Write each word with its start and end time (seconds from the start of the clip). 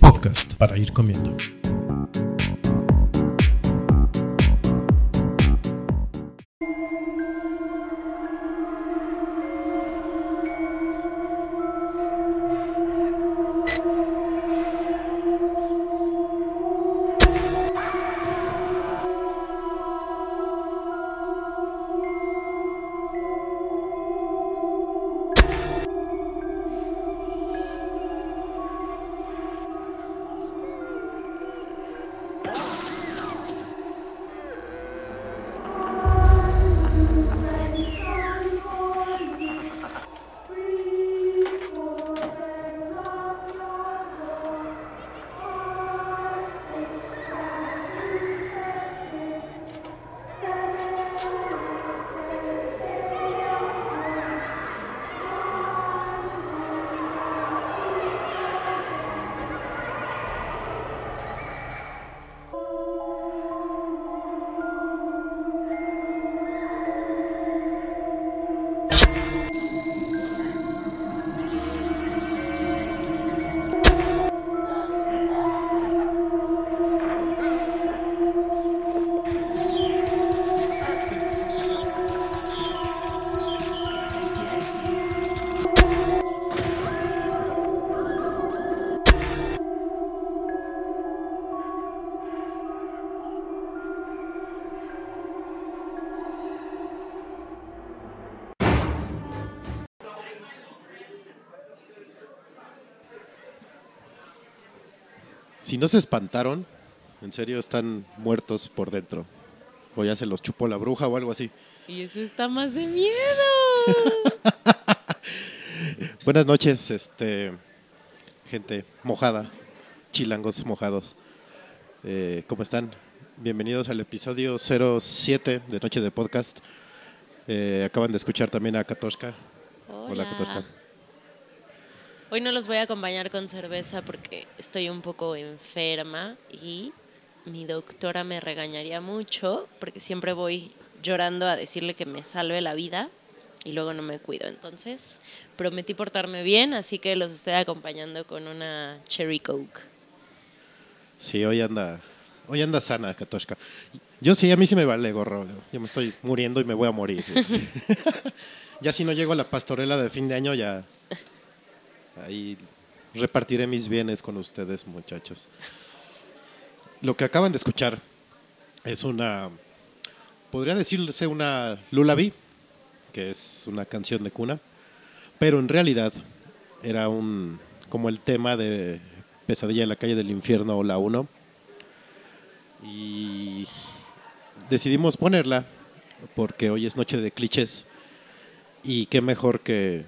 Podcast 0.00 0.54
para 0.56 0.78
ir 0.78 0.92
comiendo. 0.92 1.59
Si 105.70 105.78
no 105.78 105.86
se 105.86 105.98
espantaron, 105.98 106.66
en 107.22 107.32
serio 107.32 107.60
están 107.60 108.04
muertos 108.16 108.68
por 108.68 108.90
dentro. 108.90 109.24
O 109.94 110.02
ya 110.02 110.16
se 110.16 110.26
los 110.26 110.42
chupó 110.42 110.66
la 110.66 110.76
bruja 110.76 111.06
o 111.06 111.16
algo 111.16 111.30
así. 111.30 111.48
Y 111.86 112.02
eso 112.02 112.18
está 112.18 112.48
más 112.48 112.74
de 112.74 112.88
miedo. 112.88 113.12
Buenas 116.24 116.44
noches, 116.44 116.90
este 116.90 117.52
gente 118.46 118.84
mojada, 119.04 119.48
chilangos 120.10 120.66
mojados. 120.66 121.14
Eh, 122.02 122.42
¿Cómo 122.48 122.64
están? 122.64 122.90
Bienvenidos 123.36 123.88
al 123.88 124.00
episodio 124.00 124.58
07 124.58 125.62
de 125.68 125.78
Noche 125.78 126.00
de 126.00 126.10
Podcast. 126.10 126.58
Eh, 127.46 127.84
acaban 127.86 128.10
de 128.10 128.16
escuchar 128.16 128.50
también 128.50 128.74
a 128.74 128.82
Katoshka. 128.82 129.34
Hola, 129.88 130.28
Katoshka. 130.30 130.79
Hoy 132.32 132.40
no 132.40 132.52
los 132.52 132.68
voy 132.68 132.76
a 132.76 132.82
acompañar 132.82 133.28
con 133.28 133.48
cerveza 133.48 134.02
porque 134.02 134.46
estoy 134.56 134.88
un 134.88 135.02
poco 135.02 135.34
enferma 135.34 136.36
y 136.48 136.92
mi 137.44 137.64
doctora 137.64 138.22
me 138.22 138.38
regañaría 138.38 139.00
mucho 139.00 139.66
porque 139.80 139.98
siempre 139.98 140.32
voy 140.32 140.70
llorando 141.02 141.46
a 141.46 141.56
decirle 141.56 141.94
que 141.94 142.06
me 142.06 142.22
salve 142.22 142.60
la 142.60 142.74
vida 142.74 143.08
y 143.64 143.72
luego 143.72 143.94
no 143.94 144.02
me 144.02 144.20
cuido. 144.20 144.46
Entonces 144.46 145.18
prometí 145.56 145.92
portarme 145.94 146.44
bien, 146.44 146.72
así 146.72 147.00
que 147.00 147.16
los 147.16 147.32
estoy 147.32 147.54
acompañando 147.54 148.24
con 148.24 148.46
una 148.46 149.00
Cherry 149.08 149.40
Coke. 149.40 149.80
Sí, 151.18 151.44
hoy 151.44 151.60
anda, 151.60 152.00
hoy 152.46 152.62
anda 152.62 152.80
sana, 152.80 153.12
Katoshka. 153.12 153.56
Yo 154.20 154.36
sí, 154.36 154.52
a 154.52 154.56
mí 154.56 154.68
sí 154.68 154.76
me 154.76 154.84
vale 154.84 155.10
gorro. 155.10 155.48
Yo 155.72 155.80
me 155.80 155.86
estoy 155.86 156.14
muriendo 156.22 156.60
y 156.60 156.64
me 156.64 156.74
voy 156.74 156.86
a 156.86 156.92
morir. 156.92 157.24
ya 158.80 158.92
si 158.92 159.04
no 159.04 159.10
llego 159.10 159.32
a 159.32 159.36
la 159.36 159.50
pastorela 159.50 159.96
de 159.96 160.10
fin 160.10 160.28
de 160.28 160.36
año, 160.36 160.54
ya 160.54 160.84
Ahí 162.24 162.56
repartiré 163.14 163.66
mis 163.66 163.88
bienes 163.88 164.22
con 164.22 164.36
ustedes, 164.36 164.86
muchachos. 164.86 165.48
Lo 167.00 167.16
que 167.16 167.24
acaban 167.24 167.52
de 167.52 167.56
escuchar 167.56 167.98
es 168.84 169.04
una, 169.04 169.48
podría 170.50 170.74
decirse 170.74 171.26
una 171.26 171.78
lullaby, 171.90 172.32
que 173.12 173.30
es 173.30 173.64
una 173.66 173.84
canción 173.84 174.22
de 174.22 174.30
cuna, 174.30 174.58
pero 175.38 175.58
en 175.58 175.68
realidad 175.68 176.12
era 176.82 177.08
un 177.08 177.58
como 177.88 178.08
el 178.08 178.20
tema 178.20 178.56
de 178.56 179.00
Pesadilla 179.46 179.82
en 179.82 179.88
la 179.88 179.96
calle 179.96 180.14
del 180.14 180.30
infierno 180.30 180.78
o 180.78 180.84
la 180.84 180.96
1. 180.96 181.26
Y 182.84 183.66
decidimos 184.70 185.16
ponerla 185.16 185.66
porque 186.36 186.70
hoy 186.70 186.86
es 186.86 186.96
noche 186.96 187.16
de 187.16 187.32
clichés 187.32 187.84
y 188.84 189.06
qué 189.06 189.20
mejor 189.20 189.60
que 189.60 190.04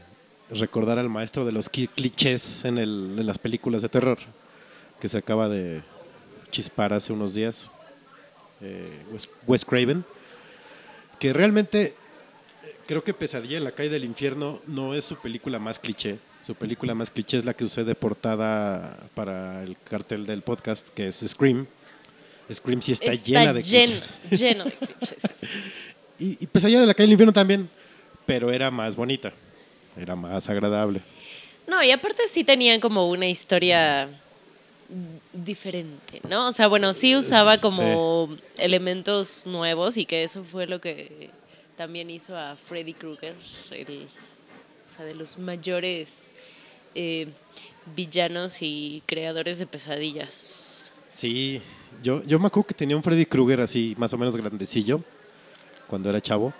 recordar 0.54 0.98
al 0.98 1.08
maestro 1.08 1.44
de 1.44 1.52
los 1.52 1.68
clichés 1.68 2.64
en, 2.64 2.78
el, 2.78 3.16
en 3.18 3.26
las 3.26 3.38
películas 3.38 3.82
de 3.82 3.88
terror, 3.88 4.18
que 5.00 5.08
se 5.08 5.18
acaba 5.18 5.48
de 5.48 5.82
chispar 6.50 6.92
hace 6.92 7.12
unos 7.12 7.34
días, 7.34 7.68
eh, 8.60 9.02
Wes, 9.46 9.64
Craven, 9.64 10.04
que 11.18 11.32
realmente 11.32 11.94
creo 12.86 13.02
que 13.02 13.14
Pesadilla 13.14 13.58
en 13.58 13.64
la 13.64 13.72
calle 13.72 13.88
del 13.88 14.04
infierno 14.04 14.60
no 14.66 14.94
es 14.94 15.04
su 15.04 15.16
película 15.16 15.58
más 15.58 15.78
cliché. 15.78 16.18
Su 16.44 16.54
película 16.54 16.94
más 16.94 17.10
cliché 17.10 17.38
es 17.38 17.44
la 17.44 17.54
que 17.54 17.64
usé 17.64 17.84
de 17.84 17.94
portada 17.94 18.98
para 19.14 19.62
el 19.62 19.76
cartel 19.88 20.26
del 20.26 20.42
podcast, 20.42 20.88
que 20.88 21.08
es 21.08 21.24
Scream. 21.26 21.66
Scream 22.52 22.82
sí 22.82 22.92
está, 22.92 23.14
llena 23.14 23.52
de 23.52 23.62
clichés. 23.62 24.02
Lleno 24.30 24.64
de 24.64 24.72
clichés. 24.72 25.18
y, 26.18 26.36
y 26.40 26.46
Pesadilla 26.46 26.80
en 26.80 26.88
la 26.88 26.94
calle 26.94 27.06
del 27.06 27.12
infierno 27.12 27.32
también, 27.32 27.70
pero 28.26 28.50
era 28.52 28.70
más 28.70 28.96
bonita 28.96 29.32
era 29.96 30.16
más 30.16 30.48
agradable. 30.48 31.00
No, 31.66 31.82
y 31.82 31.90
aparte 31.90 32.22
sí 32.28 32.44
tenían 32.44 32.80
como 32.80 33.08
una 33.08 33.28
historia 33.28 34.08
diferente, 35.32 36.20
¿no? 36.28 36.48
O 36.48 36.52
sea, 36.52 36.68
bueno, 36.68 36.92
sí 36.92 37.16
usaba 37.16 37.58
como 37.58 38.28
elementos 38.58 39.46
nuevos 39.46 39.96
y 39.96 40.04
que 40.04 40.24
eso 40.24 40.44
fue 40.44 40.66
lo 40.66 40.80
que 40.80 41.30
también 41.76 42.10
hizo 42.10 42.36
a 42.36 42.54
Freddy 42.54 42.92
Krueger, 42.92 43.34
o 43.34 44.88
sea, 44.88 45.04
de 45.04 45.14
los 45.14 45.38
mayores 45.38 46.08
eh, 46.94 47.28
villanos 47.96 48.58
y 48.60 49.02
creadores 49.06 49.58
de 49.58 49.66
pesadillas. 49.66 50.90
Sí, 51.10 51.62
yo, 52.02 52.22
yo 52.24 52.38
me 52.38 52.48
acuerdo 52.48 52.66
que 52.68 52.74
tenía 52.74 52.96
un 52.96 53.02
Freddy 53.02 53.24
Krueger 53.24 53.62
así, 53.62 53.94
más 53.96 54.12
o 54.12 54.18
menos 54.18 54.36
grandecillo, 54.36 55.00
cuando 55.86 56.10
era 56.10 56.20
chavo. 56.20 56.52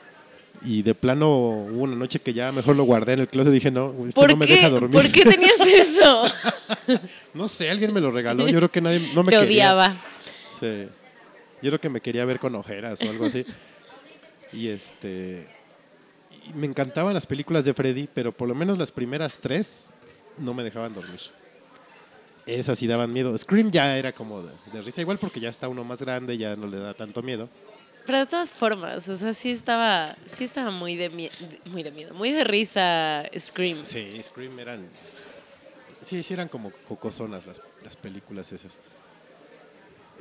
Y 0.65 0.83
de 0.83 0.95
plano 0.95 1.29
hubo 1.29 1.83
una 1.83 1.97
noche 1.97 2.21
que 2.21 2.33
ya 2.33 2.53
mejor 2.53 2.77
lo 2.77 2.85
guardé 2.85 3.15
en 3.15 3.21
el 3.21 3.29
closet 3.29 3.51
y 3.51 3.55
dije, 3.55 3.71
no, 3.71 3.95
esto 4.07 4.27
no 4.27 4.37
me 4.37 4.47
deja 4.47 4.69
dormir. 4.71 4.93
¿Por 4.93 5.11
qué 5.11 5.25
tenías 5.25 5.59
eso? 5.67 6.23
no 7.35 7.49
sé, 7.49 7.71
alguien 7.71 7.93
me 7.93 8.01
lo 8.01 8.11
regaló. 8.11 8.47
Yo 8.47 8.57
creo 8.59 8.71
que 8.71 8.81
nadie 8.81 9.11
no 9.15 9.25
me 9.25 9.33
Te 9.33 9.39
odiaba. 9.39 9.97
Sí. 10.61 10.87
Yo 11.63 11.71
creo 11.71 11.81
que 11.81 11.89
me 11.89 12.01
quería 12.01 12.25
ver 12.25 12.39
con 12.39 12.55
ojeras 12.55 13.01
o 13.03 13.11
algo 13.11 13.27
así. 13.27 13.45
y 14.53 14.69
este 14.69 15.49
me 16.55 16.67
encantaban 16.67 17.15
las 17.15 17.27
películas 17.27 17.65
de 17.65 17.75
Freddy, 17.75 18.09
pero 18.13 18.33
por 18.33 18.49
lo 18.49 18.55
menos 18.55 18.79
las 18.79 18.91
primeras 18.91 19.39
tres 19.39 19.91
no 20.39 20.55
me 20.55 20.63
dejaban 20.63 20.95
dormir. 20.95 21.21
Esas 22.47 22.79
sí 22.79 22.87
daban 22.87 23.13
miedo. 23.13 23.37
Scream 23.37 23.71
ya 23.71 23.97
era 23.97 24.13
como 24.13 24.43
de 24.43 24.83
risa, 24.83 25.01
igual 25.01 25.19
porque 25.19 25.39
ya 25.41 25.49
está 25.49 25.69
uno 25.69 25.85
más 25.85 26.01
grande, 26.01 26.37
ya 26.37 26.57
no 26.57 26.67
le 26.67 26.79
da 26.79 26.95
tanto 26.95 27.23
miedo. 27.23 27.49
Pero 28.05 28.19
de 28.19 28.27
todas 28.27 28.53
formas, 28.53 29.09
o 29.09 29.17
sea, 29.17 29.33
sí 29.33 29.51
estaba, 29.51 30.17
sí 30.27 30.45
estaba 30.45 30.71
muy 30.71 30.97
de, 30.97 31.09
muy 31.67 31.83
de 31.83 31.91
miedo, 31.93 32.15
muy 32.15 32.33
de 32.33 32.43
risa 32.43 33.25
Scream. 33.39 33.85
Sí, 33.85 34.21
Scream 34.23 34.59
eran, 34.59 34.89
sí, 36.03 36.23
sí 36.23 36.35
eran 36.35 36.49
como 36.49 36.73
cocosonas 36.89 37.47
las, 37.47 37.63
las 37.85 37.97
películas 37.97 38.51
esas. 38.53 38.81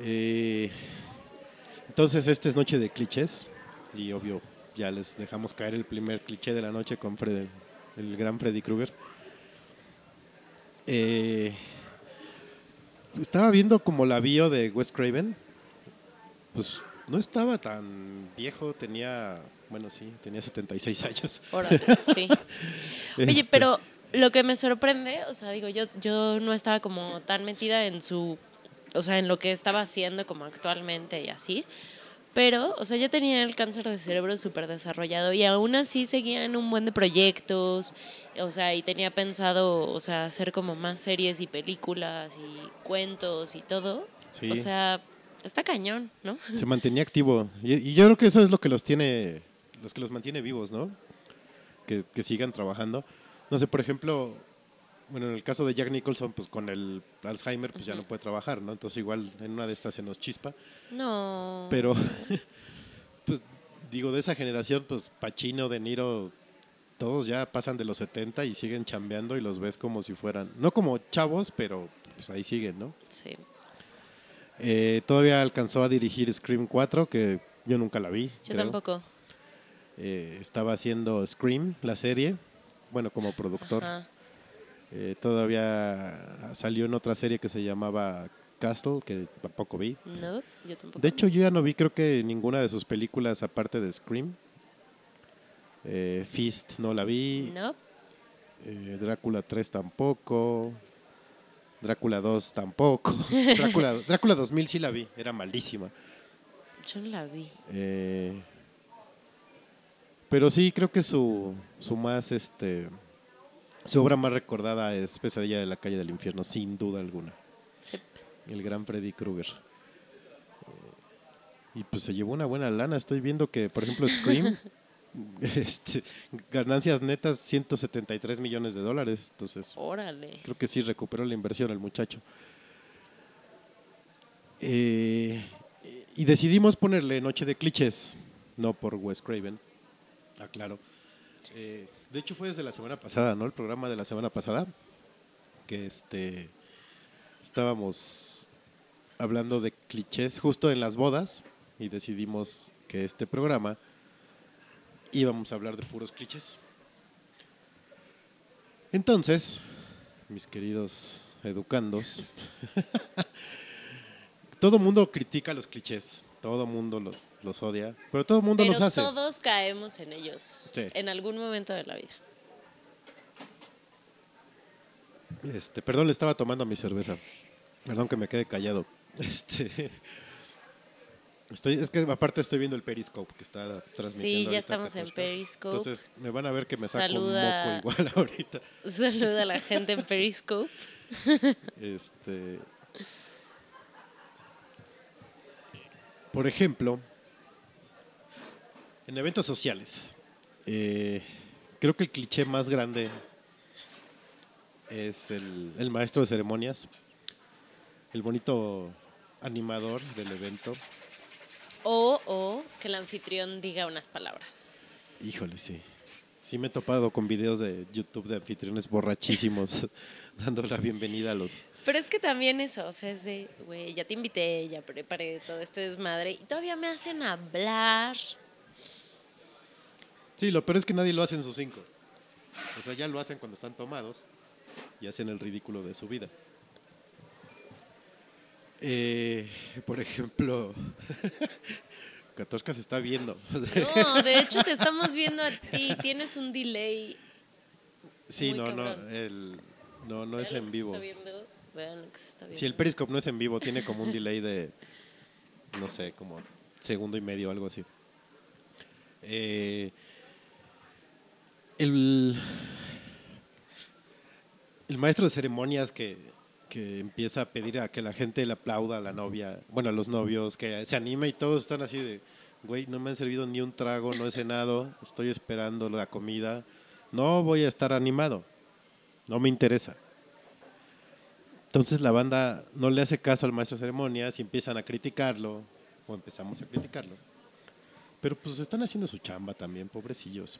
Eh, 0.00 0.70
entonces, 1.88 2.26
esta 2.28 2.48
es 2.48 2.56
Noche 2.56 2.78
de 2.78 2.88
Clichés 2.88 3.48
y 3.94 4.12
obvio 4.12 4.40
ya 4.74 4.90
les 4.90 5.16
dejamos 5.16 5.52
caer 5.52 5.74
el 5.74 5.84
primer 5.84 6.20
cliché 6.20 6.54
de 6.54 6.62
la 6.62 6.72
noche 6.72 6.96
con 6.96 7.16
Fred, 7.18 7.46
el 7.96 8.16
gran 8.16 8.38
Freddy 8.38 8.62
Krueger. 8.62 8.92
Eh, 10.86 11.54
estaba 13.20 13.50
viendo 13.50 13.80
como 13.80 14.06
la 14.06 14.20
bio 14.20 14.50
de 14.50 14.70
Wes 14.70 14.92
Craven. 14.92 15.36
Pues 16.54 16.82
no 17.08 17.18
estaba 17.18 17.58
tan 17.58 18.30
viejo, 18.36 18.72
tenía, 18.72 19.40
bueno, 19.68 19.90
sí, 19.90 20.12
tenía 20.22 20.42
76 20.42 21.04
años. 21.04 21.42
Órale, 21.52 21.80
sí. 21.96 22.28
Oye, 23.18 23.32
Este, 23.32 23.48
pero 23.50 23.80
lo 24.12 24.30
que 24.30 24.42
me 24.42 24.56
sorprende, 24.56 25.20
o 25.28 25.34
sea, 25.34 25.50
digo, 25.50 25.68
yo, 25.68 25.84
yo 26.00 26.40
no 26.40 26.52
estaba 26.52 26.80
como 26.80 27.20
tan 27.22 27.44
metida 27.44 27.86
en 27.86 28.02
su, 28.02 28.38
o 28.94 29.02
sea, 29.02 29.18
en 29.18 29.28
lo 29.28 29.38
que 29.38 29.52
estaba 29.52 29.80
haciendo 29.80 30.26
como 30.26 30.44
actualmente 30.44 31.22
y 31.22 31.28
así, 31.28 31.64
pero, 32.34 32.74
o 32.78 32.84
sea, 32.86 32.96
ya 32.96 33.10
tenía 33.10 33.42
el 33.42 33.54
cáncer 33.54 33.84
de 33.84 33.98
cerebro 33.98 34.38
súper 34.38 34.66
desarrollado 34.66 35.34
y 35.34 35.44
aún 35.44 35.74
así 35.74 36.06
seguía 36.06 36.44
en 36.44 36.56
un 36.56 36.70
buen 36.70 36.86
de 36.86 36.92
proyectos, 36.92 37.94
o 38.38 38.50
sea, 38.50 38.74
y 38.74 38.82
tenía 38.82 39.10
pensado, 39.10 39.90
o 39.92 40.00
sea, 40.00 40.24
hacer 40.24 40.50
como 40.50 40.74
más 40.74 40.98
series 41.00 41.40
y 41.40 41.46
películas 41.46 42.38
y 42.38 42.68
cuentos 42.84 43.54
y 43.54 43.60
todo. 43.60 44.06
Sí. 44.30 44.50
O 44.50 44.56
sea, 44.56 45.02
está 45.42 45.62
cañón, 45.62 46.10
¿no? 46.22 46.38
se 46.54 46.66
mantenía 46.66 47.02
activo. 47.02 47.48
Y, 47.62 47.74
y 47.74 47.94
yo 47.94 48.04
creo 48.04 48.16
que 48.16 48.26
eso 48.26 48.42
es 48.42 48.50
lo 48.50 48.58
que 48.58 48.68
los 48.68 48.82
tiene, 48.84 49.42
los 49.82 49.94
que 49.94 50.00
los 50.00 50.10
mantiene 50.10 50.40
vivos, 50.40 50.72
¿no? 50.72 50.90
Que, 51.86 52.04
que 52.14 52.22
sigan 52.22 52.52
trabajando. 52.52 53.04
No 53.50 53.58
sé, 53.58 53.66
por 53.66 53.80
ejemplo, 53.80 54.34
bueno, 55.12 55.28
en 55.28 55.34
el 55.34 55.42
caso 55.42 55.66
de 55.66 55.74
Jack 55.74 55.90
Nicholson, 55.90 56.32
pues 56.32 56.48
con 56.48 56.68
el 56.68 57.02
Alzheimer, 57.22 57.72
pues 57.72 57.84
ya 57.84 57.94
no 57.94 58.02
puede 58.02 58.20
trabajar, 58.20 58.62
¿no? 58.62 58.72
Entonces 58.72 58.96
igual 58.96 59.30
en 59.40 59.50
una 59.50 59.66
de 59.66 59.74
estas 59.74 59.94
se 59.94 60.02
nos 60.02 60.18
chispa. 60.18 60.54
No. 60.90 61.66
Pero, 61.70 61.94
pues 63.26 63.42
digo, 63.90 64.10
de 64.10 64.20
esa 64.20 64.34
generación, 64.34 64.84
pues 64.88 65.10
Pacino, 65.20 65.68
De 65.68 65.80
Niro, 65.80 66.32
todos 66.96 67.26
ya 67.26 67.50
pasan 67.50 67.76
de 67.76 67.84
los 67.84 67.98
70 67.98 68.44
y 68.46 68.54
siguen 68.54 68.84
chambeando 68.84 69.36
y 69.36 69.40
los 69.40 69.58
ves 69.58 69.76
como 69.76 70.00
si 70.00 70.14
fueran, 70.14 70.50
no 70.56 70.70
como 70.70 70.96
chavos, 71.10 71.50
pero 71.50 71.88
pues 72.14 72.30
ahí 72.30 72.44
siguen, 72.44 72.78
¿no? 72.78 72.94
Sí. 73.10 73.36
Eh, 74.62 75.02
todavía 75.06 75.42
alcanzó 75.42 75.82
a 75.82 75.88
dirigir 75.88 76.32
Scream 76.32 76.66
4, 76.66 77.06
que 77.06 77.40
yo 77.66 77.78
nunca 77.78 77.98
la 78.00 78.10
vi. 78.10 78.28
Yo 78.44 78.54
creo. 78.54 78.56
tampoco. 78.58 79.02
Eh, 79.98 80.38
estaba 80.40 80.72
haciendo 80.72 81.26
Scream, 81.26 81.74
la 81.82 81.96
serie, 81.96 82.36
bueno, 82.90 83.10
como 83.10 83.32
productor. 83.32 83.84
Eh, 84.90 85.16
todavía 85.20 86.52
salió 86.54 86.84
en 86.84 86.94
otra 86.94 87.14
serie 87.14 87.38
que 87.38 87.48
se 87.48 87.62
llamaba 87.62 88.28
Castle, 88.58 89.00
que 89.04 89.26
tampoco 89.40 89.78
vi. 89.78 89.96
No, 90.04 90.42
yo 90.66 90.76
tampoco. 90.76 91.00
De 91.00 91.08
hecho, 91.08 91.26
yo 91.28 91.40
ya 91.42 91.50
no 91.50 91.62
vi 91.62 91.74
creo 91.74 91.92
que 91.92 92.22
ninguna 92.24 92.60
de 92.60 92.68
sus 92.68 92.84
películas 92.84 93.42
aparte 93.42 93.80
de 93.80 93.92
Scream. 93.92 94.34
Eh, 95.84 96.24
Fist 96.28 96.78
no 96.78 96.94
la 96.94 97.04
vi. 97.04 97.50
no. 97.54 97.74
Eh, 98.64 98.96
Drácula 99.00 99.42
3 99.42 99.70
tampoco. 99.72 100.72
Drácula 101.82 102.20
2 102.20 102.54
tampoco. 102.54 103.12
Drácula, 103.56 103.94
Drácula 103.94 104.34
2000 104.34 104.68
sí 104.68 104.78
la 104.78 104.90
vi, 104.90 105.08
era 105.16 105.32
malísima. 105.32 105.90
Yo 106.92 107.00
no 107.00 107.08
la 107.08 107.24
vi. 107.26 107.48
Eh, 107.70 108.40
pero 110.28 110.50
sí, 110.50 110.72
creo 110.72 110.90
que 110.90 111.02
su, 111.02 111.54
su 111.78 111.96
más, 111.96 112.32
este, 112.32 112.88
su 113.84 114.02
obra 114.02 114.16
más 114.16 114.32
recordada 114.32 114.94
es 114.94 115.18
Pesadilla 115.18 115.58
de 115.58 115.66
la 115.66 115.76
calle 115.76 115.98
del 115.98 116.10
infierno, 116.10 116.42
sin 116.42 116.78
duda 116.78 117.00
alguna. 117.00 117.32
Sí. 117.82 117.98
El 118.48 118.62
gran 118.62 118.86
Freddy 118.86 119.12
Krueger. 119.12 119.46
Eh, 119.46 120.70
Y 121.80 121.84
pues 121.84 122.02
se 122.02 122.14
llevó 122.14 122.32
una 122.32 122.46
buena 122.46 122.70
lana. 122.70 122.96
Estoy 122.96 123.20
viendo 123.20 123.50
que, 123.50 123.68
por 123.68 123.84
ejemplo, 123.84 124.08
Scream, 124.20 124.56
este, 125.40 126.02
ganancias 126.50 127.02
netas 127.02 127.38
173 127.38 128.40
millones 128.40 128.74
de 128.74 128.80
dólares. 128.80 129.28
Entonces, 129.32 129.72
Órale. 129.76 130.40
Creo 130.42 130.56
que 130.56 130.66
sí 130.66 130.80
recuperó 130.80 131.24
la 131.24 131.34
inversión 131.34 131.70
el 131.70 131.78
muchacho. 131.78 132.20
Eh, 134.60 135.42
y 136.14 136.24
decidimos 136.24 136.76
ponerle 136.76 137.20
Noche 137.20 137.44
de 137.44 137.54
Clichés, 137.54 138.14
no 138.56 138.72
por 138.72 138.94
Wes 138.94 139.20
Craven, 139.20 139.58
aclaro. 140.38 140.78
Eh, 141.54 141.88
de 142.12 142.18
hecho 142.18 142.34
fue 142.34 142.48
desde 142.48 142.62
la 142.62 142.72
semana 142.72 142.98
pasada, 142.98 143.34
¿no? 143.34 143.44
El 143.44 143.52
programa 143.52 143.88
de 143.88 143.96
la 143.96 144.04
semana 144.04 144.30
pasada, 144.30 144.66
que 145.66 145.86
este 145.86 146.48
estábamos 147.42 148.46
hablando 149.18 149.60
de 149.60 149.72
clichés 149.72 150.38
justo 150.38 150.70
en 150.70 150.78
las 150.78 150.96
bodas 150.96 151.42
y 151.78 151.88
decidimos 151.88 152.72
que 152.86 153.04
este 153.04 153.26
programa 153.26 153.78
íbamos 155.12 155.52
a 155.52 155.54
hablar 155.54 155.76
de 155.76 155.84
puros 155.84 156.10
clichés. 156.12 156.58
Entonces, 158.92 159.60
mis 160.28 160.46
queridos 160.46 161.24
educandos, 161.44 162.24
todo 164.60 164.78
mundo 164.78 165.10
critica 165.10 165.54
los 165.54 165.66
clichés, 165.66 166.22
todo 166.40 166.66
mundo 166.66 167.00
los, 167.00 167.16
los 167.42 167.62
odia, 167.62 167.94
pero 168.10 168.24
todo 168.26 168.42
mundo 168.42 168.62
Pero 168.62 168.72
los 168.74 168.82
hace. 168.82 169.00
todos 169.00 169.40
caemos 169.40 169.98
en 169.98 170.12
ellos 170.12 170.42
Sí. 170.42 170.86
en 170.94 171.08
algún 171.08 171.38
momento 171.38 171.72
de 171.72 171.84
la 171.84 171.96
vida. 171.96 172.10
Este, 175.54 175.82
perdón, 175.82 176.06
le 176.06 176.12
estaba 176.12 176.34
tomando 176.34 176.64
mi 176.64 176.76
cerveza. 176.76 177.16
Perdón 177.84 178.06
que 178.08 178.16
me 178.16 178.28
quede 178.28 178.44
callado. 178.46 178.84
Este, 179.18 179.90
estoy, 181.52 181.74
es 181.74 181.90
que 181.90 182.00
aparte 182.00 182.40
estoy 182.40 182.58
viendo 182.58 182.76
el 182.76 182.82
Periscope 182.82 183.32
que 183.34 183.44
está 183.44 183.80
transmitiendo. 183.96 184.50
Sí, 184.50 184.52
ya 184.52 184.58
estamos 184.58 184.94
en. 184.96 185.10
Periscope. 185.10 185.76
Entonces 185.76 186.12
me 186.16 186.30
van 186.30 186.46
a 186.46 186.50
ver 186.52 186.66
que 186.66 186.76
me 186.76 186.88
saco 186.88 187.02
Saluda- 187.02 187.64
un 187.66 187.74
moco 187.76 187.88
igual 188.02 188.12
ahorita. 188.16 188.60
Saluda 188.90 189.42
a 189.42 189.46
la 189.46 189.60
gente 189.60 189.92
en 189.92 190.04
Periscope. 190.04 190.70
Este, 191.80 192.58
por 196.32 196.46
ejemplo, 196.46 196.98
en 199.06 199.18
eventos 199.18 199.44
sociales, 199.44 200.10
eh, 200.66 201.22
creo 201.78 201.94
que 201.94 202.04
el 202.04 202.10
cliché 202.10 202.44
más 202.44 202.68
grande 202.70 203.08
es 204.88 205.30
el, 205.30 205.72
el 205.78 205.90
maestro 205.90 206.22
de 206.22 206.26
ceremonias, 206.28 206.88
el 208.14 208.22
bonito 208.22 208.90
animador 209.42 210.00
del 210.16 210.32
evento. 210.32 210.72
O, 211.84 212.20
o 212.26 212.64
que 212.80 212.88
el 212.88 212.94
anfitrión 212.94 213.60
diga 213.60 213.86
unas 213.86 214.08
palabras. 214.08 214.48
Híjole, 215.24 215.58
sí. 215.58 215.80
Sí 216.42 216.58
me 216.58 216.66
he 216.66 216.70
topado 216.70 217.10
con 217.10 217.28
videos 217.28 217.58
de 217.60 217.86
YouTube 217.92 218.26
de 218.26 218.36
anfitriones 218.36 218.88
borrachísimos 218.88 219.86
dando 220.36 220.62
la 220.62 220.76
bienvenida 220.76 221.32
a 221.32 221.34
los... 221.34 221.62
Pero 221.84 221.98
es 221.98 222.08
que 222.08 222.20
también 222.20 222.60
eso, 222.60 222.86
o 222.86 222.92
sea, 222.92 223.10
es 223.10 223.24
de, 223.24 223.48
güey, 223.66 223.94
ya 223.94 224.04
te 224.04 224.14
invité, 224.14 224.68
ya 224.68 224.82
preparé 224.82 225.40
todo 225.46 225.60
este 225.60 225.88
desmadre 225.88 226.32
y 226.32 226.36
todavía 226.38 226.76
me 226.76 226.86
hacen 226.86 227.22
hablar. 227.22 228.16
Sí, 230.36 230.50
lo 230.50 230.64
peor 230.64 230.76
es 230.76 230.84
que 230.84 230.94
nadie 230.94 231.12
lo 231.12 231.22
hace 231.22 231.34
en 231.34 231.42
sus 231.42 231.56
cinco. 231.56 231.80
O 232.78 232.82
sea, 232.82 232.94
ya 232.94 233.08
lo 233.08 233.18
hacen 233.18 233.38
cuando 233.38 233.54
están 233.54 233.74
tomados 233.74 234.22
y 235.00 235.06
hacen 235.06 235.28
el 235.28 235.40
ridículo 235.40 235.82
de 235.82 235.94
su 235.94 236.06
vida. 236.06 236.28
Eh, 238.84 239.48
por 239.86 240.00
ejemplo, 240.00 240.74
Katoshka 242.36 242.74
se 242.74 242.80
está 242.80 242.98
viendo. 242.98 243.38
No, 243.96 244.22
de 244.22 244.38
hecho 244.40 244.60
te 244.62 244.72
estamos 244.72 245.14
viendo 245.14 245.42
a 245.42 245.50
ti, 245.52 245.94
tienes 246.02 246.36
un 246.36 246.52
delay. 246.52 247.16
sí, 248.28 248.52
no, 248.52 248.72
no, 248.72 248.92
el- 249.08 249.60
no, 250.08 250.26
no 250.26 250.36
Vean 250.38 250.46
es 250.46 250.52
en 250.52 250.70
vivo. 250.72 250.98
Si 252.50 252.66
el 252.66 252.74
Periscope 252.74 253.12
no 253.12 253.18
es 253.18 253.26
en 253.28 253.38
vivo, 253.38 253.60
tiene 253.60 253.84
como 253.84 254.02
un 254.02 254.10
delay 254.12 254.40
de, 254.40 254.70
no 255.78 255.88
sé, 255.88 256.12
como 256.12 256.40
segundo 256.80 257.16
y 257.16 257.20
medio, 257.20 257.50
algo 257.52 257.66
así. 257.66 257.84
Eh, 259.22 259.92
el, 261.78 262.36
el 264.88 264.98
maestro 264.98 265.24
de 265.24 265.30
ceremonias 265.30 265.92
que, 265.92 266.16
que 266.72 267.00
empieza 267.00 267.42
a 267.42 267.44
pedir 267.44 267.78
a 267.80 267.88
que 267.88 268.00
la 268.00 268.14
gente 268.14 268.46
le 268.46 268.54
aplauda 268.54 268.96
a 268.96 269.00
la 269.02 269.12
novia, 269.12 269.60
bueno, 269.68 269.90
a 269.90 269.92
los 269.92 270.08
novios, 270.08 270.56
que 270.56 270.86
se 270.86 270.96
anime 270.96 271.28
y 271.28 271.34
todos 271.34 271.60
están 271.60 271.82
así 271.82 271.98
de, 271.98 272.22
güey, 272.62 272.86
no 272.86 272.98
me 272.98 273.10
han 273.10 273.16
servido 273.16 273.46
ni 273.46 273.60
un 273.60 273.72
trago, 273.72 274.14
no 274.14 274.26
he 274.26 274.30
cenado, 274.30 274.88
estoy 275.02 275.28
esperando 275.28 275.90
la 275.90 276.06
comida, 276.06 276.64
no 277.10 277.42
voy 277.42 277.64
a 277.64 277.68
estar 277.68 277.92
animado, 277.92 278.42
no 279.28 279.38
me 279.38 279.50
interesa. 279.50 279.96
Entonces 281.66 282.00
la 282.00 282.10
banda 282.10 282.64
no 282.74 282.88
le 282.88 283.02
hace 283.02 283.18
caso 283.18 283.44
al 283.44 283.52
maestro 283.52 283.76
de 283.76 283.80
ceremonias 283.80 284.38
y 284.38 284.42
empiezan 284.42 284.78
a 284.78 284.82
criticarlo, 284.82 285.60
o 286.06 286.14
empezamos 286.14 286.62
a 286.62 286.64
criticarlo. 286.64 287.16
Pero 288.22 288.34
pues 288.34 288.58
están 288.58 288.82
haciendo 288.82 289.06
su 289.06 289.18
chamba 289.18 289.52
también, 289.52 289.90
pobrecillos. 289.90 290.58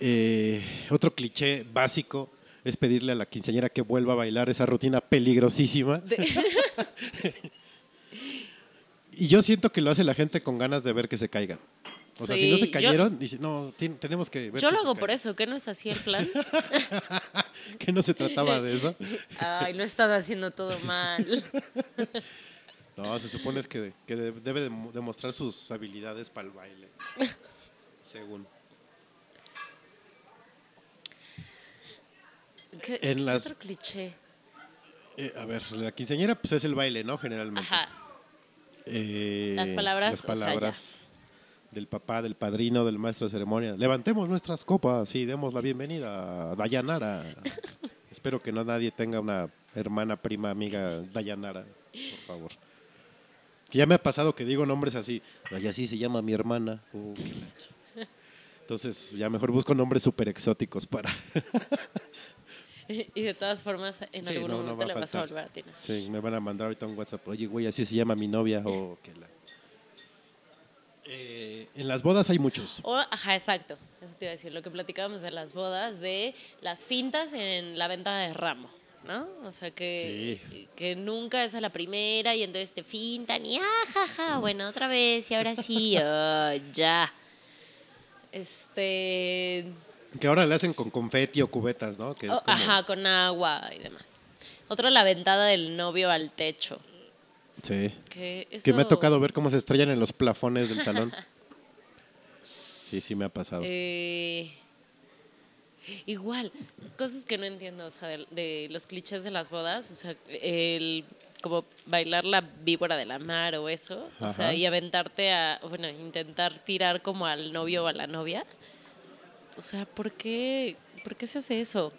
Eh, 0.00 0.60
otro 0.90 1.14
cliché 1.14 1.64
básico 1.72 2.28
es 2.64 2.76
pedirle 2.76 3.12
a 3.12 3.14
la 3.14 3.26
quinceañera 3.26 3.68
que 3.68 3.82
vuelva 3.82 4.12
a 4.12 4.16
bailar 4.16 4.48
esa 4.50 4.66
rutina 4.66 5.00
peligrosísima. 5.00 6.02
y 9.12 9.28
yo 9.28 9.42
siento 9.42 9.70
que 9.72 9.80
lo 9.80 9.90
hace 9.90 10.04
la 10.04 10.14
gente 10.14 10.42
con 10.42 10.58
ganas 10.58 10.84
de 10.84 10.92
ver 10.92 11.08
que 11.08 11.16
se 11.18 11.28
caigan. 11.28 11.58
O 12.18 12.26
sea, 12.26 12.36
si 12.36 12.50
no 12.50 12.56
se 12.56 12.66
yo- 12.66 12.72
cayeron, 12.72 13.18
dice, 13.18 13.38
no, 13.40 13.72
tenemos 13.98 14.28
que 14.30 14.50
ver 14.50 14.60
Yo 14.60 14.68
que 14.68 14.74
lo 14.74 14.80
hago 14.80 14.94
por 14.94 15.08
caigan". 15.08 15.14
eso, 15.16 15.34
¿qué 15.34 15.46
no 15.46 15.56
es 15.56 15.66
así 15.66 15.90
el 15.90 15.98
plan? 15.98 16.28
que 17.78 17.90
no 17.92 18.02
se 18.02 18.14
trataba 18.14 18.60
de 18.60 18.74
eso. 18.74 18.94
Ay, 19.38 19.72
lo 19.74 19.82
he 19.82 19.86
estado 19.86 20.14
haciendo 20.14 20.50
todo 20.50 20.78
mal. 20.80 21.26
No, 22.94 23.18
se 23.18 23.26
supone 23.26 23.58
es 23.58 23.66
que, 23.66 23.94
que 24.06 24.14
de- 24.14 24.32
debe 24.32 24.60
de 24.60 24.68
mo- 24.68 24.92
demostrar 24.92 25.32
sus 25.32 25.70
habilidades 25.72 26.28
para 26.28 26.46
el 26.48 26.52
baile. 26.52 26.88
Según. 28.04 28.46
¿Qué, 32.80 32.94
En 33.02 33.16
qué 33.18 33.22
las- 33.22 33.44
otro 33.46 33.58
cliché? 33.58 34.14
Eh, 35.16 35.32
a 35.36 35.44
ver, 35.44 35.62
la 35.72 35.92
quinceañera 35.92 36.34
pues 36.34 36.52
es 36.52 36.64
el 36.64 36.74
baile, 36.74 37.04
¿no? 37.04 37.18
Generalmente. 37.18 37.60
Ajá. 37.68 37.88
Eh, 38.86 39.52
Las 39.56 39.70
palabras, 39.70 40.10
Las 40.12 40.20
o 40.20 40.22
sea, 40.22 40.34
ya. 40.34 40.40
palabras 40.54 40.94
del 41.70 41.86
papá, 41.86 42.22
del 42.22 42.34
padrino, 42.34 42.84
del 42.84 42.98
maestro 42.98 43.26
de 43.26 43.30
ceremonia. 43.32 43.74
Levantemos 43.76 44.28
nuestras 44.28 44.64
copas 44.64 45.14
y 45.14 45.24
demos 45.26 45.54
la 45.54 45.60
bienvenida 45.60 46.52
a 46.52 46.54
Dayanara. 46.56 47.24
Espero 48.10 48.42
que 48.42 48.52
no 48.52 48.64
nadie 48.64 48.90
tenga 48.90 49.20
una 49.20 49.48
hermana, 49.74 50.16
prima, 50.16 50.50
amiga 50.50 50.98
Dayanara, 51.12 51.64
por 51.92 52.26
favor. 52.26 52.50
Que 53.70 53.78
ya 53.78 53.86
me 53.86 53.94
ha 53.94 54.02
pasado 54.02 54.34
que 54.34 54.44
digo 54.44 54.66
nombres 54.66 54.94
así. 54.94 55.22
Ay, 55.50 55.66
así 55.66 55.86
se 55.86 55.96
llama 55.98 56.20
mi 56.22 56.32
hermana. 56.32 56.82
Ch- 56.92 58.06
Entonces, 58.62 59.12
ya 59.12 59.28
mejor 59.30 59.50
busco 59.50 59.74
nombres 59.74 60.02
súper 60.02 60.28
exóticos 60.28 60.86
para. 60.86 61.10
Y 63.14 63.22
de 63.22 63.34
todas 63.34 63.62
formas, 63.62 64.00
en 64.12 64.24
Sí, 64.24 64.34
algún 64.34 64.50
no, 64.50 64.56
no 64.58 64.62
momento 64.74 64.84
a 64.84 64.86
le 64.86 64.94
vas 65.00 65.14
a 65.14 65.20
volver 65.20 65.44
a 65.44 65.48
tirar. 65.48 65.74
Sí, 65.74 66.08
me 66.10 66.20
van 66.20 66.34
a 66.34 66.40
mandar 66.40 66.66
ahorita 66.66 66.86
un 66.86 66.96
WhatsApp. 66.98 67.26
Oye, 67.28 67.46
güey, 67.46 67.66
así 67.66 67.84
se 67.84 67.94
llama 67.94 68.14
mi 68.14 68.28
novia 68.28 68.62
o 68.64 68.98
que 69.02 69.14
la. 69.14 69.26
Eh, 71.04 71.68
en 71.74 71.88
las 71.88 72.02
bodas 72.02 72.30
hay 72.30 72.38
muchos. 72.38 72.80
O, 72.84 72.94
ajá, 72.96 73.34
exacto. 73.34 73.76
Eso 74.00 74.14
te 74.18 74.24
iba 74.26 74.30
a 74.30 74.36
decir. 74.36 74.52
Lo 74.52 74.62
que 74.62 74.70
platicábamos 74.70 75.20
de 75.22 75.30
las 75.30 75.52
bodas, 75.52 76.00
de 76.00 76.34
las 76.60 76.84
fintas 76.84 77.32
en 77.32 77.76
la 77.78 77.88
venta 77.88 78.16
de 78.18 78.32
ramo, 78.32 78.70
¿no? 79.04 79.26
O 79.44 79.52
sea, 79.52 79.70
que, 79.72 80.68
que 80.76 80.96
nunca 80.96 81.44
es 81.44 81.54
a 81.54 81.60
la 81.60 81.70
primera 81.70 82.34
y 82.34 82.42
entonces 82.42 82.72
te 82.72 82.82
fintan 82.82 83.44
y 83.44 83.58
ajaja, 83.58 84.38
bueno, 84.38 84.68
otra 84.68 84.88
vez 84.88 85.30
y 85.30 85.34
ahora 85.34 85.54
sí, 85.56 85.96
oh, 86.02 86.52
ya. 86.72 87.12
Este. 88.30 89.66
Que 90.20 90.26
ahora 90.26 90.46
le 90.46 90.54
hacen 90.54 90.74
con 90.74 90.90
confeti 90.90 91.42
o 91.42 91.48
cubetas, 91.50 91.98
¿no? 91.98 92.14
Que 92.14 92.26
es 92.26 92.32
oh, 92.32 92.42
como- 92.42 92.56
Ajá, 92.56 92.84
con 92.84 93.06
agua 93.06 93.70
y 93.74 93.78
demás. 93.78 94.20
Otro, 94.68 94.88
la 94.90 95.04
ventada 95.04 95.46
del 95.46 95.76
novio 95.76 96.10
al 96.10 96.30
techo. 96.30 96.78
Sí. 97.62 97.94
Que, 98.08 98.46
eso, 98.50 98.64
Que 98.64 98.72
me 98.72 98.82
ha 98.82 98.88
tocado 98.88 99.20
ver 99.20 99.32
cómo 99.32 99.50
se 99.50 99.56
estrellan 99.56 99.90
en 99.90 100.00
los 100.00 100.12
plafones 100.12 100.68
del 100.68 100.80
salón. 100.80 101.12
Sí, 102.44 103.00
sí 103.00 103.14
me 103.14 103.24
ha 103.24 103.30
pasado. 103.30 103.62
Eh, 103.64 104.52
igual, 106.04 106.52
cosas 106.98 107.24
que 107.24 107.38
no 107.38 107.46
entiendo, 107.46 107.86
o 107.86 107.90
sea, 107.90 108.06
de, 108.06 108.26
de 108.30 108.68
los 108.70 108.86
clichés 108.86 109.24
de 109.24 109.30
las 109.30 109.48
bodas, 109.48 109.90
o 109.90 109.94
sea, 109.94 110.14
el 110.28 111.06
como 111.40 111.64
bailar 111.86 112.26
la 112.26 112.42
víbora 112.42 112.98
de 112.98 113.06
la 113.06 113.18
mar 113.18 113.54
o 113.56 113.70
eso, 113.70 114.10
o 114.20 114.28
sea, 114.28 114.52
y 114.52 114.66
aventarte 114.66 115.32
a, 115.32 115.58
bueno, 115.68 115.88
intentar 115.88 116.58
tirar 116.58 117.00
como 117.00 117.24
al 117.24 117.52
novio 117.52 117.84
o 117.84 117.86
a 117.86 117.92
la 117.94 118.06
novia. 118.06 118.44
O 119.62 119.64
sea, 119.64 119.86
¿por 119.86 120.10
qué, 120.10 120.76
¿por 121.04 121.14
qué 121.14 121.24
se 121.28 121.38
hace 121.38 121.60
eso? 121.60 121.92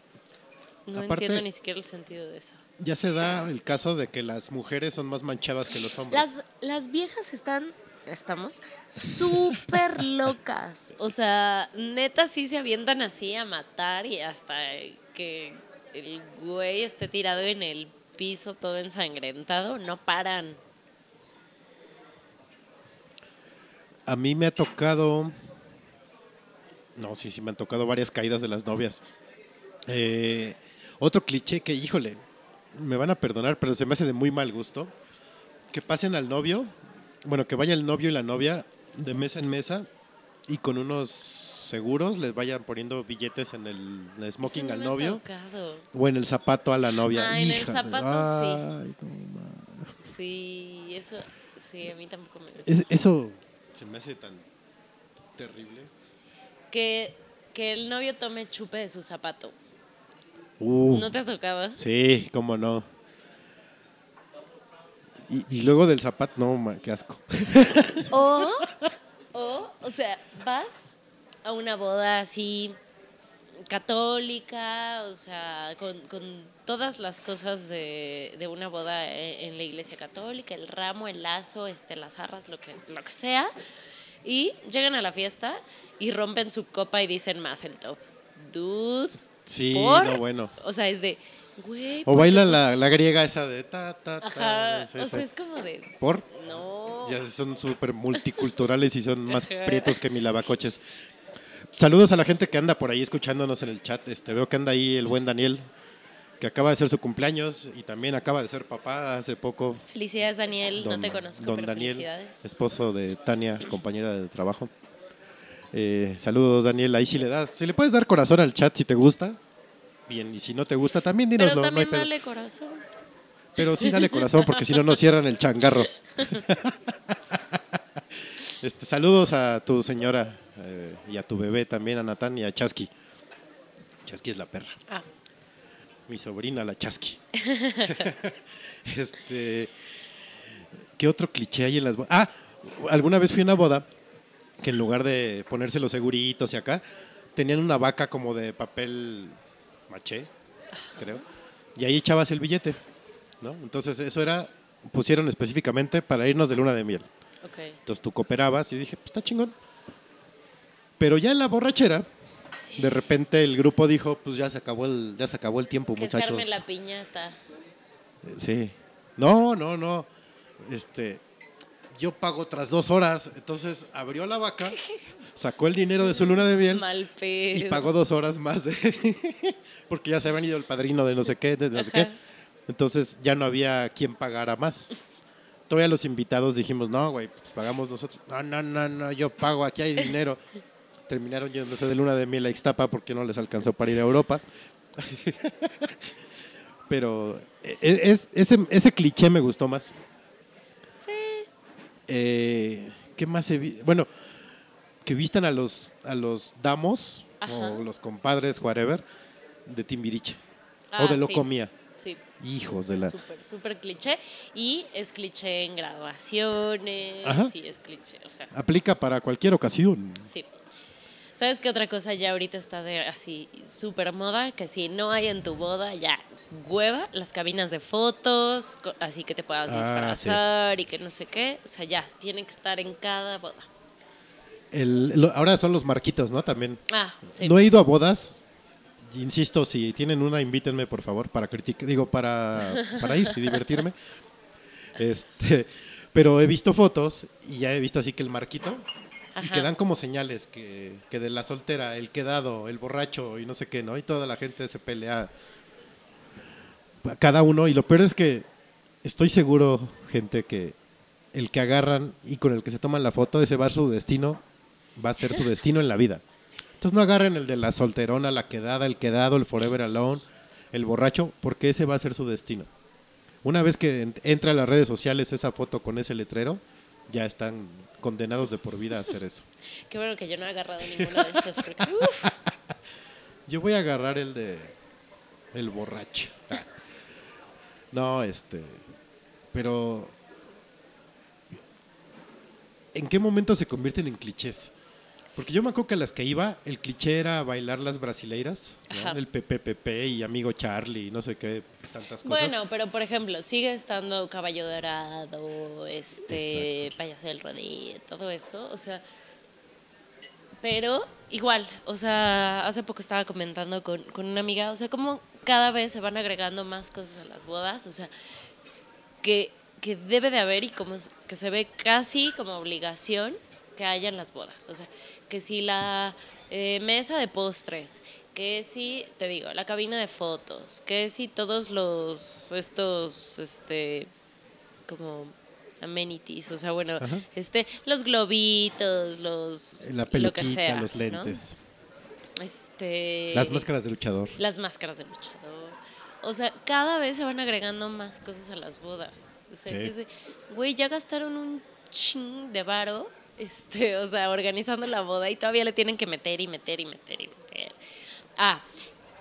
No 0.85 0.99
Aparte- 0.99 1.13
entiendo 1.23 1.41
ni 1.45 1.51
siquiera 1.53 1.79
el 1.79 1.85
sentido 1.85 2.27
de 2.29 2.39
eso. 2.39 2.55
Ya 2.79 2.97
se 2.97 3.13
da 3.13 3.49
el 3.49 3.63
caso 3.63 3.95
de 3.95 4.07
que 4.07 4.21
las 4.21 4.51
mujeres 4.51 4.95
son 4.95 5.05
más 5.05 5.23
manchadas 5.23 5.69
que 5.69 5.79
los 5.79 5.97
hombres. 5.97 6.21
Las, 6.21 6.43
las 6.59 6.91
viejas 6.91 7.33
están, 7.33 7.71
estamos, 8.05 8.61
súper 8.85 10.03
locas. 10.03 10.93
O 10.97 11.09
sea, 11.09 11.69
neta 11.73 12.27
sí 12.27 12.49
se 12.49 12.57
avientan 12.57 13.01
así 13.01 13.33
a 13.33 13.45
matar 13.45 14.07
y 14.07 14.19
hasta 14.19 14.53
que 15.13 15.53
el 15.93 16.21
güey 16.41 16.83
esté 16.83 17.07
tirado 17.07 17.39
en 17.39 17.63
el 17.63 17.87
piso 18.17 18.55
todo 18.55 18.77
ensangrentado, 18.77 19.77
no 19.77 19.95
paran. 19.95 20.57
A 24.05 24.17
mí 24.17 24.35
me 24.35 24.47
ha 24.47 24.51
tocado. 24.51 25.31
No, 26.95 27.15
sí, 27.15 27.31
sí, 27.31 27.41
me 27.41 27.49
han 27.51 27.55
tocado 27.55 27.85
varias 27.87 28.11
caídas 28.11 28.41
de 28.41 28.47
las 28.47 28.65
novias. 28.65 29.01
Eh, 29.87 30.55
otro 30.99 31.23
cliché 31.25 31.61
que, 31.61 31.73
híjole, 31.73 32.17
me 32.79 32.97
van 32.97 33.09
a 33.09 33.15
perdonar, 33.15 33.57
pero 33.59 33.73
se 33.75 33.85
me 33.85 33.93
hace 33.93 34.05
de 34.05 34.13
muy 34.13 34.31
mal 34.31 34.51
gusto. 34.51 34.87
Que 35.71 35.81
pasen 35.81 36.13
al 36.15 36.29
novio, 36.29 36.65
bueno, 37.25 37.47
que 37.47 37.55
vaya 37.55 37.73
el 37.73 37.85
novio 37.85 38.09
y 38.09 38.11
la 38.11 38.21
novia 38.23 38.65
de 38.97 39.13
mesa 39.15 39.39
en 39.39 39.49
mesa 39.49 39.85
y 40.47 40.57
con 40.57 40.77
unos 40.77 41.09
seguros 41.09 42.19
les 42.19 42.35
vayan 42.35 42.63
poniendo 42.63 43.03
billetes 43.03 43.55
en 43.55 43.65
el, 43.65 44.05
el 44.21 44.31
smoking 44.31 44.67
no 44.67 44.73
al 44.73 44.83
novio 44.83 45.13
tocado. 45.15 45.75
o 45.93 46.07
en 46.07 46.17
el 46.17 46.25
zapato 46.27 46.73
a 46.73 46.77
la 46.77 46.91
novia. 46.91 47.31
Ah, 47.31 47.41
en 47.41 47.49
el 47.49 47.65
zapato, 47.65 48.39
sí. 48.39 48.85
Ay, 48.85 48.95
no, 49.01 49.39
ma. 49.39 49.49
Sí, 50.15 50.89
eso, 50.91 51.15
sí, 51.71 51.89
a 51.89 51.95
mí 51.95 52.05
tampoco 52.05 52.39
me 52.41 52.45
gusta. 52.51 52.61
Es- 52.71 52.85
eso 52.89 53.31
se 53.73 53.85
me 53.85 53.97
hace 53.97 54.13
tan 54.13 54.33
terrible. 55.35 55.81
Que, 56.73 57.13
que 57.53 57.71
el 57.73 57.87
novio 57.87 58.15
tome 58.15 58.49
chupe 58.49 58.77
de 58.77 58.89
su 58.89 59.03
zapato. 59.03 59.51
Uh. 60.59 60.97
¿No 60.99 61.11
te 61.11 61.19
ha 61.19 61.23
tocado? 61.23 61.69
Sí, 61.77 62.31
cómo 62.33 62.57
no. 62.57 62.83
Y, 65.29 65.45
y 65.51 65.61
luego 65.61 65.85
del 65.85 65.99
zapato, 65.99 66.33
no, 66.37 66.57
ma, 66.57 66.77
qué 66.81 66.91
asco. 66.91 67.15
O, 68.09 68.49
o, 69.33 69.71
o 69.83 69.89
sea, 69.91 70.17
vas 70.43 70.93
a 71.43 71.51
una 71.51 71.75
boda 71.75 72.21
así 72.21 72.73
católica, 73.69 75.03
o 75.03 75.15
sea, 75.15 75.75
con, 75.77 75.99
con 76.07 76.43
todas 76.65 76.97
las 76.97 77.21
cosas 77.21 77.69
de, 77.69 78.35
de 78.39 78.47
una 78.47 78.67
boda 78.67 79.07
e- 79.07 79.45
en 79.47 79.57
la 79.57 79.63
iglesia 79.63 79.95
católica, 79.95 80.55
el 80.55 80.67
ramo, 80.67 81.07
el 81.07 81.21
lazo, 81.21 81.67
este, 81.67 81.95
las 81.95 82.17
arras, 82.17 82.49
lo 82.49 82.59
que, 82.59 82.73
lo 82.87 83.03
que 83.03 83.11
sea, 83.11 83.47
y 84.25 84.53
llegan 84.71 84.95
a 84.95 85.01
la 85.01 85.11
fiesta 85.11 85.55
y 85.99 86.11
rompen 86.11 86.51
su 86.51 86.65
copa 86.67 87.01
y 87.03 87.07
dicen 87.07 87.39
más 87.39 87.63
el 87.63 87.73
top. 87.75 87.97
Dude, 88.51 89.09
Sí, 89.45 89.73
¿por? 89.73 90.05
no, 90.05 90.17
bueno. 90.17 90.49
O 90.63 90.71
sea, 90.71 90.87
es 90.87 91.01
de, 91.01 91.17
güey. 91.65 92.01
O 92.01 92.05
¿por 92.05 92.13
qué 92.15 92.19
baila 92.19 92.45
la, 92.45 92.75
la 92.75 92.89
griega 92.89 93.23
esa 93.23 93.47
de 93.47 93.63
ta, 93.63 93.93
ta, 93.93 94.21
ta. 94.21 94.27
Ajá, 94.27 94.85
o 95.03 95.07
sea, 95.07 95.21
es 95.21 95.33
como 95.33 95.61
de, 95.61 95.81
¿Por? 95.99 96.21
no. 96.47 97.09
Ya 97.11 97.25
son 97.25 97.57
súper 97.57 97.91
multiculturales 97.93 98.95
y 98.95 99.01
son 99.03 99.19
más 99.25 99.45
Ajá. 99.51 99.65
prietos 99.65 99.99
que 99.99 100.09
mi 100.09 100.21
lavacoches. 100.21 100.79
Saludos 101.75 102.11
a 102.11 102.15
la 102.15 102.23
gente 102.23 102.47
que 102.47 102.57
anda 102.57 102.75
por 102.75 102.91
ahí 102.91 103.01
escuchándonos 103.01 103.61
en 103.63 103.69
el 103.69 103.81
chat. 103.81 104.07
Este, 104.07 104.33
veo 104.33 104.47
que 104.47 104.55
anda 104.55 104.71
ahí 104.71 104.95
el 104.95 105.07
buen 105.07 105.25
Daniel, 105.25 105.59
que 106.39 106.47
acaba 106.47 106.71
de 106.71 106.75
ser 106.75 106.89
su 106.89 106.97
cumpleaños 106.97 107.69
y 107.75 107.83
también 107.83 108.15
acaba 108.15 108.41
de 108.41 108.47
ser 108.49 108.65
papá 108.65 109.17
hace 109.17 109.35
poco. 109.35 109.75
Felicidades, 109.93 110.37
Daniel. 110.37 110.83
no 110.83 110.91
Don- 110.91 111.01
te 111.01 111.11
conozco, 111.11 111.45
don 111.45 111.55
pero 111.55 111.67
Daniel, 111.67 111.93
felicidades. 111.95 112.29
esposo 112.45 112.91
de 112.93 113.15
Tania, 113.15 113.59
compañera 113.69 114.13
de 114.13 114.27
trabajo. 114.27 114.67
Eh, 115.71 116.15
saludos, 116.19 116.65
Daniel. 116.65 116.93
Ahí 116.95 117.05
si 117.05 117.17
le 117.17 117.27
das, 117.29 117.53
si 117.55 117.65
le 117.65 117.73
puedes 117.73 117.93
dar 117.93 118.05
corazón 118.05 118.39
al 118.39 118.53
chat 118.53 118.75
si 118.75 118.83
te 118.85 118.93
gusta. 118.95 119.33
Bien, 120.09 120.33
y 120.35 120.39
si 120.39 120.53
no 120.53 120.65
te 120.65 120.75
gusta, 120.75 120.99
también 121.01 121.29
Pero 121.29 121.45
no 121.45 121.61
hay 121.61 121.61
también 121.67 121.89
pedo. 121.89 121.99
dale 121.99 122.19
corazón. 122.19 122.67
Pero 123.55 123.75
sí, 123.75 123.89
dale 123.89 124.09
corazón, 124.09 124.43
porque 124.45 124.65
si 124.65 124.73
no 124.73 124.83
nos 124.83 124.99
cierran 124.99 125.25
el 125.25 125.37
changarro. 125.37 125.85
Este, 128.61 128.85
saludos 128.85 129.33
a 129.33 129.61
tu 129.65 129.83
señora 129.83 130.37
eh, 130.57 130.95
y 131.11 131.17
a 131.17 131.23
tu 131.23 131.37
bebé 131.37 131.65
también, 131.65 131.97
a 131.97 132.03
Natán 132.03 132.37
y 132.37 132.45
a 132.45 132.51
Chasqui. 132.53 132.87
Chasqui 134.05 134.31
es 134.31 134.37
la 134.37 134.45
perra. 134.45 134.69
Ah, 134.89 135.01
Mi 136.07 136.17
sobrina, 136.17 136.63
la 136.63 136.75
Chasqui. 136.75 137.17
este, 138.97 139.69
¿Qué 140.97 141.07
otro 141.07 141.31
cliché 141.31 141.65
hay 141.65 141.77
en 141.77 141.83
las 141.83 141.95
bodas? 141.95 142.09
Ah, 142.11 142.29
alguna 142.89 143.19
vez 143.19 143.31
fui 143.31 143.41
a 143.41 143.43
una 143.43 143.53
boda 143.55 143.85
que 144.61 144.69
en 144.69 144.77
lugar 144.77 145.03
de 145.03 145.45
ponerse 145.49 145.79
los 145.79 145.91
seguritos 145.91 146.53
y 146.53 146.57
acá, 146.57 146.81
tenían 147.35 147.59
una 147.59 147.77
vaca 147.77 148.07
como 148.07 148.33
de 148.33 148.53
papel 148.53 149.27
maché, 149.89 150.25
creo. 150.99 151.19
Y 151.77 151.85
ahí 151.85 151.97
echabas 151.97 152.31
el 152.31 152.39
billete, 152.39 152.73
¿no? 153.41 153.51
Entonces 153.51 153.99
eso 153.99 154.21
era, 154.21 154.47
pusieron 154.91 155.27
específicamente 155.27 156.01
para 156.01 156.27
irnos 156.27 156.49
de 156.49 156.55
luna 156.55 156.73
de 156.73 156.83
miel. 156.83 157.01
Entonces 157.79 158.01
tú 158.01 158.11
cooperabas 158.11 158.71
y 158.71 158.77
dije, 158.77 158.95
pues 158.95 159.07
está 159.07 159.21
chingón. 159.21 159.53
Pero 160.97 161.17
ya 161.17 161.31
en 161.31 161.39
la 161.39 161.47
borrachera, 161.47 162.03
de 162.77 162.89
repente 162.89 163.43
el 163.43 163.57
grupo 163.57 163.87
dijo, 163.87 164.17
pues 164.23 164.37
ya 164.37 164.49
se 164.49 164.57
acabó 164.57 164.85
el, 164.85 165.15
ya 165.17 165.27
se 165.27 165.35
acabó 165.35 165.59
el 165.59 165.67
tiempo, 165.67 165.95
Que 165.95 166.01
muchachos. 166.01 166.49
la 166.49 166.65
piñata. 166.65 167.31
Sí. 168.37 168.71
No, 169.17 169.55
no, 169.55 169.77
no. 169.77 170.05
Este, 170.71 171.19
yo 171.99 172.11
pago 172.11 172.41
otras 172.41 172.69
dos 172.69 172.89
horas. 172.91 173.31
Entonces 173.35 173.85
abrió 173.93 174.25
la 174.25 174.37
vaca, 174.37 174.71
sacó 175.33 175.67
el 175.67 175.75
dinero 175.75 176.05
de 176.07 176.13
su 176.13 176.25
luna 176.25 176.45
de 176.45 176.55
miel 176.55 176.79
Mal 176.79 177.09
pedo. 177.19 177.65
y 177.65 177.69
pagó 177.69 177.93
dos 177.93 178.11
horas 178.11 178.37
más 178.37 178.63
de 178.63 179.55
porque 179.89 180.11
ya 180.11 180.19
se 180.19 180.29
había 180.29 180.41
ido 180.47 180.57
el 180.57 180.63
padrino 180.63 181.05
de 181.05 181.15
no 181.15 181.23
sé 181.23 181.35
qué, 181.35 181.55
de 181.55 181.69
no 181.69 181.83
sé 181.83 181.91
qué. 181.91 182.07
Entonces 182.67 183.17
ya 183.21 183.35
no 183.35 183.45
había 183.45 183.89
quien 183.89 184.15
pagara 184.15 184.55
más. 184.55 184.89
Todavía 185.67 185.87
los 185.87 186.05
invitados 186.05 186.55
dijimos, 186.55 186.89
no, 186.89 187.11
güey, 187.11 187.27
pues 187.29 187.51
pagamos 187.51 187.89
nosotros. 187.89 188.21
No, 188.27 188.43
no, 188.43 188.61
no, 188.61 188.87
no, 188.87 189.11
yo 189.11 189.29
pago, 189.29 189.65
aquí 189.65 189.81
hay 189.81 189.95
dinero. 189.95 190.37
Terminaron 191.13 191.53
yéndose 191.53 191.85
de 191.85 191.93
luna 191.93 192.15
de 192.15 192.25
miel 192.25 192.43
a 192.47 192.49
Ixtapa 192.49 192.87
porque 192.87 193.13
no 193.13 193.23
les 193.23 193.37
alcanzó 193.37 193.71
para 193.71 193.91
ir 193.91 193.99
a 193.99 194.01
Europa. 194.01 194.39
Pero 196.89 197.39
eh, 197.63 197.77
es- 198.03 198.27
ese, 198.33 198.57
ese 198.71 198.91
cliché 198.91 199.29
me 199.29 199.39
gustó 199.39 199.67
más. 199.67 199.91
Sí. 201.05 201.11
Eh, 202.07 202.89
¿Qué 203.15 203.27
más 203.27 203.49
he 203.51 203.59
vi- 203.59 203.79
Bueno, 203.85 204.07
que 205.05 205.13
vistan 205.13 205.45
a 205.45 205.51
los, 205.51 205.93
a 206.03 206.15
los 206.15 206.55
damos 206.63 207.25
Ajá. 207.39 207.53
o 207.53 207.83
los 207.83 207.99
compadres, 207.99 208.59
whatever, 208.59 209.03
de 209.67 209.83
Timbiriche. 209.83 210.35
Ah, 210.91 211.05
o 211.05 211.07
de 211.09 211.17
lo 211.17 211.27
sí. 211.27 211.33
Sí. 211.97 212.17
Hijos 212.43 212.87
de 212.87 212.97
la... 212.97 213.11
Súper, 213.11 213.43
súper 213.43 213.79
cliché. 213.79 214.17
Y 214.55 214.87
es 214.95 215.13
cliché 215.13 215.65
en 215.65 215.75
graduaciones. 215.75 217.23
Ajá. 217.27 217.49
Sí, 217.51 217.61
es 217.67 217.77
cliché. 217.77 218.17
O 218.25 218.31
sea, 218.31 218.47
Aplica 218.55 218.95
para 218.95 219.21
cualquier 219.21 219.53
ocasión. 219.53 220.11
sí. 220.27 220.43
¿Sabes 221.43 221.59
qué 221.59 221.67
otra 221.69 221.87
cosa 221.87 222.13
ya 222.13 222.31
ahorita 222.31 222.57
está 222.57 222.83
de 222.83 223.01
así 223.01 223.49
súper 223.69 224.13
moda? 224.13 224.53
Que 224.53 224.65
si 224.65 224.87
no 224.87 225.11
hay 225.11 225.27
en 225.27 225.43
tu 225.43 225.55
boda, 225.55 225.93
ya 225.93 226.17
hueva, 226.69 227.09
las 227.11 227.33
cabinas 227.33 227.69
de 227.69 227.81
fotos, 227.81 228.77
así 229.01 229.25
que 229.25 229.35
te 229.35 229.43
puedas 229.43 229.67
Ah, 229.69 229.77
disfrazar 229.77 230.79
y 230.79 230.85
que 230.85 230.99
no 230.99 231.09
sé 231.09 231.25
qué. 231.25 231.59
O 231.65 231.67
sea, 231.67 231.83
ya, 231.83 232.07
tienen 232.21 232.45
que 232.45 232.51
estar 232.51 232.79
en 232.79 232.93
cada 232.93 233.39
boda. 233.39 233.55
El- 234.71 235.19
lo- 235.19 235.33
ahora 235.35 235.57
son 235.57 235.73
los 235.73 235.83
marquitos, 235.83 236.31
¿no? 236.31 236.41
También. 236.43 236.77
Ah, 236.93 237.13
sí. 237.33 237.49
No 237.49 237.59
he 237.59 237.65
ido 237.65 237.77
a 237.77 237.83
bodas. 237.83 238.41
Insisto, 239.13 239.65
si 239.65 239.91
tienen 239.91 240.21
una, 240.21 240.39
invítenme, 240.39 240.87
por 240.87 241.01
favor, 241.01 241.27
para 241.27 241.49
criticar, 241.49 241.85
digo, 241.85 242.05
para, 242.05 242.73
para 243.01 243.17
ir 243.17 243.27
y 243.35 243.41
divertirme. 243.41 243.91
Este, 244.97 245.65
pero 246.13 246.39
he 246.39 246.47
visto 246.47 246.71
fotos 246.73 247.25
y 247.49 247.57
ya 247.57 247.73
he 247.73 247.79
visto 247.81 247.99
así 247.99 248.13
que 248.13 248.23
el 248.23 248.29
marquito 248.29 248.77
y 249.41 249.47
que 249.49 249.61
dan 249.61 249.75
como 249.75 249.95
señales 249.95 250.47
que, 250.47 250.95
que 251.09 251.19
de 251.19 251.29
la 251.29 251.43
soltera, 251.43 251.97
el 251.97 252.09
quedado, 252.09 252.67
el 252.69 252.77
borracho 252.77 253.39
y 253.39 253.45
no 253.45 253.53
sé 253.53 253.67
qué, 253.67 253.81
¿no? 253.83 253.97
Y 253.97 254.01
toda 254.03 254.27
la 254.27 254.35
gente 254.35 254.67
se 254.67 254.79
pelea 254.79 255.29
cada 257.19 257.43
uno 257.43 257.67
y 257.67 257.73
lo 257.73 257.83
peor 257.83 258.01
es 258.01 258.13
que 258.13 258.43
estoy 259.03 259.29
seguro, 259.29 259.87
gente, 260.09 260.43
que 260.43 260.73
el 261.33 261.49
que 261.51 261.59
agarran 261.59 262.13
y 262.23 262.37
con 262.37 262.53
el 262.53 262.63
que 262.63 262.71
se 262.71 262.79
toman 262.79 263.03
la 263.03 263.11
foto, 263.11 263.41
ese 263.41 263.57
va 263.57 263.65
a 263.65 263.69
ser 263.69 263.75
su 263.75 263.89
destino, 263.89 264.39
va 265.03 265.09
a 265.09 265.13
ser 265.13 265.33
su 265.33 265.43
destino 265.43 265.79
en 265.79 265.87
la 265.87 265.97
vida. 265.97 266.21
Entonces 266.75 266.93
no 266.93 267.01
agarren 267.01 267.35
el 267.35 267.47
de 267.47 267.57
la 267.57 267.71
solterona, 267.71 268.29
la 268.31 268.47
quedada, 268.47 268.85
el 268.85 268.97
quedado, 268.97 269.35
el 269.35 269.45
forever 269.45 269.81
alone, 269.81 270.21
el 270.71 270.85
borracho, 270.85 271.31
porque 271.41 271.69
ese 271.69 271.85
va 271.85 271.95
a 271.95 271.99
ser 271.99 272.13
su 272.13 272.27
destino. 272.27 272.65
Una 273.43 273.61
vez 273.63 273.77
que 273.77 274.01
en- 274.03 274.13
entra 274.23 274.51
a 274.51 274.53
las 274.53 274.69
redes 274.69 274.87
sociales 274.87 275.33
esa 275.33 275.51
foto 275.51 275.79
con 275.79 275.97
ese 275.97 276.13
letrero, 276.15 276.57
ya 277.11 277.25
están 277.25 277.67
condenados 278.03 278.49
de 278.49 278.57
por 278.57 278.77
vida 278.77 278.97
a 278.97 278.99
hacer 278.99 279.23
eso. 279.23 279.41
Qué 279.89 279.97
bueno 279.97 280.15
que 280.17 280.27
yo 280.27 280.37
no 280.37 280.45
he 280.45 280.49
agarrado 280.49 280.81
ninguno 280.85 281.23
de 281.23 281.39
esos. 281.39 281.55
Porque, 281.55 281.75
uf, 282.01 282.31
Yo 283.47 283.61
voy 283.61 283.73
a 283.73 283.79
agarrar 283.79 284.17
el 284.17 284.33
de 284.35 284.59
el 285.55 285.69
borracho. 285.69 286.29
No, 287.93 288.23
este, 288.23 288.59
pero 289.53 290.09
¿en 292.95 293.05
qué 293.07 293.19
momento 293.19 293.53
se 293.53 293.67
convierten 293.67 294.07
en 294.07 294.15
clichés? 294.15 294.71
Porque 295.35 295.53
yo 295.53 295.61
me 295.61 295.69
acuerdo 295.69 295.89
que 295.89 295.93
a 295.93 295.97
las 295.97 296.11
que 296.11 296.23
iba, 296.23 296.57
el 296.65 296.79
cliché 296.79 297.19
era 297.19 297.43
bailar 297.43 297.77
las 297.77 297.99
brasileiras, 297.99 298.77
¿no? 299.03 299.11
El 299.11 299.27
PPPP 299.27 299.87
y 300.07 300.23
amigo 300.23 300.53
Charlie, 300.53 301.09
y 301.09 301.11
no 301.11 301.21
sé 301.21 301.35
qué, 301.35 301.61
tantas 301.93 302.23
cosas. 302.23 302.49
Bueno, 302.49 302.67
pero 302.69 302.87
por 302.87 303.01
ejemplo, 303.01 303.41
sigue 303.41 303.73
estando 303.73 304.27
Caballo 304.29 304.67
Dorado, 304.67 305.87
este, 305.87 306.87
Exacto. 306.87 306.97
Payaso 306.97 307.27
del 307.27 307.39
Rodillo, 307.39 307.99
todo 308.09 308.29
eso, 308.29 308.69
o 308.71 308.77
sea, 308.77 309.01
pero 310.61 311.05
igual, 311.29 311.67
o 311.85 311.95
sea, 311.95 312.65
hace 312.65 312.83
poco 312.83 313.01
estaba 313.01 313.25
comentando 313.25 313.83
con, 313.83 314.01
con 314.03 314.25
una 314.25 314.39
amiga, 314.39 314.71
o 314.71 314.75
sea, 314.75 314.89
como 314.89 315.19
cada 315.43 315.71
vez 315.71 315.91
se 315.91 315.99
van 315.99 316.17
agregando 316.17 316.63
más 316.63 316.91
cosas 316.91 317.19
a 317.19 317.25
las 317.25 317.45
bodas, 317.45 317.85
o 317.85 317.91
sea, 317.91 318.09
que, 319.21 319.51
que 319.81 319.95
debe 319.95 320.31
de 320.31 320.39
haber 320.39 320.63
y 320.63 320.69
como 320.69 320.95
que 321.27 321.35
se 321.35 321.49
ve 321.49 321.65
casi 321.65 322.31
como 322.33 322.57
obligación 322.57 323.35
que 323.77 323.85
haya 323.85 324.09
en 324.09 324.17
las 324.17 324.33
bodas. 324.33 324.67
O 324.69 324.75
sea, 324.75 324.87
que 325.29 325.39
si 325.39 325.61
la 325.61 326.15
eh, 326.49 326.79
mesa 326.81 327.17
de 327.17 327.27
postres, 327.27 327.99
que 328.33 328.63
si, 328.63 329.05
te 329.17 329.27
digo, 329.27 329.53
la 329.53 329.65
cabina 329.65 329.99
de 329.99 330.07
fotos, 330.07 330.81
que 330.85 331.09
si 331.09 331.27
todos 331.27 331.69
los, 331.69 332.51
estos, 332.51 333.37
este, 333.39 334.07
como 334.87 335.25
amenities, 335.81 336.51
o 336.51 336.57
sea, 336.57 336.71
bueno, 336.71 336.95
Ajá. 336.95 337.19
este, 337.35 337.67
los 337.85 338.03
globitos, 338.03 339.19
los, 339.19 339.81
La 339.91 340.03
lo 340.03 340.05
que 340.05 340.11
peluquita, 340.11 340.43
sea, 340.45 340.81
los 340.81 340.95
¿no? 340.95 340.99
lentes, 340.99 341.55
Este, 342.41 343.31
las 343.35 343.49
máscaras 343.51 343.83
de 343.83 343.91
luchador. 343.91 344.29
las 344.37 344.57
máscaras 344.57 344.97
de 344.97 345.05
luchador. 345.05 345.71
O 346.23 346.33
sea, 346.33 346.53
cada 346.65 346.97
vez 346.99 347.17
se 347.17 347.23
van 347.25 347.39
agregando 347.39 347.89
más 347.89 348.19
cosas 348.21 348.49
a 348.49 348.55
las 348.55 348.81
bodas. 348.81 349.39
O 349.51 349.55
sea, 349.55 349.71
Sí. 349.71 349.77
que 349.93 350.07
güey, 350.55 350.73
ya 350.73 350.87
gastaron 350.87 351.35
un 351.35 351.61
ching 351.89 352.51
de 352.53 352.63
varo, 352.63 353.09
este, 353.37 353.97
o 353.97 354.07
sea, 354.07 354.29
organizando 354.31 354.87
la 354.87 355.01
boda 355.01 355.29
y 355.29 355.35
todavía 355.35 355.65
le 355.65 355.73
tienen 355.73 355.97
que 355.97 356.07
meter 356.07 356.39
y 356.41 356.47
meter 356.47 356.79
y 356.79 356.85
meter 356.85 357.21
y 357.21 357.27
meter. 357.27 357.71
Ah, 358.37 358.61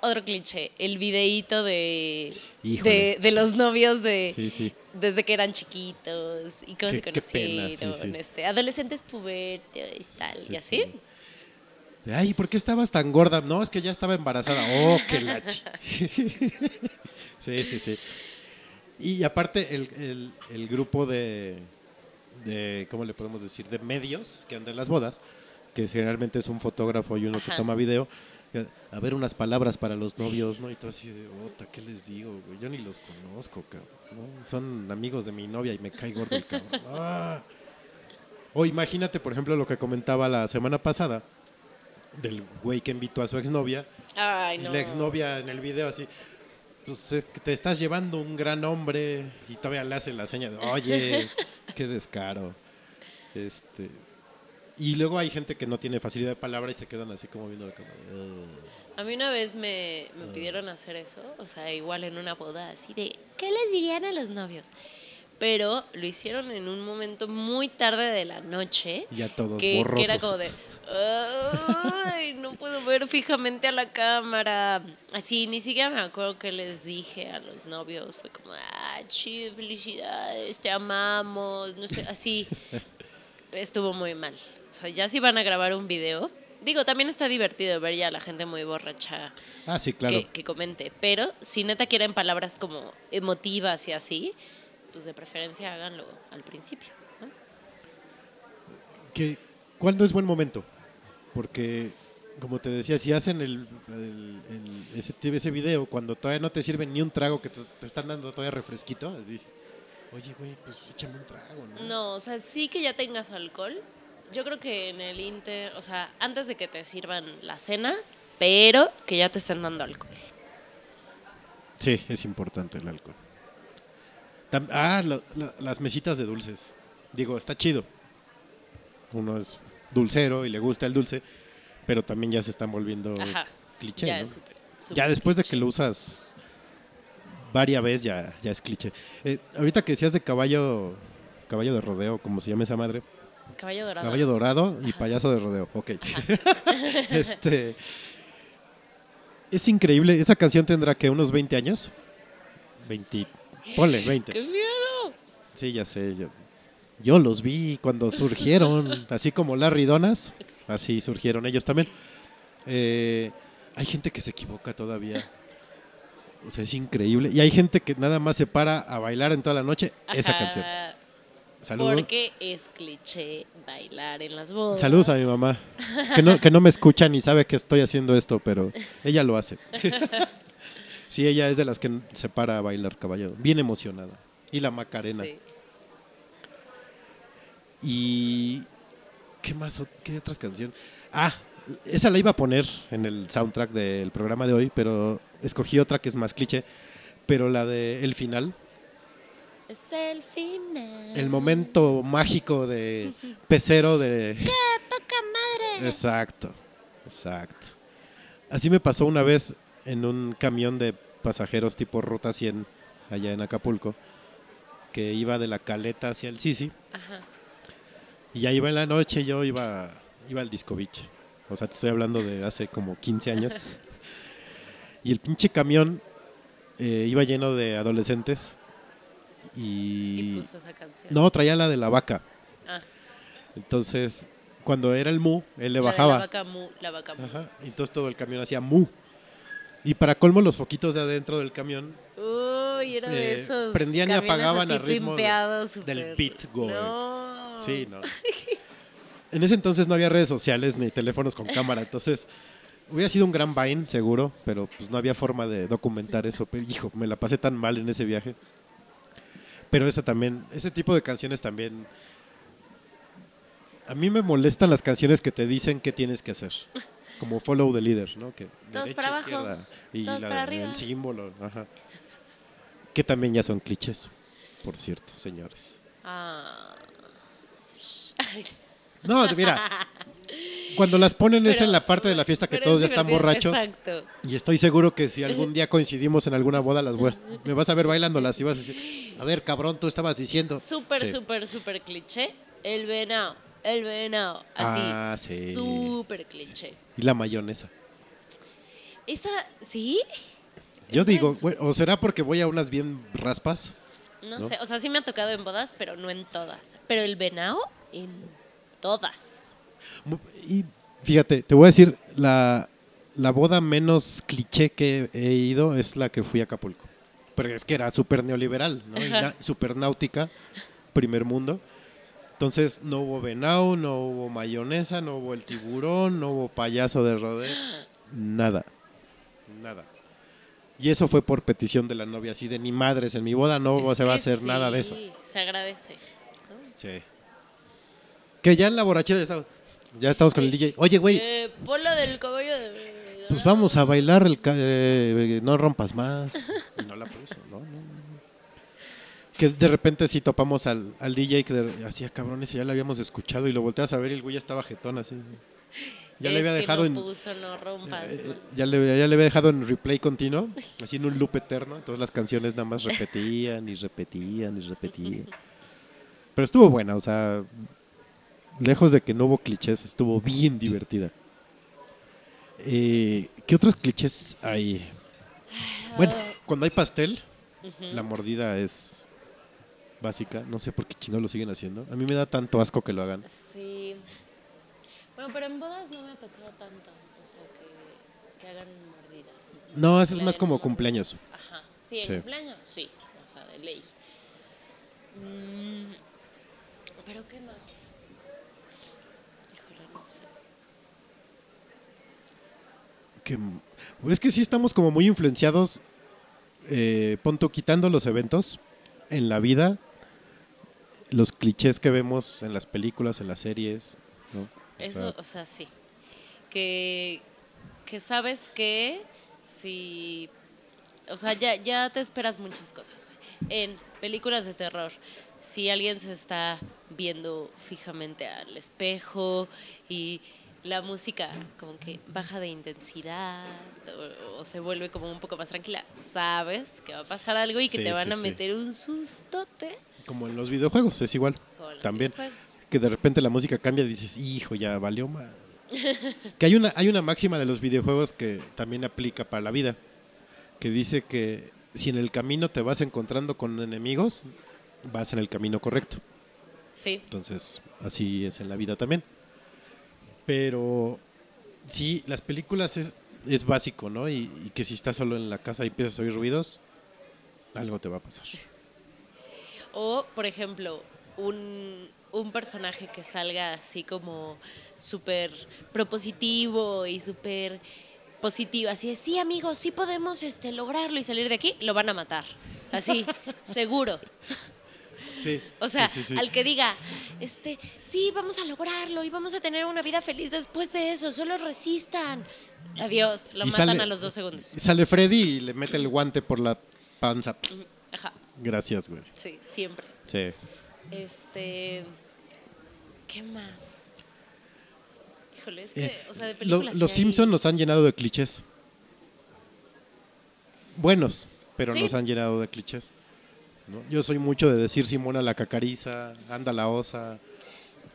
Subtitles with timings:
[0.01, 4.73] otro cliché, el videíto de, de, de los novios de Sí, sí.
[4.95, 10.19] desde que eran chiquitos y cómo Qué- se pena, conocieron, sí, este, adolescentes pubertos y
[10.19, 10.83] tal, y así.
[10.85, 12.11] sí.
[12.11, 13.41] Ay, ¿por qué estabas tan gorda?
[13.41, 14.61] No, es que ya estaba embarazada.
[14.83, 15.63] Oh, qué lachi.
[17.39, 17.97] sí, sí, sí.
[18.99, 21.59] Y aparte, el, el- el grupo de,
[22.45, 23.67] de, ¿cómo le podemos decir?
[23.69, 25.21] De medios que andan en las bodas,
[25.75, 28.09] que generalmente es un fotógrafo y uno que toma video.
[28.91, 30.71] A ver, unas palabras para los novios, ¿no?
[30.71, 32.39] Y todo así de, "Ota, ¿qué les digo?
[32.47, 32.59] güey?
[32.59, 33.89] Yo ni los conozco, cabrón.
[34.41, 34.47] ¿no?
[34.47, 36.69] Son amigos de mi novia y me cae gordo el cabrón.
[36.89, 37.43] Ah.
[38.55, 41.23] O imagínate, por ejemplo, lo que comentaba la semana pasada
[42.21, 44.73] del güey que invitó a su exnovia Ay, y no.
[44.73, 46.07] la exnovia en el video así,
[46.85, 50.51] pues es que te estás llevando un gran hombre y todavía le hace la seña
[50.51, 51.31] de, oye,
[51.75, 52.55] qué descaro.
[53.35, 53.89] Este,
[54.79, 57.49] y luego hay gente que no tiene facilidad de palabra y se quedan así como
[57.49, 58.49] viendo como, "Ugh".
[58.97, 62.71] A mí una vez me, me pidieron hacer eso, o sea, igual en una boda
[62.71, 64.71] así de, ¿qué les dirían a los novios?
[65.39, 69.71] Pero lo hicieron en un momento muy tarde de la noche, Y ya todos que,
[69.71, 70.05] que borrosos.
[70.09, 70.51] era como de,
[70.89, 74.83] ay, no puedo ver fijamente a la cámara.
[75.13, 79.51] Así, ni siquiera me acuerdo que les dije a los novios, fue como, ah, sí,
[79.57, 82.47] felicidades, te amamos, no sé, así.
[83.53, 84.35] Estuvo muy mal.
[84.73, 86.31] O sea, ya si van a grabar un video,
[86.63, 89.33] digo, también está divertido ver ya a la gente muy borracha
[89.67, 90.17] Ah, sí, claro.
[90.19, 90.91] que, que comente.
[91.01, 94.33] Pero si neta quieren palabras como emotivas y así,
[94.93, 96.89] pues de preferencia háganlo al principio.
[97.21, 97.29] ¿no?
[99.15, 99.37] que
[99.79, 100.65] ¿Cuándo es buen momento?
[101.35, 101.91] Porque,
[102.41, 106.63] como te decía, si hacen el, el- el- ese, ese video cuando todavía no te
[106.63, 109.51] sirven ni un trago, que te, te están dando todavía refresquito, dices,
[110.13, 111.83] oye, güey, pues échame un trago, ¿no?
[111.83, 113.81] No, o sea, sí que ya tengas alcohol.
[114.33, 117.95] Yo creo que en el Inter, o sea, antes de que te sirvan la cena,
[118.39, 120.11] pero que ya te estén dando alcohol.
[121.79, 123.15] Sí, es importante el alcohol.
[124.51, 126.75] Tam- ah, lo- lo- las mesitas de dulces.
[127.13, 127.85] Digo, está chido.
[129.13, 129.59] Uno es
[129.91, 131.23] dulcero y le gusta el dulce,
[131.87, 133.47] pero también ya se están volviendo Ajá.
[133.81, 134.23] cliché, ya ¿no?
[134.25, 134.57] es súper.
[134.79, 135.51] súper Ya después de cliché.
[135.57, 136.35] que lo usas
[137.53, 138.93] varias veces ya, ya es cliché.
[139.25, 140.95] Eh, ahorita que decías de caballo,
[141.49, 143.03] caballo de rodeo, como se llama esa madre,
[143.57, 144.05] Caballo dorado.
[144.05, 145.91] caballo dorado y payaso de rodeo, ok.
[147.11, 147.77] este,
[149.51, 151.91] es increíble, esa canción tendrá que unos 20 años.
[152.89, 153.27] 20,
[153.77, 154.33] ponle 20.
[154.33, 155.15] ¡Qué miedo!
[155.55, 156.17] Sí, ya sé.
[156.17, 156.29] Yo,
[157.03, 160.33] yo los vi cuando surgieron, así como Larry Donas,
[160.67, 161.89] así surgieron ellos también.
[162.67, 163.31] Eh,
[163.75, 165.25] hay gente que se equivoca todavía.
[166.47, 167.31] O sea, es increíble.
[167.33, 170.37] Y hay gente que nada más se para a bailar en toda la noche esa
[170.37, 170.65] canción.
[171.63, 171.95] Saludos.
[171.95, 174.81] Porque es cliché bailar en las bodas.
[174.81, 175.59] Saludos a mi mamá,
[176.15, 178.73] que no, que no me escucha ni sabe que estoy haciendo esto, pero
[179.05, 179.59] ella lo hace.
[181.09, 184.19] sí, ella es de las que se para a bailar caballo, bien emocionada.
[184.51, 185.23] Y la Macarena.
[185.23, 185.39] Sí.
[187.83, 188.63] Y.
[189.41, 189.83] ¿Qué más?
[190.03, 190.77] ¿Qué otras canciones?
[191.13, 191.33] Ah,
[191.85, 196.01] esa la iba a poner en el soundtrack del programa de hoy, pero escogí otra
[196.01, 196.65] que es más cliché.
[197.27, 198.53] Pero la de El final,
[199.73, 201.17] Es el final.
[201.17, 203.15] el momento mágico de
[203.49, 204.37] pecero de.
[204.39, 204.51] ¡Qué
[204.91, 205.89] poca madre!
[205.89, 206.53] Exacto,
[207.07, 207.69] exacto.
[208.51, 209.55] Así me pasó una vez
[209.87, 212.67] en un camión de pasajeros tipo Ruta 100
[213.09, 213.95] allá en Acapulco,
[214.93, 216.71] que iba de la caleta hacia el Sisi.
[216.93, 217.21] Ajá.
[218.35, 219.91] Y ya iba en la noche, yo iba,
[220.29, 221.09] iba al Disco Beach.
[221.49, 223.55] O sea, te estoy hablando de hace como 15 años.
[225.03, 226.03] y el pinche camión
[226.79, 228.53] eh, iba lleno de adolescentes.
[229.57, 230.37] Y Y.
[230.37, 231.09] puso esa canción.
[231.11, 232.23] No, traía la de la vaca.
[232.69, 232.81] Ah,
[233.57, 234.27] Entonces,
[234.65, 236.13] cuando era el mu, él le la de bajaba.
[236.15, 237.25] La vaca mu, la vaca mu.
[237.25, 238.87] Ajá, entonces todo el camión hacía mu.
[239.85, 243.73] Y para colmo, los foquitos de adentro del camión Uy, era de Eh, esos.
[243.73, 245.25] prendían y apagaban al ritmo de-
[245.85, 246.15] del
[246.53, 246.75] goer.
[246.75, 247.59] No.
[247.59, 248.01] Sí, no.
[249.33, 252.29] En ese entonces no había redes sociales ni teléfonos con cámara, entonces
[252.91, 256.45] hubiera sido un gran Vine, seguro, pero pues no había forma de documentar eso.
[256.45, 258.35] Pero, hijo, me la pasé tan mal en ese viaje.
[259.73, 261.87] Pero esa también, ese tipo de canciones también.
[263.89, 266.53] A mí me molestan las canciones que te dicen qué tienes que hacer.
[267.19, 268.35] Como Follow the Leader, ¿no?
[268.35, 270.65] Que Todos derecha, para abajo, izquierda, y todos la- para arriba.
[270.67, 271.67] el símbolo, ajá.
[272.93, 274.11] Que también ya son clichés,
[274.63, 275.81] por cierto, señores.
[276.05, 276.75] Ah.
[279.03, 279.61] No, mira,
[280.77, 283.07] cuando las ponen es en la parte de la fiesta que todos ya es están
[283.09, 283.53] borrachos.
[283.55, 284.05] Exacto.
[284.27, 287.53] Y estoy seguro que si algún día coincidimos en alguna boda, las voy a- me
[287.55, 290.59] vas a ver bailándolas y vas a decir, a ver, cabrón, tú estabas diciendo.
[290.61, 291.13] Súper, Sí.
[291.13, 292.35] súper, súper cliché.
[292.63, 293.37] El venado.
[293.65, 294.45] El venado.
[294.55, 294.81] Así.
[294.83, 295.55] Ah, sí.
[295.55, 296.75] Súper cliché.
[296.97, 297.69] Y la mayonesa.
[299.07, 299.31] Esa,
[299.69, 300.01] ¿sí?
[300.91, 303.73] Yo digo, bueno, o será porque voy a unas bien raspas.
[304.23, 304.49] No, ¿No?
[304.49, 304.59] sé.
[304.61, 306.79] O sea, sí me ha tocado en bodas, pero no en todas.
[306.87, 307.59] Pero el venado,
[307.93, 308.11] en
[308.83, 309.45] todas.
[310.47, 310.67] Y
[311.05, 312.69] fíjate, te voy a decir, la,
[313.17, 316.87] la boda menos cliché que he ido es la que fui a Acapulco.
[317.35, 319.33] Pero es que era súper neoliberal, ¿no?
[319.39, 320.29] Súper náutica,
[320.93, 321.61] primer mundo.
[322.33, 327.17] Entonces no hubo venado, no hubo mayonesa, no hubo el tiburón, no hubo payaso de
[327.17, 327.55] rodeo,
[328.13, 328.65] nada,
[329.63, 329.85] nada.
[330.79, 333.61] Y eso fue por petición de la novia, así de ni madres, en mi boda
[333.61, 334.97] no Es se va a hacer nada de eso.
[335.25, 335.95] Se agradece.
[336.75, 337.01] Sí.
[338.43, 339.45] Que ya en la borrachera ya estamos,
[340.01, 340.75] ya estamos con el DJ.
[340.77, 343.27] Oye, güey, Eh, ponla del caballo de.
[343.29, 346.35] pues vamos a bailar el ca- eh, no rompas más.
[346.79, 347.61] Y no la puso, ¿no?
[347.61, 348.03] no, no.
[349.39, 352.73] Que de repente sí topamos al, al DJ que de- hacía cabrón ese ya lo
[352.73, 355.15] habíamos escuchado y lo volteas a ver y el güey ya estaba jetón así.
[356.19, 358.05] Ya le había que dejado no en puso, no rompas.
[358.09, 358.35] eh, ¿no?
[358.57, 360.49] ya le, ya le había dejado en replay continuo,
[360.83, 365.27] así en un loop eterno, entonces las canciones nada más repetían y repetían y repetían.
[366.35, 367.43] Pero estuvo buena, o sea,
[368.61, 371.11] lejos de que no hubo clichés, estuvo bien divertida.
[372.59, 374.89] Eh, ¿Qué otros clichés hay?
[375.97, 376.15] Bueno,
[376.47, 377.21] cuando hay pastel,
[377.81, 379.05] la mordida es
[380.01, 380.41] básica.
[380.43, 381.87] No sé por qué chingados lo siguen haciendo.
[381.91, 383.25] A mí me da tanto asco que lo hagan.
[383.29, 383.97] Sí.
[385.17, 386.91] Bueno, pero en bodas no me ha tocado tanto.
[386.91, 389.33] O sea, que, que hagan mordida.
[389.77, 391.17] No, eso es más como cumpleaños.
[391.33, 391.63] Ajá.
[391.83, 392.13] Sí, en Sí.
[392.15, 392.89] cumpleaños, sí.
[393.29, 393.83] O sea, de ley.
[395.17, 395.93] Mm,
[397.05, 397.57] pero ¿qué más?
[399.55, 400.23] Híjole, no sé.
[403.25, 403.39] Que,
[404.09, 405.83] es que sí estamos como muy influenciados,
[406.69, 408.59] eh, punto, quitando los eventos
[409.11, 409.79] en la vida,
[411.11, 413.97] los clichés que vemos en las películas, en las series.
[414.33, 414.43] ¿no?
[414.43, 415.69] O Eso, sea, o sea, sí.
[416.51, 417.21] Que,
[417.87, 419.03] que sabes que
[419.59, 420.29] si...
[421.09, 423.13] O sea, ya, ya te esperas muchas cosas.
[423.49, 424.93] En películas de terror,
[425.41, 426.59] si alguien se está
[426.91, 429.49] viendo fijamente al espejo
[429.89, 430.21] y
[430.65, 433.45] la música como que baja de intensidad
[434.37, 437.59] o, o se vuelve como un poco más tranquila, sabes que va a pasar algo
[437.61, 438.23] y que Sí, te van sí, a sí.
[438.23, 441.35] meter un sustote Como en los videojuegos, es igual.
[441.81, 442.13] También.
[442.71, 445.33] Que de repente la música cambia y dices, hijo, ya valió mal.
[446.39, 449.77] que hay una, hay una máxima de los videojuegos que también aplica para la vida.
[450.61, 454.23] Que dice que si en el camino te vas encontrando con enemigos,
[454.93, 455.99] vas en el camino correcto.
[456.75, 459.03] Sí, Entonces, así es en la vida también.
[460.27, 460.99] Pero
[461.67, 464.09] sí, las películas es, es básico, ¿no?
[464.09, 466.61] Y, y que si estás solo en la casa y empiezas a oír ruidos,
[467.55, 468.27] algo te va a pasar.
[469.73, 470.83] O, por ejemplo,
[471.17, 474.39] un, un personaje que salga así como
[474.79, 475.33] súper
[475.73, 477.61] propositivo y súper
[478.21, 481.89] positivo, así de, sí amigos, sí podemos este, lograrlo y salir de aquí, lo van
[481.89, 482.25] a matar.
[482.71, 483.05] Así,
[483.53, 483.99] seguro.
[485.23, 485.41] Sí.
[485.61, 486.19] O sea, sí, sí, sí.
[486.19, 486.75] al que diga,
[487.21, 491.13] este, sí, vamos a lograrlo y vamos a tener una vida feliz después de eso,
[491.13, 492.25] solo resistan.
[492.81, 494.45] Adiós, lo Y matan sale- a los dos segundos.
[494.47, 496.59] Sale Freddy y le mete el guante por la
[497.01, 497.37] panza.
[497.93, 499.03] Ajá, Gracias, güey.
[499.15, 499.87] sí, siempre.
[500.07, 500.31] Sí.
[500.91, 501.85] Este.
[503.07, 503.51] ¿Qué más?
[505.39, 506.77] Híjole, es Eh, que, o sea, de lo- películas.
[506.77, 508.43] los Simpsons nos han llenado de clichés.
[510.77, 512.93] Buenos, pero nos han llenado de clichés.
[513.69, 513.83] ¿No?
[513.91, 517.19] Yo soy mucho de decir Simona la cacariza, anda la osa.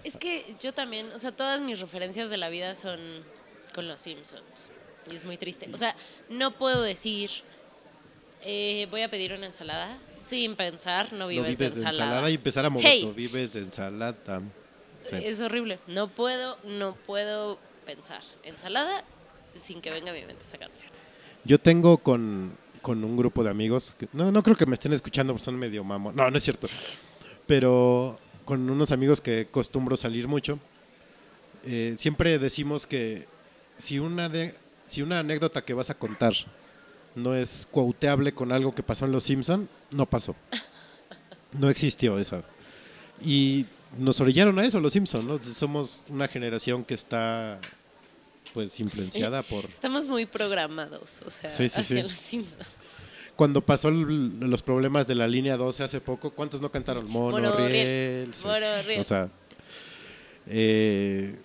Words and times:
Es 0.03 0.15
que 0.15 0.56
yo 0.62 0.73
también, 0.73 1.12
o 1.13 1.19
sea, 1.19 1.32
todas 1.32 1.60
mis 1.62 1.80
referencias 1.80 2.30
de 2.30 2.38
la 2.38 2.49
vida 2.49 2.75
son 2.75 2.99
con 3.75 3.88
los 3.88 3.99
Simpsons. 3.99 4.69
Y 5.12 5.15
es 5.15 5.23
muy 5.25 5.38
triste. 5.38 5.69
O 5.73 5.77
sea, 5.77 5.95
no 6.30 6.51
puedo 6.51 6.82
decir. 6.82 7.30
eh, 8.43 8.88
voy 8.91 9.01
a 9.01 9.10
pedir 9.10 9.34
una 9.34 9.47
ensalada 9.47 9.97
sin 10.13 10.56
pensar, 10.56 11.12
no 11.13 11.19
No 11.19 11.27
vives, 11.27 11.45
vives 11.45 11.60
de 11.60 11.65
de 11.65 11.71
ensalada. 11.75 12.03
ensalada 12.06 12.30
y 12.30 12.36
empezar 12.36 12.65
a 12.65 12.69
mover. 12.69 12.88
Hey. 12.88 13.06
No 13.06 13.13
vives 13.13 13.53
de 13.53 13.60
ensalada. 13.62 14.41
Sí. 15.06 15.15
Es 15.23 15.39
horrible. 15.41 15.80
No 15.88 16.08
puedo, 16.10 16.58
no 16.65 16.95
puedo 16.95 17.58
pensar 17.86 18.21
ensalada 18.43 19.03
sin 19.56 19.82
que 19.82 19.89
venga 19.91 20.12
a 20.12 20.13
mi 20.13 20.23
mente 20.25 20.43
esa 20.43 20.58
canción. 20.58 20.91
Yo 21.45 21.58
tengo 21.60 21.97
con, 21.97 22.58
con 22.82 23.04
un 23.04 23.18
grupo 23.18 23.44
de 23.44 23.50
amigos, 23.50 23.96
no, 24.13 24.32
no 24.32 24.44
creo 24.44 24.56
que 24.56 24.66
me 24.66 24.74
estén 24.74 24.94
escuchando 24.94 25.38
son 25.38 25.58
medio 25.58 25.84
mamo. 25.84 26.12
No, 26.12 26.30
no 26.30 26.38
es 26.38 26.44
cierto. 26.44 26.68
Pero 27.46 28.20
con 28.46 28.70
unos 28.70 28.92
amigos 28.92 29.22
que 29.22 29.48
costumbro 29.50 29.98
salir 29.98 30.28
mucho, 30.28 30.60
eh, 31.66 31.96
siempre 31.98 32.40
decimos 32.40 32.86
que 32.86 33.26
si 33.78 34.00
una, 34.00 34.30
de, 34.30 34.56
si 34.86 35.02
una 35.02 35.20
anécdota 35.20 35.63
que 35.63 35.74
vas 35.74 35.90
a 35.90 35.96
contar 35.96 36.34
no 37.16 37.36
es 37.36 37.68
cuauteable 37.70 38.34
con 38.34 38.52
algo 38.52 38.74
que 38.74 38.84
pasó 38.84 39.06
en 39.06 39.12
Los 39.12 39.24
Simpson, 39.24 39.68
no 39.92 40.06
pasó. 40.06 40.36
No 41.60 41.70
existió 41.70 42.20
eso. 42.20 42.44
Y 43.24 43.66
nos 43.98 44.20
orillaron 44.20 44.60
a 44.60 44.66
eso 44.66 44.80
los 44.80 44.94
Simpson, 44.94 45.26
¿no? 45.26 45.38
Somos 45.38 46.04
una 46.10 46.28
generación 46.28 46.84
que 46.84 46.94
está 46.94 47.60
pues 48.54 48.80
influenciada 48.80 49.44
por 49.44 49.66
Estamos 49.66 50.08
muy 50.08 50.26
programados, 50.26 51.22
o 51.26 51.30
sea, 51.30 51.52
Sí, 51.52 51.70
sí, 51.70 51.80
hacia 51.82 51.98
sí. 51.98 52.04
los 52.04 52.12
Simpsons. 52.14 52.66
Cuando 53.36 53.62
pasó 53.62 53.90
el- 53.90 54.40
los 54.40 54.64
problemas 54.64 55.08
de 55.08 55.14
la 55.16 55.28
línea 55.28 55.58
12 55.58 55.84
hace 55.84 56.02
poco, 56.02 56.32
¿cuántos 56.32 56.60
no 56.62 56.72
cantaron? 56.72 57.10
Monorriel. 57.10 57.52
Monorriel, 57.52 58.30
sí. 58.34 58.46
Monorriel. 58.48 59.00
O 59.00 59.04
sea, 59.04 59.30
eh, 60.48 61.36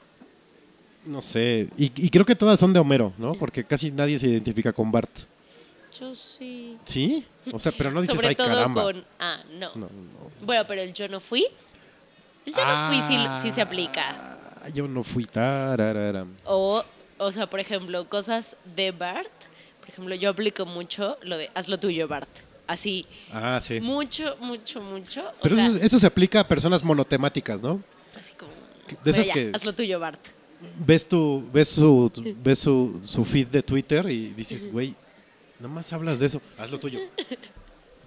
no 1.04 1.20
sé. 1.20 1.68
Y, 1.76 1.92
y 1.96 2.08
creo 2.10 2.24
que 2.24 2.34
todas 2.36 2.58
son 2.58 2.72
de 2.72 2.80
Homero, 2.80 3.12
¿no? 3.18 3.34
Porque 3.34 3.64
casi 3.64 3.90
nadie 3.90 4.18
se 4.18 4.28
identifica 4.28 4.72
con 4.72 4.90
Bart. 4.90 5.10
Yo 6.00 6.14
sí. 6.14 6.78
¿Sí? 6.84 7.24
O 7.52 7.60
sea, 7.60 7.72
pero 7.72 7.90
no 7.90 8.00
dices, 8.00 8.14
Sobre 8.16 8.28
ay, 8.28 8.34
todo 8.36 8.48
caramba. 8.48 8.82
con. 8.84 9.04
Ah, 9.18 9.42
no. 9.52 9.70
No, 9.74 9.86
no. 9.86 10.30
Bueno, 10.40 10.64
pero 10.66 10.80
el 10.80 10.92
yo 10.94 11.08
no 11.08 11.20
fui. 11.20 11.46
El 12.46 12.54
yo 12.54 12.64
no 12.64 12.88
fui 12.88 13.00
sí, 13.02 13.18
sí 13.42 13.50
se 13.50 13.60
aplica. 13.60 14.31
Ah, 14.62 14.68
Yo 14.68 14.86
no 14.88 15.02
fui. 15.02 15.24
tararara. 15.24 16.26
O, 16.44 16.84
o 17.18 17.32
sea, 17.32 17.48
por 17.48 17.60
ejemplo, 17.60 18.08
cosas 18.08 18.56
de 18.76 18.90
Bart. 18.92 19.28
Por 19.80 19.88
ejemplo, 19.88 20.14
yo 20.14 20.30
aplico 20.30 20.64
mucho 20.66 21.18
lo 21.22 21.36
de 21.36 21.50
haz 21.54 21.68
lo 21.68 21.78
tuyo, 21.78 22.06
Bart. 22.08 22.28
Así. 22.66 23.04
Ah, 23.32 23.60
sí. 23.60 23.80
Mucho, 23.80 24.36
mucho, 24.40 24.80
mucho. 24.80 25.22
O 25.28 25.42
Pero 25.42 25.56
sea, 25.56 25.66
eso, 25.66 25.78
eso 25.78 25.98
se 25.98 26.06
aplica 26.06 26.40
a 26.40 26.48
personas 26.48 26.82
monotemáticas, 26.84 27.60
¿no? 27.60 27.82
así 28.18 28.34
como. 28.34 28.52
De 28.52 28.96
"Bueno, 28.96 29.10
esas 29.10 29.26
ya, 29.26 29.32
que 29.34 29.50
Haz 29.54 29.64
lo 29.64 29.72
tuyo, 29.72 29.98
Bart. 29.98 30.20
ves 30.78 31.08
tu 31.08 31.48
ves 31.52 31.68
su 31.68 32.10
ves 32.44 32.58
su, 32.60 33.00
su 33.02 33.24
feed 33.24 33.48
de 33.48 33.62
Twitter 33.62 34.06
y 34.08 34.28
dices, 34.34 34.70
güey, 34.70 34.94
nomás 35.58 35.92
hablas 35.92 36.20
de 36.20 36.26
eso, 36.26 36.40
haz 36.58 36.70
lo 36.70 36.78
tuyo. 36.78 37.00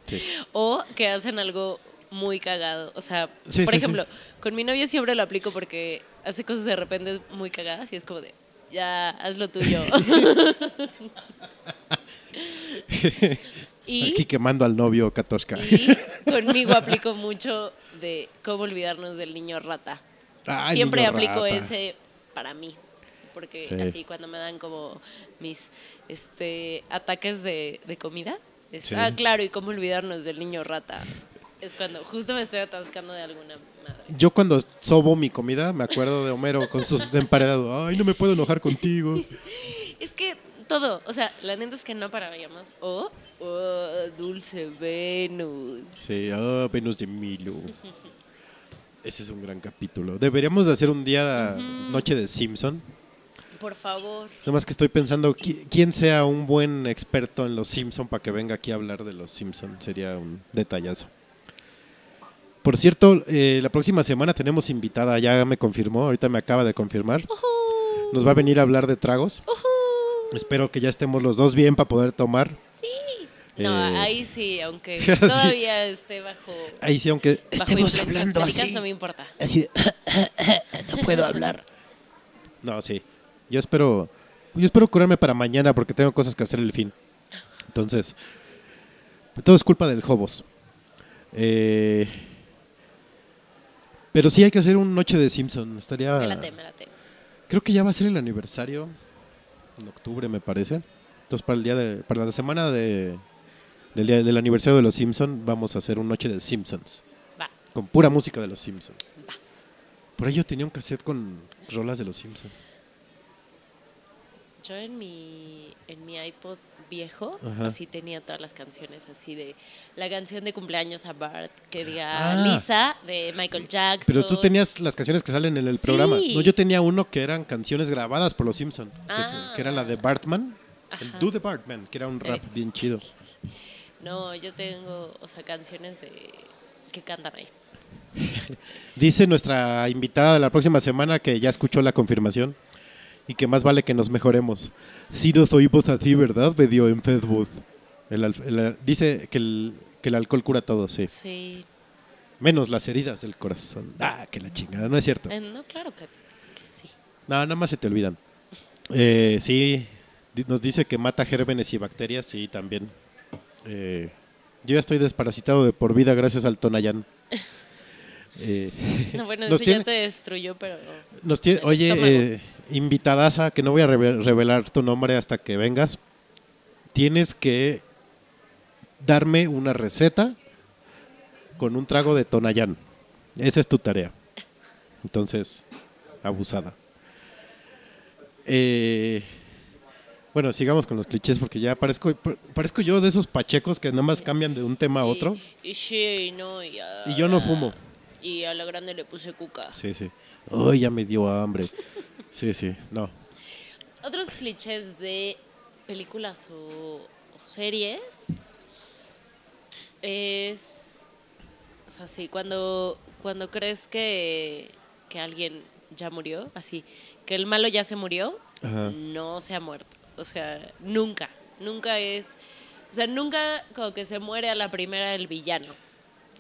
Sí. 0.06 0.22
O 0.54 0.84
que 0.96 1.08
hacen 1.10 1.40
algo 1.40 1.80
muy 2.12 2.40
cagado. 2.40 2.92
O 2.94 3.02
sea, 3.02 3.28
Sí, 3.48 3.64
por 3.66 3.72
sí, 3.74 3.78
ejemplo, 3.78 4.06
con 4.40 4.54
mi 4.54 4.64
novio 4.64 4.86
siempre 4.88 5.16
lo 5.16 5.24
aplico 5.24 5.50
porque 5.50 6.04
hace 6.26 6.44
cosas 6.44 6.66
de 6.66 6.76
repente 6.76 7.22
muy 7.32 7.50
cagadas 7.50 7.92
y 7.94 7.96
es 7.96 8.04
como 8.04 8.20
de, 8.22 8.34
ya, 8.72 9.10
haz 9.12 9.38
lo 9.38 9.48
tuyo. 9.48 9.82
y, 13.86 14.12
Aquí 14.12 14.26
quemando 14.26 14.66
al 14.66 14.76
novio 14.76 15.14
Katoshka. 15.14 15.58
y 15.60 15.96
conmigo 16.26 16.74
aplico 16.74 17.14
mucho 17.14 17.72
de 18.02 18.30
cómo 18.44 18.64
olvidarnos 18.64 19.18
del 19.18 19.34
niño 19.34 19.60
rata. 19.60 20.02
Ay, 20.46 20.76
siempre 20.76 21.02
niño 21.02 21.12
aplico 21.14 21.44
rata. 21.44 21.56
ese 21.56 21.96
para 22.34 22.54
mí. 22.54 22.76
Porque 23.34 23.68
Sí. 23.68 23.76
así 23.82 24.04
cuando 24.06 24.28
me 24.28 24.38
dan 24.38 24.60
como 24.60 25.02
mis 25.40 25.72
este 26.08 26.84
ataques 26.90 27.44
de, 27.44 27.80
de 27.86 27.98
comida, 27.98 28.38
es, 28.72 28.86
Sí. 28.86 28.96
ah, 28.98 29.12
claro, 29.16 29.44
y 29.44 29.50
cómo 29.50 29.70
olvidarnos 29.70 30.24
del 30.24 30.40
niño 30.40 30.64
rata. 30.64 31.04
Es 31.66 31.74
cuando 31.74 32.04
justo 32.04 32.34
me 32.36 32.42
estoy 32.42 32.60
atascando 32.60 33.12
de 33.14 33.24
alguna 33.24 33.56
madre. 33.84 34.04
Yo 34.18 34.30
cuando 34.30 34.60
sobo 34.80 35.16
mi 35.16 35.30
comida 35.32 35.74
me 35.74 35.84
acuerdo 35.84 36.24
de 36.24 36.30
Homero 36.32 36.70
con 36.70 36.84
sus 36.84 37.12
emparedados. 37.14 37.88
Ay, 37.90 37.98
no 37.98 38.04
me 38.04 38.14
puedo 38.14 38.34
enojar 38.34 38.62
contigo. 38.62 39.20
Es 40.00 40.12
que 40.12 40.36
todo, 40.68 41.02
o 41.06 41.14
sea, 41.14 41.32
la 41.42 41.56
neta 41.56 41.74
es 41.76 41.84
que 41.84 41.96
no 41.96 42.12
pararíamos. 42.12 42.72
O, 42.82 43.10
oh, 43.40 43.88
Dulce 44.18 44.70
Venus. 44.80 45.82
Sí, 45.94 46.30
ah, 46.32 46.68
Venus 46.72 46.98
de 46.98 47.08
Milo. 47.08 47.54
Ese 49.04 49.24
es 49.24 49.30
un 49.30 49.42
gran 49.42 49.60
capítulo. 49.62 50.18
Deberíamos 50.20 50.66
de 50.66 50.74
hacer 50.74 50.90
un 50.90 51.04
día 51.06 51.56
noche 51.56 52.14
de 52.14 52.28
Simpson. 52.28 52.82
Por 53.60 53.74
favor. 53.74 54.30
Nada 54.42 54.52
más 54.52 54.66
que 54.66 54.74
estoy 54.74 54.90
pensando 54.90 55.34
qui- 55.34 55.66
quién 55.72 55.94
sea 55.94 56.26
un 56.26 56.46
buen 56.46 56.86
experto 56.88 57.46
en 57.46 57.56
los 57.56 57.68
Simpson 57.70 58.08
para 58.08 58.22
que 58.22 58.32
venga 58.32 58.56
aquí 58.56 58.72
a 58.72 58.76
hablar 58.76 59.04
de 59.06 59.14
los 59.14 59.32
Simpson. 59.32 59.78
Sería 59.80 60.18
un 60.18 60.42
detallazo. 60.52 61.08
Por 62.66 62.78
cierto, 62.78 63.24
eh, 63.28 63.60
la 63.62 63.70
próxima 63.70 64.02
semana 64.02 64.34
tenemos 64.34 64.72
invitada, 64.72 65.20
ya 65.20 65.46
me 65.46 65.56
confirmó, 65.56 66.06
ahorita 66.06 66.30
me 66.30 66.40
acaba 66.40 66.64
de 66.64 66.74
confirmar. 66.74 67.24
Nos 68.12 68.26
va 68.26 68.32
a 68.32 68.34
venir 68.34 68.58
a 68.58 68.64
hablar 68.64 68.88
de 68.88 68.96
tragos. 68.96 69.44
Espero 70.34 70.72
que 70.72 70.80
ya 70.80 70.90
estemos 70.90 71.22
los 71.22 71.38
dos 71.38 71.54
bien 71.54 71.76
para 71.76 71.88
poder 71.88 72.12
tomar. 72.12 72.50
No, 73.56 73.88
Eh, 73.90 73.98
ahí 74.00 74.26
sí, 74.26 74.60
aunque 74.62 75.00
sí. 75.00 75.16
todavía 75.16 75.86
esté 75.86 76.22
bajo, 76.22 76.54
Ahí 76.82 76.98
sí, 76.98 77.10
aunque 77.10 77.36
bajo 77.36 77.46
Estemos 77.52 78.00
hablando 78.00 78.42
así. 78.42 78.72
no 78.72 78.82
me 78.82 78.90
importa. 78.90 79.28
Así, 79.40 79.68
no 80.92 80.98
puedo 81.04 81.24
hablar. 81.24 81.64
No, 82.64 82.82
sí. 82.82 83.00
Yo 83.48 83.60
espero, 83.60 84.10
yo 84.56 84.66
espero 84.66 84.88
curarme 84.88 85.18
para 85.18 85.36
mañana 85.36 85.72
porque 85.76 85.94
tengo 85.94 86.12
cosas 86.12 86.34
que 86.36 86.42
hacer 86.42 86.60
el 86.60 86.72
fin. 86.72 86.92
Entonces, 87.68 88.16
todo 89.44 89.56
es 89.56 89.64
culpa 89.64 89.88
del 89.88 90.02
Hobos. 90.04 90.44
Eh, 91.32 92.10
pero 94.16 94.30
sí 94.30 94.46
hay 94.46 94.50
que 94.50 94.60
hacer 94.60 94.78
un 94.78 94.96
noche 94.96 95.18
de 95.18 95.30
Simpson. 95.30 95.78
Estaría. 95.78 96.18
Me 96.18 96.28
late, 96.28 96.50
me 96.50 96.64
late. 96.64 96.88
Creo 97.50 97.62
que 97.62 97.74
ya 97.74 97.84
va 97.84 97.90
a 97.90 97.94
ser 97.94 98.08
el 98.08 98.16
aniversario 98.16 98.88
en 99.78 99.90
octubre, 99.90 100.30
me 100.30 100.40
parece. 100.40 100.76
Entonces, 101.24 101.46
para 101.46 101.58
el 101.58 101.64
día 101.66 101.76
de, 101.76 101.98
para 101.98 102.24
la 102.24 102.32
semana 102.32 102.72
de, 102.72 103.20
del 103.94 104.08
día 104.08 104.24
del 104.24 104.38
aniversario 104.38 104.78
de 104.78 104.84
los 104.84 104.96
Simpsons, 104.96 105.44
vamos 105.44 105.76
a 105.76 105.80
hacer 105.80 106.00
un 106.00 106.08
noche 106.08 106.30
de 106.30 106.40
Simpsons 106.40 107.04
Va, 107.38 107.50
con 107.74 107.88
pura 107.88 108.10
música 108.10 108.40
de 108.40 108.48
los 108.48 108.58
Simpsons. 108.58 108.98
va. 109.30 109.34
Por 110.16 110.30
ahí 110.30 110.34
yo 110.34 110.46
tenía 110.46 110.66
un 110.66 110.72
cassette 110.72 111.04
con 111.04 111.38
rolas 111.70 111.98
de 111.98 112.06
los 112.06 112.16
Simpsons. 112.16 112.54
Yo 114.64 114.76
en 114.76 114.98
mi, 114.98 115.74
en 115.90 116.06
mi 116.06 116.16
iPod 116.26 116.58
viejo, 116.90 117.40
Ajá. 117.44 117.68
así 117.68 117.86
tenía 117.88 118.22
todas 118.22 118.40
las 118.42 118.54
canciones, 118.54 119.04
así 119.12 119.36
de 119.36 119.56
la 119.96 120.10
canción 120.10 120.44
de 120.44 120.54
cumpleaños 120.54 121.06
a 121.06 121.14
Bart, 121.14 121.52
que 121.70 121.84
diga 121.86 122.32
Ah. 122.34 122.36
Lisa, 122.46 122.96
de 123.06 123.34
Michael 123.36 123.68
Jackson. 123.68 124.14
Pero 124.14 124.26
tú 124.28 124.40
tenías 124.40 124.80
las 124.80 124.96
canciones 124.96 125.24
que 125.24 125.32
salen 125.32 125.58
en 125.58 125.68
el 125.68 125.80
programa. 125.80 126.18
No, 126.18 126.42
yo 126.42 126.54
tenía 126.56 126.82
uno 126.82 127.10
que 127.10 127.22
eran 127.24 127.44
canciones 127.44 127.90
grabadas 127.90 128.34
por 128.34 128.46
los 128.46 128.56
Simpson, 128.56 128.92
que, 129.08 129.22
es- 129.22 129.32
Ah. 129.34 129.54
que 129.56 129.62
era 129.62 129.72
la 129.72 129.84
de 129.84 129.96
Bartman, 129.96 130.56
el. 131.02 131.12
Do 131.20 131.32
the 131.32 131.40
Bartman, 131.40 131.88
que 131.88 131.98
era 131.98 132.08
un 132.08 132.20
rap 132.20 132.44
Eh. 132.44 132.50
bien 132.54 132.72
chido. 132.72 133.00
No, 134.02 134.36
yo 134.36 134.54
tengo, 134.54 135.14
o 135.20 135.28
sea, 135.28 135.44
canciones 135.44 136.00
de 136.02 136.12
que 136.92 137.02
cantan 137.02 137.34
ahí. 137.36 137.48
Dice 138.96 139.28
nuestra 139.28 139.90
invitada 139.90 140.36
de 140.36 140.40
la 140.40 140.50
próxima 140.50 140.80
semana 140.80 141.20
que 141.20 141.40
ya 141.40 141.50
escuchó 141.50 141.82
la 141.82 141.92
confirmación 141.92 142.56
y 143.28 143.34
que 143.36 143.48
más 143.48 143.64
vale 143.64 143.84
que 143.84 143.94
nos 143.94 144.10
mejoremos. 144.10 144.72
Si 145.14 145.32
nos 145.34 145.52
oímos 145.54 145.88
así, 145.90 146.16
¿verdad? 146.16 146.54
Me 146.58 146.68
dio 146.68 146.88
en 146.88 147.02
Facebook. 147.02 147.48
El 148.10 148.76
dice 148.86 149.28
que 149.32 149.38
el, 149.38 149.74
que 150.02 150.10
el 150.10 150.16
alcohol 150.16 150.44
cura 150.44 150.62
todo, 150.62 150.88
sí. 150.88 151.08
Sí. 151.22 151.66
Menos 152.40 152.70
las 152.70 152.88
heridas 152.88 153.22
del 153.22 153.36
corazón. 153.36 153.94
Ah, 154.00 154.28
que 154.30 154.40
la 154.40 154.52
chingada, 154.52 154.88
no 154.90 154.98
es 154.98 155.06
cierto. 155.06 155.30
Eh, 155.32 155.40
no, 155.40 155.64
claro 155.64 155.92
que, 155.92 156.04
que 156.06 156.66
sí. 156.68 156.90
No, 157.28 157.36
nada 157.38 157.56
más 157.56 157.70
se 157.70 157.78
te 157.78 157.88
olvidan. 157.88 158.18
Eh, 158.94 159.40
sí, 159.42 159.88
nos 160.48 160.62
dice 160.62 160.86
que 160.86 161.00
mata 161.00 161.26
gérmenes 161.26 161.74
y 161.74 161.80
bacterias, 161.80 162.28
sí, 162.28 162.48
también. 162.48 162.88
Eh, 163.66 164.12
yo 164.64 164.76
ya 164.76 164.80
estoy 164.80 165.00
desparasitado 165.00 165.66
de 165.66 165.74
por 165.74 165.96
vida 165.96 166.14
gracias 166.14 166.46
al 166.46 166.58
Tonayán. 166.60 167.04
Eh, 168.40 168.70
No, 169.14 169.26
bueno, 169.26 169.46
eso 169.48 169.58
tiene- 169.58 169.80
ya 169.80 169.84
te 169.86 169.92
destruyó, 169.92 170.56
pero 170.56 170.76
Nos 171.24 171.40
tiene, 171.42 171.62
oye, 171.64 171.90
eh, 172.36 172.42
invitadaza, 172.70 173.52
que 173.52 173.64
no 173.64 173.72
voy 173.72 173.82
a 173.82 173.88
reve- 173.88 174.22
revelar 174.24 174.70
tu 174.70 174.82
nombre 174.82 175.16
hasta 175.16 175.38
que 175.38 175.58
vengas. 175.58 175.98
Tienes 176.94 177.34
que 177.36 177.82
darme 179.06 179.48
una 179.48 179.74
receta 179.74 180.36
con 181.58 181.76
un 181.76 181.86
trago 181.86 182.16
de 182.16 182.26
Tonayán. 182.26 182.78
Esa 183.38 183.60
es 183.60 183.68
tu 183.68 183.78
tarea. 183.78 184.12
Entonces, 185.04 185.66
abusada. 186.24 186.74
Eh, 188.46 189.24
bueno, 190.34 190.52
sigamos 190.54 190.86
con 190.86 190.98
los 190.98 191.08
clichés 191.08 191.40
porque 191.40 191.60
ya 191.60 191.76
parezco, 191.76 192.14
parezco 192.54 192.82
yo 192.82 193.00
de 193.02 193.08
esos 193.10 193.26
pachecos 193.28 193.80
que 193.80 193.90
nada 193.92 194.02
más 194.04 194.22
cambian 194.22 194.54
de 194.54 194.64
un 194.64 194.76
tema 194.76 195.02
a 195.02 195.06
otro. 195.06 195.38
Y, 195.64 195.70
y 195.70 195.74
sí, 195.74 196.34
no, 196.38 196.64
y, 196.64 196.80
a- 196.80 197.04
Y 197.08 197.16
yo 197.16 197.28
no 197.28 197.40
fumo. 197.40 197.74
Y 198.22 198.44
a 198.44 198.54
la 198.54 198.66
grande 198.66 198.94
le 198.94 199.06
puse 199.06 199.34
cuca. 199.34 199.74
Sí, 199.74 199.94
sí. 199.94 200.10
Ay, 200.52 200.80
ya 200.80 200.90
me 200.90 201.06
dio 201.06 201.28
hambre. 201.28 201.68
Sí, 202.36 202.54
sí, 202.54 202.76
no. 202.92 203.10
Otros 204.04 204.30
clichés 204.30 205.00
de 205.00 205.38
películas 205.88 206.50
o, 206.52 206.98
o 206.98 207.40
series 207.42 208.02
es, 210.02 211.00
o 211.88 211.92
sea, 211.92 212.10
sí, 212.10 212.28
cuando, 212.28 213.00
cuando 213.22 213.50
crees 213.50 213.88
que, 213.88 214.70
que 215.08 215.22
alguien 215.22 215.64
ya 215.96 216.10
murió, 216.10 216.52
así, 216.56 216.84
que 217.26 217.36
el 217.36 217.46
malo 217.46 217.70
ya 217.70 217.86
se 217.86 217.96
murió, 217.96 218.38
Ajá. 218.62 218.92
no 218.92 219.40
se 219.40 219.56
ha 219.56 219.62
muerto. 219.62 219.96
O 220.18 220.26
sea, 220.26 220.74
nunca, 220.82 221.30
nunca 221.62 222.00
es, 222.00 222.36
o 222.92 222.94
sea, 222.96 223.08
nunca 223.08 223.64
como 223.74 223.94
que 223.94 224.04
se 224.04 224.20
muere 224.20 224.50
a 224.50 224.56
la 224.56 224.70
primera 224.70 225.16
el 225.16 225.28
villano. 225.28 225.74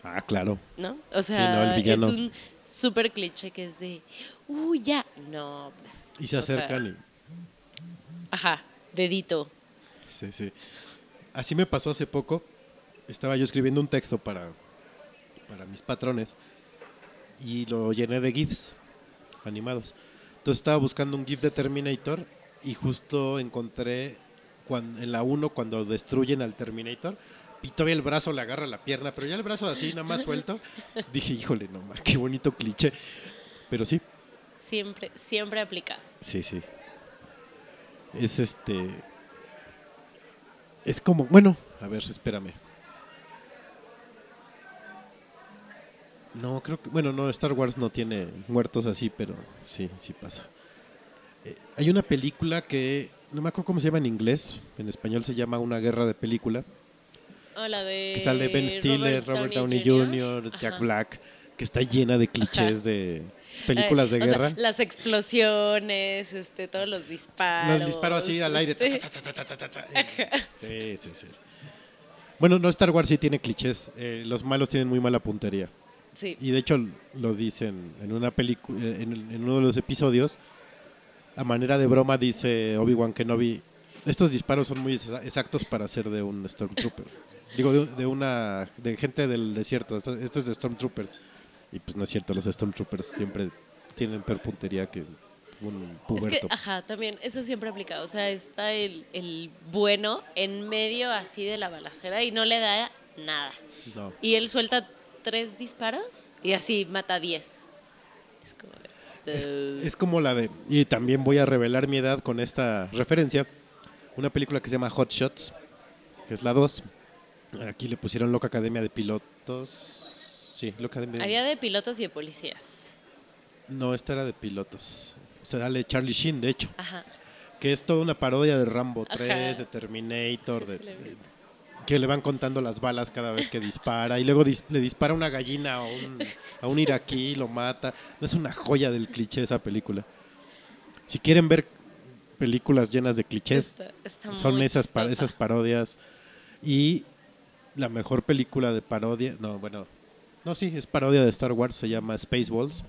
Ah, 0.03 0.21
claro. 0.21 0.59
¿no? 0.75 0.97
O 1.13 1.23
Sí, 1.23 1.33
sea, 1.33 1.65
no, 1.65 1.73
es 1.73 1.99
un 2.01 2.33
súper 2.65 3.11
cliché 3.11 3.49
que 3.51 3.65
es 3.65 3.79
de, 3.79 4.01
uy, 4.47 4.81
ya. 4.81 5.05
No, 5.29 5.71
pues. 5.79 6.11
Y 6.19 6.27
se 6.27 6.37
o 6.37 6.41
sea, 6.41 6.55
acercan 6.65 6.85
y... 6.87 6.95
Ajá, 8.31 8.63
dedito. 8.93 9.49
Sí, 10.13 10.31
sí. 10.31 10.51
Así 11.33 11.55
me 11.55 11.65
pasó 11.65 11.89
hace 11.91 12.07
poco. 12.07 12.43
Estaba 13.07 13.35
yo 13.35 13.43
escribiendo 13.43 13.79
un 13.81 13.87
texto 13.87 14.17
para, 14.17 14.49
para 15.47 15.65
mis 15.65 15.81
patrones 15.81 16.35
y 17.43 17.65
lo 17.67 17.91
llené 17.93 18.19
de 18.21 18.31
GIFs 18.31 18.75
animados. 19.43 19.93
Entonces 20.37 20.57
estaba 20.59 20.77
buscando 20.77 21.17
un 21.17 21.25
GIF 21.25 21.41
de 21.41 21.51
Terminator 21.51 22.25
y 22.63 22.73
justo 22.73 23.39
encontré 23.39 24.17
cuan- 24.67 25.01
en 25.01 25.11
la 25.11 25.21
1 25.23 25.49
cuando 25.49 25.85
destruyen 25.85 26.41
al 26.41 26.55
Terminator 26.55 27.17
y 27.61 27.69
todavía 27.69 27.93
el 27.95 28.01
brazo 28.01 28.31
le 28.31 28.41
agarra 28.41 28.65
la 28.67 28.83
pierna, 28.83 29.11
pero 29.11 29.27
ya 29.27 29.35
el 29.35 29.43
brazo 29.43 29.67
así 29.67 29.89
nada 29.89 30.03
más 30.03 30.23
suelto. 30.23 30.59
Dije, 31.13 31.33
híjole, 31.33 31.67
no 31.71 31.81
ma, 31.81 31.95
qué 31.95 32.17
bonito 32.17 32.51
cliché. 32.53 32.91
Pero 33.69 33.85
sí, 33.85 33.99
Siempre, 34.65 35.11
siempre 35.15 35.61
aplica. 35.61 35.99
Sí, 36.19 36.41
sí. 36.41 36.61
Es 38.19 38.39
este. 38.39 38.89
Es 40.83 40.99
como. 40.99 41.25
Bueno, 41.25 41.55
a 41.81 41.87
ver, 41.87 42.03
espérame. 42.03 42.51
No, 46.41 46.61
creo 46.61 46.81
que. 46.81 46.89
Bueno, 46.89 47.13
no, 47.13 47.29
Star 47.29 47.53
Wars 47.53 47.77
no 47.77 47.89
tiene 47.89 48.27
muertos 48.47 48.85
así, 48.87 49.09
pero 49.09 49.35
sí, 49.65 49.89
sí 49.97 50.13
pasa. 50.13 50.43
Eh, 51.43 51.55
hay 51.77 51.89
una 51.89 52.01
película 52.01 52.61
que. 52.61 53.09
No 53.31 53.41
me 53.41 53.49
acuerdo 53.49 53.65
cómo 53.65 53.79
se 53.79 53.87
llama 53.87 53.99
en 53.99 54.07
inglés. 54.07 54.59
En 54.77 54.89
español 54.89 55.23
se 55.23 55.35
llama 55.35 55.59
Una 55.59 55.79
guerra 55.79 56.05
de 56.05 56.15
película. 56.15 56.63
O 57.55 57.67
la 57.67 57.83
de. 57.83 58.13
Que 58.15 58.19
sale 58.19 58.47
Ben 58.47 58.69
Stiller, 58.69 59.23
Robert, 59.25 59.53
Downey 59.53 59.83
Jr., 59.85 60.51
Jack 60.57 60.73
Ajá. 60.73 60.79
Black. 60.79 61.19
Que 61.55 61.63
está 61.63 61.81
llena 61.81 62.17
de 62.17 62.27
clichés 62.27 62.83
de 62.83 63.23
películas 63.67 64.11
de 64.11 64.17
Eh, 64.17 64.21
o 64.21 64.25
sea, 64.27 64.37
guerra. 64.37 64.53
las 64.57 64.79
explosiones, 64.79 66.33
este, 66.33 66.67
todos 66.67 66.87
los 66.87 67.07
disparos. 67.07 67.79
Los 67.79 67.87
disparo 67.87 68.15
así 68.15 68.41
al 68.41 68.55
aire. 68.55 68.75
Sí, 70.55 70.97
sí, 70.99 71.09
sí. 71.13 71.27
Bueno, 72.39 72.59
no, 72.59 72.69
Star 72.69 72.91
Wars 72.91 73.07
sí 73.09 73.17
tiene 73.17 73.39
clichés. 73.39 73.91
Eh, 73.97 74.23
los 74.25 74.43
malos 74.43 74.69
tienen 74.69 74.87
muy 74.87 74.99
mala 74.99 75.19
puntería. 75.19 75.69
Sí. 76.13 76.37
Y 76.39 76.51
de 76.51 76.59
hecho 76.59 76.77
lo 77.13 77.33
dicen 77.33 77.93
en 78.01 78.11
una 78.13 78.31
película, 78.31 78.79
en, 78.79 79.13
en 79.31 79.43
uno 79.43 79.55
de 79.57 79.61
los 79.61 79.77
episodios. 79.77 80.37
A 81.37 81.43
manera 81.43 81.77
de 81.77 81.85
broma 81.87 82.17
dice 82.17 82.77
Obi-Wan 82.77 83.11
Kenobi, 83.11 83.61
estos 84.05 84.31
disparos 84.31 84.67
son 84.69 84.79
muy 84.79 84.93
exa- 84.93 85.21
exactos 85.23 85.65
para 85.65 85.85
ser 85.89 86.09
de 86.09 86.21
un 86.21 86.47
Stormtrooper. 86.47 87.05
Digo, 87.57 87.73
de, 87.73 87.85
de 87.87 88.05
una 88.05 88.69
de 88.77 88.95
gente 88.95 89.27
del 89.27 89.53
desierto. 89.53 89.97
Esto, 89.97 90.13
esto 90.13 90.39
es 90.39 90.45
de 90.45 90.53
Stormtroopers. 90.55 91.11
Y 91.75 91.79
pues 91.79 91.97
no 91.97 92.05
es 92.05 92.09
cierto, 92.09 92.33
los 92.33 92.45
Stormtroopers 92.45 93.05
siempre 93.05 93.49
tienen 93.95 94.21
peor 94.21 94.41
puntería 94.41 94.85
que 94.89 95.03
un 95.61 95.91
Es 95.91 96.07
puberto. 96.07 96.47
que, 96.47 96.53
ajá, 96.53 96.81
también, 96.83 97.17
eso 97.21 97.43
siempre 97.43 97.69
aplica. 97.69 98.01
O 98.01 98.07
sea, 98.07 98.29
está 98.29 98.71
el, 98.71 99.05
el 99.11 99.51
bueno 99.71 100.23
en 100.35 100.69
medio 100.69 101.11
así 101.11 101.43
de 101.43 101.57
la 101.57 101.67
balacera 101.69 102.23
y 102.23 102.31
no 102.31 102.45
le 102.45 102.59
da 102.59 102.91
nada. 103.17 103.51
No. 103.93 104.13
Y 104.21 104.35
él 104.35 104.47
suelta 104.47 104.87
tres 105.21 105.57
disparos 105.57 106.05
y 106.43 106.53
así 106.53 106.85
mata 106.85 107.19
diez. 107.19 107.65
Es 108.41 108.53
como 108.53 108.73
de, 109.25 109.37
Es, 109.37 109.45
es 109.85 109.95
como 109.97 110.21
la 110.21 110.33
de, 110.33 110.49
y 110.69 110.85
también 110.85 111.23
voy 111.25 111.39
a 111.39 111.45
revelar 111.45 111.87
mi 111.89 111.97
edad 111.97 112.19
con 112.21 112.39
esta 112.39 112.85
referencia, 112.93 113.45
una 114.15 114.29
película 114.29 114.61
que 114.61 114.69
se 114.69 114.75
llama 114.75 114.89
Hot 114.91 115.11
Shots, 115.11 115.53
que 116.27 116.33
es 116.35 116.41
la 116.43 116.53
2. 116.53 116.83
Aquí 117.67 117.87
le 117.89 117.97
pusieron 117.97 118.31
Loca 118.31 118.47
Academia 118.47 118.81
de 118.81 118.89
Pilotos. 118.89 120.04
Sí, 120.55 120.73
Loca 120.79 120.99
Academia. 121.01 121.21
Había 121.23 121.43
de 121.43 121.57
pilotos 121.57 121.99
y 121.99 122.03
de 122.03 122.09
policías. 122.09 122.95
No, 123.67 123.93
esta 123.93 124.13
era 124.13 124.23
de 124.23 124.31
pilotos. 124.31 125.17
O 125.41 125.45
sea, 125.45 125.59
dale 125.59 125.83
Charlie 125.83 126.13
Sheen, 126.13 126.39
de 126.39 126.47
hecho, 126.49 126.69
Ajá. 126.77 127.03
que 127.59 127.73
es 127.73 127.83
toda 127.83 128.01
una 128.01 128.17
parodia 128.17 128.57
de 128.57 128.63
Rambo 128.63 129.03
Ajá. 129.07 129.17
3, 129.17 129.57
de 129.57 129.65
Terminator, 129.65 130.63
Sí, 130.65 130.71
de, 130.71 130.77
de- 130.79 131.17
que 131.85 131.99
le 131.99 132.07
van 132.07 132.21
contando 132.21 132.61
las 132.61 132.79
balas 132.79 133.11
cada 133.11 133.31
vez 133.33 133.47
que 133.49 133.59
dispara 133.59 134.17
y 134.17 134.23
luego 134.23 134.43
dis- 134.45 134.63
le 134.69 134.79
dispara 134.79 135.13
una 135.13 135.29
gallina 135.29 135.75
a 135.75 135.83
un, 135.83 136.17
a 136.61 136.67
un 136.67 136.79
iraquí 136.79 137.31
y 137.31 137.35
lo 137.35 137.47
mata. 137.49 137.93
Es 138.21 138.33
una 138.33 138.51
joya 138.53 138.89
del 138.89 139.07
cliché 139.09 139.43
esa 139.43 139.59
película. 139.59 140.03
Si 141.05 141.19
quieren 141.19 141.47
ver 141.49 141.67
películas 142.39 142.91
llenas 142.91 143.17
de 143.17 143.23
clichés, 143.25 143.67
Está- 143.79 143.91
está 144.05 144.33
son 144.33 144.61
esas, 144.61 144.89
esas 145.09 145.31
parodias. 145.33 145.97
Y 146.63 147.03
la 147.75 147.89
mejor 147.89 148.23
película 148.23 148.71
de 148.73 148.81
parodia, 148.81 149.35
no, 149.39 149.59
bueno, 149.59 149.85
no, 150.45 150.55
sí, 150.55 150.71
es 150.75 150.85
parodia 150.85 151.23
de 151.23 151.29
Star 151.29 151.51
Wars, 151.51 151.75
se 151.75 151.89
llama 151.89 152.17
Spaceballs. 152.17 152.83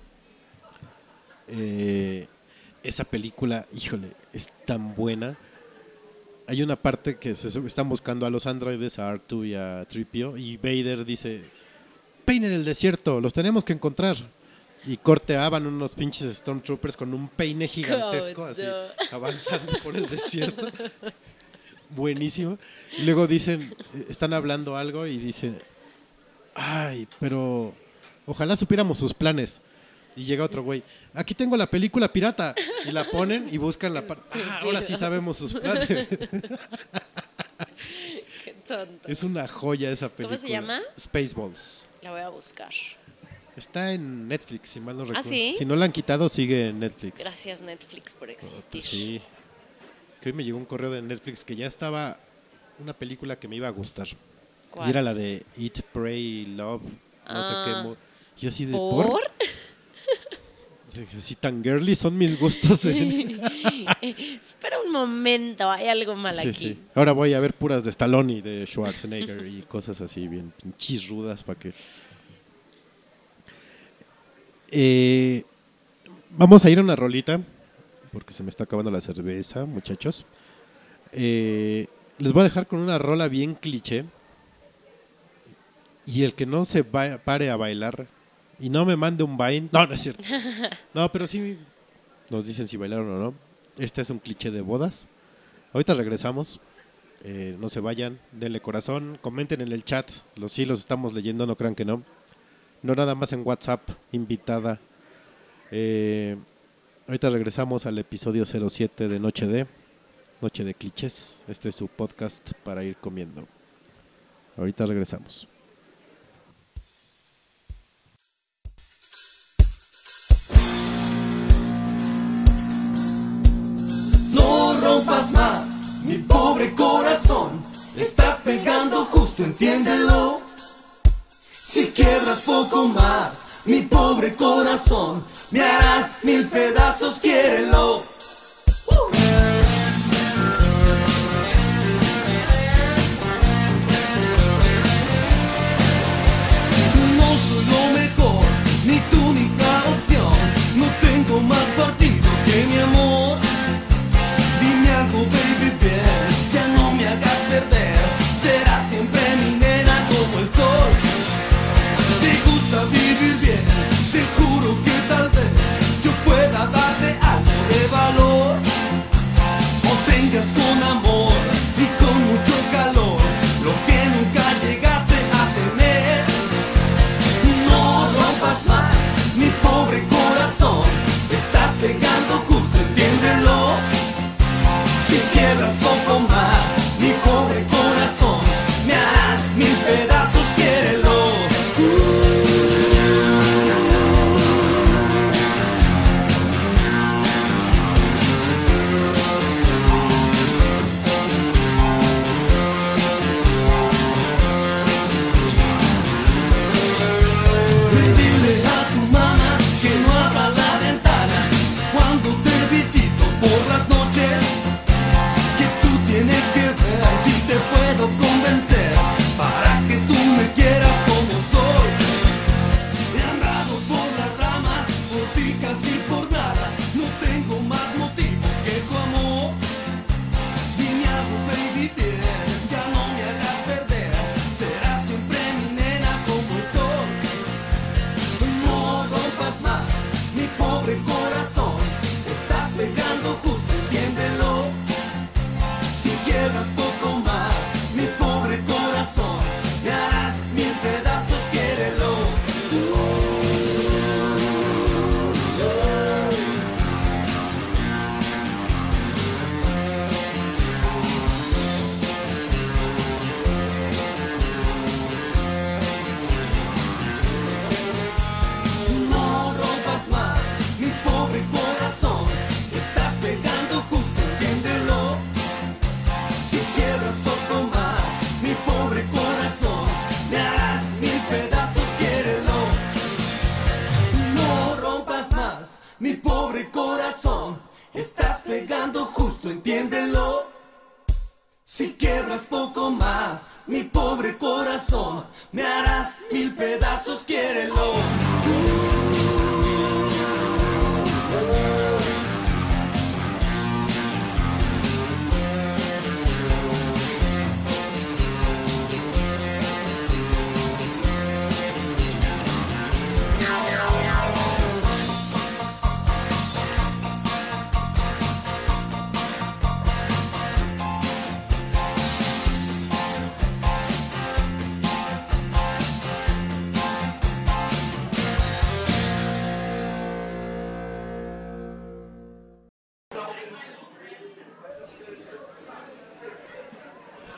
Eh, 1.47 2.27
esa 2.83 3.03
película, 3.03 3.65
híjole, 3.75 4.11
es 4.31 4.49
tan 4.65 4.95
buena. 4.95 5.35
Hay 6.45 6.61
una 6.61 6.75
parte 6.75 7.17
que 7.17 7.35
se 7.35 7.47
están 7.59 7.89
buscando 7.89 8.25
a 8.25 8.29
los 8.29 8.45
androides, 8.45 8.99
a 8.99 9.13
R2 9.13 9.47
y 9.47 9.55
a 9.55 9.85
Tripio, 9.85 10.37
y 10.37 10.55
Vader 10.57 11.03
dice, 11.03 11.43
peine 12.23 12.47
en 12.47 12.53
el 12.53 12.63
desierto, 12.63 13.19
los 13.19 13.33
tenemos 13.33 13.63
que 13.63 13.73
encontrar. 13.73 14.15
Y 14.85 14.95
corteaban 14.97 15.65
unos 15.65 15.93
pinches 15.95 16.37
Stormtroopers 16.37 16.95
con 16.95 17.13
un 17.13 17.27
peine 17.27 17.67
gigantesco, 17.67 18.45
así, 18.45 18.61
Coño. 18.61 18.73
avanzando 19.11 19.73
por 19.83 19.97
el 19.97 20.07
desierto. 20.07 20.67
Buenísimo. 21.89 22.57
Y 22.97 23.01
luego 23.01 23.27
dicen, 23.27 23.73
eh, 23.95 24.05
están 24.09 24.33
hablando 24.33 24.77
algo 24.77 25.07
y 25.07 25.17
dicen, 25.17 25.59
ay, 26.57 27.07
pero 27.19 27.73
ojalá 28.25 28.55
supiéramos 28.55 28.97
sus 28.99 29.13
planes. 29.13 29.61
Y 30.15 30.23
llega 30.23 30.43
otro 30.43 30.63
güey, 30.63 30.81
aquí 31.13 31.35
tengo 31.35 31.55
la 31.55 31.67
película 31.67 32.11
pirata. 32.11 32.55
Y 32.85 32.91
la 32.91 33.09
ponen 33.09 33.47
y 33.51 33.57
buscan 33.57 33.93
la 33.93 34.05
parte. 34.05 34.39
Ah, 34.49 34.59
ahora 34.63 34.81
sí 34.81 34.95
sabemos 34.95 35.37
sus 35.37 35.53
planes. 35.53 36.07
Qué 38.43 38.53
tonto. 38.67 39.07
es 39.07 39.23
una 39.23 39.47
joya 39.47 39.91
esa 39.91 40.07
¿Cómo 40.07 40.17
película. 40.17 40.39
se 40.39 40.49
llama? 40.49 40.81
Spaceballs. 40.99 41.85
La 42.01 42.11
voy 42.11 42.21
a 42.21 42.29
buscar. 42.29 42.71
Está 43.55 43.93
en 43.93 44.27
Netflix, 44.27 44.69
si 44.69 44.79
mal 44.79 44.95
no 44.97 45.03
recuerdo. 45.03 45.19
¿Ah, 45.19 45.23
sí? 45.29 45.55
Si 45.57 45.65
no 45.65 45.75
la 45.75 45.85
han 45.85 45.91
quitado, 45.91 46.29
sigue 46.29 46.69
en 46.69 46.79
Netflix. 46.79 47.19
Gracias 47.19 47.61
Netflix 47.61 48.13
por 48.13 48.29
existir. 48.29 48.81
Sí. 48.83 49.21
Que 50.21 50.29
hoy 50.29 50.33
me 50.33 50.43
llegó 50.43 50.57
un 50.57 50.65
correo 50.65 50.91
de 50.91 51.01
Netflix 51.01 51.43
que 51.43 51.55
ya 51.55 51.67
estaba 51.67 52.17
una 52.79 52.93
película 52.93 53.37
que 53.37 53.47
me 53.47 53.55
iba 53.55 53.67
a 53.67 53.71
gustar. 53.71 54.07
¿Cuál? 54.71 54.87
Y 54.87 54.89
era 54.91 55.01
la 55.01 55.13
de 55.13 55.45
Eat, 55.57 55.81
Pray, 55.93 56.45
Love, 56.45 56.81
no 56.83 57.43
sé 57.43 57.51
Ah. 57.53 57.63
qué. 57.65 57.87
mo- 57.87 57.97
Yo 58.39 58.49
así 58.49 58.65
de 58.65 58.73
¿Por? 58.73 59.05
por. 59.07 59.21
Así 61.15 61.35
tan 61.35 61.63
girly 61.63 61.93
son 61.93 62.17
mis 62.17 62.39
gustos. 62.39 62.83
¿eh? 62.85 63.39
Espera 64.01 64.79
un 64.83 64.91
momento, 64.91 65.69
hay 65.69 65.89
algo 65.89 66.15
mal 66.15 66.33
Sí, 66.33 66.39
aquí. 66.47 66.53
sí. 66.53 66.79
Ahora 66.95 67.11
voy 67.11 67.35
a 67.35 67.39
ver 67.39 67.53
puras 67.53 67.83
de 67.83 67.91
Stallone 67.91 68.33
y 68.33 68.41
de 68.41 68.65
Schwarzenegger 68.65 69.45
y 69.45 69.61
cosas 69.63 70.01
así 70.01 70.27
bien 70.27 70.51
pinches 70.59 71.07
rudas 71.07 71.43
para 71.43 71.59
que. 71.59 71.71
Eh, 74.71 75.43
vamos 76.31 76.65
a 76.65 76.69
ir 76.69 76.79
a 76.79 76.81
una 76.81 76.95
rolita 76.95 77.39
porque 78.11 78.33
se 78.33 78.41
me 78.43 78.49
está 78.49 78.63
acabando 78.63 78.89
la 78.91 79.01
cerveza, 79.01 79.65
muchachos. 79.65 80.25
Eh, 81.11 81.87
les 82.17 82.33
voy 82.33 82.41
a 82.41 82.45
dejar 82.45 82.65
con 82.67 82.79
una 82.79 82.97
rola 82.97 83.27
bien 83.27 83.53
cliché 83.55 84.05
y 86.07 86.23
el 86.23 86.33
que 86.33 86.45
no 86.47 86.65
se 86.65 86.81
va- 86.81 87.17
pare 87.19 87.49
a 87.51 87.55
bailar 87.57 88.07
y 88.59 88.69
no 88.69 88.85
me 88.85 88.95
mande 88.95 89.23
un 89.23 89.37
vain, 89.37 89.69
no, 89.71 89.85
no 89.85 89.93
es 89.93 90.01
cierto. 90.01 90.23
No, 90.95 91.11
pero 91.11 91.27
sí 91.27 91.57
nos 92.31 92.45
dicen 92.45 92.67
si 92.67 92.77
bailaron 92.77 93.07
o 93.09 93.19
no. 93.19 93.33
Este 93.77 94.01
es 94.01 94.09
un 94.09 94.17
cliché 94.19 94.49
de 94.49 94.61
bodas. 94.61 95.07
Ahorita 95.73 95.93
regresamos. 95.93 96.59
Eh, 97.23 97.55
no 97.59 97.67
se 97.69 97.79
vayan, 97.79 98.19
denle 98.31 98.61
corazón, 98.61 99.17
comenten 99.21 99.61
en 99.61 99.71
el 99.71 99.83
chat. 99.83 100.09
Los 100.35 100.51
sí 100.53 100.65
los 100.65 100.79
estamos 100.79 101.13
leyendo, 101.13 101.45
no 101.45 101.55
crean 101.55 101.75
que 101.75 101.83
no. 101.85 102.03
No 102.83 102.95
nada 102.95 103.13
más 103.15 103.33
en 103.33 103.41
WhatsApp, 103.45 103.81
invitada. 104.11 104.79
Eh, 105.71 106.37
ahorita 107.07 107.29
regresamos 107.29 107.85
al 107.85 107.97
episodio 107.97 108.45
07 108.45 109.07
de 109.07 109.19
Noche 109.19 109.47
de 109.47 109.65
Noche 110.41 110.63
de 110.63 110.73
Clichés. 110.75 111.43
Este 111.47 111.69
es 111.69 111.75
su 111.75 111.87
podcast 111.87 112.53
para 112.63 112.83
ir 112.83 112.95
comiendo. 112.97 113.47
Ahorita 114.55 114.85
regresamos. 114.85 115.47
Mi 126.17 126.23
pobre 126.23 126.73
corazón. 126.73 127.63
Estás 127.95 128.41
pegando 128.41 129.05
justo, 129.05 129.43
entiéndelo. 129.43 130.41
Si 131.51 131.87
quiebras 131.87 132.39
poco 132.39 132.87
más, 132.87 133.47
mi 133.65 133.81
pobre 133.81 134.35
corazón, 134.35 135.23
me 135.51 135.61
harás 135.61 136.23
mil 136.23 136.47
pedazos, 136.47 137.19
quiérelo. 137.19 138.03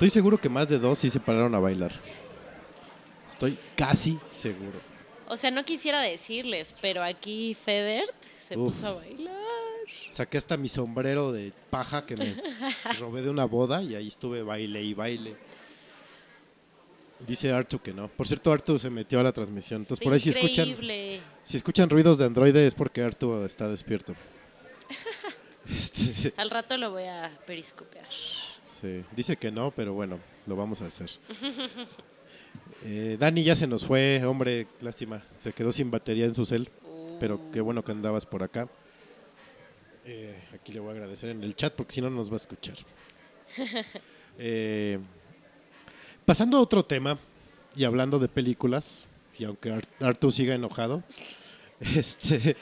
Estoy 0.09 0.21
seguro 0.21 0.41
que 0.41 0.49
más 0.49 0.67
de 0.67 0.79
dos 0.79 0.97
sí 0.97 1.11
se 1.11 1.19
pararon 1.19 1.53
a 1.53 1.59
bailar. 1.59 1.91
Estoy 3.27 3.55
casi 3.75 4.17
seguro. 4.31 4.79
O 5.27 5.37
sea, 5.37 5.51
no 5.51 5.63
quisiera 5.63 6.01
decirles, 6.01 6.73
pero 6.81 7.03
aquí 7.03 7.53
Feder 7.53 8.05
se 8.39 8.57
Uf. 8.57 8.73
puso 8.73 8.87
a 8.87 8.93
bailar. 8.93 9.35
Saqué 10.09 10.39
hasta 10.39 10.57
mi 10.57 10.67
sombrero 10.67 11.31
de 11.31 11.53
paja 11.69 12.07
que 12.07 12.17
me 12.17 12.35
robé 12.99 13.21
de 13.21 13.29
una 13.29 13.45
boda 13.45 13.83
y 13.83 13.93
ahí 13.93 14.07
estuve 14.07 14.41
baile 14.41 14.81
y 14.81 14.95
baile. 14.95 15.35
Dice 17.27 17.51
Artu 17.51 17.77
que 17.77 17.93
no. 17.93 18.07
Por 18.07 18.27
cierto, 18.27 18.51
Artu 18.51 18.79
se 18.79 18.89
metió 18.89 19.19
a 19.19 19.23
la 19.23 19.31
transmisión. 19.31 19.81
Entonces, 19.81 20.03
por 20.03 20.11
ahí 20.11 20.19
si 20.19 20.31
escuchan, 20.31 20.75
si 21.43 21.55
escuchan 21.55 21.87
ruidos 21.87 22.17
de 22.17 22.25
androide 22.25 22.65
es 22.65 22.73
porque 22.73 23.03
Artu 23.03 23.45
está 23.45 23.67
despierto. 23.67 24.15
Este, 25.69 26.33
Al 26.35 26.49
rato 26.49 26.77
lo 26.77 26.89
voy 26.89 27.03
a 27.03 27.29
periscopear. 27.45 28.07
Sí, 28.81 29.03
dice 29.15 29.37
que 29.37 29.51
no, 29.51 29.71
pero 29.71 29.93
bueno, 29.93 30.19
lo 30.47 30.55
vamos 30.55 30.81
a 30.81 30.85
hacer. 30.87 31.09
Eh, 32.85 33.17
Dani 33.19 33.43
ya 33.43 33.55
se 33.57 33.67
nos 33.67 33.85
fue, 33.85 34.23
hombre, 34.25 34.65
lástima. 34.79 35.21
Se 35.37 35.51
quedó 35.51 35.69
sin 35.71 35.91
batería 35.91 36.25
en 36.25 36.33
su 36.33 36.45
cel. 36.45 36.69
Pero 37.19 37.51
qué 37.51 37.59
bueno 37.59 37.83
que 37.83 37.91
andabas 37.91 38.25
por 38.25 38.41
acá. 38.41 38.69
Eh, 40.05 40.33
aquí 40.53 40.71
le 40.71 40.79
voy 40.79 40.89
a 40.89 40.93
agradecer 40.93 41.29
en 41.29 41.43
el 41.43 41.55
chat 41.57 41.73
porque 41.73 41.93
si 41.93 42.01
no 42.01 42.09
nos 42.09 42.29
va 42.29 42.33
a 42.33 42.37
escuchar. 42.37 42.75
Eh, 44.41 44.97
pasando 46.25 46.55
a 46.57 46.61
otro 46.61 46.85
tema 46.85 47.19
y 47.75 47.83
hablando 47.83 48.17
de 48.19 48.29
películas, 48.29 49.05
y 49.37 49.43
aunque 49.43 49.73
Ar- 49.73 49.83
Artu 49.99 50.31
siga 50.31 50.55
enojado, 50.55 51.03
este, 51.81 52.55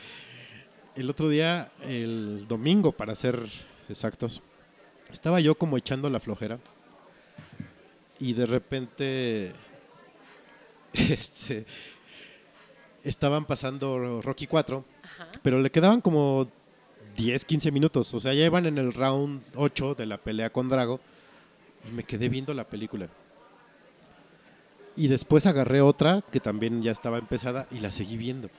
el 0.96 1.08
otro 1.08 1.30
día, 1.30 1.72
el 1.84 2.46
domingo 2.48 2.92
para 2.94 3.14
ser 3.14 3.40
exactos, 3.90 4.42
estaba 5.12 5.40
yo 5.40 5.56
como 5.56 5.78
echando 5.78 6.10
la 6.10 6.20
flojera 6.20 6.60
y 8.20 8.34
de 8.34 8.46
repente 8.46 9.54
este, 10.94 11.66
estaban 13.04 13.46
pasando 13.46 14.22
Rocky 14.22 14.48
4 14.48 14.84
Ajá. 15.04 15.32
pero 15.42 15.60
le 15.62 15.70
quedaban 15.72 16.02
como 16.02 16.50
10, 17.18 17.46
15 17.46 17.72
minutos. 17.72 18.14
O 18.14 18.20
sea, 18.20 18.34
ya 18.34 18.46
iban 18.46 18.66
en 18.66 18.78
el 18.78 18.94
round 18.94 19.44
8 19.56 19.96
de 19.96 20.06
la 20.06 20.18
pelea 20.18 20.52
con 20.52 20.70
Drago. 20.70 21.00
Y 21.90 21.92
me 21.92 22.04
quedé 22.04 22.30
viendo 22.30 22.54
la 22.54 22.64
película. 22.64 23.10
Y 24.96 25.08
después 25.08 25.46
agarré 25.46 25.82
otra 25.82 26.24
que 26.32 26.40
también 26.40 26.82
ya 26.82 26.92
estaba 26.92 27.18
empezada 27.18 27.68
y 27.72 27.80
la 27.80 27.92
seguí 27.92 28.18
viendo. 28.18 28.50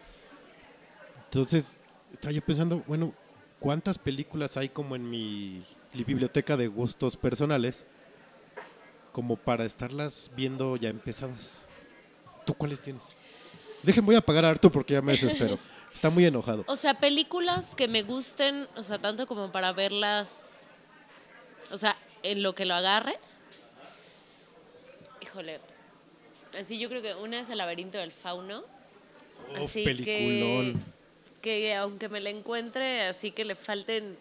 Entonces, 1.25 1.81
estaba 2.13 2.33
yo 2.33 2.43
pensando, 2.43 2.83
bueno, 2.87 3.13
¿cuántas 3.59 3.99
películas 3.99 4.57
hay 4.57 4.69
como 4.69 4.97
en 4.97 5.09
mi 5.09 5.63
biblioteca 5.93 6.57
de 6.57 6.66
gustos 6.68 7.16
personales 7.16 7.84
como 9.12 9.36
para 9.36 9.64
estarlas 9.64 10.30
viendo 10.34 10.76
ya 10.76 10.89
empezadas? 10.91 11.66
¿Tú 12.45 12.55
cuáles 12.55 12.80
tienes? 12.80 13.14
Dejen, 13.82 14.05
voy 14.05 14.14
a 14.14 14.18
apagar 14.18 14.45
a 14.45 14.51
Artu 14.51 14.70
porque 14.70 14.95
ya 14.95 15.03
me 15.03 15.12
desespero. 15.12 15.59
Está 15.95 16.11
muy 16.11 16.24
enojado. 16.24 16.64
O 16.66 16.76
sea, 16.76 16.95
películas 16.95 17.74
que 17.74 17.89
me 17.89 18.03
gusten, 18.03 18.68
o 18.76 18.82
sea, 18.82 18.99
tanto 18.99 19.26
como 19.26 19.51
para 19.51 19.72
verlas, 19.72 20.66
o 21.72 21.78
sea, 21.78 21.97
en 22.22 22.43
lo 22.43 22.55
que 22.55 22.64
lo 22.64 22.74
agarre. 22.74 23.18
Híjole. 25.20 25.61
Así 26.59 26.78
yo 26.78 26.89
creo 26.89 27.03
que 27.03 27.14
una 27.14 27.41
es 27.41 27.51
El 27.51 27.59
laberinto 27.59 27.99
del 27.99 28.12
fauno. 28.12 28.64
Uf, 29.53 29.62
Así 29.62 29.84
peliculón. 29.84 30.84
que, 31.43 31.61
que 31.61 31.74
aunque 31.74 32.09
me 32.09 32.20
la 32.20 32.30
encuentre, 32.30 33.03
así 33.03 33.30
que 33.30 33.45
le 33.45 33.55
falten 33.55 34.16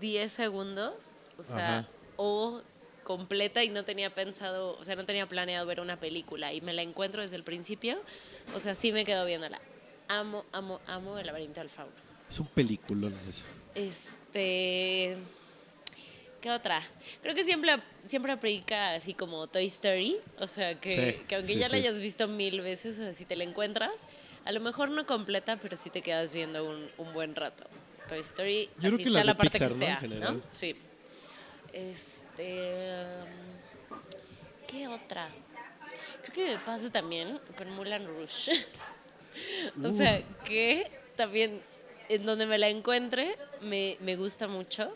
10 0.00 0.30
segundos, 0.32 1.16
o 1.38 1.42
sea, 1.42 1.78
Ajá. 1.80 1.88
o 2.16 2.62
completa 3.04 3.64
y 3.64 3.68
no 3.70 3.84
tenía 3.84 4.14
pensado, 4.14 4.76
o 4.78 4.84
sea, 4.84 4.94
no 4.96 5.04
tenía 5.06 5.26
planeado 5.26 5.64
ver 5.66 5.80
una 5.80 5.98
película 5.98 6.52
y 6.52 6.60
me 6.60 6.72
la 6.74 6.82
encuentro 6.82 7.22
desde 7.22 7.36
el 7.36 7.44
principio, 7.44 7.98
o 8.54 8.60
sea, 8.60 8.74
sí 8.74 8.92
me 8.92 9.04
quedo 9.04 9.24
viéndola. 9.24 9.60
Amo, 10.08 10.44
amo, 10.52 10.80
amo 10.86 11.18
El 11.18 11.26
laberinto 11.26 11.60
del 11.60 11.68
fauno. 11.70 11.92
Es 12.28 12.38
un 12.40 12.46
peliculón 12.48 13.14
ese. 13.28 13.44
Este. 13.74 15.16
¿Qué 16.40 16.50
otra? 16.50 16.82
Creo 17.22 17.34
que 17.34 17.42
siempre, 17.44 17.76
siempre 18.06 18.32
aplica 18.32 18.94
así 18.94 19.12
como 19.12 19.46
Toy 19.48 19.66
Story. 19.66 20.16
O 20.38 20.46
sea, 20.46 20.78
que, 20.80 20.90
Sí, 21.18 21.24
que 21.26 21.34
aunque 21.34 21.54
sí, 21.54 21.58
ya 21.58 21.68
la 21.68 21.76
sí. 21.76 21.86
hayas 21.86 22.00
visto 22.00 22.28
mil 22.28 22.60
veces, 22.60 22.98
o 22.98 23.02
sea, 23.02 23.12
si 23.12 23.24
te 23.24 23.34
la 23.36 23.44
encuentras, 23.44 23.92
a 24.44 24.52
lo 24.52 24.60
mejor 24.60 24.90
no 24.90 25.04
completa, 25.06 25.56
pero 25.56 25.76
sí 25.76 25.90
te 25.90 26.00
quedas 26.00 26.32
viendo 26.32 26.64
un, 26.68 26.86
un 26.96 27.12
buen 27.12 27.34
rato. 27.34 27.64
Toy 28.08 28.20
Story, 28.20 28.70
Yo 28.76 28.80
creo 28.80 28.94
así 28.94 29.04
que 29.04 29.10
sea 29.10 29.24
la 29.24 29.36
parte 29.36 29.58
Pixar, 29.58 29.68
que 29.68 29.74
¿no? 29.74 29.80
sea, 29.80 29.96
general. 29.98 30.36
¿no? 30.36 30.42
Sí. 30.50 30.74
Este. 31.72 32.94
um, 33.22 33.96
¿Qué 34.66 34.88
otra? 34.88 35.28
Creo 36.22 36.34
que 36.34 36.56
me 36.56 36.58
pasa 36.58 36.90
también 36.90 37.38
con 37.56 37.70
Mulan 37.70 38.06
Rouge. 38.06 38.52
o 39.84 39.90
sea, 39.90 40.22
que 40.44 40.90
también 41.16 41.60
en 42.08 42.24
donde 42.24 42.46
me 42.46 42.58
la 42.58 42.68
encuentre 42.68 43.36
me, 43.60 43.96
me 44.00 44.16
gusta 44.16 44.48
mucho 44.48 44.94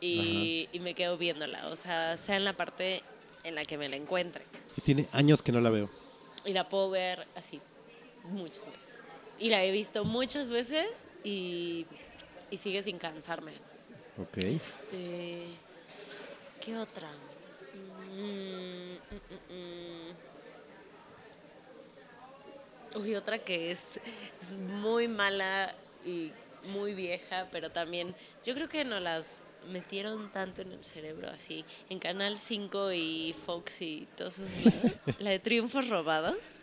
y, 0.00 0.68
y 0.72 0.80
me 0.80 0.94
quedo 0.94 1.16
viéndola. 1.18 1.68
O 1.68 1.76
sea, 1.76 2.16
sea 2.16 2.36
en 2.36 2.44
la 2.44 2.52
parte 2.52 3.02
en 3.44 3.54
la 3.54 3.64
que 3.64 3.76
me 3.76 3.88
la 3.88 3.96
encuentre. 3.96 4.44
Y 4.76 4.80
tiene 4.80 5.08
años 5.12 5.42
que 5.42 5.52
no 5.52 5.60
la 5.60 5.70
veo. 5.70 5.90
Y 6.44 6.52
la 6.52 6.68
puedo 6.68 6.90
ver 6.90 7.26
así 7.34 7.60
muchas 8.24 8.66
veces. 8.66 8.98
Y 9.38 9.48
la 9.50 9.64
he 9.64 9.70
visto 9.70 10.04
muchas 10.04 10.50
veces 10.50 11.06
y, 11.24 11.86
y 12.52 12.58
sigue 12.58 12.82
sin 12.82 12.98
cansarme. 12.98 13.54
Ok. 14.18 14.36
Este, 14.36 15.46
¿Qué 16.60 16.76
otra? 16.76 17.10
Mm, 18.14 18.92
mm, 18.92 19.20
mm, 19.30 19.54
mm. 22.98 23.00
Uy, 23.00 23.14
otra 23.14 23.38
que 23.38 23.70
es, 23.70 23.80
es 24.42 24.58
muy 24.58 25.08
mala 25.08 25.74
y 26.04 26.30
muy 26.64 26.92
vieja, 26.92 27.48
pero 27.50 27.70
también 27.72 28.14
yo 28.44 28.54
creo 28.54 28.68
que 28.68 28.84
no 28.84 29.00
las 29.00 29.42
metieron 29.70 30.30
tanto 30.30 30.60
en 30.60 30.72
el 30.72 30.84
cerebro 30.84 31.30
así. 31.30 31.64
En 31.88 31.98
Canal 31.98 32.36
5 32.38 32.92
y 32.92 33.34
Fox 33.46 33.80
y 33.80 34.06
todos 34.14 34.38
esos 34.38 34.74
lados. 34.74 34.92
La 35.20 35.30
de 35.30 35.38
Triunfos 35.38 35.88
Robados. 35.88 36.60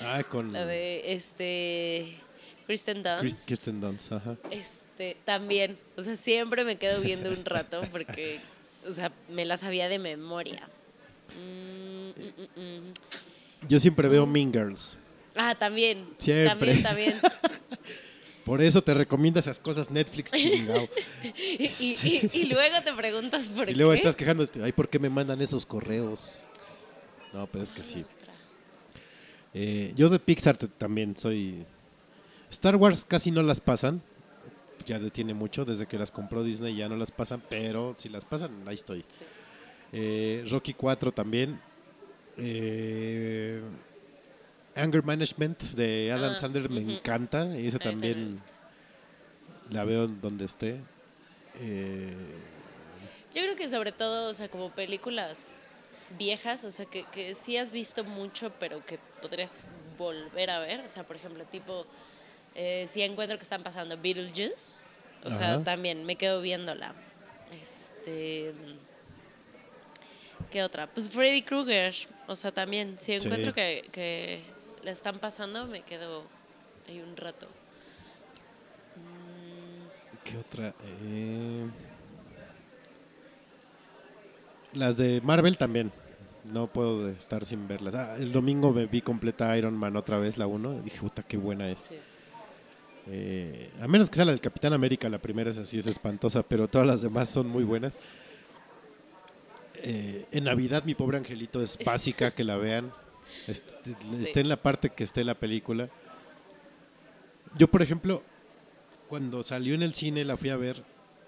Ah, 0.00 0.22
con 0.26 0.52
La 0.54 0.64
de 0.64 1.12
este 1.12 2.18
Kristen 2.66 3.02
Dunst. 3.02 3.46
Kirsten 3.48 3.80
Dunst. 3.80 4.12
Ajá. 4.12 4.36
Este, 4.50 5.16
también, 5.24 5.78
o 5.96 6.02
sea, 6.02 6.16
siempre 6.16 6.64
me 6.64 6.76
quedo 6.76 7.00
viendo 7.00 7.30
un 7.30 7.44
rato 7.44 7.80
porque, 7.90 8.40
o 8.86 8.92
sea, 8.92 9.10
me 9.28 9.44
la 9.44 9.56
sabía 9.56 9.88
de 9.88 9.98
memoria. 9.98 10.68
Mm, 11.36 12.08
mm, 12.10 12.60
mm. 12.60 12.92
Yo 13.68 13.78
siempre 13.80 14.08
veo 14.08 14.26
Mean 14.26 14.52
Girls. 14.52 14.96
Ah, 15.36 15.54
también. 15.54 16.06
Siempre. 16.18 16.48
También, 16.82 16.82
también. 16.82 17.20
Por 18.44 18.62
eso 18.62 18.82
te 18.82 18.94
recomiendo 18.94 19.38
esas 19.38 19.60
cosas 19.60 19.90
Netflix 19.90 20.32
chingado. 20.36 20.88
Y, 21.22 21.66
y- 21.78 22.30
y 22.32 22.44
luego 22.46 22.82
te 22.82 22.92
preguntas 22.94 23.48
por 23.48 23.68
y 23.70 23.74
luego 23.74 23.92
qué. 23.92 23.98
estás 23.98 24.16
quejándote, 24.16 24.60
ay, 24.62 24.72
¿por 24.72 24.88
qué 24.88 24.98
me 24.98 25.08
mandan 25.10 25.40
esos 25.40 25.64
correos? 25.64 26.42
No, 27.32 27.46
pero 27.46 27.62
es 27.62 27.70
que 27.70 27.82
sí. 27.84 28.04
Eh, 29.54 29.92
yo 29.94 30.08
de 30.08 30.18
Pixar 30.18 30.56
también 30.56 31.16
soy... 31.16 31.64
Star 32.50 32.76
Wars 32.76 33.04
casi 33.04 33.30
no 33.30 33.42
las 33.42 33.60
pasan. 33.60 34.02
Ya 34.86 34.98
detiene 34.98 35.34
mucho, 35.34 35.64
desde 35.64 35.86
que 35.86 35.98
las 35.98 36.10
compró 36.10 36.42
Disney 36.42 36.74
ya 36.74 36.88
no 36.88 36.96
las 36.96 37.10
pasan, 37.10 37.42
pero 37.48 37.94
si 37.96 38.08
las 38.08 38.24
pasan, 38.24 38.66
ahí 38.66 38.74
estoy. 38.74 39.04
Sí. 39.08 39.20
Eh, 39.92 40.44
Rocky 40.50 40.74
4 40.74 41.12
también. 41.12 41.60
Eh, 42.36 43.60
Anger 44.74 45.02
Management 45.04 45.62
de 45.74 46.10
Adam 46.12 46.32
Ah, 46.32 46.36
Sandler 46.36 46.70
me 46.70 46.80
ujú. 46.80 46.90
encanta. 46.92 47.44
Y 47.58 47.66
esa 47.66 47.78
también 47.78 48.40
la 49.70 49.84
veo 49.84 50.06
donde 50.06 50.46
esté. 50.46 50.80
Eh, 51.60 52.14
Yo 53.34 53.42
creo 53.42 53.56
que 53.56 53.68
sobre 53.68 53.92
todo, 53.92 54.30
o 54.30 54.34
sea, 54.34 54.48
como 54.48 54.70
películas 54.70 55.62
viejas, 56.18 56.64
o 56.64 56.70
sea, 56.70 56.86
que, 56.86 57.04
que 57.12 57.34
sí 57.34 57.56
has 57.56 57.70
visto 57.70 58.02
mucho, 58.02 58.52
pero 58.58 58.84
que 58.84 58.98
podrías 59.20 59.66
volver 59.98 60.50
a 60.50 60.60
ver. 60.60 60.80
O 60.80 60.88
sea, 60.88 61.04
por 61.04 61.16
ejemplo, 61.16 61.44
tipo, 61.44 61.86
eh, 62.62 62.86
si 62.86 63.00
encuentro 63.02 63.38
que 63.38 63.42
están 63.42 63.62
pasando 63.62 63.96
Beetlejuice, 63.96 64.84
o 65.24 65.30
sea, 65.30 65.62
también 65.64 66.04
me 66.04 66.16
quedo 66.16 66.42
viéndola. 66.42 66.94
Este. 67.52 68.52
¿Qué 70.50 70.62
otra? 70.62 70.86
Pues 70.86 71.08
Freddy 71.08 71.42
Krueger, 71.42 71.94
o 72.26 72.34
sea, 72.36 72.52
también, 72.52 72.98
si 72.98 73.18
Sí. 73.18 73.26
encuentro 73.26 73.52
que, 73.54 73.88
que 73.92 74.42
la 74.82 74.90
están 74.90 75.18
pasando, 75.20 75.66
me 75.66 75.82
quedo 75.82 76.24
ahí 76.86 77.00
un 77.00 77.16
rato. 77.16 77.46
Mm, 78.96 80.22
¿Qué 80.24 80.36
otra? 80.36 80.74
Eh, 81.02 81.66
las 84.74 84.96
de 84.98 85.20
Marvel 85.22 85.56
también. 85.56 85.92
No 86.44 86.66
puedo 86.68 87.08
estar 87.10 87.44
sin 87.44 87.68
verlas. 87.68 87.94
Ah, 87.94 88.16
el 88.18 88.32
domingo 88.32 88.72
me 88.72 88.86
vi 88.86 89.02
completa 89.02 89.56
Iron 89.58 89.74
Man 89.76 89.94
otra 89.96 90.18
vez, 90.18 90.38
la 90.38 90.46
1. 90.46 90.80
Dije, 90.82 90.98
puta, 90.98 91.22
qué 91.22 91.36
buena 91.36 91.70
es. 91.70 91.80
sí, 91.80 91.96
sí. 91.96 92.09
Eh, 93.06 93.70
a 93.80 93.88
menos 93.88 94.08
que 94.10 94.16
sea 94.16 94.24
la 94.24 94.32
del 94.32 94.40
Capitán 94.40 94.72
América, 94.72 95.08
la 95.08 95.18
primera 95.18 95.50
es 95.50 95.58
así, 95.58 95.78
es 95.78 95.86
espantosa, 95.86 96.42
pero 96.42 96.68
todas 96.68 96.86
las 96.86 97.02
demás 97.02 97.28
son 97.28 97.48
muy 97.48 97.64
buenas. 97.64 97.98
Eh, 99.82 100.26
en 100.30 100.44
Navidad, 100.44 100.84
mi 100.84 100.94
pobre 100.94 101.16
angelito 101.16 101.62
es 101.62 101.78
básica 101.84 102.30
que 102.32 102.44
la 102.44 102.56
vean. 102.56 102.92
Esté 103.46 104.40
en 104.40 104.48
la 104.48 104.60
parte 104.60 104.90
que 104.90 105.04
esté 105.04 105.24
la 105.24 105.34
película. 105.34 105.88
Yo, 107.56 107.68
por 107.68 107.82
ejemplo, 107.82 108.22
cuando 109.08 109.42
salió 109.42 109.74
en 109.74 109.82
el 109.82 109.94
cine 109.94 110.24
la 110.24 110.36
fui 110.36 110.50
a 110.50 110.56
ver 110.56 110.84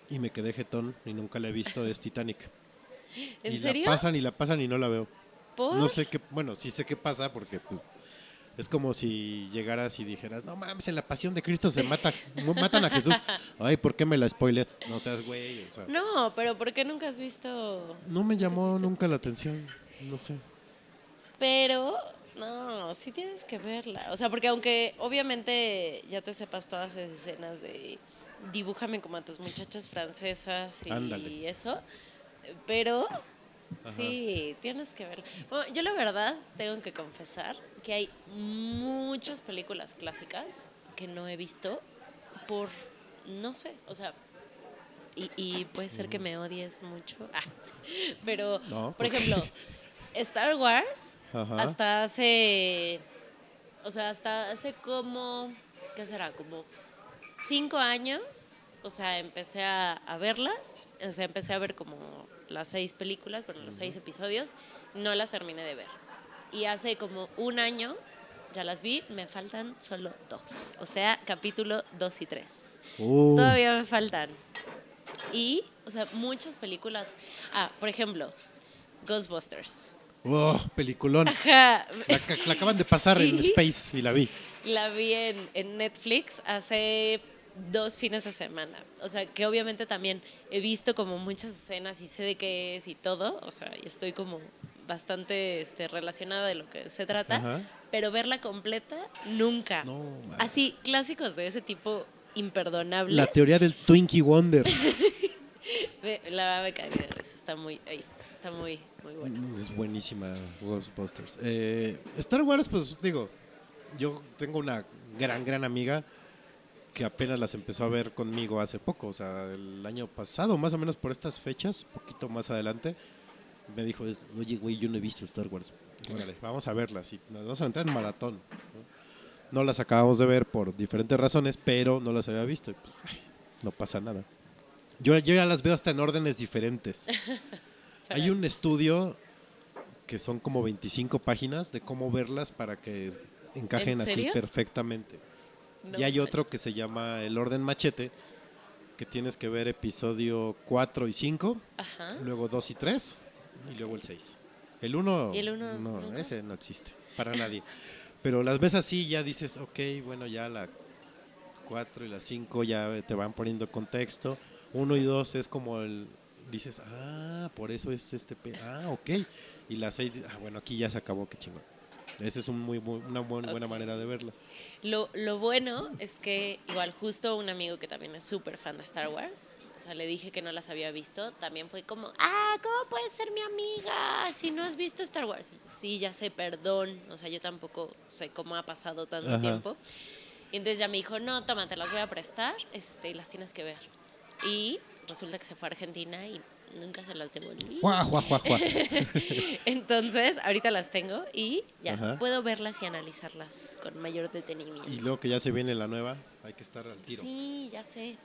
y 0.09 0.19
me 0.19 0.31
quedé 0.31 0.53
jetón 0.53 0.95
y 1.05 1.15
nunca 1.15 1.39
la 1.39 1.49
he 1.49 1.53
visto, 1.53 1.87
es 1.87 1.99
Titanic. 2.01 2.49
¿En 3.43 3.55
y 3.55 3.59
serio? 3.59 3.85
la 3.85 3.91
pasan 3.91 4.15
y 4.15 4.21
la 4.21 4.33
pasan 4.33 4.61
y 4.61 4.69
no 4.69 4.79
la 4.79 4.89
veo. 4.89 5.09
¿Por? 5.57 5.75
No 5.75 5.89
sé 5.89 6.07
qué, 6.07 6.21
bueno, 6.31 6.55
sí 6.55 6.71
sé 6.71 6.85
qué 6.85 6.97
pasa 6.97 7.33
porque 7.33 7.61
pues, 7.61 7.85
es 8.59 8.69
como 8.69 8.93
si 8.93 9.49
llegaras 9.53 9.99
y 9.99 10.05
dijeras, 10.05 10.45
no 10.45 10.57
mames, 10.57 10.87
en 10.89 10.95
la 10.95 11.03
pasión 11.03 11.35
de 11.35 11.43
Cristo 11.43 11.71
se 11.71 11.83
mata, 11.83 12.13
matan 12.57 12.85
a 12.85 12.91
Jesús. 12.91 13.15
Ay, 13.59 13.77
¿por 13.77 13.95
qué 13.95 14.05
me 14.05 14.19
la 14.19 14.29
spoiler? 14.29 14.69
No 14.89 14.99
seas 14.99 15.25
güey, 15.25 15.65
o 15.65 15.73
sea, 15.73 15.85
no, 15.89 16.15
No, 16.15 16.35
pero 16.35 16.57
¿por 16.57 16.73
qué 16.73 16.85
nunca 16.85 17.09
has 17.09 17.19
visto? 17.19 17.97
me 18.09 18.37
llamó 18.37 18.79
nunca 18.79 19.09
la 19.09 19.17
atención, 19.17 19.67
no 20.03 20.19
sé. 20.19 20.37
Pero, 21.39 21.97
no, 22.37 22.95
sí 22.95 23.11
tienes 23.11 23.45
que 23.45 23.59
verla. 23.59 24.09
O 24.13 24.17
sea, 24.17 24.29
porque 24.31 24.49
aunque 24.49 24.95
obviamente 24.99 26.05
ya 26.09 26.23
te 26.23 26.33
sepas 26.35 26.69
todas 26.69 26.95
esas 26.97 27.11
escenas 27.19 27.61
de 27.61 27.99
dibújame 28.53 29.01
como 29.01 29.17
a 29.17 29.23
tus 29.23 29.39
muchachas 29.39 29.89
francesas 29.89 30.85
y 30.85 30.91
Ándale. 30.91 31.49
eso, 31.49 31.81
pero 32.67 33.07
sí, 33.97 34.57
tienes 34.61 34.91
que 34.91 35.07
verla. 35.07 35.25
Bueno, 35.51 35.73
yo 35.73 35.83
la 35.83 35.93
verdad 35.93 36.37
tengo 36.57 36.81
que 36.83 36.93
confesar 36.93 37.57
que 37.83 37.93
hay 37.93 38.11
muchas 38.29 39.41
películas 39.41 39.95
clásicas 39.95 40.71
que 40.97 41.07
no 41.07 41.29
he 41.29 41.37
visto 41.37 41.81
por, 42.47 42.69
no 43.27 43.55
sé, 43.55 43.75
o 43.87 43.95
sea... 43.95 44.15
Y, 45.15 45.31
y 45.37 45.65
puede 45.67 45.91
ser 45.91 46.09
que 46.09 46.19
me 46.19 46.39
odies 46.39 46.83
mucho. 46.83 47.17
Ah, 47.35 47.43
pero, 48.25 48.61
No, 48.71 48.93
por 48.93 49.07
ejemplo, 49.07 49.43
Star 50.15 50.55
Wars 50.55 51.13
Ajá. 51.35 51.63
hasta 51.63 52.03
hace, 52.05 53.01
o 53.85 53.91
sea, 53.91 54.09
hasta 54.11 54.51
hace 54.51 54.73
como, 54.73 55.53
¿qué 55.97 56.07
será? 56.07 56.33
Como 56.33 56.65
cinco 57.47 57.77
años, 57.77 58.57
o 58.83 58.91
sea, 58.91 59.19
empecé 59.19 59.63
a, 59.65 59.95
a 59.95 60.17
verlas, 60.17 60.89
o 61.07 61.13
sea, 61.13 61.25
empecé 61.25 61.53
a 61.53 61.59
ver 61.59 61.75
como 61.75 62.27
las 62.53 62.69
seis 62.69 62.93
películas, 62.93 63.47
bueno, 63.47 63.63
los 63.63 63.77
seis 63.77 63.97
episodios, 63.97 64.51
no 64.95 65.15
las 65.15 65.31
terminé 65.31 65.63
de 65.65 65.75
ver. 65.75 65.87
Y 66.53 66.67
hace 66.67 66.97
como 66.97 67.29
un 67.37 67.59
año 67.59 67.97
ya 68.53 68.63
las 68.65 68.83
vi, 68.83 69.03
me 69.09 69.27
faltan 69.27 69.75
solo 69.81 70.13
dos, 70.29 70.43
o 70.79 70.87
sea, 70.87 71.19
capítulo 71.25 71.83
dos 71.99 72.21
y 72.21 72.27
tres. 72.27 72.79
Uh, 72.99 73.35
Todavía 73.35 73.79
me 73.79 73.85
faltan. 73.87 74.29
Y, 75.33 75.65
o 75.87 75.91
sea, 75.91 76.07
muchas 76.13 76.55
películas. 76.57 77.17
Ah, 77.55 77.71
por 77.81 77.89
ejemplo, 77.89 78.33
Ghostbusters. 79.07 79.95
oh, 80.25 80.61
peliculón. 80.75 81.29
Ajá, 81.29 81.87
La, 82.09 82.21
la 82.47 82.53
acaban 82.53 82.77
de 82.77 82.85
pasar 82.85 83.21
en 83.23 83.39
Space 83.41 83.97
y 83.97 84.03
la 84.03 84.13
vi. 84.13 84.29
La 84.65 84.91
vi 84.91 85.13
en, 85.13 85.49
en 85.55 85.77
Netflix 85.79 86.43
hace 86.47 87.21
dos 87.71 87.97
fines 87.97 88.25
de 88.25 88.33
semana. 88.33 88.79
O 89.03 89.09
sea, 89.09 89.27
que 89.27 89.47
obviamente 89.47 89.87
también 89.87 90.23
he 90.51 90.61
visto 90.61 90.95
como 90.95 91.19
muchas 91.19 91.51
escenas 91.51 92.01
y 92.01 92.09
sé 92.09 92.23
de 92.23 92.37
qué 92.37 92.77
es 92.77 92.89
y 92.89 92.95
todo. 92.95 93.39
O 93.43 93.51
sea, 93.51 93.73
y 93.83 93.87
estoy 93.87 94.13
como 94.13 94.41
bastante 94.87 95.61
este, 95.61 95.89
relacionada 95.89 96.47
de 96.47 96.55
lo 96.55 96.69
que 96.69 96.89
se 96.89 97.07
trata. 97.07 97.37
Ajá. 97.37 97.63
Pero 97.91 98.11
verla 98.11 98.41
completa, 98.41 98.97
nunca. 99.37 99.85
No. 99.85 100.03
Así, 100.39 100.77
clásicos 100.83 101.37
de 101.37 101.47
ese 101.47 101.61
tipo 101.61 102.07
imperdonables. 102.35 103.15
La 103.15 103.27
teoría 103.27 103.59
del 103.59 103.75
Twinkie 103.75 104.23
Wonder. 104.23 104.67
La 106.31 106.63
me 106.63 106.73
cae 106.73 106.91
de 106.91 107.07
risa, 107.07 107.37
está 107.37 107.55
muy, 107.55 107.81
ay, 107.87 108.03
está 108.35 108.51
muy, 108.51 108.81
muy 109.05 109.15
buena. 109.15 109.41
Es 109.55 109.75
buenísima 109.75 110.35
Ghostbusters. 110.61 111.39
Eh, 111.43 111.99
Star 112.19 112.43
Wars, 112.43 112.69
pues 112.69 112.97
digo, 113.01 113.29
yo 113.97 114.21
tengo 114.37 114.59
una 114.59 114.85
gran, 115.19 115.45
gran 115.45 115.63
amiga 115.63 116.05
que 116.93 117.05
apenas 117.05 117.39
las 117.39 117.55
empezó 117.55 117.85
a 117.85 117.89
ver 117.89 118.13
conmigo 118.13 118.61
hace 118.61 118.79
poco, 118.79 119.09
o 119.09 119.13
sea, 119.13 119.45
el 119.53 119.85
año 119.87 120.07
pasado, 120.07 120.59
más 120.59 120.73
o 120.75 120.79
menos 120.79 120.97
por 120.97 121.11
estas 121.11 121.41
fechas, 121.41 121.85
poquito 121.85 122.29
más 122.29 122.51
adelante, 122.51 122.97
me 123.75 123.85
dijo, 123.85 124.07
es, 124.07 124.29
oye, 124.39 124.57
güey, 124.57 124.77
yo 124.77 124.89
no 124.89 124.99
he 124.99 125.01
visto 125.01 125.25
Star 125.25 125.49
Wars. 125.49 125.73
Órale, 126.13 126.37
vamos 126.43 126.67
a 126.69 126.73
verlas 126.73 127.13
y 127.13 127.21
nos 127.31 127.43
vamos 127.43 127.61
a 127.61 127.67
entrar 127.67 127.87
en 127.87 127.95
maratón. 127.95 128.35
¿no? 128.35 129.61
No 129.61 129.65
las 129.65 129.81
acabamos 129.81 130.19
de 130.19 130.27
ver 130.27 130.47
por 130.47 130.77
diferentes 130.77 131.19
razones, 131.19 131.57
pero 131.57 132.01
no 132.01 132.13
las 132.13 132.29
había 132.29 132.45
visto 132.45 132.71
y 132.71 132.75
pues 132.75 132.97
ay, 133.05 133.21
no 133.63 133.71
pasa 133.71 134.01
nada. 134.01 134.25
Yo, 134.99 135.17
yo 135.19 135.35
ya 135.35 135.47
las 135.47 135.63
veo 135.63 135.75
hasta 135.75 135.91
en 135.91 136.01
órdenes 136.01 136.39
diferentes. 136.39 137.07
Hay 138.09 138.31
un 138.31 138.45
estudio 138.45 139.17
que 140.07 140.19
son 140.19 140.39
como 140.41 140.63
25 140.63 141.19
páginas 141.19 141.73
de 141.73 141.81
cómo 141.81 142.11
verlas 142.11 142.53
para 142.53 142.77
que 142.77 143.13
encajen 143.55 144.01
¿En 144.01 144.01
así 144.03 144.29
perfectamente. 144.33 145.19
No 145.85 145.99
y 145.99 146.03
hay 146.05 146.19
otro 146.19 146.43
manches. 146.43 146.51
que 146.53 146.59
se 146.59 146.73
llama 146.73 147.23
El 147.23 147.37
Orden 147.39 147.63
Machete, 147.63 148.11
que 148.97 149.05
tienes 149.07 149.37
que 149.37 149.49
ver 149.49 149.69
episodio 149.69 150.57
4 150.67 151.09
y 151.09 151.13
5, 151.13 151.61
Ajá. 151.77 152.15
luego 152.23 152.49
2 152.49 152.71
y 152.71 152.75
3, 152.75 153.17
y 153.71 153.79
luego 153.79 153.95
el 153.97 154.03
6. 154.03 154.39
El 154.81 154.97
1, 154.97 155.31
¿Y 155.35 155.39
el 155.39 155.51
uno 155.51 155.79
no, 155.79 156.01
nunca? 156.01 156.19
ese 156.21 156.43
no 156.43 156.55
existe, 156.55 156.93
para 157.17 157.33
nadie. 157.35 157.63
Pero 158.23 158.43
las 158.43 158.59
ves 158.59 158.75
así, 158.75 159.09
ya 159.09 159.23
dices, 159.23 159.57
ok, 159.57 159.79
bueno, 160.05 160.27
ya 160.27 160.49
la 160.49 160.69
4 161.67 162.05
y 162.05 162.09
la 162.09 162.21
5 162.21 162.65
ya 162.65 163.03
te 163.07 163.15
van 163.15 163.33
poniendo 163.33 163.71
contexto. 163.71 164.39
1 164.73 164.97
y 164.97 165.03
2 165.05 165.35
es 165.37 165.49
como 165.49 165.81
el, 165.83 166.07
dices, 166.51 166.81
ah, 166.85 167.51
por 167.55 167.71
eso 167.71 167.91
es 167.93 168.13
este, 168.13 168.35
pe- 168.37 168.55
ah, 168.63 168.89
ok. 168.91 169.11
Y 169.69 169.77
la 169.77 169.91
6, 169.91 170.23
ah, 170.29 170.39
bueno, 170.41 170.59
aquí 170.59 170.77
ya 170.77 170.91
se 170.91 170.99
acabó, 170.99 171.29
qué 171.29 171.37
chingón. 171.39 171.63
Esa 172.21 172.41
es 172.41 172.49
un 172.49 172.59
muy, 172.61 172.79
muy- 172.81 173.01
una 173.01 173.21
buen- 173.21 173.51
buena 173.51 173.67
manera 173.67 173.97
de 173.97 174.05
verlas. 174.05 174.41
Lo, 174.83 175.09
lo 175.15 175.39
bueno 175.39 175.91
es 175.99 176.19
que 176.19 176.61
igual 176.69 176.93
justo 176.93 177.37
un 177.37 177.49
amigo 177.49 177.79
que 177.79 177.89
también 177.89 178.15
es 178.15 178.25
súper 178.25 178.59
fan 178.59 178.77
de 178.77 178.83
Star 178.83 179.09
Wars, 179.09 179.57
o 179.77 179.81
sea, 179.81 179.95
le 179.95 180.07
dije 180.07 180.31
que 180.31 180.43
no 180.43 180.53
las 180.53 180.71
había 180.71 180.91
visto, 180.93 181.33
también 181.33 181.69
fue 181.69 181.83
como, 181.83 182.13
ah, 182.19 182.57
¿cómo 182.63 182.77
puedes 182.91 183.13
ser 183.13 183.31
mi 183.33 183.41
amiga 183.41 184.31
si 184.33 184.51
no 184.51 184.63
has 184.63 184.77
visto 184.77 185.03
Star 185.03 185.25
Wars? 185.25 185.51
Yo, 185.51 185.59
sí, 185.73 185.99
ya 185.99 186.13
sé, 186.13 186.31
perdón, 186.31 187.01
o 187.11 187.17
sea, 187.17 187.29
yo 187.29 187.41
tampoco 187.41 187.95
sé 188.07 188.29
cómo 188.31 188.55
ha 188.57 188.63
pasado 188.65 189.07
tanto 189.07 189.29
Ajá. 189.31 189.41
tiempo. 189.41 189.77
Y 190.53 190.57
entonces 190.59 190.79
ya 190.79 190.87
me 190.89 190.99
dijo, 190.99 191.19
no, 191.19 191.45
toma, 191.47 191.69
te 191.69 191.77
las 191.77 191.91
voy 191.91 192.01
a 192.01 192.09
prestar 192.11 192.55
este, 192.73 193.15
las 193.15 193.29
tienes 193.29 193.53
que 193.53 193.65
ver. 193.65 193.79
Y 194.47 194.79
resulta 195.09 195.39
que 195.39 195.45
se 195.45 195.55
fue 195.55 195.67
a 195.67 195.71
Argentina 195.71 196.27
y 196.27 196.41
nunca 196.81 197.05
se 197.05 197.15
las 197.15 197.33
devolví. 197.33 197.79
Guau, 197.81 198.09
guau, 198.09 198.23
guau, 198.29 198.41
guau. 198.45 198.61
Entonces, 199.65 200.39
ahorita 200.43 200.71
las 200.71 200.91
tengo 200.91 201.25
y 201.33 201.65
ya 201.83 201.95
Ajá. 201.95 202.19
puedo 202.19 202.43
verlas 202.43 202.83
y 202.83 202.87
analizarlas 202.87 203.77
con 203.83 203.99
mayor 203.99 204.31
detenimiento. 204.33 204.91
Y 204.91 204.97
luego 205.01 205.21
que 205.21 205.29
ya 205.29 205.39
se 205.41 205.51
viene 205.51 205.75
la 205.75 205.87
nueva, 205.87 206.17
hay 206.45 206.55
que 206.55 206.63
estar 206.63 206.87
al 206.87 206.99
tiro. 206.99 207.23
Sí, 207.23 207.69
ya 207.73 207.85
sé. 207.85 208.17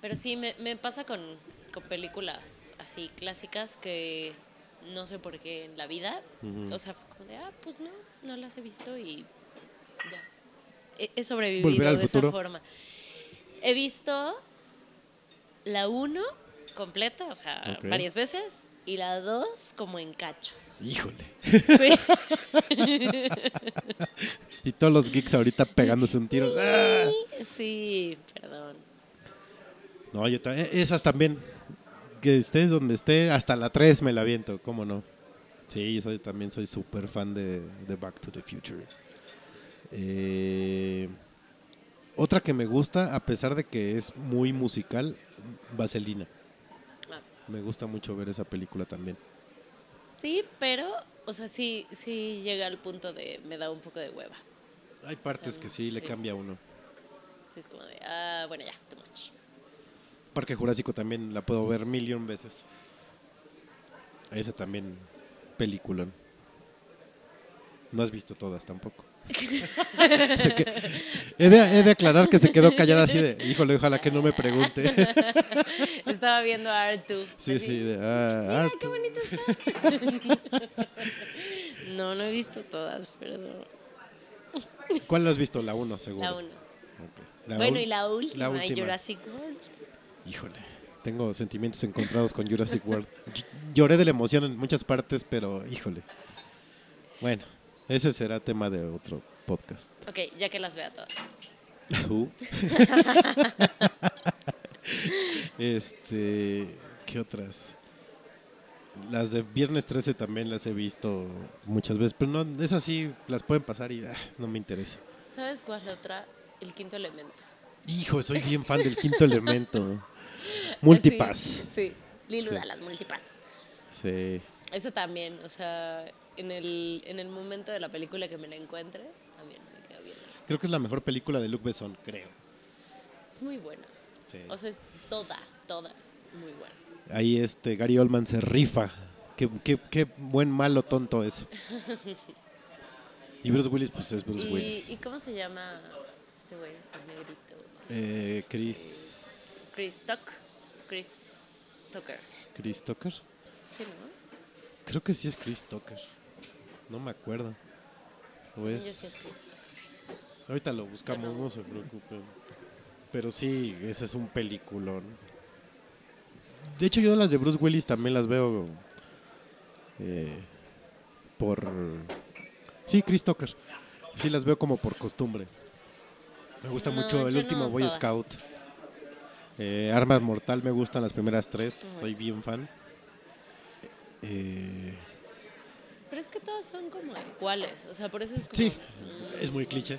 Pero 0.00 0.16
sí, 0.16 0.36
me, 0.36 0.54
me 0.58 0.76
pasa 0.76 1.04
con, 1.04 1.20
con 1.72 1.82
películas 1.84 2.74
así 2.78 3.08
clásicas 3.16 3.76
que 3.76 4.32
no 4.92 5.06
sé 5.06 5.18
por 5.20 5.38
qué 5.38 5.64
en 5.66 5.76
la 5.76 5.86
vida. 5.86 6.20
O 6.72 6.78
sea, 6.78 6.94
fue 6.94 7.16
como 7.16 7.28
de, 7.30 7.36
ah, 7.36 7.52
pues 7.62 7.78
no, 7.78 7.90
no 8.24 8.36
las 8.36 8.56
he 8.58 8.60
visto 8.62 8.98
y 8.98 9.24
ya. 10.10 10.22
He, 10.98 11.10
he 11.14 11.24
sobrevivido 11.24 11.88
al 11.88 11.98
de 11.98 12.08
futuro. 12.08 12.28
esa 12.28 12.36
forma. 12.36 12.60
He 13.62 13.74
visto 13.74 14.34
la 15.64 15.88
1 15.88 16.20
completa, 16.76 17.24
o 17.26 17.34
sea, 17.34 17.78
varias 17.84 18.14
veces, 18.14 18.42
y 18.86 18.96
la 18.96 19.20
2 19.20 19.74
como 19.76 19.98
en 19.98 20.12
cachos. 20.14 20.80
Híjole. 20.82 21.24
Sí. 21.42 22.78
Y 24.64 24.72
todos 24.72 24.92
los 24.92 25.10
geeks 25.10 25.34
ahorita 25.34 25.64
pegándose 25.64 26.16
un 26.18 26.28
tiro. 26.28 26.52
¡Ah! 26.56 27.08
Sí, 27.56 28.16
perdón. 28.40 28.76
No, 30.12 30.28
yo 30.28 30.40
ta- 30.40 30.56
e- 30.56 30.80
esas 30.80 31.02
también. 31.02 31.38
Que 32.20 32.38
esté 32.38 32.68
donde 32.68 32.94
esté, 32.94 33.32
hasta 33.32 33.56
la 33.56 33.70
3 33.70 34.02
me 34.02 34.12
la 34.12 34.20
aviento, 34.20 34.60
¿cómo 34.62 34.84
no? 34.84 35.02
Sí, 35.66 36.00
soy, 36.00 36.20
también 36.20 36.52
soy 36.52 36.68
súper 36.68 37.08
fan 37.08 37.34
de, 37.34 37.60
de 37.88 37.96
Back 37.96 38.20
to 38.20 38.30
the 38.30 38.42
Future. 38.42 38.86
Eh, 39.90 41.08
otra 42.14 42.38
que 42.40 42.52
me 42.52 42.66
gusta, 42.66 43.12
a 43.16 43.20
pesar 43.26 43.56
de 43.56 43.64
que 43.64 43.96
es 43.98 44.14
muy 44.16 44.52
musical, 44.52 45.16
Vaselina. 45.76 46.26
Ah. 47.10 47.20
Me 47.48 47.60
gusta 47.60 47.86
mucho 47.86 48.16
ver 48.16 48.28
esa 48.28 48.44
película 48.44 48.84
también. 48.84 49.16
Sí, 50.18 50.44
pero, 50.58 50.92
o 51.26 51.32
sea, 51.32 51.48
sí, 51.48 51.86
sí 51.90 52.42
llega 52.42 52.66
al 52.66 52.78
punto 52.78 53.12
de 53.12 53.40
me 53.44 53.58
da 53.58 53.70
un 53.70 53.80
poco 53.80 53.98
de 53.98 54.10
hueva. 54.10 54.36
Hay 55.04 55.16
partes 55.16 55.58
que 55.58 55.68
sí, 55.68 55.90
le 55.90 56.00
cambia 56.00 56.32
a 56.32 56.34
uno. 56.36 56.56
Sí, 57.52 57.60
es 57.60 57.68
como 57.68 57.82
de, 57.82 57.98
ah, 58.04 58.44
bueno, 58.46 58.64
ya, 58.64 58.72
too 58.88 58.96
much. 58.96 59.30
Parque 60.32 60.54
Jurásico 60.54 60.92
también 60.92 61.34
la 61.34 61.42
puedo 61.42 61.66
ver 61.66 61.84
millón 61.84 62.26
veces. 62.26 62.62
Esa 64.30 64.52
también, 64.52 64.96
peliculón. 65.58 66.12
No 67.90 68.02
has 68.02 68.10
visto 68.10 68.34
todas 68.34 68.64
tampoco. 68.64 69.04
Que- 69.28 69.64
he, 71.38 71.48
de, 71.48 71.78
he 71.78 71.82
de 71.82 71.90
aclarar 71.90 72.28
que 72.28 72.38
se 72.38 72.50
quedó 72.52 72.74
callada 72.74 73.04
así 73.04 73.18
de, 73.18 73.38
híjole, 73.44 73.76
ojalá 73.76 74.00
que 74.00 74.10
no 74.10 74.22
me 74.22 74.32
pregunte. 74.32 74.82
Estaba 76.06 76.40
viendo 76.42 76.70
a 76.70 76.88
Artu. 76.88 77.24
sí, 77.38 77.54
así, 77.56 77.66
sí, 77.66 77.78
de, 77.78 77.98
ah, 78.00 78.40
Mira, 78.42 78.62
Artu. 78.64 78.78
qué 78.78 78.86
bonito 78.88 79.20
está. 79.30 79.90
no, 81.96 82.14
no 82.14 82.22
he 82.22 82.32
visto 82.32 82.60
todas, 82.62 83.08
perdón. 83.08 83.64
¿Cuál 85.06 85.26
has 85.26 85.38
visto? 85.38 85.62
La 85.62 85.74
1, 85.74 85.98
seguro. 85.98 86.24
La 86.24 86.34
uno. 86.36 86.48
Ok. 86.48 87.48
La 87.48 87.56
bueno, 87.56 87.78
y 87.80 87.86
la 87.86 88.08
última, 88.08 88.44
la 88.44 88.50
última. 88.50 88.76
Jurassic 88.82 89.18
World. 89.26 89.58
Híjole, 90.26 90.54
tengo 91.02 91.32
sentimientos 91.34 91.82
encontrados 91.84 92.32
con 92.32 92.46
Jurassic 92.46 92.86
World. 92.86 93.06
Ll- 93.32 93.44
Lloré 93.74 93.96
de 93.96 94.04
la 94.04 94.10
emoción 94.10 94.44
en 94.44 94.56
muchas 94.56 94.84
partes, 94.84 95.24
pero 95.24 95.64
híjole. 95.66 96.02
Bueno, 97.20 97.44
ese 97.88 98.12
será 98.12 98.40
tema 98.40 98.70
de 98.70 98.84
otro 98.84 99.22
podcast. 99.46 99.90
Ok, 100.08 100.18
ya 100.38 100.48
que 100.48 100.58
las 100.58 100.74
vea 100.74 100.90
todas. 100.90 101.12
Uh. 102.08 102.28
este, 105.58 106.68
¿qué 107.06 107.20
otras? 107.20 107.74
Las 109.10 109.30
de 109.30 109.42
Viernes 109.42 109.86
13 109.86 110.14
también 110.14 110.50
las 110.50 110.66
he 110.66 110.72
visto 110.72 111.26
muchas 111.64 111.98
veces, 111.98 112.14
pero 112.14 112.30
no, 112.30 112.62
esas 112.62 112.84
sí 112.84 113.12
las 113.26 113.42
pueden 113.42 113.62
pasar 113.62 113.90
y 113.92 114.04
ah, 114.04 114.14
no 114.38 114.46
me 114.46 114.58
interesa. 114.58 114.98
¿Sabes 115.34 115.62
cuál 115.62 115.80
es 115.80 115.86
la 115.86 115.94
otra? 115.94 116.26
El 116.60 116.74
quinto 116.74 116.96
elemento. 116.96 117.32
Hijo, 117.86 118.22
soy 118.22 118.40
bien 118.40 118.64
fan 118.64 118.82
del 118.82 118.96
quinto 118.96 119.24
elemento. 119.24 120.02
Multipass. 120.80 121.64
Sí, 121.74 121.94
sí. 122.28 122.28
De 122.28 122.42
las 122.42 122.80
multipass. 122.80 123.22
Sí. 124.00 124.40
Eso 124.72 124.90
también, 124.90 125.38
o 125.44 125.48
sea, 125.48 126.04
en 126.36 126.50
el, 126.50 127.02
en 127.06 127.18
el 127.18 127.28
momento 127.28 127.72
de 127.72 127.80
la 127.80 127.88
película 127.90 128.28
que 128.28 128.38
me 128.38 128.48
la 128.48 128.56
encuentre, 128.56 129.02
también 129.36 129.60
me 129.74 129.86
quedo 129.88 130.02
bien. 130.02 130.16
Creo 130.46 130.58
que 130.58 130.66
es 130.66 130.70
la 130.70 130.78
mejor 130.78 131.02
película 131.02 131.40
de 131.40 131.48
Luc 131.48 131.62
Besson, 131.62 131.96
creo. 132.04 132.28
Es 133.32 133.42
muy 133.42 133.58
buena. 133.58 133.84
Sí. 134.26 134.38
O 134.48 134.56
sea, 134.56 134.70
es 134.70 134.76
toda, 135.08 135.38
todas 135.66 135.94
muy 136.34 136.52
buena. 136.52 136.74
Ahí 137.10 137.38
este 137.38 137.76
Gary 137.76 137.98
Oldman 137.98 138.26
se 138.26 138.40
rifa. 138.40 138.90
Qué, 139.36 139.48
qué- 139.64 139.78
qué 139.90 140.04
buen 140.18 140.50
malo 140.50 140.82
tonto 140.82 141.22
es. 141.24 141.46
Y 143.44 143.50
Bruce 143.50 143.68
Willis, 143.68 143.90
pues 143.90 144.12
es 144.12 144.24
Bruce 144.24 144.44
Willis. 144.52 144.88
¿Y, 144.88 144.92
¿Y 144.92 144.96
cómo 144.98 145.18
se 145.18 145.34
llama 145.34 145.80
este 146.38 146.54
güey, 146.56 146.70
el 146.70 147.06
negrito? 147.08 147.40
Eh, 147.90 148.44
Chris. 148.48 149.72
Chris 149.74 150.06
Tuck. 150.06 150.20
Chris 150.88 151.88
Tucker. 151.92 152.16
Chris 152.54 152.84
Tucker. 152.84 153.12
Sí, 153.12 153.82
¿no? 153.82 154.86
Creo 154.86 155.02
que 155.02 155.12
sí 155.12 155.26
es 155.26 155.36
Chris 155.36 155.64
Tucker. 155.64 155.98
No 156.92 157.00
me 157.00 157.10
acuerdo. 157.10 157.54
O 158.56 158.60
Según 158.60 158.70
yo 158.70 158.76
es- 158.76 158.84
sí 158.84 159.16
es 159.16 160.44
Ahorita 160.48 160.72
lo 160.72 160.86
buscamos, 160.86 161.36
no 161.36 161.48
se 161.50 161.62
preocupen. 161.62 162.22
Pero 163.10 163.30
sí, 163.30 163.76
ese 163.82 164.04
es 164.04 164.14
un 164.14 164.28
peliculón. 164.28 165.02
De 166.78 166.86
hecho, 166.86 167.00
yo 167.00 167.14
las 167.16 167.30
de 167.30 167.36
Bruce 167.38 167.58
Willis 167.60 167.86
también 167.86 168.14
las 168.14 168.26
veo 168.26 168.66
eh, 170.00 170.38
por... 171.38 171.66
Sí, 172.84 173.02
Chris 173.02 173.22
Tucker. 173.24 173.54
Sí, 174.16 174.28
las 174.30 174.44
veo 174.44 174.58
como 174.58 174.76
por 174.76 174.96
costumbre. 174.96 175.46
Me 176.62 176.68
gusta 176.68 176.90
No, 176.90 177.00
mucho 177.02 177.26
el 177.26 177.36
último 177.36 177.64
no 177.64 177.70
Boy 177.70 177.82
todas. 177.82 177.94
Scout. 177.94 178.26
Eh, 179.58 179.92
Armas 179.94 180.20
Mortal 180.22 180.62
me 180.62 180.70
gustan 180.70 181.02
las 181.02 181.12
primeras 181.12 181.48
tres. 181.48 181.72
Soy 181.74 182.14
bien 182.14 182.42
fan. 182.42 182.68
Eh, 184.22 184.94
Pero 186.12 186.20
es 186.20 186.28
que 186.28 186.40
todas 186.40 186.66
son 186.66 186.90
como 186.90 187.14
iguales. 187.38 187.86
O 187.90 187.94
sea, 187.94 188.10
por 188.10 188.22
eso 188.22 188.34
es 188.34 188.42
como. 188.46 188.54
sí, 188.54 188.70
es 189.40 189.50
muy 189.50 189.64
cliché. 189.64 189.98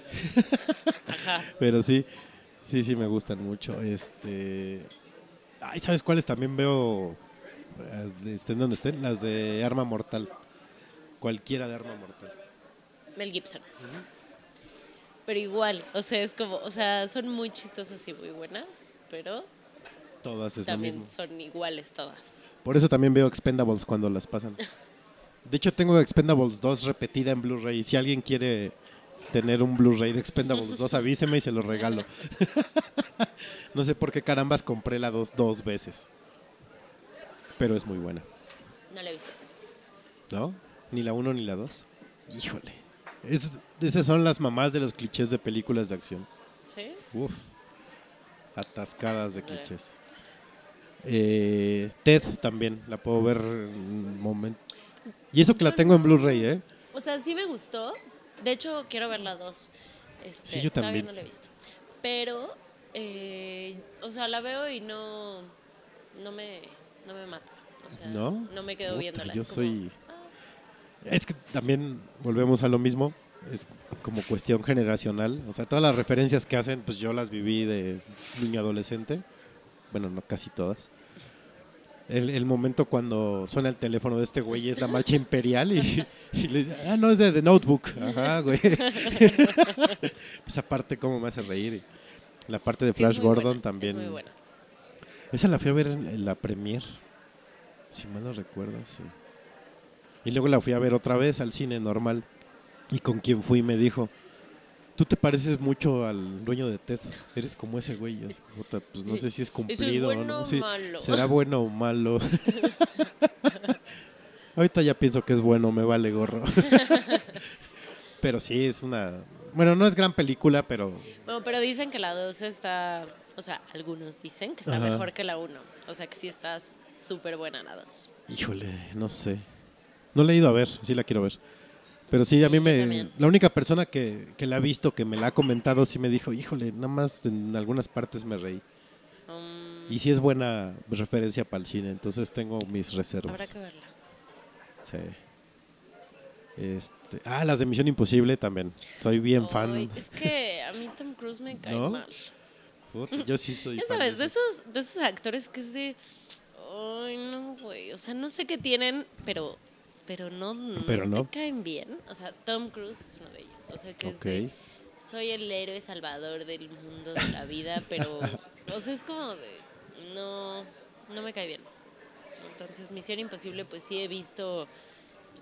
Ajá. 1.07 1.43
Pero 1.57 1.81
sí, 1.81 2.05
sí, 2.67 2.83
sí 2.83 2.95
me 2.95 3.07
gustan 3.07 3.43
mucho. 3.43 3.81
Este, 3.81 4.85
ay, 5.59 5.79
¿sabes 5.79 6.03
cuáles 6.03 6.23
también 6.23 6.55
veo? 6.55 7.15
eh, 7.79 8.11
Estén 8.35 8.59
donde 8.59 8.75
estén, 8.75 9.01
las 9.01 9.21
de 9.21 9.63
Arma 9.65 9.83
Mortal. 9.85 10.29
Cualquiera 11.19 11.67
de 11.67 11.73
Arma 11.73 11.95
Mortal. 11.95 12.31
Mel 13.17 13.31
Gibson. 13.31 13.63
Pero 15.25 15.39
igual, 15.39 15.83
o 15.95 16.03
sea, 16.03 16.21
es 16.21 16.35
como, 16.35 16.57
o 16.57 16.69
sea, 16.69 17.07
son 17.07 17.27
muy 17.27 17.49
chistosas 17.49 18.07
y 18.07 18.13
muy 18.13 18.29
buenas, 18.29 18.67
pero 19.09 19.45
Todas 20.21 20.57
es 20.59 20.67
también 20.67 20.93
lo 20.93 21.01
mismo. 21.01 21.15
son 21.15 21.41
iguales 21.41 21.89
todas. 21.89 22.43
Por 22.63 22.77
eso 22.77 22.87
también 22.87 23.15
veo 23.15 23.25
Expendables 23.25 23.83
cuando 23.83 24.11
las 24.11 24.27
pasan. 24.27 24.55
De 25.49 25.57
hecho, 25.57 25.73
tengo 25.73 25.99
Expendables 25.99 26.61
2 26.61 26.83
repetida 26.83 27.31
en 27.31 27.41
Blu-ray. 27.41 27.83
Si 27.83 27.95
alguien 27.97 28.21
quiere 28.21 28.71
tener 29.31 29.61
un 29.61 29.75
Blu-ray 29.77 30.13
de 30.13 30.19
Expendables 30.19 30.77
2, 30.77 30.93
avíseme 30.93 31.37
y 31.37 31.41
se 31.41 31.51
lo 31.51 31.61
regalo. 31.61 32.03
no 33.73 33.83
sé 33.83 33.93
por 33.95 34.11
qué 34.11 34.21
carambas 34.21 34.63
compré 34.63 34.99
la 34.99 35.11
2 35.11 35.33
dos 35.35 35.63
veces. 35.63 36.09
Pero 37.57 37.75
es 37.75 37.85
muy 37.85 37.97
buena. 37.97 38.21
No 38.95 39.01
la 39.01 39.09
he 39.09 39.13
visto. 39.13 39.29
¿No? 40.31 40.53
Ni 40.91 41.03
la 41.03 41.13
1 41.13 41.33
ni 41.33 41.43
la 41.43 41.55
2. 41.55 41.85
Híjole. 42.35 42.73
Es- 43.27 43.57
esas 43.81 44.05
son 44.05 44.23
las 44.23 44.39
mamás 44.39 44.73
de 44.73 44.79
los 44.79 44.93
clichés 44.93 45.29
de 45.29 45.37
películas 45.39 45.89
de 45.89 45.95
acción. 45.95 46.25
¿Sí? 46.75 46.91
Uf. 47.13 47.31
Atascadas 48.55 49.33
de 49.35 49.41
clichés. 49.41 49.91
Eh, 51.05 51.91
Ted 52.03 52.23
también, 52.41 52.81
la 52.87 52.97
puedo 52.97 53.21
ver 53.21 53.37
en 53.37 53.43
un 53.75 54.21
momento. 54.21 54.59
Y 55.31 55.41
eso 55.41 55.55
que 55.55 55.63
la 55.63 55.73
tengo 55.75 55.95
en 55.95 56.03
Blu-ray, 56.03 56.45
¿eh? 56.45 56.61
O 56.93 56.99
sea, 56.99 57.19
sí 57.19 57.33
me 57.35 57.45
gustó. 57.45 57.91
De 58.43 58.51
hecho, 58.51 58.85
quiero 58.89 59.09
ver 59.09 59.19
la 59.19 59.35
dos. 59.35 59.69
Este, 60.23 60.47
Sí, 60.47 60.61
yo 60.61 60.71
todavía 60.71 61.01
también. 61.01 61.05
no 61.07 61.11
la 61.13 61.21
he 61.21 61.23
visto. 61.23 61.47
Pero, 62.01 62.55
eh, 62.93 63.79
o 64.01 64.09
sea, 64.09 64.27
la 64.27 64.41
veo 64.41 64.69
y 64.69 64.79
no, 64.81 65.41
no 66.21 66.31
me, 66.31 66.61
no 67.07 67.13
me 67.13 67.25
mata. 67.25 67.51
O 67.87 67.89
sea, 67.91 68.07
¿No? 68.07 68.31
me 68.63 68.75
quedo 68.75 68.97
viéndola. 68.97 69.33
yo 69.33 69.41
es 69.41 69.49
como, 69.49 69.55
soy- 69.67 69.91
ah, 70.09 70.23
Es 71.05 71.25
que 71.25 71.33
también 71.51 71.99
volvemos 72.21 72.63
a 72.63 72.67
lo 72.67 72.79
mismo. 72.79 73.13
Es 73.51 73.67
como 74.01 74.21
cuestión 74.23 74.63
generacional. 74.63 75.41
O 75.49 75.53
sea, 75.53 75.65
todas 75.65 75.81
las 75.83 75.95
referencias 75.97 76.45
que 76.45 76.55
hacen, 76.55 76.81
pues 76.81 76.97
yo 76.97 77.11
las 77.11 77.29
viví 77.29 77.65
de 77.65 77.99
niño 78.41 78.61
adolescente. 78.61 79.21
Bueno, 79.91 80.09
no 80.09 80.21
casi 80.21 80.49
todas. 80.49 80.89
El, 82.13 82.29
el 82.29 82.45
momento 82.45 82.85
cuando 82.85 83.47
suena 83.47 83.69
el 83.69 83.75
teléfono 83.75 84.19
de 84.19 84.23
este 84.23 84.39
güey 84.41 84.69
es 84.69 84.79
la 84.79 84.87
marcha 84.95 85.15
imperial 85.15 85.71
y, 85.71 86.05
y 86.31 86.47
le 86.47 86.59
dice, 86.59 86.77
ah, 86.85 86.95
no, 86.95 87.09
es 87.09 87.17
de 87.17 87.31
The 87.31 87.41
Notebook. 87.41 87.89
Ajá, 87.99 88.39
güey. 88.41 88.59
Esa 90.45 90.61
parte 90.61 90.95
como 90.95 91.19
me 91.19 91.29
hace 91.29 91.41
reír. 91.41 91.81
Y 92.47 92.51
la 92.51 92.59
parte 92.59 92.85
de 92.85 92.93
Flash 92.93 93.19
Gordon 93.19 93.43
buena, 93.43 93.61
también. 93.61 93.97
Es 93.97 94.03
muy 94.03 94.11
buena. 94.11 94.31
Esa 95.31 95.47
la 95.47 95.57
fui 95.57 95.71
a 95.71 95.73
ver 95.73 95.87
en, 95.87 96.07
en 96.07 96.23
la 96.23 96.35
premier. 96.35 96.83
Si 97.89 98.05
mal 98.07 98.23
no 98.23 98.31
recuerdo, 98.31 98.77
sí. 98.85 99.01
Y 100.23 100.29
luego 100.31 100.47
la 100.47 100.61
fui 100.61 100.73
a 100.73 100.79
ver 100.79 100.93
otra 100.93 101.17
vez 101.17 101.41
al 101.41 101.51
cine 101.51 101.79
normal. 101.79 102.23
Y 102.91 102.99
con 102.99 103.21
quien 103.21 103.41
fui 103.41 103.63
me 103.63 103.75
dijo, 103.75 104.07
tú 104.95 105.05
te 105.05 105.15
pareces 105.15 105.59
mucho 105.59 106.05
al 106.05 106.43
dueño 106.45 106.67
de 106.67 106.77
Ted. 106.77 106.99
Eres 107.35 107.55
como 107.55 107.79
ese 107.79 107.95
güey. 107.95 108.19
Yo, 108.19 108.27
puta, 108.55 108.79
pues 108.79 109.03
no 109.05 109.17
sé 109.17 109.31
si 109.31 109.41
es 109.41 109.51
cumplido 109.51 110.07
o 110.09 110.13
bueno 110.13 110.25
no. 110.25 110.41
o 110.41 110.45
Sí, 110.45 110.59
malo? 110.59 111.01
¿Será 111.01 111.25
bueno 111.25 111.61
o 111.61 111.69
malo? 111.69 112.19
Ahorita 114.55 114.81
ya 114.81 114.93
pienso 114.93 115.23
que 115.25 115.33
es 115.33 115.41
bueno, 115.41 115.71
me 115.71 115.83
vale 115.83 116.11
gorro. 116.11 116.43
pero 118.21 118.39
sí, 118.39 118.65
es 118.65 118.83
una... 118.83 119.23
Bueno, 119.53 119.75
no 119.75 119.85
es 119.87 119.95
gran 119.95 120.13
película, 120.13 120.63
pero 120.67 120.93
Bueno, 121.25 121.43
pero 121.43 121.59
dicen 121.59 121.89
que 121.89 121.99
la 121.99 122.13
2 122.13 122.41
está, 122.43 123.05
o 123.35 123.41
sea, 123.41 123.61
algunos 123.73 124.21
dicen 124.21 124.55
que 124.55 124.61
está 124.61 124.77
Ajá. 124.77 124.89
mejor 124.89 125.13
que 125.13 125.23
la 125.23 125.37
1. 125.37 125.53
O 125.87 125.93
sea, 125.93 126.07
que 126.07 126.15
sí 126.15 126.27
está 126.27 126.57
súper 126.59 127.37
buena 127.37 127.63
la 127.63 127.75
2. 127.75 128.09
Híjole, 128.29 128.67
no 128.95 129.09
sé. 129.09 129.39
No 130.13 130.23
la 130.23 130.33
he 130.33 130.35
ido 130.35 130.47
a 130.47 130.51
ver, 130.51 130.67
sí 130.83 130.93
la 130.93 131.03
quiero 131.03 131.23
ver. 131.23 131.33
Pero 132.13 132.25
sí, 132.25 132.43
a 132.43 132.49
mí 132.49 132.59
me... 132.59 133.09
La 133.17 133.25
única 133.25 133.49
persona 133.49 133.87
que, 133.87 134.27
que 134.37 134.45
la 134.45 134.57
ha 134.57 134.59
visto, 134.59 134.93
que 134.93 135.03
me 135.03 135.17
la 135.17 135.25
ha 135.25 135.31
comentado, 135.31 135.83
sí 135.83 135.97
me 135.97 136.09
dijo, 136.09 136.31
híjole, 136.31 136.71
nada 136.71 136.87
más 136.87 137.25
en 137.25 137.55
algunas 137.55 137.87
partes 137.87 138.23
me 138.23 138.37
reí. 138.37 138.61
Um, 139.27 139.91
Y 139.91 139.97
sí 139.97 140.11
es 140.11 140.19
buena 140.19 140.75
referencia 140.91 141.43
para 141.43 141.61
el 141.61 141.65
cine, 141.65 141.89
entonces 141.89 142.31
tengo 142.31 142.59
mis 142.67 142.89
habrá 142.89 142.97
reservas. 142.99 143.51
que 143.51 143.57
verla. 143.57 143.81
Sí. 144.83 144.97
Este, 146.55 147.19
ah, 147.25 147.43
las 147.45 147.57
de 147.57 147.65
Misión 147.65 147.87
Imposible 147.87 148.37
también. 148.37 148.71
Soy 148.99 149.17
bien 149.17 149.49
fan. 149.49 149.89
Es 149.95 150.11
que 150.11 150.61
a 150.61 150.71
mí 150.71 150.91
Tom 150.95 151.15
Cruise 151.15 151.41
me 151.41 151.57
cae 151.57 151.73
¿No? 151.73 151.89
mal. 151.89 152.05
Puta, 152.91 153.25
Yo 153.25 153.39
sí 153.39 153.55
soy 153.55 153.77
Ya 153.79 153.87
sabes, 153.87 154.19
de 154.19 154.25
esos, 154.25 154.61
de 154.71 154.79
esos 154.81 155.01
actores 155.01 155.49
que 155.49 155.61
es 155.61 155.73
de. 155.73 155.95
Ay, 156.71 157.17
no, 157.17 157.55
güey. 157.59 157.91
O 157.91 157.97
sea, 157.97 158.13
no 158.13 158.29
sé 158.29 158.45
qué 158.45 158.59
tienen, 158.59 159.07
pero. 159.25 159.57
Pero 160.05 160.29
no, 160.29 160.53
no 160.53 160.85
Pero 160.85 161.05
no. 161.07 161.23
te 161.25 161.39
caen 161.39 161.63
bien. 161.63 161.97
O 162.09 162.15
sea, 162.15 162.31
Tom 162.45 162.69
Cruise 162.69 162.99
es 163.01 163.17
uno 163.21 163.29
de 163.29 163.39
ellos. 163.41 163.51
O 163.71 163.77
sea, 163.77 163.93
que 163.93 164.09
es 164.09 164.19
de. 164.19 164.49
Soy 165.09 165.31
el 165.31 165.51
héroe 165.51 165.79
salvador 165.81 166.45
del 166.45 166.69
mundo 166.69 167.13
de 167.13 167.27
la 167.29 167.45
vida, 167.45 167.83
pero. 167.89 168.19
o 168.73 168.79
sea, 168.79 168.93
es 168.93 169.01
como 169.01 169.35
de. 169.35 169.57
No. 170.13 170.63
No 171.13 171.21
me 171.21 171.31
cae 171.33 171.47
bien. 171.47 171.61
Entonces, 172.51 172.91
Misión 172.91 173.19
Imposible, 173.19 173.65
pues 173.65 173.83
sí 173.83 173.99
he 173.99 174.07
visto 174.07 174.67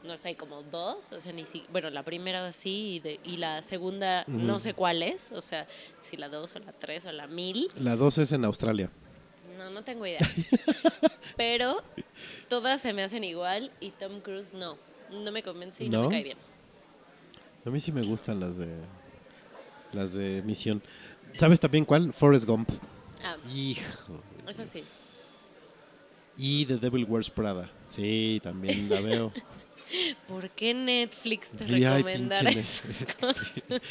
no 0.03 0.18
sé, 0.18 0.36
como 0.38 0.64
dos, 0.64 1.12
o 1.12 1.20
sea, 1.20 1.34
ni 1.34 1.45
si, 1.45 1.66
bueno, 1.70 1.89
la 1.89 2.03
primera 2.03 2.51
sí 2.53 2.93
y, 2.95 2.99
de- 3.01 3.20
y 3.26 3.36
la 3.38 3.62
segunda 3.62 4.24
no 4.28 4.59
sé 4.62 4.74
cuál 4.74 5.03
es, 5.03 5.34
o 5.34 5.41
sea, 5.41 5.68
si 6.01 6.16
la 6.16 6.30
dos 6.30 6.55
o 6.55 6.59
la 6.59 6.72
tres 6.72 7.05
o 7.05 7.12
la 7.12 7.28
mil, 7.28 7.68
La 7.78 7.97
2 7.97 8.20
es 8.20 8.32
en 8.32 8.45
Australia. 8.45 8.89
No, 9.58 9.70
no 9.70 9.84
tengo 9.84 10.06
idea. 10.06 10.20
Pero 11.38 11.84
todas 12.49 12.82
se 12.82 12.93
me 12.93 13.04
hacen 13.04 13.24
igual 13.24 13.72
y 13.80 13.91
Tom 13.91 14.22
Cruise 14.22 14.54
no, 14.54 14.78
no 15.12 15.32
me 15.32 15.43
convence 15.43 15.84
y 15.84 15.89
no, 15.89 16.04
¿No? 16.04 16.10
me 16.10 16.16
cae 16.16 16.24
bien. 16.24 16.38
A 17.66 17.70
mí 17.70 17.80
sí 17.80 17.91
me 17.91 18.02
gustan 18.02 18.39
las 18.39 18.58
de 18.58 18.68
las 19.93 20.14
de 20.14 20.41
misión. 20.43 20.82
¿Sabes 21.34 21.60
también 21.60 21.86
cuál? 21.86 22.14
Forrest 22.14 22.45
Gump. 22.45 22.70
Ah, 23.24 23.38
Hijo. 23.54 24.22
eso 24.47 24.66
sí. 24.66 24.82
Y 26.38 26.66
The 26.66 26.78
Devil 26.78 27.06
Wears 27.06 27.30
Prada. 27.30 27.70
Sí, 27.89 28.39
también 28.43 28.89
la 28.89 29.02
veo. 29.02 29.32
¿Por 30.28 30.49
qué 30.52 30.74
Netflix 30.74 31.52
te 31.52 31.66
esas 31.66 33.16
cosas? 33.16 33.64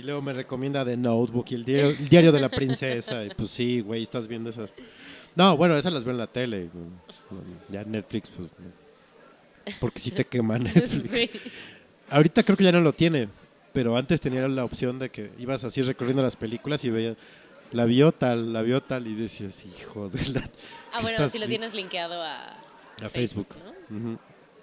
Y 0.00 0.02
luego 0.02 0.22
me 0.22 0.32
recomienda 0.32 0.82
The 0.82 0.96
Notebook 0.96 1.50
y 1.50 1.56
el 1.56 1.64
diario, 1.66 1.90
el 1.90 2.08
diario 2.08 2.32
de 2.32 2.40
la 2.40 2.48
princesa. 2.48 3.22
Y 3.22 3.28
pues 3.36 3.50
sí, 3.50 3.82
güey, 3.82 4.02
estás 4.02 4.26
viendo 4.26 4.48
esas. 4.48 4.72
No, 5.36 5.58
bueno, 5.58 5.76
esas 5.76 5.92
las 5.92 6.04
veo 6.04 6.12
en 6.12 6.18
la 6.18 6.26
tele. 6.26 6.70
Ya 7.68 7.84
Netflix, 7.84 8.30
pues. 8.30 8.54
Porque 9.78 10.00
sí 10.00 10.10
te 10.10 10.24
quema 10.24 10.58
Netflix. 10.58 11.10
Sí. 11.18 11.30
Ahorita 12.08 12.42
creo 12.44 12.56
que 12.56 12.64
ya 12.64 12.72
no 12.72 12.80
lo 12.80 12.94
tiene, 12.94 13.28
pero 13.74 13.94
antes 13.94 14.22
tenía 14.22 14.48
la 14.48 14.64
opción 14.64 14.98
de 14.98 15.10
que 15.10 15.32
ibas 15.38 15.64
así 15.64 15.82
recorriendo 15.82 16.22
las 16.22 16.34
películas 16.34 16.82
y 16.86 16.90
veías, 16.90 17.18
la 17.70 17.84
vio 17.84 18.10
tal, 18.10 18.54
la 18.54 18.62
vio 18.62 18.82
tal, 18.82 19.06
y 19.06 19.14
decías, 19.14 19.62
hijo 19.66 20.08
de 20.08 20.26
la. 20.28 20.40
Ah, 20.92 20.96
¿qué 20.96 21.02
bueno, 21.02 21.28
si 21.28 21.38
lo 21.38 21.44
vi-?" 21.44 21.50
tienes 21.50 21.74
linkeado 21.74 22.22
a, 22.22 22.56
A 23.02 23.08
Facebook. 23.10 23.48
¿no? 23.90 23.96
Ujú. 23.96 24.18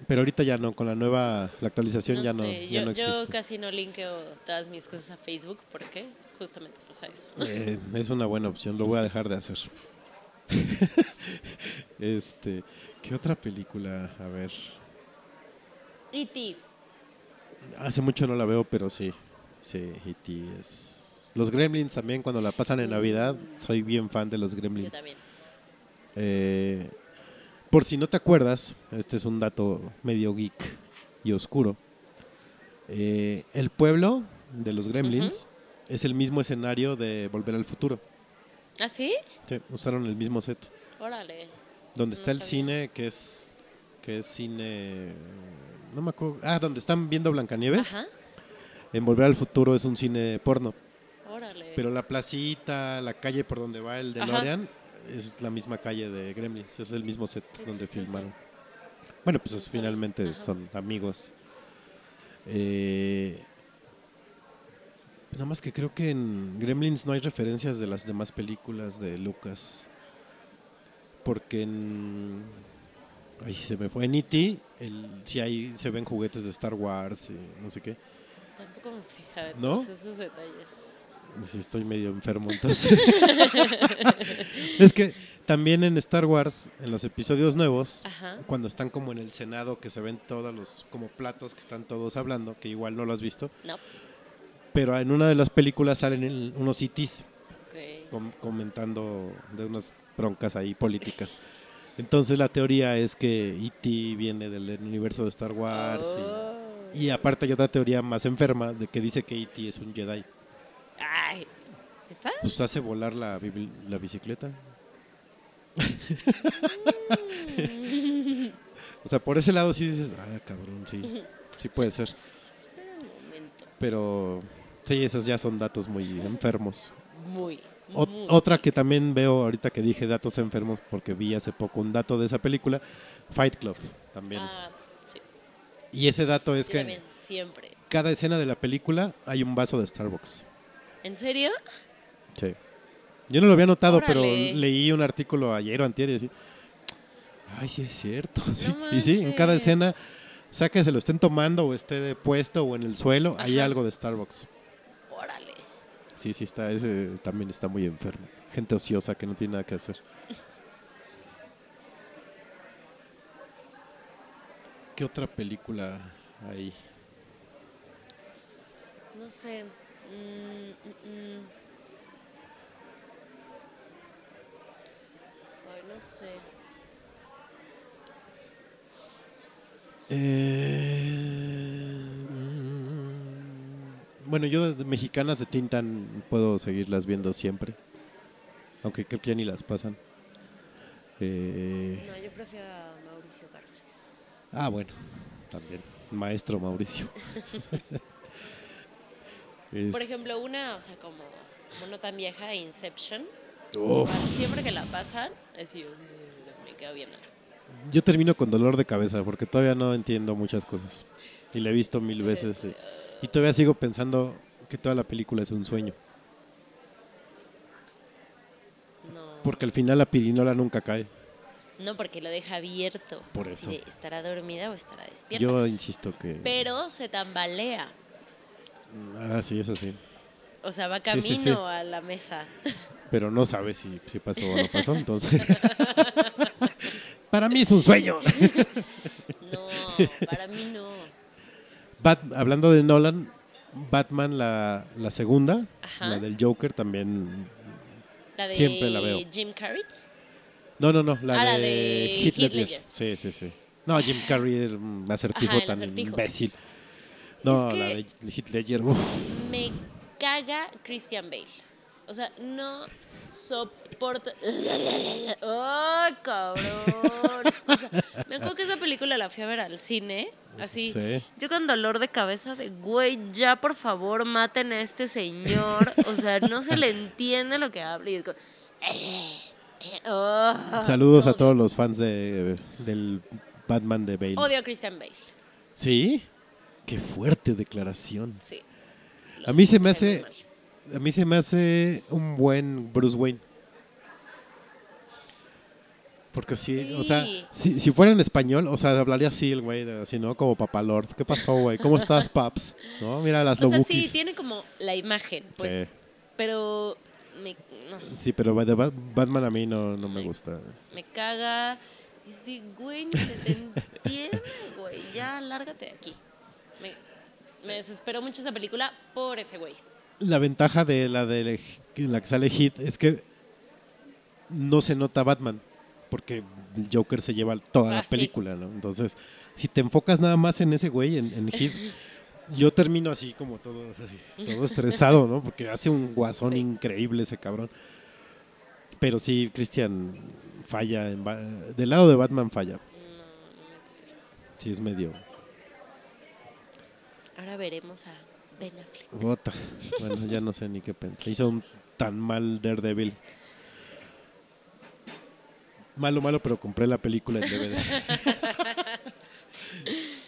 Pero 0.06 0.22
ahorita 0.22 0.44
ya 0.44 0.58
no, 0.58 0.74
con 0.74 0.86
la 0.88 0.96
nueva 0.96 1.50
la 1.60 1.68
actualización 1.70 2.18
No 2.18 2.24
ya 2.24 2.34
no, 2.34 2.44
sé, 2.44 2.68
ya 2.68 2.80
yo, 2.82 2.86
no 2.86 2.92
yo 2.92 3.08
existe. 3.08 3.32
casi 3.32 3.58
no 3.58 3.72
linkeo 3.72 4.20
todas 4.46 4.68
mis 4.68 4.88
cosas 4.88 5.12
a 5.12 5.18
Facebook 5.18 5.60
porque 5.72 6.06
justamente 6.38 6.78
pasa 6.88 7.08
eso. 7.08 7.32
Eh, 7.40 7.80
es 7.96 8.10
una 8.10 8.26
buena 8.26 8.48
opción, 8.50 8.78
lo 8.78 8.86
voy 8.86 9.00
a 9.00 9.02
dejar 9.04 9.28
de 9.28 9.36
hacer. 9.36 9.58
este, 12.00 12.64
¿qué 13.02 13.16
otra 13.16 13.36
película? 13.36 14.12
A 14.20 14.28
ver, 14.28 14.52
E.T. 16.12 16.56
hace 17.78 18.02
mucho 18.02 18.28
no 18.28 18.36
la 18.36 18.46
veo, 18.46 18.64
pero 18.64 18.90
sí, 18.90 19.12
sí, 19.62 19.92
E.T. 20.06 20.60
es. 20.60 21.32
Los 21.36 21.52
Gremlins 21.52 21.94
también 21.94 22.24
cuando 22.24 22.42
la 22.42 22.52
pasan 22.52 22.80
en 22.80 22.90
Navidad, 22.90 23.36
soy 23.58 23.82
bien 23.84 24.10
fan 24.10 24.30
de 24.30 24.38
los 24.38 24.52
Yo 24.52 24.58
Gremlins. 24.58 24.92
también. 24.92 25.18
Eh, 26.16 26.90
por 27.70 27.84
si 27.86 27.98
no 27.98 28.08
te 28.08 28.18
acuerdas, 28.18 28.76
este 28.92 29.18
es 29.18 29.26
un 29.26 29.40
dato 29.40 29.82
medio 30.04 30.34
geek 30.34 30.54
y 31.24 31.32
oscuro. 31.34 31.76
Eh, 32.88 33.44
el 33.54 33.70
pueblo 33.70 34.24
de 34.54 34.74
los 34.74 34.88
Gremlins 34.88 35.46
es 35.90 36.06
el 36.06 36.14
mismo 36.14 36.42
escenario 36.42 36.96
de 36.96 37.28
Volver 37.32 37.56
al 37.56 37.66
Futuro. 37.66 38.00
¿Ah, 38.80 38.88
sí? 38.90 39.14
Sí, 39.48 39.60
usaron 39.70 40.06
el 40.06 40.16
mismo 40.16 40.40
set. 40.42 40.58
Órale. 41.00 41.48
Donde 41.96 42.16
No 42.16 42.20
está 42.20 42.32
el 42.32 42.38
sabía. 42.38 42.50
cine, 42.50 42.92
que 42.94 43.08
es 43.08 43.58
que 44.02 44.20
es 44.20 44.26
cine 44.26 45.10
no 45.94 46.02
me 46.02 46.10
acuerdo. 46.12 46.38
Ah, 46.44 46.60
donde 46.60 46.80
están 46.80 47.10
viendo 47.10 47.32
Blancanieves. 47.32 47.94
Ajá. 47.94 48.06
En 48.94 49.04
Volver 49.04 49.26
al 49.26 49.36
Futuro 49.36 49.76
es 49.76 49.84
un 49.84 49.98
cine 49.98 50.40
porno, 50.42 50.74
Órale. 51.30 51.74
pero 51.76 51.90
la 51.90 52.08
placita, 52.08 53.02
la 53.02 53.14
calle 53.16 53.44
por 53.44 53.60
donde 53.60 53.82
va 53.82 54.00
el 54.00 54.14
Ajá. 54.22 54.26
Es 55.10 55.42
la 55.42 55.50
misma 55.50 55.78
calle 55.78 56.10
de 56.10 56.34
Gremlins, 56.34 56.80
es 56.80 56.92
el 56.92 57.04
mismo 57.04 57.28
set 57.28 57.44
donde 57.66 57.88
filmaron. 57.88 58.34
Bueno, 59.24 59.40
pues 59.40 59.54
es- 59.54 59.70
finalmente 59.70 60.34
son 60.34 60.70
amigos. 60.74 61.34
Eh, 62.46 63.42
nada 65.34 65.46
más 65.46 65.62
que 65.62 65.72
creo 65.74 65.94
que 65.94 66.10
en 66.12 66.58
Gremlins 66.60 67.06
no 67.06 67.14
hay 67.14 67.20
referencias 67.20 67.80
de 67.80 67.88
las 67.88 68.06
demás 68.08 68.32
películas 68.32 69.00
de 69.00 69.18
Lucas. 69.18 69.86
Porque 71.24 71.64
en. 71.64 72.44
Ay, 73.46 73.54
se 73.54 73.76
me 73.78 73.90
fue. 73.90 74.06
En 74.06 74.16
E.T. 74.16 74.58
el- 74.80 75.22
sí 75.26 75.40
hay, 75.42 75.76
se 75.76 75.90
ven 75.90 76.06
juguetes 76.06 76.44
de 76.46 76.52
Star 76.52 76.74
Wars 76.74 77.30
y 77.30 77.62
no 77.62 77.70
sé 77.70 77.82
qué. 77.82 77.98
Tampoco 78.58 78.92
me 78.96 79.02
fija 79.04 79.52
en 79.52 79.62
¿No? 79.62 79.82
esos 79.82 80.18
detalles. 80.18 80.68
Sí, 81.44 81.60
estoy 81.60 81.84
medio 81.84 82.10
enfermo 82.10 82.52
entonces. 82.52 82.98
es 84.80 84.94
que 84.94 85.14
también 85.46 85.84
en 85.84 85.98
Star 85.98 86.26
Wars, 86.26 86.70
en 86.82 86.92
los 86.92 87.04
episodios 87.04 87.56
nuevos, 87.56 88.02
Ajá. 88.06 88.38
cuando 88.48 88.68
están 88.68 88.90
como 88.90 89.12
en 89.12 89.18
el 89.20 89.32
Senado, 89.32 89.80
que 89.80 89.90
se 89.90 90.02
ven 90.02 90.20
todos 90.28 90.54
los 90.54 90.86
como 90.90 91.08
platos 91.08 91.54
que 91.54 91.62
están 91.62 91.84
todos 91.86 92.18
hablando, 92.18 92.56
que 92.60 92.68
igual 92.70 92.96
no 92.96 93.06
lo 93.06 93.14
has 93.14 93.22
visto, 93.22 93.50
No. 93.64 93.76
pero 94.74 94.98
en 95.00 95.12
una 95.12 95.28
de 95.30 95.36
las 95.36 95.50
películas 95.50 96.00
salen 96.00 96.24
el- 96.24 96.54
unos 96.58 96.82
itis 96.82 97.24
com- 98.12 98.32
comentando 98.42 99.32
de 99.56 99.66
unas 99.66 99.94
broncas 100.18 100.56
ahí 100.56 100.74
políticas. 100.76 101.38
Entonces 101.98 102.38
la 102.38 102.48
teoría 102.50 102.98
es 102.98 103.16
que 103.16 103.58
E.T. 103.58 104.16
viene 104.16 104.50
del 104.50 104.78
universo 104.82 105.24
de 105.24 105.30
Star 105.30 105.52
Wars 105.52 106.06
Oh. 106.16 106.54
y, 106.94 107.06
y 107.06 107.10
aparte 107.10 107.46
hay 107.46 107.52
otra 107.54 107.68
teoría 107.68 108.02
más 108.02 108.26
enferma 108.26 108.72
de 108.74 108.88
que 108.88 109.02
dice 109.02 109.24
que 109.24 109.42
E.T. 109.42 109.68
es 109.70 109.78
un 109.80 109.94
Jedi. 109.96 110.24
Ay. 111.00 111.46
¿Está? 112.10 112.32
Pues 112.42 112.60
hace 112.62 112.80
volar 112.80 113.14
la, 113.14 113.38
bicicleta. 113.38 114.50
o 119.04 119.10
sea, 119.10 119.20
por 119.20 119.38
ese 119.38 119.54
lado 119.54 119.74
sí 119.74 119.88
dices, 119.90 120.14
ah, 120.20 120.40
cabrón, 120.46 120.84
sí, 120.86 121.24
sí 121.58 121.70
puede 121.70 121.92
ser. 121.92 122.10
Espera 122.58 122.92
un 123.02 123.26
momento. 123.26 123.66
Pero 123.80 124.42
sí, 124.84 125.04
esos 125.04 125.26
ya 125.26 125.38
son 125.38 125.58
datos 125.58 125.88
muy 125.88 126.04
enfermos. 126.22 126.92
Muy. 127.28 127.60
O- 127.94 128.08
otra 128.30 128.58
que 128.58 128.72
también 128.72 129.14
veo 129.14 129.44
ahorita 129.44 129.70
que 129.70 129.82
dije 129.82 130.08
datos 130.08 130.38
enfermos 130.40 130.80
porque 130.90 131.14
vi 131.14 131.36
hace 131.36 131.54
poco 131.54 131.80
un 131.80 131.94
dato 131.94 132.20
de 132.20 132.26
esa 132.26 132.38
película, 132.38 132.82
Fight 133.32 133.56
Club 133.58 133.78
también. 134.14 134.42
Ah, 134.42 134.70
sí. 135.06 135.20
Y 135.94 136.08
ese 136.10 136.26
dato 136.26 136.54
es 136.56 136.68
Yo 136.68 136.72
que 136.74 136.78
también, 136.80 137.02
siempre. 137.16 137.72
cada 137.88 138.12
escena 138.12 138.38
de 138.38 138.46
la 138.46 138.56
película 138.56 139.14
hay 139.26 139.42
un 139.44 139.56
vaso 139.56 139.80
de 139.80 139.88
Starbucks. 139.88 140.44
¿En 141.08 141.16
serio? 141.16 141.52
Sí. 142.34 142.54
Yo 143.30 143.40
no 143.40 143.48
lo 143.48 143.54
había 143.54 143.66
notado, 143.66 144.02
pero 144.06 144.22
leí 144.22 144.92
un 144.92 145.02
artículo 145.02 145.56
ayer 145.56 145.82
o 145.82 145.86
antier 145.86 146.10
y 146.10 146.14
decía, 146.14 146.30
ay, 147.58 147.70
sí 147.70 147.84
es 147.84 147.94
cierto. 147.94 148.42
sí". 148.54 148.76
No 148.78 148.92
Y 148.92 149.00
sí, 149.00 149.24
en 149.24 149.32
cada 149.32 149.54
escena, 149.54 149.96
sea 150.50 150.68
que 150.68 150.84
se 150.84 150.92
lo 150.92 150.98
estén 150.98 151.18
tomando 151.18 151.66
o 151.66 151.74
esté 151.74 152.02
de 152.02 152.14
puesto 152.14 152.62
o 152.66 152.76
en 152.76 152.84
el 152.84 152.98
suelo, 152.98 153.38
hay 153.40 153.58
algo 153.58 153.86
de 153.86 153.92
Starbucks. 153.92 154.48
Órale. 155.10 155.54
Sí, 156.16 156.34
sí 156.34 156.44
está, 156.44 156.72
ese 156.72 157.12
también 157.24 157.52
está 157.52 157.70
muy 157.70 157.86
enfermo. 157.86 158.28
Gente 158.54 158.76
ociosa 158.76 159.16
que 159.16 159.26
no 159.26 159.34
tiene 159.34 159.54
nada 159.54 159.64
que 159.64 159.76
hacer. 159.76 159.96
¿Qué 164.94 165.06
otra 165.06 165.26
película 165.26 166.02
hay? 166.50 166.74
No 169.18 169.30
sé. 169.30 169.64
Mm, 170.10 170.72
mm, 170.88 171.10
mm. 171.10 171.44
Ay, 175.74 175.82
no 175.88 176.02
sé. 176.02 176.40
Eh, 180.10 182.26
mm, 182.30 184.30
bueno, 184.30 184.48
yo 184.48 184.74
de 184.74 184.86
mexicanas 184.86 185.40
de 185.40 185.46
Tintan 185.46 186.24
puedo 186.30 186.58
seguirlas 186.58 187.06
viendo 187.06 187.34
siempre. 187.34 187.76
Aunque 188.84 189.06
creo 189.06 189.22
que 189.22 189.30
ya 189.32 189.36
ni 189.36 189.46
las 189.46 189.64
pasan. 189.64 189.98
Eh, 191.20 192.04
No, 192.08 192.18
yo 192.18 192.32
prefiero 192.32 192.68
a 192.68 192.96
Mauricio 193.06 193.48
Garcés. 193.52 193.82
ah, 194.52 194.70
bueno, 194.70 194.94
también. 195.50 195.82
Maestro 196.12 196.60
Mauricio. 196.60 197.08
Es- 199.72 199.92
Por 199.92 200.02
ejemplo, 200.02 200.40
una, 200.40 200.76
o 200.76 200.82
sea, 200.82 200.96
como, 200.98 201.18
como 201.80 201.92
no 201.92 202.00
tan 202.00 202.16
vieja, 202.18 202.54
Inception. 202.56 203.26
Uf. 203.78 204.10
Siempre 204.12 204.64
que 204.64 204.72
la 204.72 204.84
pasan, 204.84 205.32
así, 205.62 205.84
mm, 205.84 206.64
me 206.66 206.76
quedo 206.76 206.94
viéndola. 206.94 207.24
Yo 207.92 208.02
termino 208.04 208.34
con 208.36 208.50
dolor 208.50 208.78
de 208.78 208.86
cabeza 208.86 209.24
porque 209.24 209.46
todavía 209.46 209.76
no 209.76 209.94
entiendo 209.94 210.36
muchas 210.36 210.66
cosas. 210.66 211.06
Y 211.54 211.60
la 211.60 211.70
he 211.70 211.74
visto 211.74 212.00
mil 212.00 212.24
veces. 212.24 212.64
Y, 212.64 212.74
y 213.22 213.28
todavía 213.28 213.52
sigo 213.54 213.74
pensando 213.74 214.36
que 214.70 214.78
toda 214.78 214.96
la 214.96 215.04
película 215.04 215.44
es 215.44 215.52
un 215.52 215.66
sueño. 215.66 215.94
No, 219.14 219.42
Porque 219.44 219.66
al 219.66 219.72
final 219.72 219.98
la 219.98 220.06
pirinola 220.06 220.54
nunca 220.54 220.82
cae. 220.82 221.06
no, 221.80 221.96
porque 221.96 222.22
lo 222.22 222.30
deja 222.30 222.56
abierto. 222.56 223.22
Por 223.34 223.48
eso. 223.48 223.70
de, 223.70 223.84
¿Estará 223.88 224.22
dormida 224.24 224.70
o 224.70 224.74
estará 224.74 225.06
despierta? 225.06 225.42
Yo 225.44 225.66
insisto 225.68 226.14
que... 226.18 226.40
Pero 226.44 226.90
se 226.90 227.08
tambalea. 227.10 227.90
Ah, 229.20 229.42
sí, 229.42 229.60
eso 229.60 229.76
sí. 229.76 229.94
O 230.64 230.72
sea, 230.72 230.88
va 230.88 230.98
Sí, 230.98 231.04
camino 231.04 231.24
sí, 231.28 231.36
sí. 231.38 231.50
a 231.50 231.84
la 231.84 232.02
mesa. 232.02 232.46
Pero 233.12 233.32
no 233.32 233.46
sabe 233.46 233.74
si, 233.74 234.00
si 234.06 234.20
pasó 234.20 234.42
o 234.52 234.58
no 234.58 234.68
pasó, 234.68 234.96
entonces... 234.96 235.42
Para 237.30 237.50
mí 237.50 237.62
es 237.62 237.72
un 237.72 237.82
sueño. 237.84 238.20
No, 239.52 239.68
para 240.30 240.46
mí 240.48 240.72
no. 240.74 240.90
Bat- 242.04 242.34
hablando 242.36 242.70
de 242.74 242.84
Nolan, 242.84 243.32
Batman, 243.90 244.38
la, 244.38 244.86
la 244.98 245.10
segunda, 245.10 245.66
Ajá. 245.82 246.08
la 246.10 246.20
del 246.20 246.36
Joker, 246.40 246.74
también. 246.74 247.48
La 248.38 248.48
de 248.50 248.56
Siempre 248.56 248.90
la 248.90 249.00
veo. 249.00 249.20
Jim 249.32 249.54
Carrey. 249.54 249.84
No, 250.80 250.92
no, 250.92 251.02
no, 251.02 251.18
la, 251.24 251.40
Ah, 251.42 251.46
la 251.46 251.54
de, 251.58 251.60
de 251.62 252.06
Heath 252.20 252.26
Heath 252.26 252.38
Ledger. 252.40 252.56
Ledger. 252.58 252.82
Sí, 252.92 253.16
sí, 253.16 253.32
sí. 253.32 253.52
No, 253.86 253.98
Jim 254.02 254.18
Carrey 254.28 254.56
era 254.66 254.76
un 254.76 255.06
acertijo 255.10 255.56
Ajá, 255.56 255.66
tan 255.66 255.76
acertijo. 255.78 256.10
imbécil. 256.10 256.52
No, 257.44 257.68
Es 257.68 257.74
que- 257.74 257.80
la 257.80 257.86
de 257.88 258.06
Heath 258.32 258.50
Ledger, 258.50 258.82
uf. 258.84 259.50
Me 259.50 259.72
caga 260.20 260.70
Christian 260.84 261.30
Bale. 261.30 261.48
O 262.08 262.14
sea, 262.14 262.32
no 262.40 262.86
soporto. 263.32 264.32
¡Oh, 265.42 266.08
cabrón! 266.24 266.64
O 267.68 267.76
sea, 267.76 267.90
me 268.28 268.36
acuerdo 268.36 268.56
que 268.56 268.64
esa 268.64 268.78
película 268.78 269.18
la 269.18 269.30
fui 269.30 269.44
a 269.44 269.48
ver 269.48 269.60
al 269.60 269.78
cine. 269.78 270.30
Así. 270.60 270.92
Sí. 270.92 271.22
Yo 271.38 271.50
con 271.50 271.68
dolor 271.68 272.00
de 272.00 272.08
cabeza 272.08 272.56
de, 272.56 272.70
güey, 272.70 273.20
ya 273.32 273.58
por 273.58 273.76
favor 273.76 274.26
maten 274.26 274.72
a 274.72 274.82
este 274.82 275.08
señor. 275.08 275.94
O 276.08 276.16
sea, 276.16 276.40
no 276.40 276.64
se 276.64 276.76
le 276.78 276.90
entiende 276.90 277.60
lo 277.60 277.72
que 277.72 277.82
habla. 277.82 278.10
Y 278.10 278.16
es 278.16 278.24
como, 278.24 278.38
oh, 280.08 280.56
Saludos 280.82 281.26
lo 281.26 281.32
a 281.32 281.34
todos 281.36 281.56
los 281.56 281.76
fans 281.76 281.98
de, 281.98 282.56
del 282.80 283.22
Batman 283.68 284.06
de 284.06 284.18
Bale. 284.18 284.36
Odio 284.38 284.60
a 284.60 284.64
Christian 284.64 284.98
Bale. 284.98 285.12
¿Sí? 285.76 286.24
Qué 286.88 286.98
fuerte 286.98 287.54
declaración. 287.54 288.36
Sí. 288.40 288.62
A 289.46 289.54
mí 289.54 289.66
se 289.68 289.78
me 289.78 289.92
hace-. 289.92 290.24
A 290.96 291.00
mí 291.00 291.12
se 291.12 291.26
me 291.26 291.36
hace 291.36 292.02
un 292.10 292.38
buen 292.38 292.92
Bruce 292.94 293.16
Wayne. 293.16 293.40
Porque 296.32 296.56
sí, 296.56 296.94
o 296.94 297.02
sea, 297.04 297.26
si, 297.52 297.80
si 297.80 297.92
fuera 297.92 298.12
en 298.12 298.20
español, 298.20 298.68
o 298.68 298.78
sea, 298.78 298.98
hablaría 299.00 299.30
así 299.30 299.52
el 299.52 299.62
güey, 299.62 299.90
así, 299.90 300.20
¿no? 300.20 300.36
Como 300.36 300.56
Papalord. 300.56 301.08
¿Qué 301.16 301.26
pasó, 301.26 301.56
güey? 301.56 301.78
¿Cómo 301.80 301.98
estás, 301.98 302.30
paps? 302.30 302.76
¿No? 303.02 303.22
Mira 303.22 303.44
las 303.44 303.62
O 303.62 303.70
sea, 303.70 303.84
sí, 303.84 304.08
tiene 304.12 304.36
como 304.36 304.64
la 304.80 304.96
imagen, 304.96 305.44
pues. 305.58 305.90
Sí. 305.90 305.94
Pero 306.38 306.96
me, 307.44 307.54
no, 307.90 308.16
Sí, 308.16 308.32
pero 308.34 308.54
Batman 308.54 309.44
a 309.44 309.50
mí 309.50 309.66
no, 309.66 309.98
no 309.98 310.08
me 310.08 310.22
gusta. 310.22 310.62
me 310.94 311.04
caga. 311.04 311.80
De, 312.46 312.62
güey, 312.78 313.06
ni 313.06 313.20
se 313.20 313.34
te 313.34 313.52
entiende, 314.04 314.42
güey. 314.78 315.00
Ya, 315.16 315.42
lárgate 315.42 315.86
de 315.86 315.92
aquí. 315.92 316.14
Me, 316.82 316.94
me 317.66 317.74
desesperó 317.74 318.22
mucho 318.22 318.42
esa 318.42 318.52
película 318.52 318.92
por 319.14 319.40
ese 319.40 319.58
güey. 319.58 319.74
La 320.20 320.40
ventaja 320.40 320.84
de 320.86 321.10
la 321.10 321.26
de 321.26 321.60
la 321.96 322.22
que 322.22 322.28
sale 322.28 322.50
Hit 322.50 322.80
es 322.80 322.98
que 322.98 323.22
no 324.50 324.82
se 324.82 324.96
nota 324.96 325.24
Batman, 325.24 325.60
porque 326.10 326.38
el 326.76 326.88
Joker 326.92 327.22
se 327.22 327.34
lleva 327.34 327.58
toda 327.58 327.92
la 327.92 328.00
Ah, 328.00 328.04
sí. 328.04 328.10
película, 328.10 328.56
¿no? 328.56 328.66
Entonces, 328.68 329.16
si 329.56 329.68
te 329.68 329.82
enfocas 329.82 330.20
nada 330.20 330.38
más 330.38 330.60
en 330.62 330.74
ese 330.74 330.90
güey, 330.90 331.18
en, 331.18 331.34
en 331.34 331.48
Hit, 331.52 331.72
yo 332.56 332.72
termino 332.72 333.12
así 333.12 333.34
como 333.34 333.58
todo, 333.60 333.94
todo 334.38 334.64
estresado, 334.66 335.28
¿no? 335.28 335.44
Porque 335.44 335.70
hace 335.70 335.90
un 335.90 336.16
guasón 336.16 336.54
Sí. 336.54 336.60
increíble 336.60 337.24
ese 337.24 337.38
cabrón. 337.38 337.70
Pero 339.00 339.20
sí, 339.20 339.52
Christian 339.54 340.14
falla, 340.66 341.12
en 341.12 341.76
del 341.76 341.90
lado 341.90 342.10
de 342.10 342.16
Batman 342.16 342.50
falla. 342.50 342.80
Sí, 344.58 344.72
es 344.72 344.80
medio... 344.80 345.12
Ahora 347.38 347.58
veremos 347.58 348.06
a 348.08 348.12
Ben 348.60 348.72
Affleck. 348.80 349.12
Bota. 349.12 349.52
Bueno, 350.00 350.26
ya 350.28 350.42
no 350.42 350.52
sé 350.54 350.68
ni 350.68 350.82
qué 350.82 350.94
pensar. 350.94 351.28
Hizo 351.28 351.48
un 351.50 351.64
tan 351.98 352.20
mal 352.20 352.62
Daredevil. 352.62 353.14
Malo, 355.96 356.22
malo, 356.22 356.40
pero 356.40 356.60
compré 356.60 356.86
la 356.86 356.98
película 357.00 357.40
en 357.40 357.50
DVD. 357.50 357.78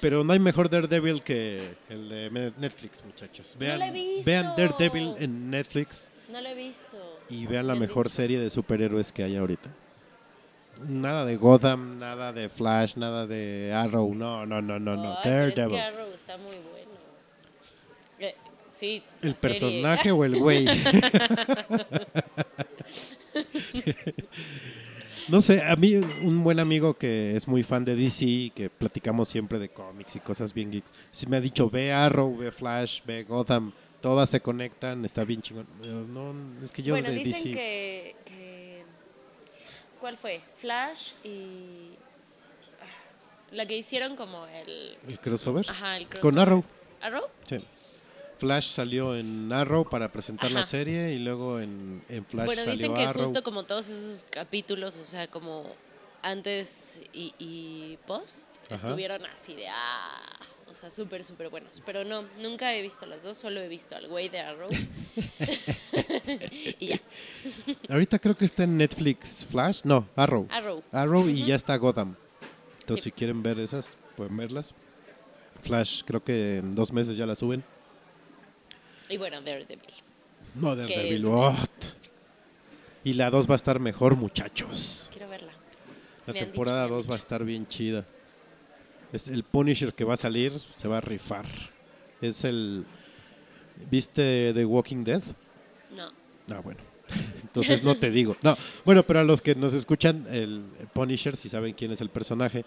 pero 0.01 0.23
no 0.23 0.33
hay 0.33 0.39
mejor 0.39 0.69
Daredevil 0.69 1.21
que 1.21 1.75
el 1.89 2.09
de 2.09 2.53
Netflix, 2.57 3.03
muchachos. 3.05 3.55
Vean, 3.59 3.79
lo 3.79 3.85
he 3.85 3.91
visto. 3.91 4.23
vean 4.25 4.53
Daredevil 4.57 5.15
en 5.19 5.49
Netflix 5.51 6.09
No 6.31 6.41
lo 6.41 6.49
he 6.49 6.55
visto. 6.55 7.19
y 7.29 7.45
vean 7.45 7.67
la 7.67 7.75
mejor 7.75 8.05
dicho. 8.07 8.15
serie 8.15 8.39
de 8.39 8.49
superhéroes 8.49 9.11
que 9.11 9.23
hay 9.23 9.35
ahorita. 9.35 9.69
Nada 10.87 11.25
de 11.25 11.35
Gotham, 11.35 11.99
nada 11.99 12.31
de 12.33 12.47
Flash, 12.49 12.95
nada 12.95 13.27
de 13.27 13.71
Arrow. 13.75 14.13
No, 14.15 14.45
no, 14.45 14.61
no, 14.61 14.79
no, 14.79 14.95
no. 14.95 15.11
Ay, 15.17 15.19
pero 15.23 15.47
es 15.47 15.55
Daredevil. 15.55 15.75
que 15.75 15.81
Arrow 15.81 16.11
está 16.13 16.37
muy 16.37 16.55
bueno. 16.71 16.88
Eh, 18.19 18.35
sí, 18.71 19.01
¿El 19.21 19.35
serie. 19.35 19.35
personaje 19.35 20.11
o 20.11 20.23
el 20.25 20.35
güey? 20.39 20.65
no 25.27 25.41
sé, 25.41 25.61
a 25.63 25.75
mí 25.75 25.95
un 25.95 26.43
buen 26.43 26.59
amigo 26.59 26.95
que 26.95 27.35
es 27.35 27.47
muy 27.47 27.61
fan 27.63 27.85
de 27.85 27.95
DC, 27.95 28.51
que 28.55 28.69
platicamos 28.69 29.27
siempre 29.27 29.59
de 29.59 29.69
cómics 29.69 30.15
y 30.15 30.19
cosas 30.19 30.53
bien 30.53 30.71
geeks, 30.71 30.91
sí 31.11 31.27
me 31.27 31.37
ha 31.37 31.41
dicho, 31.41 31.69
ve 31.69 31.91
Arrow, 31.93 32.35
ve 32.35 32.51
Flash, 32.51 33.01
ve 33.05 33.23
Gotham, 33.23 33.71
todas 34.01 34.29
se 34.29 34.41
conectan, 34.41 35.05
está 35.05 35.23
bien 35.23 35.41
chingón. 35.41 35.67
No, 36.13 36.33
es 36.63 36.71
que 36.71 36.81
yo 36.81 36.93
bueno, 36.95 37.09
de 37.09 37.15
dicen 37.15 37.33
DC... 37.43 37.51
que, 37.51 38.15
que- 38.25 38.83
¿Cuál 39.99 40.17
fue? 40.17 40.41
Flash 40.55 41.11
y... 41.25 41.91
ah, 42.81 43.51
La 43.51 43.65
que 43.65 43.77
hicieron 43.77 44.15
como 44.15 44.45
el... 44.47 44.97
¿El 45.07 45.19
crossover? 45.19 45.65
Ajá, 45.69 45.97
el 45.97 46.05
Con 46.07 46.19
crossover. 46.21 46.39
Arrow. 46.41 46.63
¿Arrow? 47.01 47.23
Sí. 47.47 47.57
Flash 48.39 48.67
salió 48.67 49.15
en 49.15 49.51
Arrow 49.51 49.85
para 49.87 50.11
presentar 50.11 50.51
la 50.51 50.63
serie 50.63 51.13
y 51.13 51.19
luego 51.19 51.59
en, 51.59 52.03
en 52.09 52.25
Flash 52.25 52.45
bueno, 52.45 52.63
salió 52.63 52.75
dicen 52.77 52.93
que 52.95 53.03
Arrow. 53.03 53.23
justo 53.25 53.43
como 53.43 53.63
todos 53.63 53.89
esos 53.89 54.25
capítulos, 54.29 54.95
o 54.97 55.03
sea, 55.03 55.27
como 55.27 55.65
antes 56.21 56.99
y, 57.13 57.33
y 57.37 57.97
post, 58.07 58.47
Ajá. 58.65 58.75
estuvieron 58.75 59.25
así 59.25 59.55
de 59.55 59.67
ah, 59.67 60.39
o 60.69 60.73
sea, 60.73 60.91
súper, 60.91 61.23
súper 61.23 61.49
buenos. 61.49 61.81
Pero 61.85 62.03
no, 62.05 62.23
nunca 62.39 62.73
he 62.75 62.81
visto 62.81 63.05
las 63.05 63.23
dos, 63.23 63.37
solo 63.37 63.59
he 63.59 63.67
visto 63.67 63.95
al 63.95 64.07
güey 64.07 64.29
de 64.29 64.39
Arrow. 64.39 64.69
y 66.79 66.87
ya, 66.87 66.99
Ahorita 67.89 68.19
creo 68.19 68.37
que 68.37 68.45
está 68.45 68.63
en 68.63 68.77
Netflix 68.77 69.45
Flash, 69.49 69.81
no, 69.83 70.07
Arrow. 70.15 70.47
Arrow. 70.49 70.83
Arrow 70.91 71.27
y 71.27 71.45
ya 71.45 71.55
está 71.55 71.75
Gotham. 71.77 72.15
Entonces, 72.81 73.03
Sí. 73.03 73.09
si 73.09 73.11
quieren 73.11 73.43
ver 73.43 73.59
esas, 73.59 73.93
pueden 74.15 74.35
verlas. 74.37 74.73
Flash, 75.61 76.03
creo 76.05 76.23
que 76.23 76.57
en 76.57 76.71
dos 76.71 76.93
meses 76.93 77.17
ya 77.17 77.25
la 77.25 77.35
suben. 77.35 77.63
Y 79.09 79.17
bueno, 79.17 79.41
Daredevil. 79.41 79.81
No, 80.55 80.75
Daredevil. 80.75 81.25
what? 81.25 81.57
Y 83.03 83.13
la 83.13 83.29
2 83.29 83.49
va 83.49 83.53
a 83.53 83.55
estar 83.55 83.79
mejor, 83.79 84.15
muchachos. 84.15 85.09
Quiero 85.11 85.29
verla. 85.29 85.51
La 86.27 86.33
Me 86.33 86.39
temporada 86.39 86.83
dicho, 86.83 86.89
me 86.89 86.95
han 86.95 87.01
2 87.01 87.09
va 87.09 87.15
a 87.15 87.17
estar 87.17 87.43
bien 87.43 87.67
chida. 87.67 88.05
Es 89.11 89.27
el 89.27 89.43
Punisher 89.43 89.93
que 89.93 90.03
va 90.03 90.13
a 90.13 90.17
salir, 90.17 90.59
se 90.59 90.87
va 90.87 90.99
a 90.99 91.01
rifar. 91.01 91.45
Es 92.21 92.43
el... 92.43 92.85
¿Viste 93.89 94.51
The 94.53 94.65
Walking 94.65 95.03
Dead? 95.03 95.23
No. 95.97 96.11
Ah, 96.53 96.59
bueno. 96.59 96.81
Entonces 97.41 97.81
no 97.83 97.97
te 97.97 98.11
digo. 98.11 98.35
No, 98.43 98.55
bueno, 98.85 99.03
pero 99.03 99.21
a 99.21 99.23
los 99.23 99.41
que 99.41 99.55
nos 99.55 99.73
escuchan, 99.73 100.27
el 100.29 100.63
Punisher, 100.93 101.35
si 101.35 101.49
saben 101.49 101.73
quién 101.73 101.91
es 101.91 102.01
el 102.01 102.09
personaje, 102.09 102.65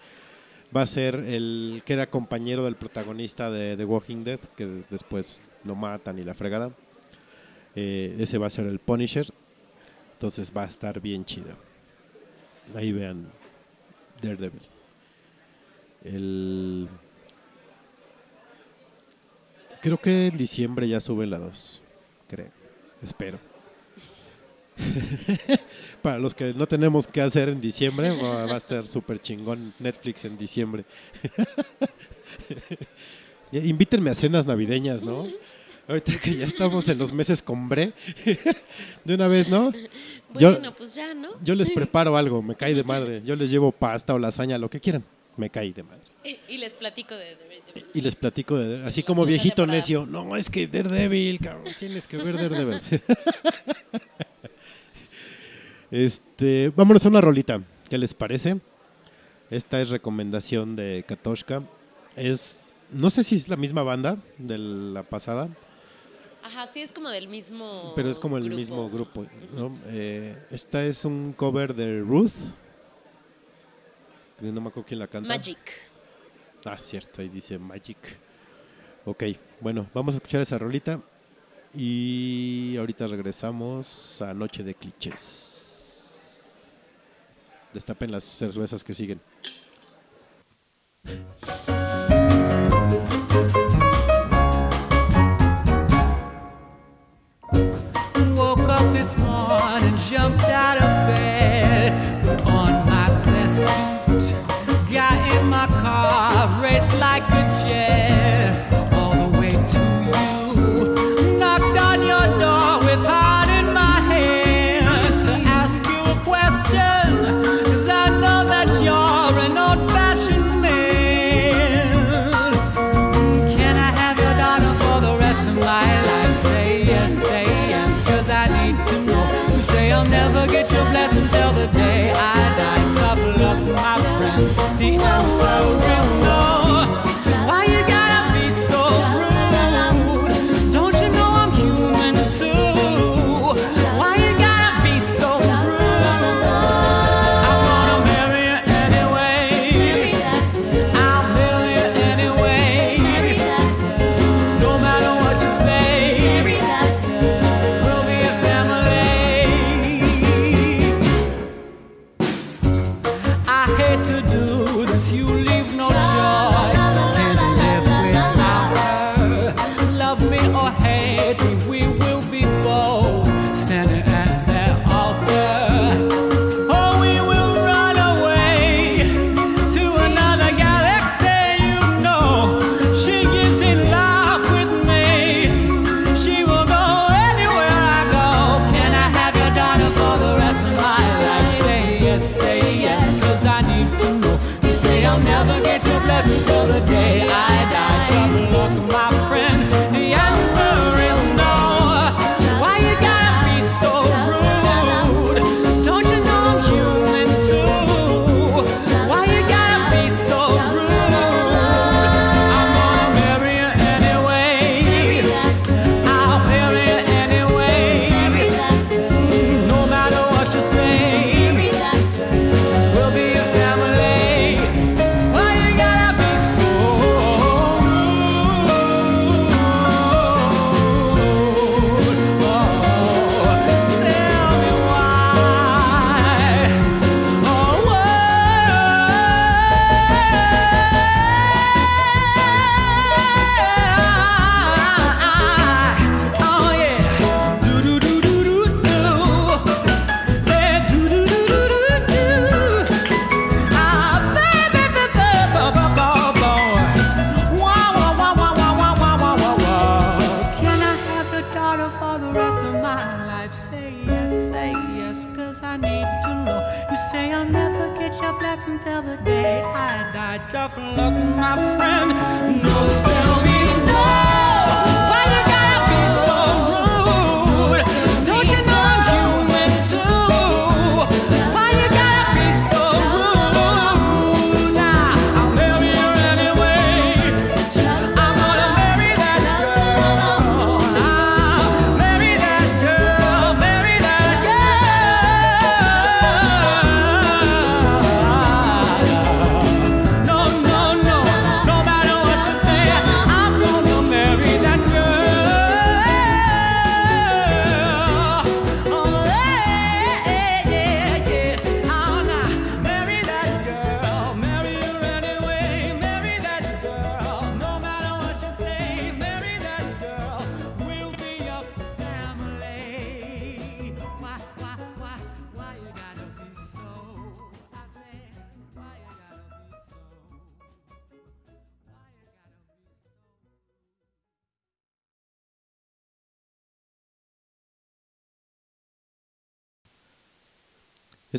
va 0.75 0.81
a 0.81 0.87
ser 0.87 1.15
el 1.15 1.83
que 1.85 1.93
era 1.93 2.09
compañero 2.09 2.63
del 2.65 2.75
protagonista 2.75 3.51
de 3.51 3.77
The 3.77 3.85
Walking 3.85 4.23
Dead, 4.23 4.39
que 4.55 4.83
después 4.89 5.41
lo 5.63 5.75
matan 5.75 6.19
y 6.19 6.23
la 6.23 6.33
fregada. 6.33 6.71
Eh, 7.75 8.15
ese 8.19 8.37
va 8.37 8.47
a 8.47 8.49
ser 8.49 8.65
el 8.65 8.79
Punisher. 8.79 9.27
Entonces 10.13 10.51
va 10.55 10.63
a 10.63 10.67
estar 10.67 10.99
bien 11.01 11.25
chido. 11.25 11.53
Ahí 12.75 12.91
vean 12.91 13.27
Daredevil. 14.21 14.61
El... 16.03 16.87
Creo 19.81 19.99
que 19.99 20.27
en 20.27 20.37
diciembre 20.37 20.87
ya 20.87 21.01
sube 21.01 21.27
la 21.27 21.39
2. 21.39 21.81
Creo. 22.29 22.51
Espero. 23.01 23.52
Para 26.01 26.17
los 26.19 26.33
que 26.33 26.53
no 26.53 26.67
tenemos 26.67 27.07
que 27.07 27.21
hacer 27.21 27.49
en 27.49 27.59
diciembre, 27.59 28.09
va 28.19 28.43
a 28.45 28.57
estar 28.57 28.87
súper 28.87 29.21
chingón 29.21 29.73
Netflix 29.79 30.25
en 30.25 30.37
diciembre. 30.37 30.83
Invítenme 33.51 34.09
a 34.09 34.15
cenas 34.15 34.45
navideñas, 34.47 35.03
¿no? 35.03 35.27
Ahorita 35.87 36.17
que 36.19 36.37
ya 36.37 36.45
estamos 36.45 36.87
en 36.89 36.97
los 36.97 37.11
meses 37.11 37.41
con 37.41 37.67
Bre, 37.69 37.93
de 39.03 39.15
una 39.15 39.27
vez, 39.27 39.47
¿no? 39.49 39.71
Yo- 40.33 40.53
Bueno, 40.53 40.73
pues 40.73 40.95
ya, 40.95 41.13
¿no? 41.13 41.29
Yo 41.41 41.53
les 41.55 41.69
preparo 41.69 42.15
algo, 42.17 42.41
me 42.41 42.55
cae 42.55 42.73
de 42.73 42.83
madre. 42.83 43.21
Yo 43.23 43.35
les 43.35 43.51
llevo 43.51 43.71
pasta 43.71 44.13
o 44.13 44.19
lasaña, 44.19 44.57
lo 44.57 44.69
que 44.69 44.79
quieran. 44.79 45.03
Me 45.35 45.49
cae 45.49 45.73
de 45.73 45.83
madre. 45.83 46.03
Y 46.47 46.57
les 46.57 46.73
platico 46.73 47.15
de 47.15 47.35
Daredevil. 47.35 47.85
Y 47.93 48.01
les 48.01 48.15
platico, 48.15 48.55
de, 48.57 48.85
así 48.85 49.03
como 49.03 49.25
viejito 49.25 49.65
necio. 49.65 50.05
No, 50.05 50.35
es 50.37 50.49
que 50.49 50.67
Daredevil, 50.67 51.39
cabrón, 51.39 51.73
tienes 51.77 52.07
que 52.07 52.17
ver 52.17 52.35
Daredevil. 52.37 52.81
Este, 55.93 56.73
vámonos 56.75 57.05
a 57.05 57.09
una 57.09 57.21
rolita. 57.21 57.61
¿Qué 57.87 57.99
les 57.99 58.15
parece? 58.15 58.59
Esta 59.51 59.79
es 59.79 59.89
recomendación 59.89 60.75
de 60.75 61.05
Katoshka. 61.07 61.61
Es, 62.15 62.65
no 62.91 63.11
sé 63.11 63.23
si 63.23 63.35
es 63.35 63.47
la 63.47 63.57
misma 63.57 63.83
banda 63.83 64.17
de 64.39 64.57
la 64.57 65.03
pasada. 65.03 65.49
Ajá, 66.41 66.65
sí, 66.65 66.81
es 66.81 66.91
como 66.91 67.09
del 67.09 67.27
mismo. 67.27 67.93
Pero 67.95 68.09
es 68.09 68.17
como 68.17 68.39
el 68.39 68.49
mismo 68.49 68.89
grupo. 68.89 69.27
Eh, 69.85 70.35
esta 70.49 70.83
es 70.83 71.05
un 71.05 71.31
cover 71.31 71.75
de 71.75 71.99
Ruth. 71.99 72.31
No 74.41 74.61
me 74.61 74.69
acuerdo 74.69 74.87
quién 74.87 74.99
la 74.99 75.07
canta. 75.07 75.29
Magic. 75.29 75.59
Ah, 76.65 76.79
cierto, 76.81 77.21
ahí 77.21 77.29
dice 77.29 77.59
Magic. 77.59 78.17
Ok, 79.05 79.25
bueno, 79.61 79.87
vamos 79.93 80.15
a 80.15 80.17
escuchar 80.17 80.41
esa 80.41 80.57
rolita. 80.57 80.99
Y 81.75 82.77
ahorita 82.79 83.05
regresamos 83.05 84.19
a 84.23 84.33
Noche 84.33 84.63
de 84.63 84.73
Clichés 84.73 85.52
destapen 87.73 88.11
las 88.11 88.23
cervezas 88.23 88.83
que 88.83 88.93
siguen. 88.93 89.19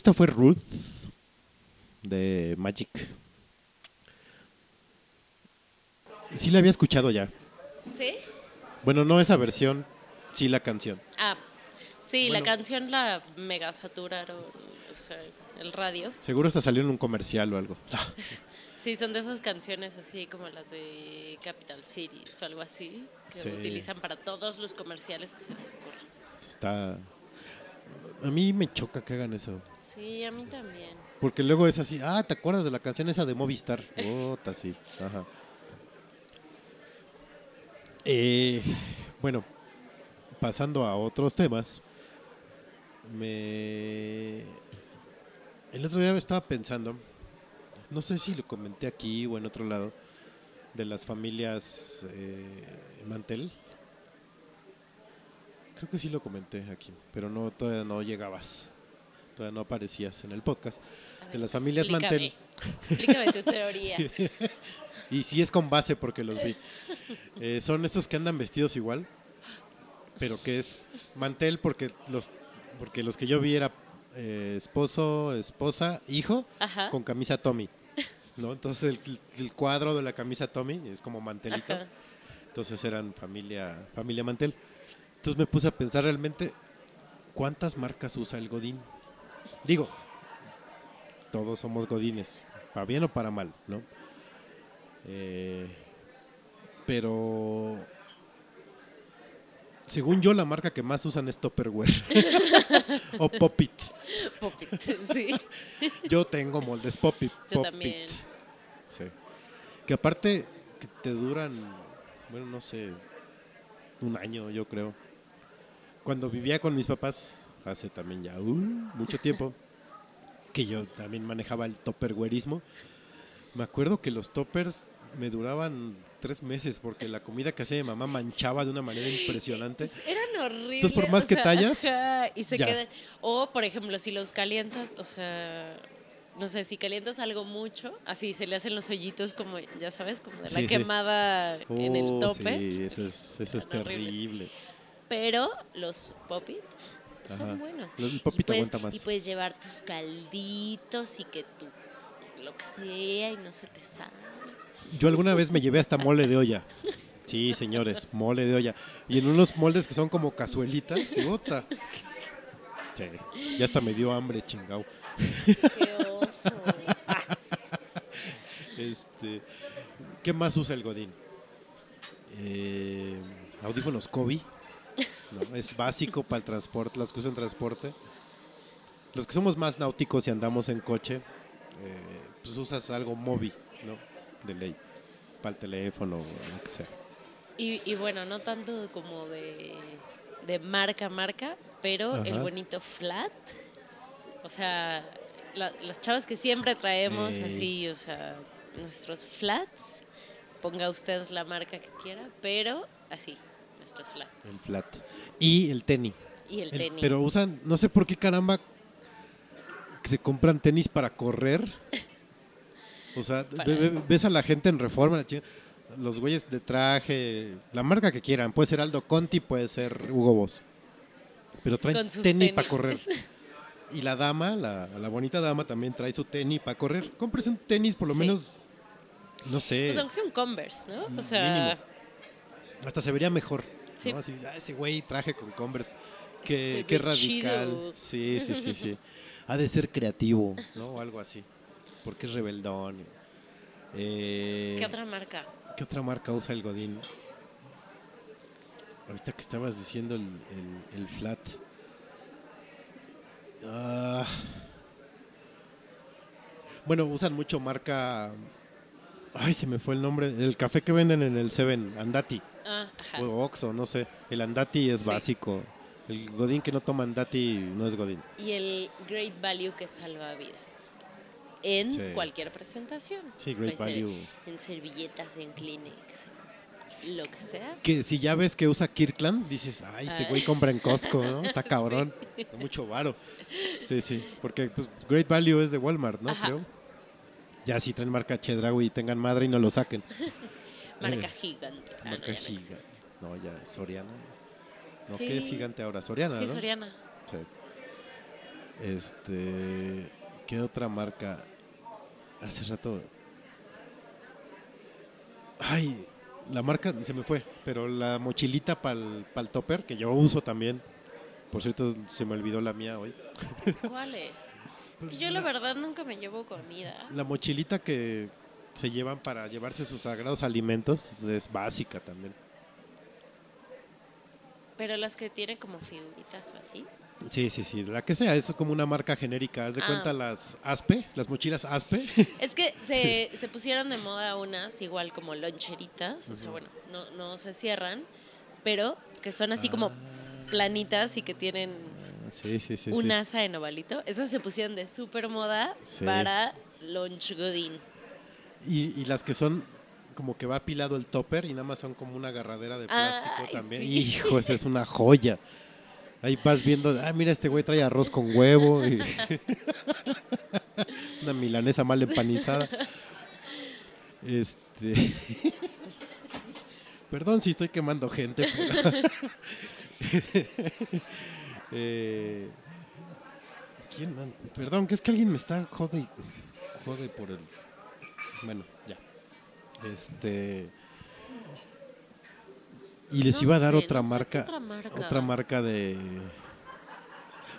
esta 0.05 0.13
fue 0.13 0.27
Ruth 0.27 0.59
de 2.03 2.55
Magic. 2.59 2.91
Sí 6.35 6.51
la 6.51 6.59
había 6.59 6.69
escuchado 6.69 7.11
ya. 7.11 7.31
¿Sí? 7.97 8.15
Bueno, 8.83 9.07
no 9.07 9.19
esa 9.19 9.39
versión, 9.39 9.87
sí 10.35 10.49
la 10.49 10.61
canción. 10.61 11.01
Ah, 11.17 11.39
sí, 12.03 12.29
la 12.29 12.43
canción 12.43 12.91
la 12.91 13.23
mega 13.37 13.73
saturaron, 13.73 14.37
o 14.91 14.95
sea, 14.95 15.19
el 15.59 15.73
radio. 15.73 16.13
Seguro 16.21 16.49
hasta 16.49 16.61
salió 16.61 16.83
en 16.83 16.91
un 16.91 16.99
comercial 16.99 17.51
o 17.55 17.57
algo. 17.57 17.75
Ah. 17.91 18.07
sí, 18.77 18.97
son 18.97 19.15
de 19.15 19.21
esas 19.21 19.41
canciones 19.41 19.97
así 19.97 20.27
como 20.27 20.51
las 20.51 20.71
de 20.71 21.39
Capital 21.43 21.83
Cities 21.83 22.43
o 22.43 22.45
algo 22.45 22.61
así, 22.61 23.07
que 23.33 23.49
utilizan 23.49 23.99
para 24.01 24.17
todos 24.17 24.59
los 24.59 24.75
comerciales 24.75 25.33
que 25.33 25.41
se 25.41 25.55
les 25.55 25.69
ocurran. 25.69 26.07
Está... 26.47 26.99
A 28.23 28.31
mí 28.31 28.53
me 28.53 28.71
choca 28.71 29.03
que 29.03 29.15
hagan 29.15 29.33
eso. 29.33 29.63
Sí, 29.95 30.25
a 30.25 30.33
mí 30.33 30.45
también. 30.47 30.91
Porque 31.21 31.43
luego 31.43 31.67
es 31.67 31.79
así, 31.79 32.01
ah, 32.03 32.23
¿te 32.23 32.35
acuerdas 32.35 32.65
de 32.65 32.71
la 32.71 32.81
canción 32.81 33.09
esa 33.09 33.25
de 33.25 33.35
Movistar? 33.35 33.81
Ota, 34.31 34.53
sí. 34.53 34.75
Ajá. 35.01 35.25
Eh, 38.05 38.63
bueno, 39.23 39.45
pasando 40.41 40.85
a 40.85 40.97
otros 40.97 41.35
temas, 41.35 41.81
me... 43.13 44.41
El 45.73 45.85
otro 45.85 45.99
día 45.99 46.13
me 46.13 46.19
estaba 46.19 46.41
pensando, 46.41 46.97
no 47.91 48.03
sé 48.03 48.19
si 48.19 48.35
lo 48.35 48.47
comenté 48.47 48.87
aquí 48.87 49.27
o 49.27 49.39
en 49.39 49.47
otro 49.47 49.65
lado, 49.65 49.93
de 50.75 50.85
las 50.85 51.07
familias 51.07 52.07
eh, 52.11 53.03
Mantel. 53.07 53.51
Creo 55.77 55.91
que 55.91 55.99
sí 55.99 56.09
lo 56.09 56.21
comenté 56.21 56.71
aquí, 56.71 56.93
pero 57.13 57.29
no 57.29 57.51
todavía 57.51 57.85
no 57.85 58.03
llegabas, 58.03 58.69
todavía 59.35 59.55
no 59.55 59.61
aparecías 59.61 60.25
en 60.25 60.33
el 60.33 60.43
podcast. 60.43 60.81
De 61.33 61.39
las 61.39 61.51
familias 61.51 61.89
Mantel. 61.89 62.33
Explícame 62.81 63.33
tu 63.33 63.43
teoría. 63.43 63.97
Y 65.11 65.23
sí 65.23 65.43
es 65.43 65.51
con 65.51 65.69
base 65.69 65.97
porque 65.97 66.25
los 66.25 66.43
vi. 66.43 66.57
Eh, 67.39 67.61
son 67.61 67.85
esos 67.85 68.09
que 68.09 68.17
andan 68.17 68.39
vestidos 68.39 68.75
igual, 68.75 69.07
pero 70.19 70.43
que 70.43 70.59
es 70.59 70.89
mantel 71.15 71.59
porque 71.59 71.91
los, 72.09 72.31
porque 72.79 73.03
los 73.03 73.17
que 73.17 73.27
yo 73.27 73.39
vi 73.39 73.55
era 73.55 73.71
eh, 74.17 74.55
esposo, 74.57 75.35
esposa, 75.35 76.01
hijo, 76.09 76.47
Ajá. 76.59 76.91
con 76.91 77.03
camisa 77.03 77.37
Tommy. 77.37 77.69
¿no? 78.37 78.53
Entonces 78.53 78.99
el, 79.07 79.21
el 79.37 79.53
cuadro 79.53 79.95
de 79.95 80.03
la 80.03 80.13
camisa 80.15 80.47
Tommy 80.47 80.81
es 80.89 81.01
como 81.01 81.21
mantelito. 81.21 81.75
Ajá. 81.75 81.87
Entonces 82.49 82.83
eran 82.85 83.13
familia, 83.15 83.87
familia 83.95 84.25
mantel. 84.25 84.55
Entonces 85.17 85.37
me 85.37 85.47
puse 85.47 85.69
a 85.69 85.71
pensar 85.71 86.05
realmente 86.05 86.53
cuántas 87.35 87.77
marcas 87.77 88.17
usa 88.17 88.39
el 88.39 88.49
Godín. 88.49 88.79
Digo, 89.65 89.89
todos 91.31 91.59
somos 91.59 91.89
Godines, 91.89 92.45
para 92.73 92.87
bien 92.87 93.05
o 93.05 93.09
para 93.09 93.31
mal, 93.31 93.53
¿no? 93.67 93.83
Eh, 95.07 95.67
pero 96.87 97.79
según 99.87 100.21
yo 100.21 100.33
la 100.33 100.45
marca 100.45 100.73
que 100.73 100.83
más 100.83 101.05
usan 101.05 101.29
es 101.29 101.39
Tupperware 101.39 101.91
o 103.19 103.29
Popit. 103.29 103.73
Popit, 104.41 104.81
sí. 105.13 105.35
Yo 106.09 106.25
tengo 106.25 106.61
moldes 106.61 106.97
Popit. 106.97 107.33
Yo 107.51 107.63
Popit. 107.63 107.71
también. 107.71 108.09
Sí. 108.89 109.05
Que 109.87 109.95
aparte 109.95 110.45
que 110.81 110.87
te 111.03 111.11
duran, 111.11 111.75
bueno, 112.31 112.47
no 112.47 112.61
sé, 112.61 112.93
un 114.01 114.17
año 114.17 114.51
yo 114.51 114.67
creo. 114.67 114.95
Cuando 116.03 116.29
vivía 116.31 116.59
con 116.59 116.75
mis 116.75 116.87
papás, 116.87 117.45
hace 117.65 117.89
también 117.91 118.23
ya 118.23 118.39
uh, 118.41 118.45
mucho 118.95 119.19
tiempo, 119.19 119.53
que 120.53 120.67
yo 120.67 120.85
también 120.85 121.25
manejaba 121.27 121.67
el 121.67 121.75
topperwareismo, 121.77 122.63
me 123.55 123.65
acuerdo 123.65 124.01
que 124.01 124.11
los 124.11 124.33
toppers 124.33 124.91
me 125.19 125.31
duraban 125.31 125.97
tres 126.21 126.43
meses 126.43 126.79
porque 126.81 127.07
la 127.09 127.21
comida 127.21 127.53
que 127.53 127.63
hacía 127.63 127.77
mi 127.79 127.85
mamá 127.89 128.07
manchaba 128.07 128.65
de 128.65 128.71
una 128.71 128.83
manera 128.83 129.09
impresionante. 129.09 129.91
Eran 130.07 130.43
horribles. 130.45 130.75
Entonces, 130.77 130.99
por 131.01 131.09
más 131.11 131.25
o 131.25 131.27
que 131.29 131.37
tallas, 131.37 131.85
ajá, 131.85 132.31
y 132.35 132.45
se 132.45 132.57
quedan. 132.57 132.89
O, 133.21 133.49
por 133.53 133.63
ejemplo, 133.65 133.97
si 133.99 134.11
los 134.11 134.33
calientas, 134.33 134.93
o 134.99 135.05
sea, 135.05 135.77
no 136.41 136.49
sé, 136.49 136.65
si 136.65 136.77
calientas 136.79 137.21
algo 137.21 137.45
mucho, 137.45 137.97
así 138.07 138.33
se 138.33 138.47
le 138.49 138.57
hacen 138.57 138.75
los 138.75 138.91
hoyitos 138.91 139.35
como, 139.35 139.59
ya 139.79 139.91
sabes, 139.93 140.21
como 140.21 140.41
de 140.43 140.49
Sí, 140.49 140.55
la 140.55 140.61
sí. 140.63 140.67
quemada 140.67 141.57
en 141.69 141.95
el 141.97 142.07
Oh, 142.07 142.19
tope. 142.21 142.59
Sí, 142.59 142.83
eso 142.83 143.07
es, 143.07 143.39
eso 143.41 143.59
es 143.59 143.67
Eran 143.71 143.83
horribles. 143.83 144.05
terrible. 144.07 144.49
Pero 145.09 145.51
los 145.75 146.17
popit 146.29 146.57
son 147.29 147.59
buenos. 147.59 147.93
El 147.99 148.15
Y 148.17 148.19
Popit 148.21 148.47
puedes- 148.47 148.61
aguanta 148.61 148.79
más. 148.79 148.95
Y 148.95 148.99
puedes 149.01 149.25
llevar 149.25 149.55
tus 149.59 149.83
calditos 149.83 151.21
y 151.21 151.25
que 151.25 151.45
tú, 151.59 151.67
lo 152.43 152.57
que 152.57 152.65
sea, 152.65 153.33
y 153.33 153.37
no 153.37 153.53
se 153.53 153.67
te 153.67 153.83
sale. 153.83 154.11
Yo 154.99 155.09
alguna 155.09 155.35
vez 155.35 155.51
me 155.51 155.61
llevé 155.61 155.81
hasta 155.81 155.97
mole 155.99 156.27
de 156.27 156.37
olla. 156.37 156.63
Sí, 157.27 157.55
señores, 157.55 158.07
mole 158.13 158.45
de 158.45 158.55
olla. 158.55 158.75
Y 159.09 159.19
en 159.19 159.27
unos 159.27 159.57
moldes 159.57 159.87
que 159.87 159.95
son 159.95 160.09
como 160.09 160.31
cazuelitas. 160.35 161.17
y 161.17 161.23
¡Ota! 161.27 161.65
Sí, 162.97 163.05
ya 163.59 163.65
hasta 163.65 163.81
me 163.81 163.93
dio 163.95 164.13
hambre, 164.13 164.43
chingao. 164.43 164.85
Qué 165.47 165.57
oso. 166.21 166.55
Ah, 167.09 167.23
Este, 168.79 169.41
¿Qué 170.23 170.33
más 170.33 170.57
usa 170.57 170.75
el 170.75 170.83
Godín? 170.83 171.11
Eh, 172.39 173.17
audífonos 173.63 174.09
Kobe. 174.09 174.41
¿No? 175.33 175.57
Es 175.57 175.77
básico 175.77 176.23
para 176.23 176.39
el 176.39 176.45
transporte, 176.45 176.99
las 176.99 177.13
que 177.13 177.21
usan 177.21 177.35
transporte. 177.35 177.93
Los 179.15 179.27
que 179.27 179.33
somos 179.33 179.57
más 179.57 179.79
náuticos 179.79 180.27
y 180.27 180.31
andamos 180.31 180.69
en 180.69 180.81
coche, 180.81 181.17
eh, 181.17 181.21
pues 182.43 182.57
usas 182.57 182.91
algo 182.91 183.15
Mobi, 183.15 183.53
¿no? 183.85 183.97
De 184.47 184.55
ley. 184.55 184.77
Para 185.43 185.55
el 185.55 185.61
teléfono 185.61 186.17
o 186.17 186.57
lo 186.57 186.63
que 186.63 186.69
sea. 186.71 186.87
Y, 187.57 187.81
y 187.85 187.95
bueno, 187.95 188.25
no 188.25 188.41
tanto 188.41 188.89
como 188.93 189.27
de, 189.27 189.75
de 190.47 190.59
marca 190.59 191.07
a 191.07 191.09
marca, 191.11 191.57
pero 191.81 192.17
el 192.25 192.41
bonito 192.41 192.81
flat. 192.81 193.31
O 194.43 194.49
sea, 194.49 195.05
la- 195.55 195.73
las 195.83 196.01
chavas 196.01 196.27
que 196.27 196.37
siempre 196.37 196.75
traemos 196.75 197.39
así, 197.39 197.89
o 197.89 197.95
sea, 197.95 198.35
nuestros 198.77 199.27
flats. 199.27 200.03
Ponga 200.61 200.89
usted 200.91 201.29
la 201.29 201.45
marca 201.45 201.79
que 201.79 201.91
quiera, 202.03 202.29
pero 202.41 202.87
así, 203.11 203.37
nuestros 203.95 204.09
flats. 204.09 204.47
En 204.47 204.59
flat. 204.59 204.87
Y 205.39 205.71
el 205.71 205.85
tenis. 205.85 206.13
Y 206.49 206.61
el, 206.61 206.73
El- 206.73 206.79
tenis. 206.79 206.99
Pero 207.01 207.21
usan, 207.21 207.61
no 207.65 207.77
sé 207.77 207.89
por 207.89 208.07
qué 208.07 208.17
caramba, 208.17 208.59
que 210.03 210.09
se 210.09 210.19
compran 210.19 210.61
tenis 210.61 210.89
para 210.89 211.11
correr. 211.11 211.65
O 213.17 213.23
sea, 213.23 213.47
ve- 213.67 214.03
ves 214.09 214.25
a 214.25 214.31
la 214.31 214.43
gente 214.43 214.69
en 214.69 214.79
reforma, 214.79 215.25
los 215.99 216.19
güeyes 216.19 216.51
de 216.51 216.61
traje, 216.61 217.55
la 217.73 217.83
marca 217.83 218.11
que 218.13 218.21
quieran. 218.21 218.53
Puede 218.53 218.67
ser 218.67 218.81
Aldo 218.81 219.03
Conti, 219.03 219.41
puede 219.41 219.69
ser 219.69 220.09
Hugo 220.11 220.35
Boss. 220.35 220.61
Pero 221.63 221.79
traen 221.79 222.09
tenis 222.09 222.53
para 222.53 222.69
correr. 222.69 222.99
Y 223.93 224.03
la 224.03 224.17
dama, 224.17 224.57
la, 224.57 224.89
la 224.89 225.09
bonita 225.09 225.41
dama, 225.41 225.65
también 225.65 225.93
trae 225.93 226.13
su 226.13 226.25
tenis 226.25 226.59
para 226.59 226.77
correr. 226.77 227.13
Compres 227.13 227.47
un 227.47 227.57
tenis, 227.57 227.95
por 227.95 228.09
lo 228.09 228.15
Sí. 228.15 228.21
menos, 228.21 228.57
no 229.47 229.61
sé, 229.61 229.85
Pues 229.87 229.99
aunque 229.99 230.15
sea 230.17 230.25
un 230.25 230.31
Converse, 230.33 230.91
¿no? 230.91 231.09
Mm, 231.11 231.19
O 231.19 231.23
sea, 231.23 231.79
hasta 232.85 233.01
se 233.01 233.13
vería 233.13 233.31
mejor. 233.31 233.63
Sí. 234.05 234.13
¿no? 234.13 234.19
Así, 234.21 234.35
"Ah, 234.47 234.57
ese 234.57 234.73
güey 234.75 235.03
traje 235.03 235.35
con 235.35 235.51
Converse. 235.51 235.97
Se 236.45 236.85
Qué, 236.87 236.99
radical. 236.99 237.69
chido. 237.71 237.93
Sí, 237.95 238.39
sí, 238.41 238.55
sí, 238.55 238.75
sí. 238.75 238.99
Ha 239.47 239.57
de 239.59 239.69
ser 239.69 239.91
creativo, 239.91 240.57
¿no? 240.75 240.91
O 240.93 241.01
algo 241.01 241.21
así. 241.21 241.45
Porque 242.05 242.25
es 242.27 242.33
rebeldón. 242.33 242.97
Eh, 243.95 244.77
¿qué 244.79 244.87
otra 244.87 245.05
marca? 245.05 245.45
¿qué 245.77 245.85
otra 245.85 246.01
marca 246.03 246.33
usa 246.33 246.55
el 246.55 246.63
Godín? 246.63 246.99
Ahorita 249.09 249.33
que 249.33 249.43
estabas 249.43 249.79
diciendo 249.79 250.15
el, 250.15 250.23
el- 250.23 251.01
el 251.01 251.09
flat. 251.09 251.39
Ah. 253.67 254.27
bueno, 256.87 257.05
usan 257.07 257.33
mucho 257.35 257.59
marca. 257.61 258.33
Ay, 259.35 259.53
se 259.55 259.67
me 259.67 259.79
fue 259.79 259.95
el 259.95 260.03
nombre. 260.03 260.29
El 260.29 260.57
café 260.57 260.81
que 260.83 260.93
venden 260.93 261.23
en 261.23 261.37
el 261.37 261.51
Seven, 261.51 261.95
Andati. 261.99 262.41
Ah, 262.65 262.89
ajá. 263.01 263.23
O 263.23 263.45
Oxxo, 263.45 263.73
no 263.73 263.87
sé. 263.87 264.07
El 264.31 264.41
Andati 264.41 264.91
es 264.91 265.01
Sí. 265.01 265.07
básico. 265.07 265.63
El 266.09 266.31
Godín 266.31 266.61
que 266.61 266.71
no 266.73 266.81
toma 266.81 267.05
Andati 267.05 267.55
no 267.59 267.87
es 267.87 267.97
Godín. 267.97 268.23
Y 268.39 268.53
el 268.53 268.91
Great 269.09 269.41
Value 269.41 269.73
que 269.77 269.89
salva 269.89 270.35
vidas. 270.35 270.55
En 271.63 271.95
Sí. 271.95 272.01
cualquier 272.15 272.53
presentación. 272.53 273.23
Sí, 273.39 273.55
Great 273.55 273.77
Puede 273.77 274.03
Value. 274.03 274.27
En 274.47 274.59
servilletas, 274.59 275.37
en 275.39 275.53
en 275.57 277.17
lo 277.19 277.25
que 277.25 277.39
sea. 277.39 277.77
Que 277.83 278.03
si 278.03 278.19
ya 278.19 278.35
ves 278.35 278.57
que 278.57 278.67
usa 278.67 278.89
Kirkland, 278.89 279.49
dices, 279.49 279.83
ay, 279.95 280.07
este 280.07 280.25
Ah. 280.25 280.27
güey 280.31 280.43
compra 280.43 280.71
en 280.71 280.79
Costco, 280.79 281.23
¿no? 281.23 281.43
Está 281.43 281.63
cabrón. 281.63 282.15
Da 282.37 282.59
mucho 282.59 282.87
varo. 282.87 283.15
Sí, 283.83 284.01
sí. 284.01 284.25
Porque 284.41 284.71
pues, 284.71 284.89
Great 285.09 285.29
Value 285.29 285.61
es 285.63 285.71
de 285.71 285.79
Walmart, 285.79 286.21
¿no? 286.23 286.31
Ajá. 286.31 286.47
Creo. 286.47 286.65
Ya 287.67 287.81
si 287.81 287.93
traen 287.95 288.11
marca 288.11 288.39
Chedraui 288.41 288.87
y 288.87 288.91
tengan 288.91 289.19
madre 289.19 289.47
y 289.47 289.49
no 289.49 289.59
lo 289.59 289.71
saquen. 289.71 290.03
Marca 291.11 291.29
gigante. 291.29 291.93
Ah, 291.93 292.05
no, 292.05 292.11
marca 292.11 292.27
ya 292.27 292.33
no 292.33 292.39
gigante. 292.39 292.73
existe. 292.73 292.89
No, 293.21 293.37
ya 293.37 293.65
Soriana. 293.67 294.11
No, 295.09 295.17
Sí. 295.17 295.27
¿qué 295.27 295.39
es 295.39 295.47
gigante 295.47 295.83
ahora? 295.83 296.01
Soriana, 296.03 296.39
Sí, 296.39 296.47
¿no? 296.47 296.53
Soriana. 296.55 296.93
Sí. 297.31 297.37
Este. 298.83 300.11
¿Qué 300.47 300.61
otra 300.61 300.89
marca? 300.89 301.43
Hace 302.43 302.65
rato. 302.65 303.01
Ay, 305.59 306.05
la 306.53 306.63
marca 306.63 306.93
se 307.03 307.15
me 307.15 307.23
fue, 307.23 307.43
pero 307.65 307.89
la 307.89 308.19
mochilita 308.19 308.81
para 308.81 308.95
el 309.01 309.49
topper, 309.51 309.85
que 309.85 309.97
yo 309.97 310.11
uso 310.13 310.41
también. 310.43 310.83
Por 311.51 311.63
cierto, 311.63 311.95
se 312.07 312.25
me 312.25 312.35
olvidó 312.35 312.61
la 312.61 312.73
mía 312.73 312.99
hoy. 312.99 313.15
¿Cuál 313.89 314.15
es? 314.15 314.55
Es 315.01 315.07
que 315.07 315.17
yo 315.17 315.31
la 315.31 315.41
verdad 315.41 315.77
nunca 315.77 316.05
me 316.05 316.17
llevo 316.17 316.45
comida. 316.45 317.07
La 317.15 317.25
mochilita 317.25 317.79
que 317.79 318.29
se 318.75 318.91
llevan 318.91 319.19
para 319.19 319.47
llevarse 319.49 319.85
sus 319.85 320.03
sagrados 320.03 320.43
alimentos 320.43 321.23
es 321.23 321.51
básica 321.51 322.01
también. 322.01 322.35
Pero 324.77 324.97
las 324.97 325.15
que 325.15 325.31
tienen 325.31 325.57
como 325.57 325.79
figuritas 325.79 326.53
o 326.53 326.59
así. 326.59 326.85
Sí, 327.31 327.49
sí, 327.49 327.63
sí, 327.63 327.85
la 327.85 328.03
que 328.05 328.15
sea, 328.17 328.35
eso 328.35 328.51
es 328.53 328.57
como 328.59 328.73
una 328.73 328.87
marca 328.87 329.15
genérica. 329.15 329.67
Haz 329.67 329.77
de 329.77 329.83
Ah. 329.83 329.87
cuenta 329.87 330.13
las 330.13 330.59
Aspe, 330.65 331.07
las 331.15 331.29
mochilas 331.29 331.65
Aspe. 331.65 332.07
Es 332.41 332.57
que 332.57 332.75
se, 332.81 333.31
se 333.37 333.49
pusieron 333.49 333.89
de 333.89 333.99
moda 333.99 334.37
unas 334.37 334.83
igual 334.83 335.13
como 335.13 335.35
loncheritas, 335.37 336.29
o 336.29 336.35
sea, 336.35 336.51
bueno, 336.51 336.67
no, 336.91 337.09
no 337.13 337.39
se 337.39 337.55
cierran, 337.55 338.03
pero 338.65 338.97
que 339.23 339.31
son 339.31 339.53
así 339.53 339.69
como 339.69 339.93
planitas 340.51 341.17
y 341.17 341.23
que 341.23 341.35
tienen 341.35 341.71
sí, 342.33 342.59
sí, 342.59 342.77
sí. 342.77 342.91
un 342.91 343.13
asa 343.13 343.45
en 343.45 343.55
ovalito. 343.55 344.03
Esas 344.07 344.29
se 344.29 344.41
pusieron 344.41 344.75
de 344.75 344.89
super 344.89 345.29
moda 345.29 345.77
para 346.05 346.53
lunch. 346.83 347.33
Y, 348.67 348.95
y 349.01 349.05
las 349.07 349.23
que 349.23 349.35
son 349.35 349.63
como 350.15 350.37
que 350.37 350.47
va 350.47 350.57
apilado 350.57 350.97
el 350.97 351.07
topper 351.07 351.45
y 351.45 351.51
nada 351.51 351.65
más 351.65 351.79
son 351.81 351.95
como 351.95 352.17
una 352.17 352.29
agarradera 352.29 352.79
de 352.79 352.87
plástico 352.87 353.35
Ay, 353.39 353.49
también. 353.53 353.83
sí. 353.83 353.99
Hijo, 353.99 354.39
esa 354.39 354.53
es 354.53 354.65
una 354.65 354.85
joya. 354.85 355.39
Ahí 356.23 356.39
vas 356.43 356.63
viendo, 356.65 356.99
ah, 357.05 357.13
mira, 357.13 357.33
este 357.33 357.49
güey 357.49 357.63
trae 357.65 357.83
arroz 357.83 358.09
con 358.09 358.35
huevo. 358.35 358.87
y- 358.87 359.01
una 361.23 361.33
milanesa 361.35 361.85
mal 361.85 362.01
empanizada. 362.03 362.69
Este. 364.27 364.95
Perdón 367.11 367.41
si 367.43 367.51
estoy 367.51 367.69
quemando 367.69 368.09
gente, 368.09 368.47
pero. 368.57 368.91
Eh, 371.73 372.49
¿Quién 373.97 374.15
man- 374.15 374.35
Perdón, 374.55 374.87
que 374.87 374.95
es 374.95 375.01
que 375.01 375.11
alguien 375.11 375.31
me 375.31 375.39
está 375.39 375.65
jode 375.71 376.07
jode 376.85 377.09
por 377.09 377.31
el. 377.31 377.39
Bueno, 378.43 378.65
ya. 378.87 378.97
Este. 379.93 380.71
Y 383.11 383.23
les 383.23 383.37
No 383.37 383.43
iba 383.43 383.57
a 383.57 383.59
dar 383.61 383.73
sé, 383.73 383.79
otra 383.85 384.03
no 384.03 384.09
marca. 384.09 384.41
otra 384.43 384.61
marca. 384.61 384.91
Otra 384.95 385.21
marca 385.21 385.63
de. 385.63 385.97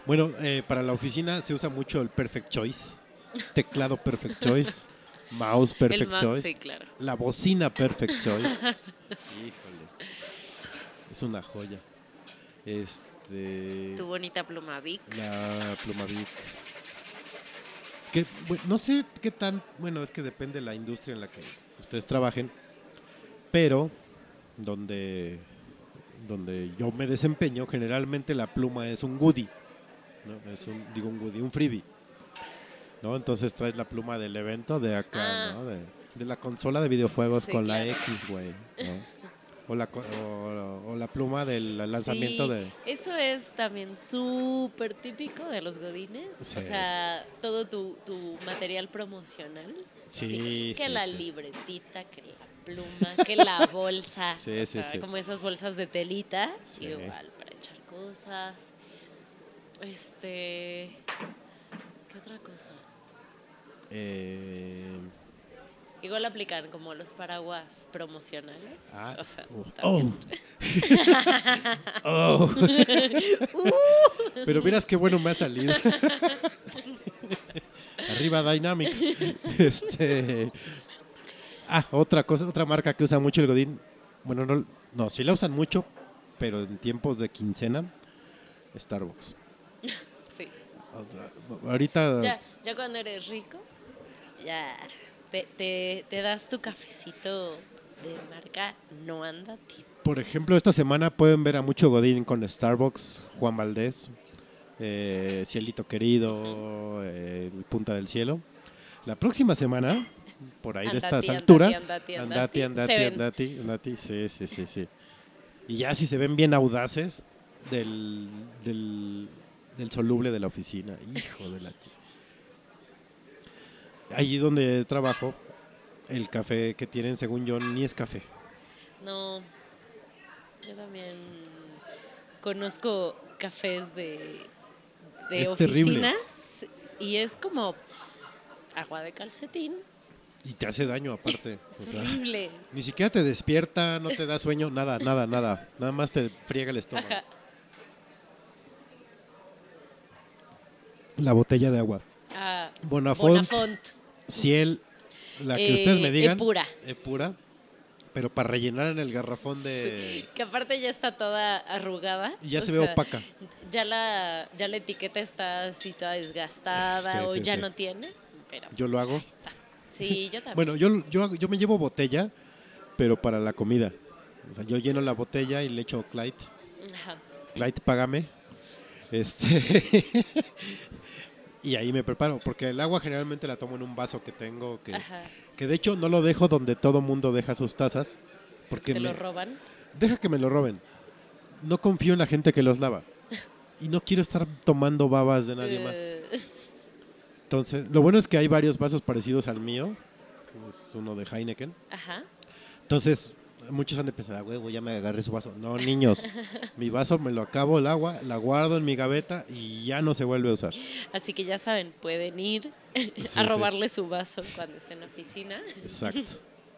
Bueno, 0.06 0.32
eh, 0.40 0.64
para 0.68 0.84
la 0.84 0.94
oficina 0.94 1.42
se 1.42 1.54
usa 1.54 1.70
mucho 1.70 2.02
el 2.02 2.10
Perfect 2.10 2.50
Choice. 2.50 2.96
Teclado 3.54 3.98
Perfect 3.98 4.40
Choice. 4.44 4.88
Mouse 5.32 5.74
Perfect 5.74 6.02
el 6.04 6.08
mouse, 6.10 6.22
Choice. 6.22 6.48
sí, 6.50 6.54
claro. 6.56 6.86
La 7.00 7.16
bocina 7.16 7.74
Perfect 7.74 8.22
Choice. 8.22 8.48
Híjole. 9.40 9.86
Es 11.12 11.24
una 11.24 11.42
joya. 11.42 11.80
Este. 12.66 13.96
Tu 13.98 14.06
bonita 14.06 14.44
pluma 14.46 14.80
Vic. 14.82 15.02
La 15.18 15.76
pluma 15.84 16.06
Vic. 16.06 16.28
Que, 18.16 18.26
no 18.68 18.78
sé 18.78 19.04
qué 19.22 19.30
tan. 19.32 19.62
Bueno, 19.78 20.02
es 20.02 20.10
que 20.10 20.22
depende 20.24 20.56
de 20.60 20.66
la 20.66 20.74
industria 20.74 21.14
en 21.14 21.22
la 21.22 21.28
que 21.28 21.42
ustedes 21.80 22.06
trabajen. 22.06 22.50
Pero 23.52 23.92
donde, 24.58 25.38
donde 26.28 26.72
yo 26.78 26.92
me 26.92 27.08
desempeño, 27.08 27.68
generalmente 27.68 28.34
la 28.34 28.48
pluma 28.48 28.88
es 28.90 29.04
un 29.04 29.18
goodie. 29.18 29.48
¿no? 30.26 30.52
Es 30.52 30.68
un, 30.68 30.84
digo 30.94 31.10
un 31.10 31.20
goodie, 31.20 31.42
un 31.42 31.52
freebie. 31.52 31.84
¿no? 33.02 33.16
Entonces 33.16 33.54
traes 33.54 33.76
la 33.76 33.88
pluma 33.88 34.18
del 34.18 34.36
evento 34.36 34.80
de 34.80 34.96
acá, 34.96 35.50
Ah. 35.50 35.54
¿no? 35.54 35.66
De, 35.66 35.80
de 36.16 36.26
la 36.26 36.38
consola 36.38 36.80
de 36.82 36.88
videojuegos 36.88 37.44
Sí, 37.44 37.52
con 37.52 37.68
la. 37.68 37.86
X, 37.86 38.28
güey. 38.30 38.48
¿no? 38.50 38.54
O, 39.68 39.74
la, 39.76 39.90
o, 39.94 40.92
o 40.92 40.96
la 40.96 41.08
pluma 41.08 41.44
del 41.44 41.78
lanzamiento 41.92 42.46
Sí, 42.46 42.54
de... 42.54 42.72
Eso 42.86 43.16
es 43.16 43.50
también 43.56 43.98
súper 43.98 44.94
típico 44.94 45.44
de 45.46 45.62
los 45.62 45.80
godines. 45.80 46.28
Sí. 46.40 46.60
O 46.60 46.62
sea, 46.62 47.26
todo 47.42 47.68
tu, 47.68 47.98
tu 48.06 48.38
material 48.46 48.90
promocional. 48.90 49.76
Sí, 50.08 50.74
Que 50.78 50.88
la 50.88 51.08
libretita, 51.08 52.04
que 52.04 52.22
la 52.22 52.36
pluma, 52.64 53.24
que 53.26 53.36
la 53.36 53.66
bolsa. 53.72 54.38
Sí, 54.38 54.52
o 54.52 54.66
sí, 54.66 54.74
sea, 54.74 54.84
sí. 54.84 55.00
como 55.00 55.18
esas 55.18 55.42
bolsas 55.42 55.76
de 55.76 55.88
telita. 55.88 56.52
Sí. 56.68 56.86
Igual, 56.86 57.32
para 57.38 57.52
echar 57.56 57.78
cosas. 57.90 58.56
Este. 59.82 60.96
¿Qué 62.12 62.18
otra 62.20 62.38
cosa? 62.40 62.72
eh, 63.92 64.98
Igual 66.06 66.24
aplican 66.24 66.70
como 66.70 66.94
los 66.94 67.10
paraguas 67.10 67.88
promocionales. 67.92 68.78
Ah, 68.94 69.18
o 69.20 69.24
sea, 69.24 69.44
uh, 69.50 69.64
también. 69.72 70.14
Oh. 72.04 72.48
Pero 74.46 74.62
miras 74.62 74.86
qué 74.86 74.96
bueno 74.96 75.18
me 75.18 75.32
ha 75.32 75.34
salido. 75.34 75.74
Arriba 78.12 78.54
Dynamics. 78.54 79.02
Este. 79.58 80.52
Ah, 81.68 81.84
otra 81.90 82.24
cosa, 82.24 82.48
otra 82.48 82.66
marca 82.66 82.94
que 82.94 83.04
usa 83.04 83.18
mucho 83.18 83.42
el 83.42 83.48
Godín. 83.48 83.80
Bueno, 84.24 84.46
no, 84.46 84.64
no, 84.94 85.10
sí 85.10 85.24
la 85.24 85.34
usan 85.34 85.54
mucho, 85.54 85.86
pero 86.38 86.62
en 86.62 86.78
tiempos 86.78 87.18
de 87.18 87.30
quincena, 87.30 87.84
Starbucks. 88.78 89.36
Sí. 90.38 90.50
O 90.94 91.04
sea, 91.10 91.32
ahorita, 91.72 92.22
Ya, 92.22 92.40
ya 92.62 92.76
cuando 92.76 93.00
eres 93.00 93.26
rico, 93.28 93.58
ya 94.46 94.76
te, 95.36 95.48
te, 95.58 96.06
te 96.10 96.22
das 96.22 96.48
tu 96.48 96.60
cafecito 96.62 97.52
de 97.52 98.16
marca 98.34 98.74
no 99.06 99.24
anda 99.24 99.58
por 100.04 100.20
ejemplo, 100.20 100.56
esta 100.56 100.72
semana 100.72 101.10
pueden 101.10 101.44
ver 101.44 101.58
a 101.58 101.64
mucho 101.64 101.90
Godín 101.90 102.24
con 102.24 102.48
Starbucks, 102.48 103.24
Juan 103.40 103.58
Valdés, 103.58 104.12
eh, 104.80 105.42
Cielito 105.48 105.88
Querido, 105.88 107.02
eh, 107.04 107.50
Punta 107.70 107.96
del 107.96 108.08
Cielo. 108.08 108.40
La 109.08 109.16
próxima 109.16 109.56
semana, 109.56 110.06
por 110.62 110.78
ahí 110.78 110.86
de 110.86 110.92
Andati, 110.92 111.06
estas 111.08 111.30
andati, 111.30 111.42
alturas, 111.42 111.78
andati, 111.82 112.16
andati, 112.16 112.62
andati, 112.62 112.94
andati, 112.94 113.04
andati, 113.04 113.58
andati, 113.60 113.98
sí, 113.98 114.30
sí, 114.30 114.46
sí, 114.46 114.68
sí. 114.68 114.88
Y 115.68 115.78
ya 115.78 115.96
si 115.96 116.06
se 116.06 116.20
ven 116.20 116.36
bien 116.36 116.54
audaces 116.54 117.24
del, 117.72 118.30
del, 118.64 119.28
del 119.80 119.92
soluble 119.92 120.30
de 120.30 120.40
la 120.40 120.46
oficina, 120.46 120.96
hijo 121.16 121.50
de 121.50 121.62
la 121.62 121.72
chi- 121.72 121.90
Allí 124.14 124.38
donde 124.38 124.86
trabajo, 124.86 125.34
el 126.10 126.30
café 126.30 126.74
que 126.76 126.86
tienen, 126.88 127.18
según 127.18 127.46
yo, 127.46 127.60
ni 127.60 127.84
es 127.84 127.94
café. 127.94 128.22
No, 129.04 129.40
yo 130.62 130.76
también 130.76 131.16
conozco 132.42 133.16
cafés 133.40 133.94
de, 133.96 134.46
de 135.30 135.42
Es 135.42 135.54
terrible. 135.56 136.00
oficinas 136.10 136.16
y 137.00 137.18
es 137.18 137.34
como 137.36 137.76
agua 138.76 139.02
de 139.02 139.12
calcetín. 139.12 139.76
Y 140.44 140.54
te 140.54 140.68
hace 140.68 140.86
daño 140.86 141.14
aparte. 141.14 141.58
o 141.80 141.82
Es 141.84 141.90
sea, 141.90 142.02
horrible. 142.02 142.52
ni 142.72 142.84
siquiera 142.84 143.10
te 143.10 143.24
despierta, 143.24 144.00
no 144.00 144.10
te 144.10 144.26
da 144.28 144.38
sueño, 144.38 144.70
nada, 144.70 145.00
nada, 145.00 145.26
nada. 145.26 145.68
Nada 145.80 145.92
más 145.92 146.12
te 146.12 146.30
friega 146.46 146.70
el 146.70 146.78
estómago. 146.78 147.08
Ajá. 147.08 147.24
La 151.18 151.34
botella 151.34 151.72
de 151.72 151.80
agua. 151.80 152.02
Ah, 152.36 152.70
Bonafont, 152.84 153.50
Bonafont. 153.50 153.80
Ciel, 154.28 154.82
la 155.44 155.56
que 155.56 155.70
Eh, 155.70 155.74
ustedes 155.76 156.00
me 156.00 156.12
digan. 156.12 156.36
Epura. 156.38 156.66
Epura. 156.86 157.34
Pero 158.14 158.30
para 158.30 158.48
rellenar 158.48 158.92
en 158.92 159.00
el 159.00 159.12
garrafón 159.12 159.62
de... 159.62 160.24
Que 160.36 160.44
aparte 160.44 160.80
ya 160.80 160.90
está 160.90 161.18
toda 161.18 161.58
arrugada. 161.58 162.34
Y 162.42 162.52
ya 162.52 162.62
se 162.62 162.72
ve 162.72 162.80
opaca. 162.80 163.22
Ya 163.72 163.84
la, 163.84 164.48
ya 164.58 164.70
la 164.70 164.78
etiqueta 164.78 165.20
está 165.20 165.66
así 165.66 165.92
toda 165.92 166.14
desgastada 166.14 167.12
Sí, 167.12 167.18
o 167.28 167.34
sí, 167.34 167.42
ya 167.42 167.58
no 167.58 167.74
tiene. 167.74 168.08
Pero 168.50 168.70
Yo 168.74 168.88
lo 168.88 169.00
hago. 169.00 169.16
ahí 169.18 169.26
está. 169.26 169.52
Sí, 169.90 170.30
yo 170.34 170.40
también. 170.42 170.56
Bueno, 170.56 170.76
yo, 170.78 171.04
yo, 171.10 171.36
yo 171.36 171.50
me 171.50 171.58
llevo 171.58 171.78
botella, 171.78 172.30
pero 172.96 173.22
para 173.22 173.38
la 173.42 173.52
comida. 173.52 173.92
O 174.50 174.56
sea, 174.56 174.64
yo 174.64 174.78
lleno 174.78 175.02
la 175.02 175.12
botella 175.12 175.62
y 175.62 175.68
le 175.68 175.82
echo 175.82 176.04
Clyde. 176.10 176.36
Ajá. 176.94 177.18
Clyde, 177.54 177.82
págame. 177.84 178.26
Este. 179.12 180.06
y 181.66 181.76
ahí 181.76 181.92
me 181.92 182.04
preparo, 182.04 182.40
porque 182.44 182.70
el 182.70 182.80
agua 182.80 183.00
generalmente 183.00 183.48
la 183.48 183.58
tomo 183.58 183.76
en 183.76 183.82
un 183.84 183.96
vaso 183.96 184.24
que 184.24 184.32
tengo, 184.32 184.82
que, 184.84 184.96
Ajá. 184.96 185.24
que 185.58 185.68
de 185.68 185.76
hecho 185.76 185.96
no 185.96 186.08
lo 186.10 186.22
dejo 186.22 186.48
donde 186.48 186.76
todo 186.76 187.02
mundo 187.02 187.32
deja 187.34 187.56
sus 187.56 187.76
tazas, 187.76 188.18
porque 188.70 188.94
Te 188.94 189.00
me- 189.00 189.08
lo 189.10 189.14
roban. 189.14 189.58
deja 190.00 190.18
que 190.18 190.30
me 190.30 190.38
lo 190.40 190.50
roben. 190.50 190.80
No 191.64 191.80
confío 191.80 192.14
en 192.14 192.20
la 192.20 192.28
gente 192.28 192.54
que 192.54 192.62
los 192.64 192.80
lava. 192.80 193.02
Y 193.82 193.88
no 193.90 194.00
quiero 194.02 194.22
estar 194.22 194.46
tomando 194.64 195.10
babas 195.10 195.48
de 195.48 195.56
nadie 195.56 195.80
más. 195.84 196.08
Entonces, 197.44 197.90
lo 197.92 198.02
bueno 198.02 198.18
es 198.18 198.28
que 198.28 198.38
hay 198.38 198.48
varios 198.48 198.78
vasos 198.78 199.02
parecidos 199.02 199.48
al 199.48 199.60
mío. 199.60 199.96
Es 200.70 200.92
uno 200.96 201.16
de 201.16 201.26
Heineken. 201.26 201.74
Ajá. 201.92 202.24
Entonces, 202.84 203.34
muchos 203.70 203.98
han 204.00 204.06
de 204.06 204.12
pensar, 204.12 204.38
"Ah, 204.38 204.44
huevo, 204.44 204.70
ya 204.70 204.82
me 204.82 204.92
agarré 204.96 205.22
su 205.24 205.32
vaso. 205.32 205.54
No, 205.58 205.78
niños, 205.78 206.28
mi 206.78 206.90
vaso 206.90 207.18
me 207.20 207.32
lo 207.32 207.42
acabo 207.42 207.80
el 207.80 207.88
agua, 207.88 208.20
la 208.24 208.38
guardo 208.38 208.78
en 208.78 208.86
mi 208.86 208.96
gaveta 208.96 209.46
y 209.50 209.86
ya 209.86 210.02
no 210.02 210.14
se 210.14 210.24
vuelve 210.24 210.50
a 210.50 210.54
usar. 210.54 210.74
Así 211.14 211.34
que 211.34 211.44
ya 211.46 211.58
saben, 211.60 211.94
pueden 212.02 212.40
ir 212.40 212.72
Sí, 212.94 213.14
a 213.22 213.26
sí. 213.26 213.44
robarle 213.44 213.90
su 213.90 214.08
vaso 214.08 214.42
cuando 214.56 214.78
esté 214.78 214.94
en 214.94 215.00
la 215.02 215.06
oficina. 215.08 215.62
Exacto. 215.82 216.20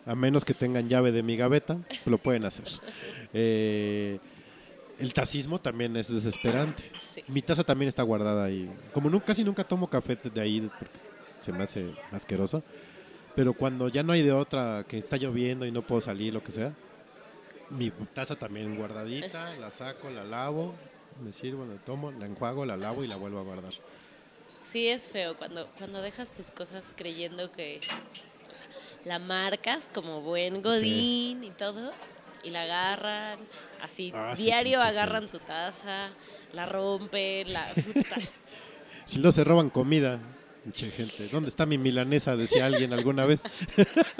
A 0.05 0.15
menos 0.15 0.45
que 0.45 0.53
tengan 0.53 0.87
llave 0.87 1.11
de 1.11 1.21
mi 1.21 1.35
gaveta, 1.35 1.77
lo 2.05 2.17
pueden 2.17 2.45
hacer. 2.45 2.65
Eh, 3.33 4.19
el 4.99 5.13
taxismo 5.13 5.59
también 5.59 5.95
es 5.97 6.11
desesperante. 6.11 6.83
Sí. 7.13 7.23
Mi 7.27 7.41
taza 7.41 7.63
también 7.63 7.89
está 7.89 8.03
guardada 8.03 8.45
ahí. 8.45 8.69
Como 8.93 9.09
nu- 9.09 9.21
casi 9.23 9.43
nunca 9.43 9.63
tomo 9.63 9.89
café 9.89 10.15
de 10.15 10.41
ahí 10.41 10.61
porque 10.79 10.97
se 11.39 11.51
me 11.51 11.63
hace 11.63 11.91
asqueroso. 12.11 12.63
Pero 13.37 13.53
cuando 13.53 13.87
ya 13.87 14.01
no 14.01 14.13
hay 14.13 14.23
de 14.23 14.31
otra, 14.31 14.83
que 14.87 14.97
está 14.97 15.15
lloviendo 15.15 15.67
y 15.67 15.71
no 15.71 15.83
puedo 15.83 16.01
salir, 16.01 16.33
lo 16.33 16.43
que 16.43 16.51
sea, 16.51 16.73
Mi 17.69 17.91
taza 17.91 18.35
también 18.35 18.75
guardadita, 18.75 19.55
la 19.59 19.69
saco, 19.69 20.09
la 20.09 20.23
lavo, 20.23 20.73
me 21.23 21.31
sirvo, 21.31 21.63
la 21.63 21.75
tomo, 21.75 22.11
la 22.11 22.25
enjuago, 22.25 22.65
la 22.65 22.75
lavo 22.77 23.03
y 23.03 23.07
la 23.07 23.15
vuelvo 23.15 23.37
a 23.37 23.43
guardar. 23.43 23.73
Sí, 24.63 24.87
es 24.87 25.07
feo 25.07 25.37
cuando, 25.37 25.67
cuando 25.77 26.01
dejas 26.01 26.33
tus 26.33 26.49
cosas 26.49 26.95
creyendo 26.97 27.51
que 27.51 27.79
o 28.49 28.55
sea, 28.55 28.65
la 29.05 29.19
marcas 29.19 29.91
como 29.93 30.21
buen 30.21 30.63
godín 30.63 31.43
y 31.43 31.51
todo, 31.51 31.91
y 32.43 32.49
la 32.49 32.63
agarran, 32.63 33.37
así, 33.83 34.11
Ah, 34.15 34.33
diario 34.35 34.81
agarran 34.81 35.27
tu 35.27 35.37
taza, 35.37 36.09
la 36.53 36.65
rompen, 36.65 37.53
la... 37.53 37.67
Si 39.05 39.19
no 39.19 39.31
se 39.31 39.43
roban 39.43 39.69
comida, 39.69 40.19
pinche 40.67 40.91
gente. 40.91 41.29
¿Dónde 41.31 41.47
está 41.49 41.65
mi 41.65 41.77
milanesa? 41.77 42.35
Decía 42.35 42.65
alguien 42.65 42.91
alguna 42.91 43.25
vez. 43.25 43.41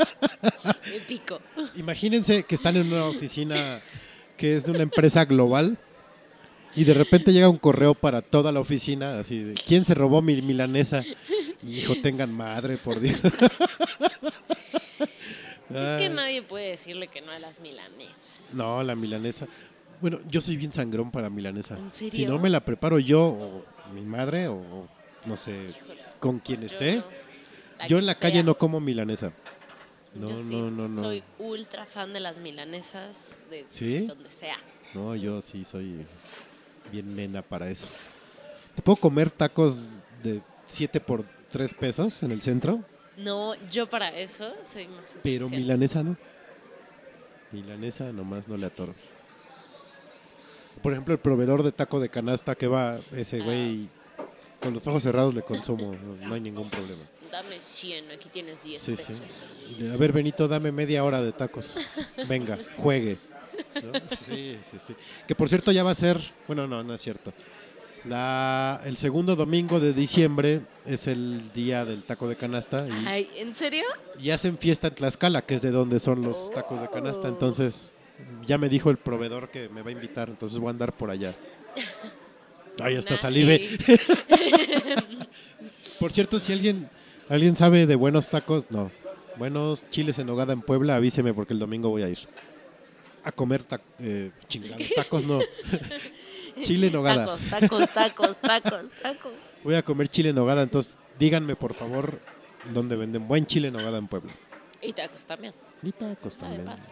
Épico. 0.93 1.41
Imagínense 1.75 2.43
que 2.43 2.55
están 2.55 2.77
en 2.77 2.87
una 2.87 3.05
oficina 3.05 3.81
que 4.37 4.55
es 4.55 4.65
de 4.65 4.71
una 4.71 4.83
empresa 4.83 5.25
global 5.25 5.77
y 6.73 6.85
de 6.85 6.93
repente 6.93 7.33
llega 7.33 7.49
un 7.49 7.57
correo 7.57 7.95
para 7.95 8.21
toda 8.21 8.51
la 8.53 8.61
oficina, 8.61 9.19
así 9.19 9.39
de, 9.39 9.53
¿quién 9.55 9.83
se 9.83 9.93
robó 9.93 10.21
mi 10.21 10.41
milanesa? 10.41 11.03
Hijo, 11.67 11.95
tengan 12.01 12.33
madre, 12.33 12.77
por 12.77 12.99
Dios. 13.01 13.19
Es 15.73 15.97
que 15.99 16.09
nadie 16.09 16.43
puede 16.43 16.69
decirle 16.69 17.07
que 17.09 17.21
no 17.21 17.31
a 17.31 17.39
las 17.39 17.59
milanesas. 17.59 18.29
No, 18.53 18.81
la 18.83 18.95
milanesa. 18.95 19.47
Bueno, 19.99 20.19
yo 20.29 20.39
soy 20.39 20.55
bien 20.55 20.71
sangrón 20.71 21.11
para 21.11 21.29
milanesa. 21.29 21.77
¿En 21.77 21.91
Si 21.91 22.09
serio? 22.09 22.29
no 22.29 22.39
me 22.39 22.49
la 22.49 22.61
preparo 22.63 22.99
yo 22.99 23.21
o 23.25 23.65
mi 23.93 24.01
madre 24.01 24.47
o 24.47 24.87
no 25.25 25.35
sé, 25.35 25.67
Híjole, 25.69 25.96
con 26.19 26.39
quien 26.39 26.63
esté. 26.63 27.03
Yo 27.87 27.97
en 27.97 28.05
la 28.05 28.15
calle 28.15 28.43
no 28.43 28.57
como 28.57 28.79
milanesa. 28.79 29.31
No, 30.15 30.29
Yo 30.31 30.39
sí, 30.39 30.59
no, 30.59 30.71
no, 30.71 30.87
no. 30.87 31.01
Soy 31.01 31.23
ultra 31.37 31.85
fan 31.85 32.11
de 32.13 32.19
las 32.19 32.37
milanesas 32.37 33.35
de 33.51 33.65
¿Sí? 33.67 34.07
donde 34.07 34.31
sea. 34.31 34.57
No, 34.95 35.15
yo 35.15 35.41
sí 35.41 35.63
soy 35.63 36.05
bien 36.91 37.15
nena 37.15 37.41
para 37.41 37.69
eso. 37.69 37.87
¿Te 38.75 38.81
puedo 38.81 38.95
comer 38.95 39.29
tacos 39.29 39.99
de 40.23 40.41
7 40.65 40.99
por 40.99 41.23
3 41.49 41.73
pesos 41.73 42.23
en 42.23 42.31
el 42.31 42.41
centro? 42.41 42.83
No, 43.17 43.53
yo 43.69 43.87
para 43.89 44.09
eso 44.17 44.53
soy 44.63 44.87
más 44.87 45.15
Pero 45.23 45.49
milanesa 45.49 46.03
no. 46.03 46.15
Milanesa 47.51 48.11
nomás 48.11 48.47
no 48.47 48.57
le 48.57 48.65
atoro. 48.65 48.93
Por 50.81 50.93
ejemplo, 50.93 51.13
el 51.13 51.19
proveedor 51.19 51.63
de 51.63 51.71
taco 51.71 51.99
de 51.99 52.09
canasta 52.09 52.55
que 52.55 52.67
va 52.67 52.99
ese 53.11 53.39
güey 53.39 53.89
con 54.61 54.73
los 54.73 54.85
ojos 54.87 55.03
cerrados 55.03 55.33
le 55.35 55.41
consumo, 55.41 55.93
no, 55.95 56.27
no 56.27 56.33
hay 56.35 56.41
ningún 56.41 56.69
problema. 56.69 57.03
Dame 57.31 57.59
100, 57.59 58.11
aquí 58.11 58.29
tienes 58.31 58.63
10 58.63 58.81
Sí, 58.81 58.95
sí. 58.97 59.13
pesos. 59.13 59.21
De, 59.79 59.93
A 59.93 59.97
ver, 59.97 60.11
Benito, 60.13 60.47
dame 60.47 60.71
media 60.71 61.03
hora 61.03 61.21
de 61.21 61.31
tacos. 61.33 61.77
Venga, 62.27 62.57
juegue. 62.77 63.17
¿No? 63.83 63.91
Sí, 64.15 64.57
sí, 64.63 64.77
sí. 64.79 64.95
Que 65.27 65.35
por 65.35 65.49
cierto 65.49 65.71
ya 65.71 65.83
va 65.83 65.91
a 65.91 65.95
ser, 65.95 66.19
bueno, 66.47 66.67
no, 66.67 66.83
no 66.83 66.93
es 66.93 67.01
cierto. 67.01 67.33
La, 68.05 68.81
el 68.85 68.95
segundo 68.97 69.35
domingo 69.35 69.79
de 69.79 69.91
diciembre 69.91 70.61
es 70.85 71.07
el 71.07 71.51
día 71.51 71.83
del 71.83 72.03
taco 72.03 72.29
de 72.29 72.37
canasta 72.37 72.87
y, 72.87 73.05
Ay, 73.05 73.29
¿en 73.35 73.53
serio? 73.53 73.83
y 74.19 74.29
hacen 74.29 74.57
fiesta 74.57 74.87
en 74.87 74.95
Tlaxcala, 74.95 75.41
que 75.41 75.55
es 75.55 75.61
de 75.63 75.71
donde 75.71 75.99
son 75.99 76.21
los 76.21 76.49
tacos 76.51 76.79
de 76.79 76.89
canasta. 76.89 77.27
Oh. 77.27 77.31
Entonces, 77.31 77.93
ya 78.45 78.57
me 78.57 78.69
dijo 78.69 78.89
el 78.91 78.97
proveedor 78.97 79.49
que 79.49 79.67
me 79.67 79.81
va 79.81 79.89
a 79.89 79.91
invitar, 79.91 80.29
entonces 80.29 80.57
voy 80.57 80.67
a 80.67 80.71
andar 80.71 80.93
por 80.95 81.09
allá. 81.09 81.35
Hasta 82.79 83.11
Nice. 83.11 83.17
salive. 83.17 83.69
Por 85.99 86.11
cierto, 86.11 86.39
si 86.39 86.53
alguien 86.53 86.89
alguien 87.29 87.55
sabe 87.55 87.85
de 87.85 87.95
buenos 87.95 88.29
tacos, 88.29 88.65
no, 88.69 88.91
buenos 89.37 89.89
chiles 89.89 90.19
en 90.19 90.27
nogada 90.27 90.53
en 90.53 90.61
Puebla, 90.61 90.95
avíseme 90.95 91.33
porque 91.33 91.53
el 91.53 91.59
domingo 91.59 91.89
voy 91.89 92.03
a 92.03 92.09
ir 92.09 92.19
a 93.23 93.31
comer 93.31 93.63
ta- 93.63 93.81
eh, 93.99 94.31
chingado, 94.47 94.77
tacos 94.95 95.25
no. 95.25 95.39
chile 96.63 96.87
en 96.87 96.93
nogada. 96.93 97.25
Tacos, 97.25 97.49
tacos, 97.49 97.89
tacos, 97.93 98.37
tacos, 98.37 98.91
tacos. 99.01 99.31
Voy 99.63 99.75
a 99.75 99.81
comer 99.81 100.07
chile 100.07 100.29
en 100.29 100.35
nogada, 100.35 100.61
entonces 100.63 100.97
díganme 101.19 101.55
por 101.55 101.73
favor 101.73 102.19
dónde 102.73 102.95
venden 102.95 103.27
buen 103.27 103.45
chile 103.45 103.67
en 103.69 103.73
nogada 103.73 103.97
en 103.97 104.07
Puebla. 104.07 104.31
Y 104.81 104.93
tacos 104.93 105.25
también. 105.25 105.53
Y 105.83 105.91
tacos 105.91 106.35
Ah, 106.41 106.49
de 106.49 106.55
también. 106.57 106.65
paso. 106.65 106.89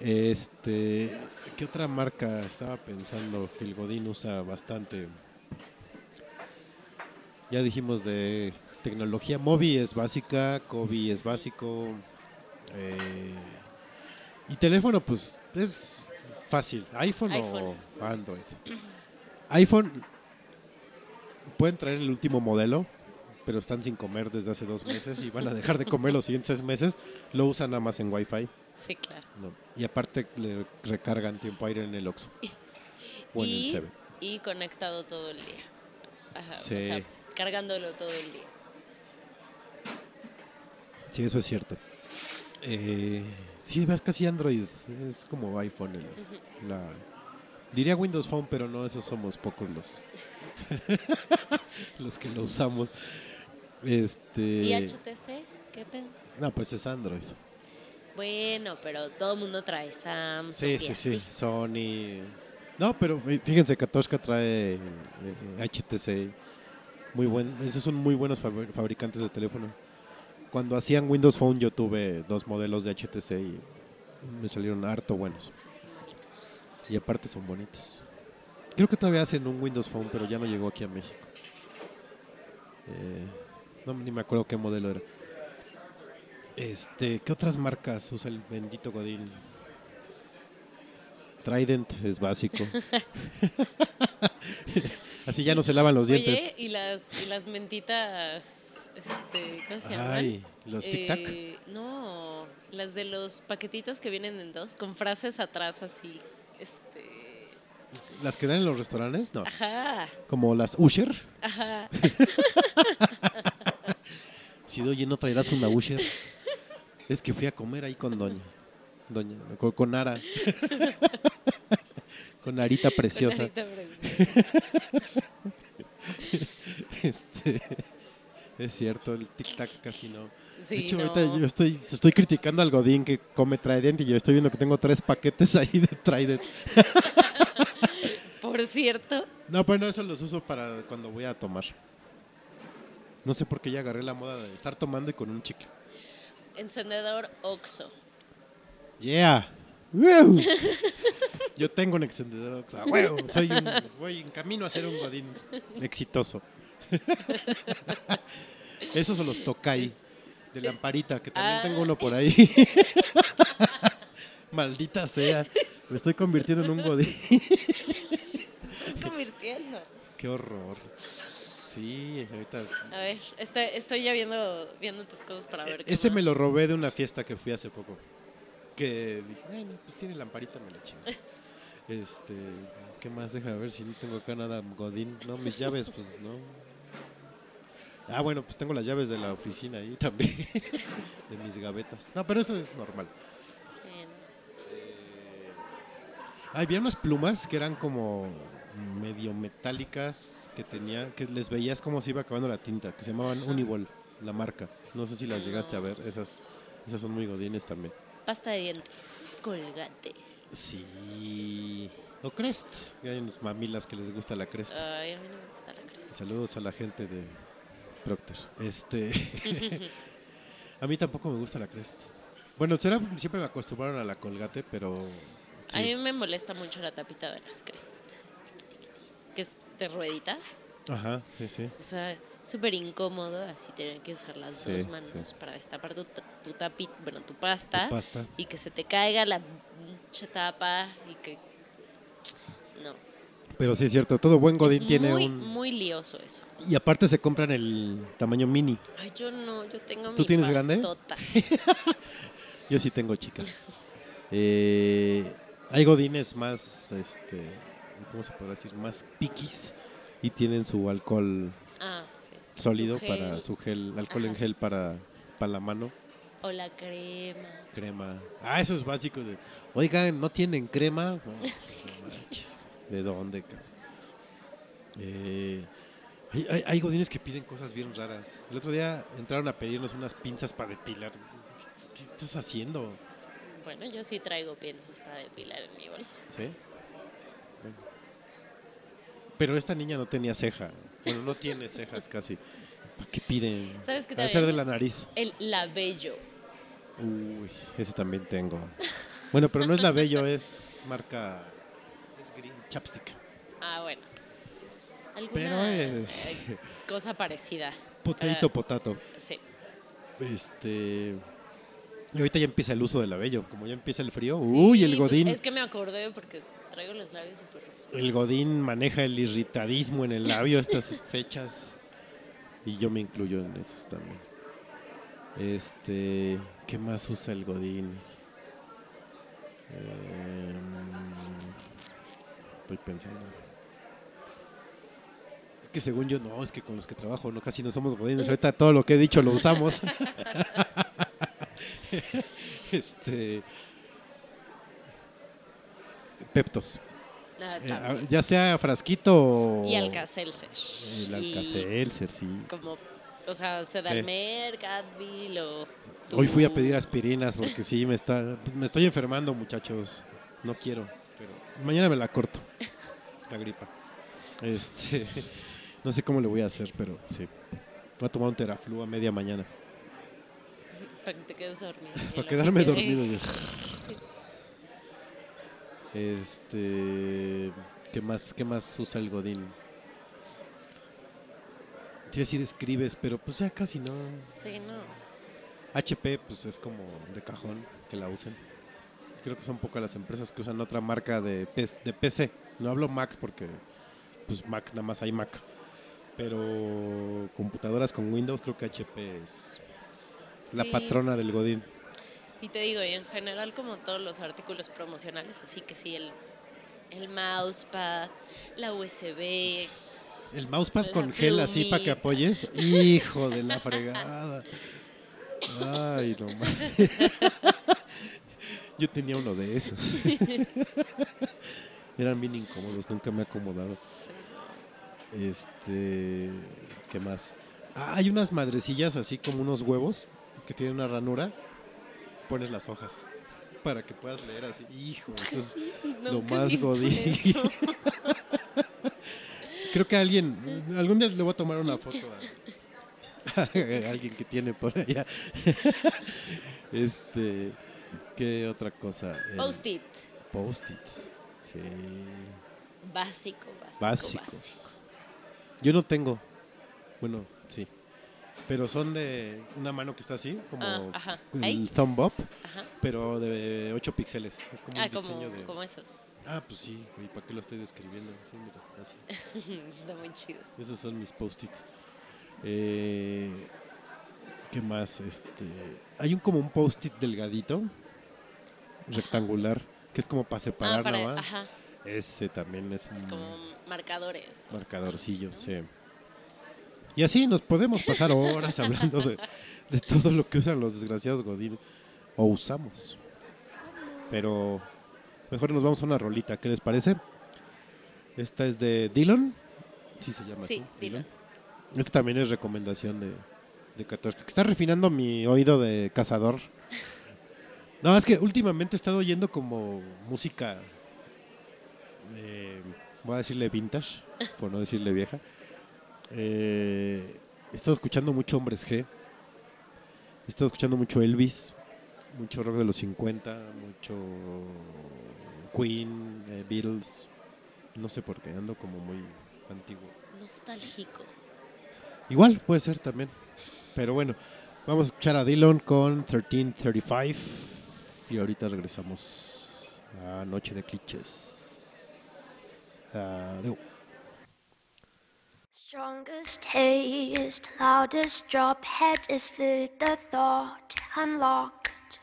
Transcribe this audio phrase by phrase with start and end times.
[0.00, 1.16] Este,
[1.56, 5.08] ¿qué otra marca estaba pensando que el Godín usa bastante?
[7.50, 8.52] Ya dijimos de
[8.82, 9.38] tecnología.
[9.38, 11.88] Mobi es básica, Kobe es básico.
[12.74, 13.34] eh,
[14.48, 16.08] y teléfono, pues es
[16.48, 16.84] fácil.
[16.94, 17.76] ¿iPhone, iPhone.
[18.00, 18.40] o Android?
[19.50, 20.04] iPhone
[21.56, 22.86] pueden traer el último modelo,
[23.44, 26.24] pero están sin comer desde hace dos meses y van a dejar de comer los
[26.26, 26.96] siguientes seis meses.
[27.32, 28.48] Lo usan nada más en Wi-Fi.
[28.86, 29.26] Sí, claro.
[29.40, 29.52] No.
[29.76, 32.30] Y aparte le recargan tiempo aire en el Oxxo.
[33.34, 33.90] O en el Seven.
[34.20, 35.64] y conectado todo el día.
[36.34, 36.74] Ajá, Sí.
[36.76, 37.02] O sea,
[37.34, 38.42] cargándolo todo el día.
[41.10, 41.76] Sí, eso es cierto.
[42.62, 43.22] Eh,
[43.64, 44.64] sí, ves casi Android.
[45.08, 45.94] Es como iPhone.
[45.96, 46.80] el- la,
[47.72, 50.00] diría Windows Phone, pero no, esos somos pocos los,
[51.98, 52.88] los que lo usamos.
[53.82, 55.44] Este, ¿Y HTC?
[55.72, 56.06] ¿Qué pedo?
[56.40, 57.22] no, pues es Android.
[58.18, 60.52] Bueno, pero todo el mundo trae Samsung.
[60.52, 61.22] Sí, sí, sí.
[61.28, 62.24] Sony.
[62.76, 64.78] No, pero fí- fíjense, Katoshka trae eh,
[65.60, 66.32] HTC.
[67.14, 69.72] Muy buen, esos son muy buenos fabri- fabricantes de teléfono.
[70.50, 73.60] Cuando hacían Windows Phone yo tuve dos modelos de HTC y
[74.42, 75.52] me salieron harto buenos.
[76.90, 78.02] Y aparte son bonitos.
[78.74, 81.14] Creo que todavía hacen un Windows Phone, pero ya no llegó aquí a México.
[82.88, 83.26] Eh,
[83.86, 85.00] no, ni me acuerdo qué modelo era.
[86.58, 89.30] Este, ¿qué otras marcas usa el bendito Godín?
[91.44, 92.58] Trident es básico.
[95.26, 96.52] Así ya no se lavan los dientes.
[96.56, 98.44] Y las, y las mentitas,
[98.96, 100.10] este, ¿cómo se llaman?
[100.10, 101.18] Ay, los tic tac.
[101.20, 106.20] Eh, no, las de los paquetitos que vienen en dos, con frases atrás así.
[106.58, 107.48] Este,
[108.24, 109.44] Las que dan en los restaurantes, no.
[109.46, 111.14] ajá, Como las Usher.
[111.40, 111.88] ajá.
[114.66, 116.02] Si de oye, no traerás una Usher.
[117.08, 118.42] Es que fui a comer ahí con Doña.
[119.08, 120.20] Doña, con, con Ara.
[122.44, 123.48] con Arita preciosa.
[123.48, 125.22] Con carita preciosa.
[127.02, 127.60] Este,
[128.58, 130.28] es cierto, el tic-tac casi no.
[130.68, 131.04] Sí, de hecho, no.
[131.04, 134.56] ahorita yo estoy, estoy criticando al Godín que come Trident y yo estoy viendo que
[134.56, 136.42] tengo tres paquetes ahí de Trident.
[138.40, 141.64] Por cierto, No, pero no, eso los uso para cuando voy a tomar.
[143.24, 145.66] No sé por qué ya agarré la moda de estar tomando y con un chicle.
[146.58, 147.90] Encendedor Oxo.
[149.00, 149.48] Yeah.
[149.92, 150.38] ¡Woo!
[151.56, 152.64] Yo tengo un extendedor.
[152.66, 153.64] o sea, huevo, soy un,
[153.98, 155.26] voy en camino a ser un godín
[155.80, 156.42] exitoso.
[158.94, 159.92] Esos son los Tokai
[160.54, 161.62] de lamparita, que también Ah.
[161.62, 162.32] tengo uno por ahí.
[164.52, 165.46] Maldita sea.
[165.88, 167.14] Me estoy convirtiendo en un godín.
[167.30, 169.80] Estás convirtiendo.
[170.16, 170.76] Qué horror.
[171.68, 172.64] Sí, ahorita.
[172.92, 176.16] A ver, estoy, estoy ya viendo, viendo tus cosas para ver qué E, Ese más.
[176.16, 177.94] me lo robé de una fiesta que fui hace poco.
[178.74, 181.02] Que dije, bueno, pues tiene lamparita, me la chingo.
[181.88, 182.34] Este,
[183.00, 183.32] ¿qué más?
[183.32, 185.18] Deja ver si no tengo acá nada godín.
[185.26, 186.32] No, mis llaves, pues no.
[188.08, 190.36] Ah, bueno, pues tengo las llaves de la oficina ahí también.
[191.30, 192.10] de mis gavetas.
[192.14, 193.06] No, pero eso es normal.
[193.74, 194.04] Sí.
[196.52, 198.28] Ah, había unas plumas que eran como
[199.00, 203.12] medio metálicas que tenía, que les veías como se iba acabando la tinta, que se
[203.12, 203.86] llamaban Unibol,
[204.22, 204.68] la marca.
[204.92, 206.42] No sé si las llegaste a ver, esas,
[206.84, 207.94] esas son muy godines también.
[208.26, 210.14] Pasta de dientes, colgate.
[210.50, 211.88] Sí.
[212.24, 212.66] O Crest,
[213.04, 214.72] hay unos mamilas que les gusta la Crest.
[214.72, 216.14] Ay, a mí no me gusta la cresta.
[216.14, 217.22] Saludos a la gente de
[218.04, 218.36] Procter.
[218.58, 219.12] Este,
[220.80, 222.00] a mí tampoco me gusta la Crest.
[222.58, 225.08] Bueno, será siempre me acostumbraron a la Colgate, pero
[225.68, 225.78] sí.
[225.78, 227.97] A mí me molesta mucho la tapita de las crest.
[229.78, 230.38] De ruedita.
[230.88, 231.64] Ajá, sí, sí.
[231.78, 235.34] O sea, súper incómodo así tener que usar las Sí, dos manos sí.
[235.38, 238.26] para destapar tu, tu tapita, bueno, tu pasta, Tu pasta.
[238.36, 241.36] y que se te caiga la pinche tapa y que...
[242.82, 242.94] No.
[243.58, 245.36] Pero sí es cierto, todo buen godín es tiene muy, un...
[245.46, 246.42] muy lioso eso.
[246.68, 248.78] Y aparte se compran el tamaño mini.
[248.98, 250.74] Ay, yo no, yo tengo ¿Tú mi tienes grande?
[250.76, 251.16] pastota.
[252.70, 253.42] Yo sí tengo chica.
[254.30, 255.24] Eh,
[255.70, 257.50] hay godines más, este,
[258.10, 258.72] ¿cómo se puede decir?
[258.74, 259.74] Más piquis
[260.22, 261.50] y tienen su alcohol
[261.80, 262.36] Ah, sí.
[262.62, 264.38] sólido Su para su gel, alcohol en Ajá.
[264.40, 264.96] gel para,
[265.38, 265.90] para la mano,
[266.42, 267.48] O la crema.
[267.74, 268.20] crema.
[268.42, 269.20] Ah, eso es básico.
[269.20, 269.36] De,
[269.74, 271.12] Oigan, ¿no tienen crema?
[271.12, 272.56] No, pues, no manches.
[272.90, 273.44] ¿De dónde?
[274.98, 275.64] Eh,
[276.32, 278.40] hay, hay- hay godines que piden cosas bien raras.
[278.50, 281.12] El otro día entraron a pedirnos unas pinzas para depilar.
[281.94, 282.92] ¿Qué estás haciendo?
[283.64, 286.16] Bueno, yo sí traigo piezas para depilar en mi bolsa.
[286.28, 286.48] ¿Sí?
[289.38, 290.70] Pero esta niña no tenía ceja.
[291.04, 292.36] Bueno, no tiene cejas casi.
[292.96, 293.76] ¿Para qué piden?
[293.86, 295.06] ¿Sabes qué Debe ser de la nariz.
[295.14, 296.16] El labello.
[296.98, 297.48] Uy,
[297.78, 298.58] ese también tengo.
[299.32, 301.42] Bueno, pero no es la Bello, es marca.
[302.20, 303.12] Es green chapstick.
[303.60, 304.02] Ah, bueno.
[305.14, 306.56] Alguna Pero, eh, eh,
[306.88, 307.72] cosa parecida.
[308.02, 308.96] Potato, potato.
[309.16, 309.38] Sí.
[310.18, 311.14] Este.
[312.14, 313.44] Y ahorita ya empieza el uso del labello.
[313.48, 314.38] Como ya empieza el frío.
[314.38, 315.28] Uy, el pues, godín.
[315.28, 316.42] Es que me acordé porque
[316.78, 317.88] traigo los labios súper rojos.
[317.92, 321.74] El godín maneja el irritadismo en el labio a estas fechas.
[322.64, 324.16] Y yo me incluyo en esos también.
[325.36, 326.38] Este.
[326.68, 327.98] ¿Qué más usa el godín?
[329.74, 330.54] Em,
[332.60, 333.26] estoy pensando.
[335.64, 337.96] Es que según yo, no, es que con los que trabajo no casi no somos
[337.96, 338.28] godines.
[338.28, 339.82] Ahorita todo lo que he dicho lo usamos.
[342.70, 343.42] este.
[346.32, 346.80] Peptos.
[347.40, 348.08] Ah, Eh, también.
[348.08, 349.64] ya sea frasquito o.
[349.64, 350.48] y Alka-Seltzer.
[351.06, 352.26] El Alka-Seltzer, sí.
[352.50, 352.76] Como,
[353.26, 355.66] o sea, Sedalmer, Advil o...
[356.16, 360.02] Hoy fui a pedir aspirinas porque sí, me, está, me estoy enfermando, muchachos.
[360.42, 360.86] No quiero,
[361.18, 361.30] pero
[361.64, 362.40] mañana me la corto.
[363.30, 363.68] La gripa.
[364.40, 365.06] Este,
[365.84, 367.28] no sé cómo le voy a hacer, pero sí.
[368.00, 369.44] Voy a tomar un teraflu a media mañana.
[371.04, 371.92] Para que te quedes dormido.
[372.16, 373.04] Para quedarme dormido.
[373.04, 373.18] yo.
[375.94, 377.52] Este,
[377.92, 379.46] ¿qué más, qué más usa el Godín?
[382.10, 383.92] Te iba a decir escribes, pero pues ya casi no.
[384.30, 384.74] Sí, no.
[385.74, 386.78] HP, pues es como
[387.14, 388.34] de cajón que la usen.
[389.22, 392.30] Creo que son pocas las empresas que usan otra marca de, P- de PC.
[392.58, 393.46] No hablo Macs porque,
[394.26, 395.28] pues Mac, nada más hay Mac.
[396.16, 399.60] Pero computadoras con Windows, creo que HP es
[400.52, 401.62] la patrona del Godín.
[402.40, 406.12] Y te digo, y en general como todos los artículos promocionales, así que sí, el,
[406.90, 408.08] el mousepad,
[408.56, 409.56] la USB,
[410.34, 412.48] El mousepad con gel así para que apoyes.
[412.54, 414.44] Hijo de la fregada.
[415.60, 416.76] Ay, no mames.
[418.78, 419.78] Yo tenía uno de esos.
[421.98, 423.76] Eran bien incómodos, nunca me he acomodado.
[425.12, 426.30] Este,
[426.92, 427.32] ¿qué más?
[427.74, 430.06] Ah, hay unas madrecillas así como unos huevos
[430.46, 431.32] que tienen una ranura.
[432.28, 433.04] Pones las hojas
[433.62, 434.64] para que puedas leer así.
[434.70, 435.52] Hijo, eso es
[436.02, 437.16] lo más godín.
[439.72, 441.98] Creo que alguien, algún día le voy a tomar una foto
[443.36, 443.42] a, a
[443.90, 445.04] alguien que tiene por allá.
[446.70, 447.50] Este,
[448.14, 449.14] ¿qué otra cosa?
[449.36, 449.80] Post-it,
[450.30, 451.06] Post-its.
[451.42, 451.58] Sí.
[452.92, 454.26] básico, básico, Básicos.
[454.34, 454.70] básico.
[455.62, 456.18] Yo no tengo.
[457.00, 457.66] Bueno, sí.
[458.48, 462.12] Pero son de una mano que está así, como Ah, el thumb up,
[462.42, 462.64] Ajá.
[462.80, 464.52] pero de 8 píxeles.
[464.52, 465.44] Es como Ah, un diseño como, de...
[465.44, 466.10] como esos.
[466.26, 468.10] Ah, pues sí, ¿y para qué lo estoy describiendo?
[468.30, 469.60] Sí, mira, así.
[469.80, 470.40] Está muy chido.
[470.58, 471.62] Esos son mis post-its.
[472.42, 473.30] Eh,
[474.50, 475.00] ¿Qué más?
[475.00, 475.44] Este,
[475.98, 477.62] hay un como un post-it delgadito,
[478.88, 479.60] rectangular,
[479.92, 481.18] que es como para separar Ah, para, nada más.
[481.26, 481.46] ajá,
[481.84, 483.36] Ese también es un como
[483.68, 484.48] marcadores.
[484.52, 485.60] marcadorcillo, sí.
[486.98, 489.16] Y así nos podemos pasar horas hablando de,
[489.70, 491.56] de todo lo que usan los desgraciados Godín.
[492.16, 492.98] O usamos.
[494.10, 494.60] Pero
[495.30, 496.96] mejor nos vamos a una rolita, ¿qué les parece?
[498.16, 499.32] Esta es de Dylan.
[500.00, 500.64] Sí se llama Sí, así.
[500.80, 501.06] Dylan.
[501.76, 503.12] Esta también es recomendación de,
[503.76, 506.40] de Katoshka, que está refinando mi oído de cazador.
[507.80, 510.58] No, es que últimamente he estado oyendo como música,
[512.16, 512.60] eh,
[513.04, 514.00] voy a decirle vintage,
[514.40, 515.20] por no decirle vieja.
[516.10, 517.18] Eh,
[517.52, 518.84] he estado escuchando mucho Hombres G.
[520.26, 521.54] He estado escuchando mucho Elvis,
[522.18, 523.94] mucho rock de los 50, mucho
[525.56, 527.06] Queen, eh, Beatles.
[527.74, 529.02] No sé por qué, ando como muy
[529.50, 529.88] antiguo.
[530.20, 531.04] Nostálgico.
[532.08, 533.08] Igual puede ser también.
[533.74, 534.14] Pero bueno,
[534.66, 537.18] vamos a escuchar a Dylan con 1335
[538.10, 541.34] y ahorita regresamos a Noche de Clichés.
[542.92, 543.56] Adiós.
[545.70, 551.98] Strongest taste, loudest drop, head is with the thought unlocked.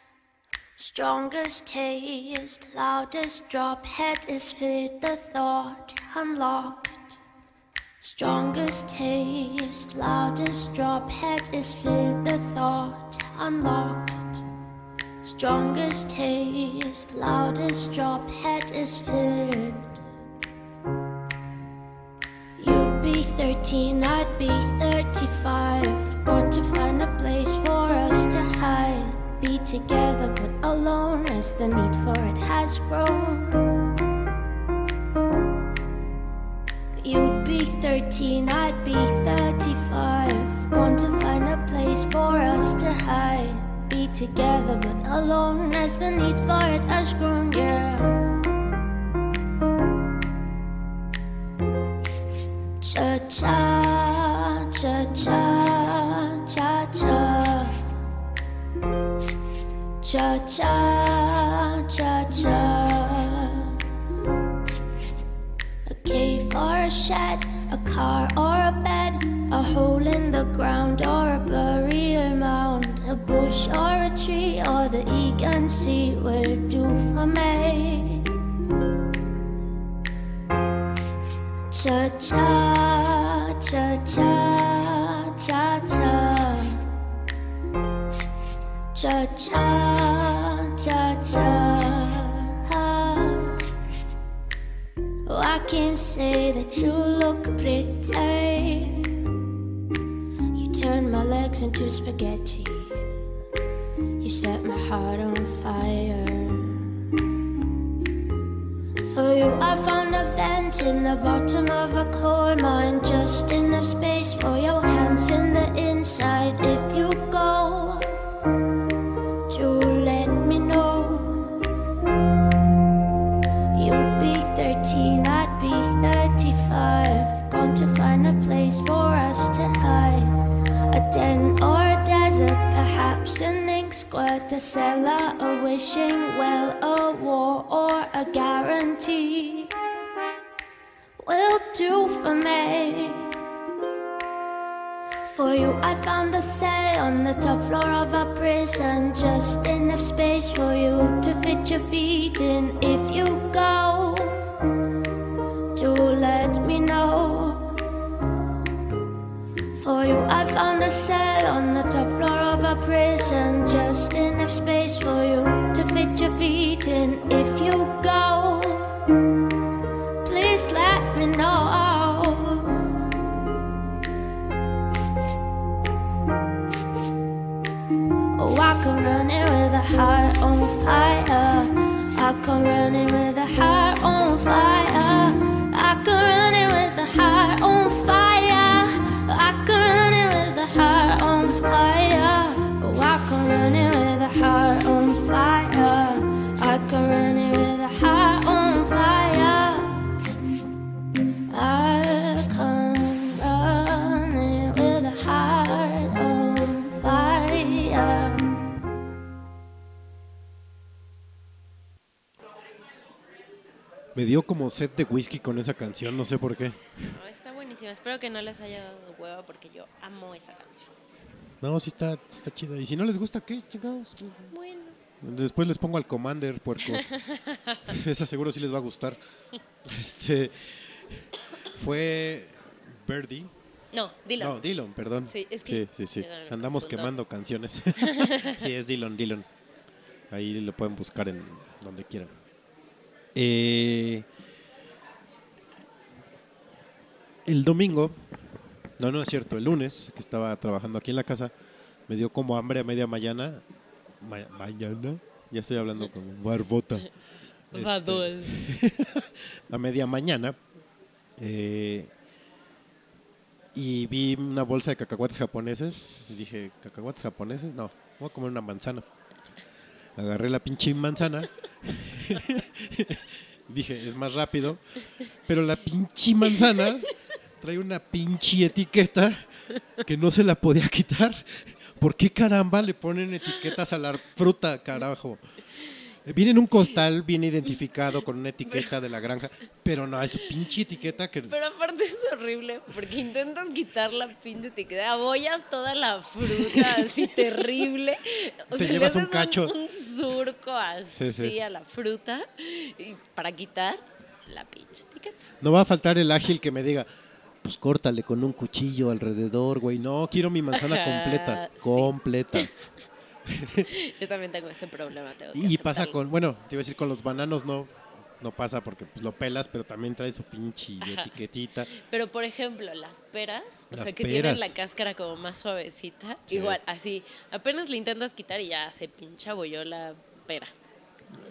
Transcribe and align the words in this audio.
Strongest 0.76 1.66
taste, 1.66 2.68
loudest 2.76 3.50
drop, 3.50 3.84
head 3.84 4.20
is 4.28 4.54
with 4.62 5.02
the 5.02 5.16
thought 5.16 6.00
unlocked. 6.14 7.18
Strongest 8.02 8.88
taste, 8.88 9.96
loudest 9.96 10.72
drop, 10.76 11.10
head 11.10 11.50
is 11.52 11.74
filled 11.74 12.24
the 12.24 12.38
thought 12.54 13.18
unlocked. 13.40 14.44
Strongest 15.24 16.12
taste, 16.12 17.16
loudest 17.16 17.92
drop, 17.94 18.30
head 18.30 18.72
is 18.74 19.00
filled. 19.00 19.95
13, 23.38 24.02
I'd 24.02 24.40
be 24.40 24.48
35. 24.48 26.24
Going 26.24 26.50
to 26.52 26.64
find 26.74 27.02
a 27.02 27.16
place 27.20 27.54
for 27.66 27.92
us 27.92 28.34
to 28.34 28.42
hide. 28.42 29.12
Be 29.42 29.58
together 29.60 30.34
but 30.34 30.70
alone 30.70 31.26
as 31.28 31.54
the 31.56 31.68
need 31.68 31.96
for 31.98 32.18
it 32.32 32.38
has 32.38 32.80
grown. 32.80 33.96
You'd 37.04 37.44
be 37.44 37.66
13, 37.66 38.48
I'd 38.48 38.86
be 38.86 38.94
35. 38.94 40.72
Gone 40.72 40.96
to 40.96 41.10
find 41.20 41.44
a 41.44 41.64
place 41.68 42.06
for 42.06 42.38
us 42.38 42.74
to 42.76 42.94
hide. 42.94 43.54
Be 43.90 44.08
together 44.08 44.80
but 44.82 45.20
alone 45.20 45.76
as 45.76 46.00
the 46.00 46.10
need 46.10 46.38
for 46.48 46.66
it 46.66 46.82
has 46.88 47.14
grown, 47.14 47.52
yeah. 47.52 48.15
Cha 60.16 60.38
cha, 60.48 61.84
cha 61.90 62.24
cha. 62.32 62.60
A 65.92 65.94
cave 66.06 66.56
or 66.56 66.78
a 66.78 66.90
shed, 66.90 67.46
a 67.70 67.78
car 67.80 68.26
or 68.38 68.56
a 68.56 68.72
bed, 68.82 69.14
a 69.52 69.62
hole 69.62 70.08
in 70.08 70.32
the 70.32 70.46
ground 70.56 71.06
or 71.06 71.34
a 71.34 71.40
burial 71.40 72.30
mound, 72.34 73.02
a 73.10 73.16
bush 73.16 73.68
or 73.68 73.96
a 74.08 74.12
tree 74.16 74.62
or 74.62 74.88
the 74.88 75.04
Egan 75.14 75.68
Sea 75.68 76.16
will 76.24 76.56
do 76.70 76.86
for 77.12 77.28
me. 77.28 78.24
Cha 81.72 82.08
cha, 82.26 83.54
cha 83.60 83.98
cha, 84.06 85.36
cha 85.46 85.80
cha. 85.86 86.16
Cha 88.96 89.26
cha, 89.36 89.95
I 95.56 95.60
can 95.60 95.96
say 95.96 96.52
that 96.52 96.78
you 96.80 96.92
look 96.92 97.44
pretty. 97.58 98.92
You 100.60 100.74
turn 100.74 101.10
my 101.10 101.24
legs 101.24 101.62
into 101.62 101.90
spaghetti. 101.90 102.66
You 103.98 104.30
set 104.30 104.66
my 104.66 104.78
heart 104.90 105.22
on 105.22 105.36
fire. 105.64 106.26
For 109.14 109.34
you, 109.34 109.50
I 109.62 109.78
found 109.88 110.14
a 110.14 110.26
vent 110.36 110.82
in 110.82 111.04
the 111.04 111.16
bottom 111.24 111.70
of 111.72 111.96
a 111.96 112.12
coal 112.12 112.58
mine. 112.58 113.00
Just 113.06 113.54
enough 113.54 113.86
space 113.86 114.34
for 114.34 114.58
your 114.58 114.82
hands 114.82 115.30
in 115.30 115.54
the 115.54 115.74
inside. 115.78 116.56
If 116.60 116.98
you 116.98 117.10
go, 117.32 118.02
squirt, 134.16 134.54
a 134.54 134.60
cellar, 134.60 135.36
a 135.40 135.64
wishing 135.64 136.20
well, 136.38 136.72
a 136.82 137.12
war 137.16 137.66
or 137.70 138.08
a 138.14 138.26
guarantee. 138.32 139.68
Will 141.28 141.60
do 141.74 142.08
for 142.08 142.34
me. 142.34 143.12
For 145.36 145.54
you, 145.54 145.74
I 145.82 145.96
found 145.96 146.34
a 146.34 146.42
cell 146.42 147.00
on 147.00 147.26
the 147.26 147.34
top 147.34 147.60
floor 147.68 147.90
of 148.04 148.14
a 148.14 148.34
prison. 148.36 149.14
Just 149.14 149.68
enough 149.68 150.00
space 150.00 150.50
for 150.50 150.74
you 150.74 151.20
to 151.22 151.34
fit 151.44 151.70
your 151.70 151.82
feet 151.82 152.40
in. 152.40 152.78
If 152.82 153.14
you 153.14 153.26
go, 153.52 154.16
do 155.76 155.92
let 155.94 156.66
me 156.66 156.80
know. 156.80 157.35
For 159.86 160.04
you, 160.04 160.18
I 160.18 160.46
found 160.46 160.82
a 160.82 160.90
cell 160.90 161.46
on 161.46 161.76
the 161.76 161.84
top 161.84 162.08
floor 162.18 162.40
of 162.54 162.64
a 162.64 162.76
prison. 162.76 163.68
Just 163.70 164.14
enough 164.16 164.50
space 164.50 164.98
for 164.98 165.24
you 165.24 165.44
to 165.76 165.84
fit 165.94 166.20
your 166.20 166.32
feet 166.32 166.88
in. 166.88 167.22
If 167.32 167.62
you 167.62 167.72
go, 168.02 168.62
please 170.26 170.72
let 170.72 171.18
me 171.18 171.28
know. 171.28 171.70
Oh, 178.40 178.58
I 178.58 178.74
come 178.84 179.04
running 179.06 179.44
with 179.44 179.74
a 179.82 179.86
heart 179.94 180.36
on 180.40 180.58
fire. 180.84 181.62
I 182.28 182.34
come 182.44 182.64
running 182.64 183.06
with 183.06 183.38
a 183.38 183.46
heart 183.46 184.04
on 184.04 184.40
fire. 184.40 185.30
I 185.76 186.02
come 186.04 186.24
running 186.24 186.70
with 186.76 186.98
a 186.98 187.06
heart 187.06 187.62
on 187.62 187.90
fire. 188.08 188.15
heart 190.76 191.22
on 191.22 191.50
fire. 191.62 192.54
Oh, 192.84 193.00
I 193.00 193.18
can 193.30 193.48
run 193.48 193.76
it 193.76 193.96
with 193.96 194.22
a 194.22 194.28
heart 194.28 194.86
on 194.86 195.16
fire. 195.28 195.72
I 196.62 196.78
can 196.90 197.10
run 197.10 197.38
it 197.38 197.58
with 197.58 197.80
a 197.80 197.88
heart 197.88 198.46
on 198.46 198.86
fire. 198.86 199.74
I 201.54 202.48
can 202.56 202.94
run 203.40 204.36
it 204.36 204.80
with 204.80 205.06
a 205.06 205.16
heart 205.24 206.18
on 206.18 206.90
fire. 207.02 208.36
Me 214.16 214.26
dio 214.26 214.42
como 214.44 214.70
set 214.70 214.96
de 214.96 215.04
whisky 215.10 215.40
con 215.40 215.58
esa 215.58 215.74
canción, 215.74 216.16
no 216.18 216.26
sé 216.26 216.38
por 216.38 216.56
qué. 216.56 216.72
Espero 218.06 218.20
que 218.20 218.30
no 218.30 218.42
les 218.42 218.62
haya 218.62 218.84
dado 218.84 219.16
hueva 219.18 219.46
porque 219.46 219.70
yo 219.70 219.86
amo 220.02 220.34
esa 220.34 220.54
canción. 220.54 220.65
No, 221.66 221.80
sí 221.80 221.90
está, 221.90 222.20
está 222.30 222.52
chida. 222.52 222.80
Y 222.80 222.86
si 222.86 222.96
no 222.96 223.04
les 223.06 223.18
gusta, 223.18 223.42
¿qué, 223.42 223.60
chingados? 223.68 224.16
Bueno. 224.54 224.82
Después 225.22 225.68
les 225.68 225.80
pongo 225.80 225.98
al 225.98 226.06
Commander, 226.06 226.62
puercos. 226.62 227.12
Esa 228.06 228.28
seguro 228.28 228.52
sí 228.52 228.60
les 228.60 228.72
va 228.72 228.78
a 228.78 228.82
gustar. 228.82 229.18
Este 229.98 230.52
fue 231.78 232.48
Birdie. 233.08 233.48
No, 233.94 234.12
dilo. 234.28 234.46
No, 234.46 234.60
Dillon, 234.60 234.94
perdón. 234.94 235.28
Sí, 235.28 235.48
es 235.50 235.64
que- 235.64 235.88
sí, 235.92 236.06
sí, 236.06 236.22
sí. 236.22 236.28
Andamos 236.52 236.86
quemando 236.86 237.28
canciones. 237.28 237.82
sí, 238.58 238.72
es 238.72 238.86
Dillon, 238.86 239.18
Dillon. 239.18 239.44
Ahí 240.30 240.60
lo 240.60 240.72
pueden 240.72 240.96
buscar 240.96 241.30
en 241.30 241.42
donde 241.82 242.04
quieran. 242.04 242.30
Eh, 243.34 244.24
el 247.48 247.64
domingo, 247.64 248.12
no, 249.00 249.12
no 249.12 249.22
es 249.22 249.28
cierto, 249.30 249.58
el 249.58 249.64
lunes, 249.66 250.12
que 250.14 250.20
estaba 250.20 250.56
trabajando 250.58 250.98
aquí 250.98 251.12
en 251.12 251.18
la 251.18 251.24
casa, 251.24 251.52
me 252.08 252.16
dio 252.16 252.30
como 252.30 252.58
hambre 252.58 252.80
a 252.80 252.84
media 252.84 253.08
mañana. 253.08 253.62
Ma- 254.22 254.48
mañana, 254.58 255.18
ya 255.52 255.62
estoy 255.62 255.78
hablando 255.78 256.10
con 256.12 256.44
barbota. 256.44 256.98
Este, 257.74 258.44
a 259.72 259.78
media 259.78 260.08
mañana 260.08 260.56
eh, 261.42 262.08
y 263.74 264.08
vi 264.08 264.36
una 264.40 264.64
bolsa 264.64 264.92
de 264.92 264.96
cacahuates 264.96 265.40
japoneses 265.40 266.22
y 266.30 266.36
dije, 266.36 266.72
¿cacahuates 266.82 267.24
japoneses? 267.24 267.74
No, 267.74 267.92
voy 268.18 268.30
a 268.30 268.34
comer 268.34 268.50
una 268.52 268.62
manzana. 268.62 269.04
Agarré 270.16 270.50
la 270.50 270.60
pinche 270.60 270.94
manzana. 270.94 271.50
dije, 273.68 274.08
es 274.08 274.16
más 274.16 274.34
rápido. 274.34 274.78
Pero 275.48 275.62
la 275.64 275.76
pinche 275.76 276.34
manzana 276.34 276.96
trae 277.66 277.80
una 277.80 278.00
pinche 278.00 278.64
etiqueta 278.66 279.36
que 280.06 280.16
no 280.16 280.30
se 280.30 280.44
la 280.44 280.54
podía 280.54 280.88
quitar. 280.88 281.34
¿Por 282.00 282.16
qué 282.16 282.30
caramba 282.30 282.80
le 282.82 282.94
ponen 282.94 283.34
etiquetas 283.34 283.92
a 283.92 283.98
la 283.98 284.20
fruta, 284.36 284.84
carajo? 284.84 285.40
Viene 286.26 286.52
en 286.52 286.60
un 286.60 286.68
costal 286.68 287.24
bien 287.24 287.44
identificado 287.44 288.24
con 288.24 288.38
una 288.38 288.50
etiqueta 288.50 289.02
de 289.02 289.10
la 289.10 289.20
granja, 289.20 289.50
pero 289.82 290.06
no, 290.06 290.22
es 290.22 290.38
pinche 290.50 290.82
etiqueta 290.82 291.30
que... 291.30 291.42
Pero 291.42 291.66
aparte 291.68 292.04
es 292.04 292.16
horrible 292.32 292.82
porque 292.94 293.20
intentas 293.20 293.68
quitar 293.74 294.14
la 294.14 294.28
pinche 294.40 294.68
etiqueta, 294.68 295.14
abollas 295.14 295.68
toda 295.70 295.96
la 295.96 296.22
fruta 296.22 296.96
así 296.98 297.28
terrible. 297.36 298.18
O 298.70 298.78
Te 298.78 298.84
sea, 298.86 298.94
llevas 298.94 299.16
le 299.16 299.22
un 299.22 299.28
cacho. 299.28 299.72
Un, 299.74 299.88
surco 299.90 300.72
así 300.72 301.32
Sí, 301.32 301.50
sí. 301.50 301.60
a 301.60 301.70
la 301.70 301.82
fruta 301.82 302.42
y 302.60 303.16
para 303.34 303.52
quitar 303.52 303.96
la 304.54 304.66
pinche 304.66 305.02
etiqueta. 305.04 305.36
No 305.62 305.72
va 305.72 305.82
a 305.82 305.86
faltar 305.86 306.18
el 306.20 306.32
ágil 306.32 306.60
que 306.60 306.72
me 306.72 306.84
diga, 306.84 307.06
pues 307.66 307.80
córtale 307.80 308.22
con 308.22 308.44
un 308.44 308.54
cuchillo 308.54 309.10
alrededor, 309.10 309.80
güey. 309.80 309.98
No, 309.98 310.30
quiero 310.32 310.52
mi 310.52 310.62
manzana 310.62 311.04
completa, 311.04 311.72
sí. 311.74 311.80
completa. 311.80 312.60
Yo 314.22 314.28
también 314.28 314.52
tengo 314.52 314.70
ese 314.70 314.86
problema. 314.86 315.34
Tengo 315.34 315.52
que 315.54 315.58
Y 315.58 315.76
pasa 315.80 316.06
con, 316.06 316.30
bueno, 316.30 316.56
te 316.70 316.76
iba 316.76 316.82
a 316.82 316.84
decir 316.84 316.96
con 316.96 317.10
los 317.10 317.24
bananos 317.24 317.66
no, 317.66 317.88
no 318.42 318.52
pasa 318.52 318.84
porque 318.84 319.06
pues, 319.06 319.24
lo 319.24 319.32
pelas, 319.32 319.68
pero 319.68 319.84
también 319.84 320.14
trae 320.14 320.32
su 320.32 320.44
pinche 320.44 321.00
Ajá. 321.02 321.24
etiquetita. 321.24 321.88
Pero 322.12 322.28
por 322.28 322.44
ejemplo, 322.44 322.94
las 322.94 323.24
peras, 323.32 323.64
o 323.92 323.98
sea, 323.98 324.12
que 324.12 324.22
peras. 324.26 324.32
tienen 324.32 324.60
la 324.60 324.70
cáscara 324.70 325.16
como 325.16 325.36
más 325.36 325.58
suavecita, 325.58 326.38
Sí. 326.46 326.58
igual, 326.58 326.82
así, 326.86 327.24
apenas 327.50 327.90
le 327.90 327.98
intentas 327.98 328.36
quitar 328.36 328.62
y 328.62 328.68
ya 328.68 328.92
se 328.92 329.08
pincha 329.08 329.56
bolló 329.56 329.84
la 329.84 330.14
pera. 330.46 330.68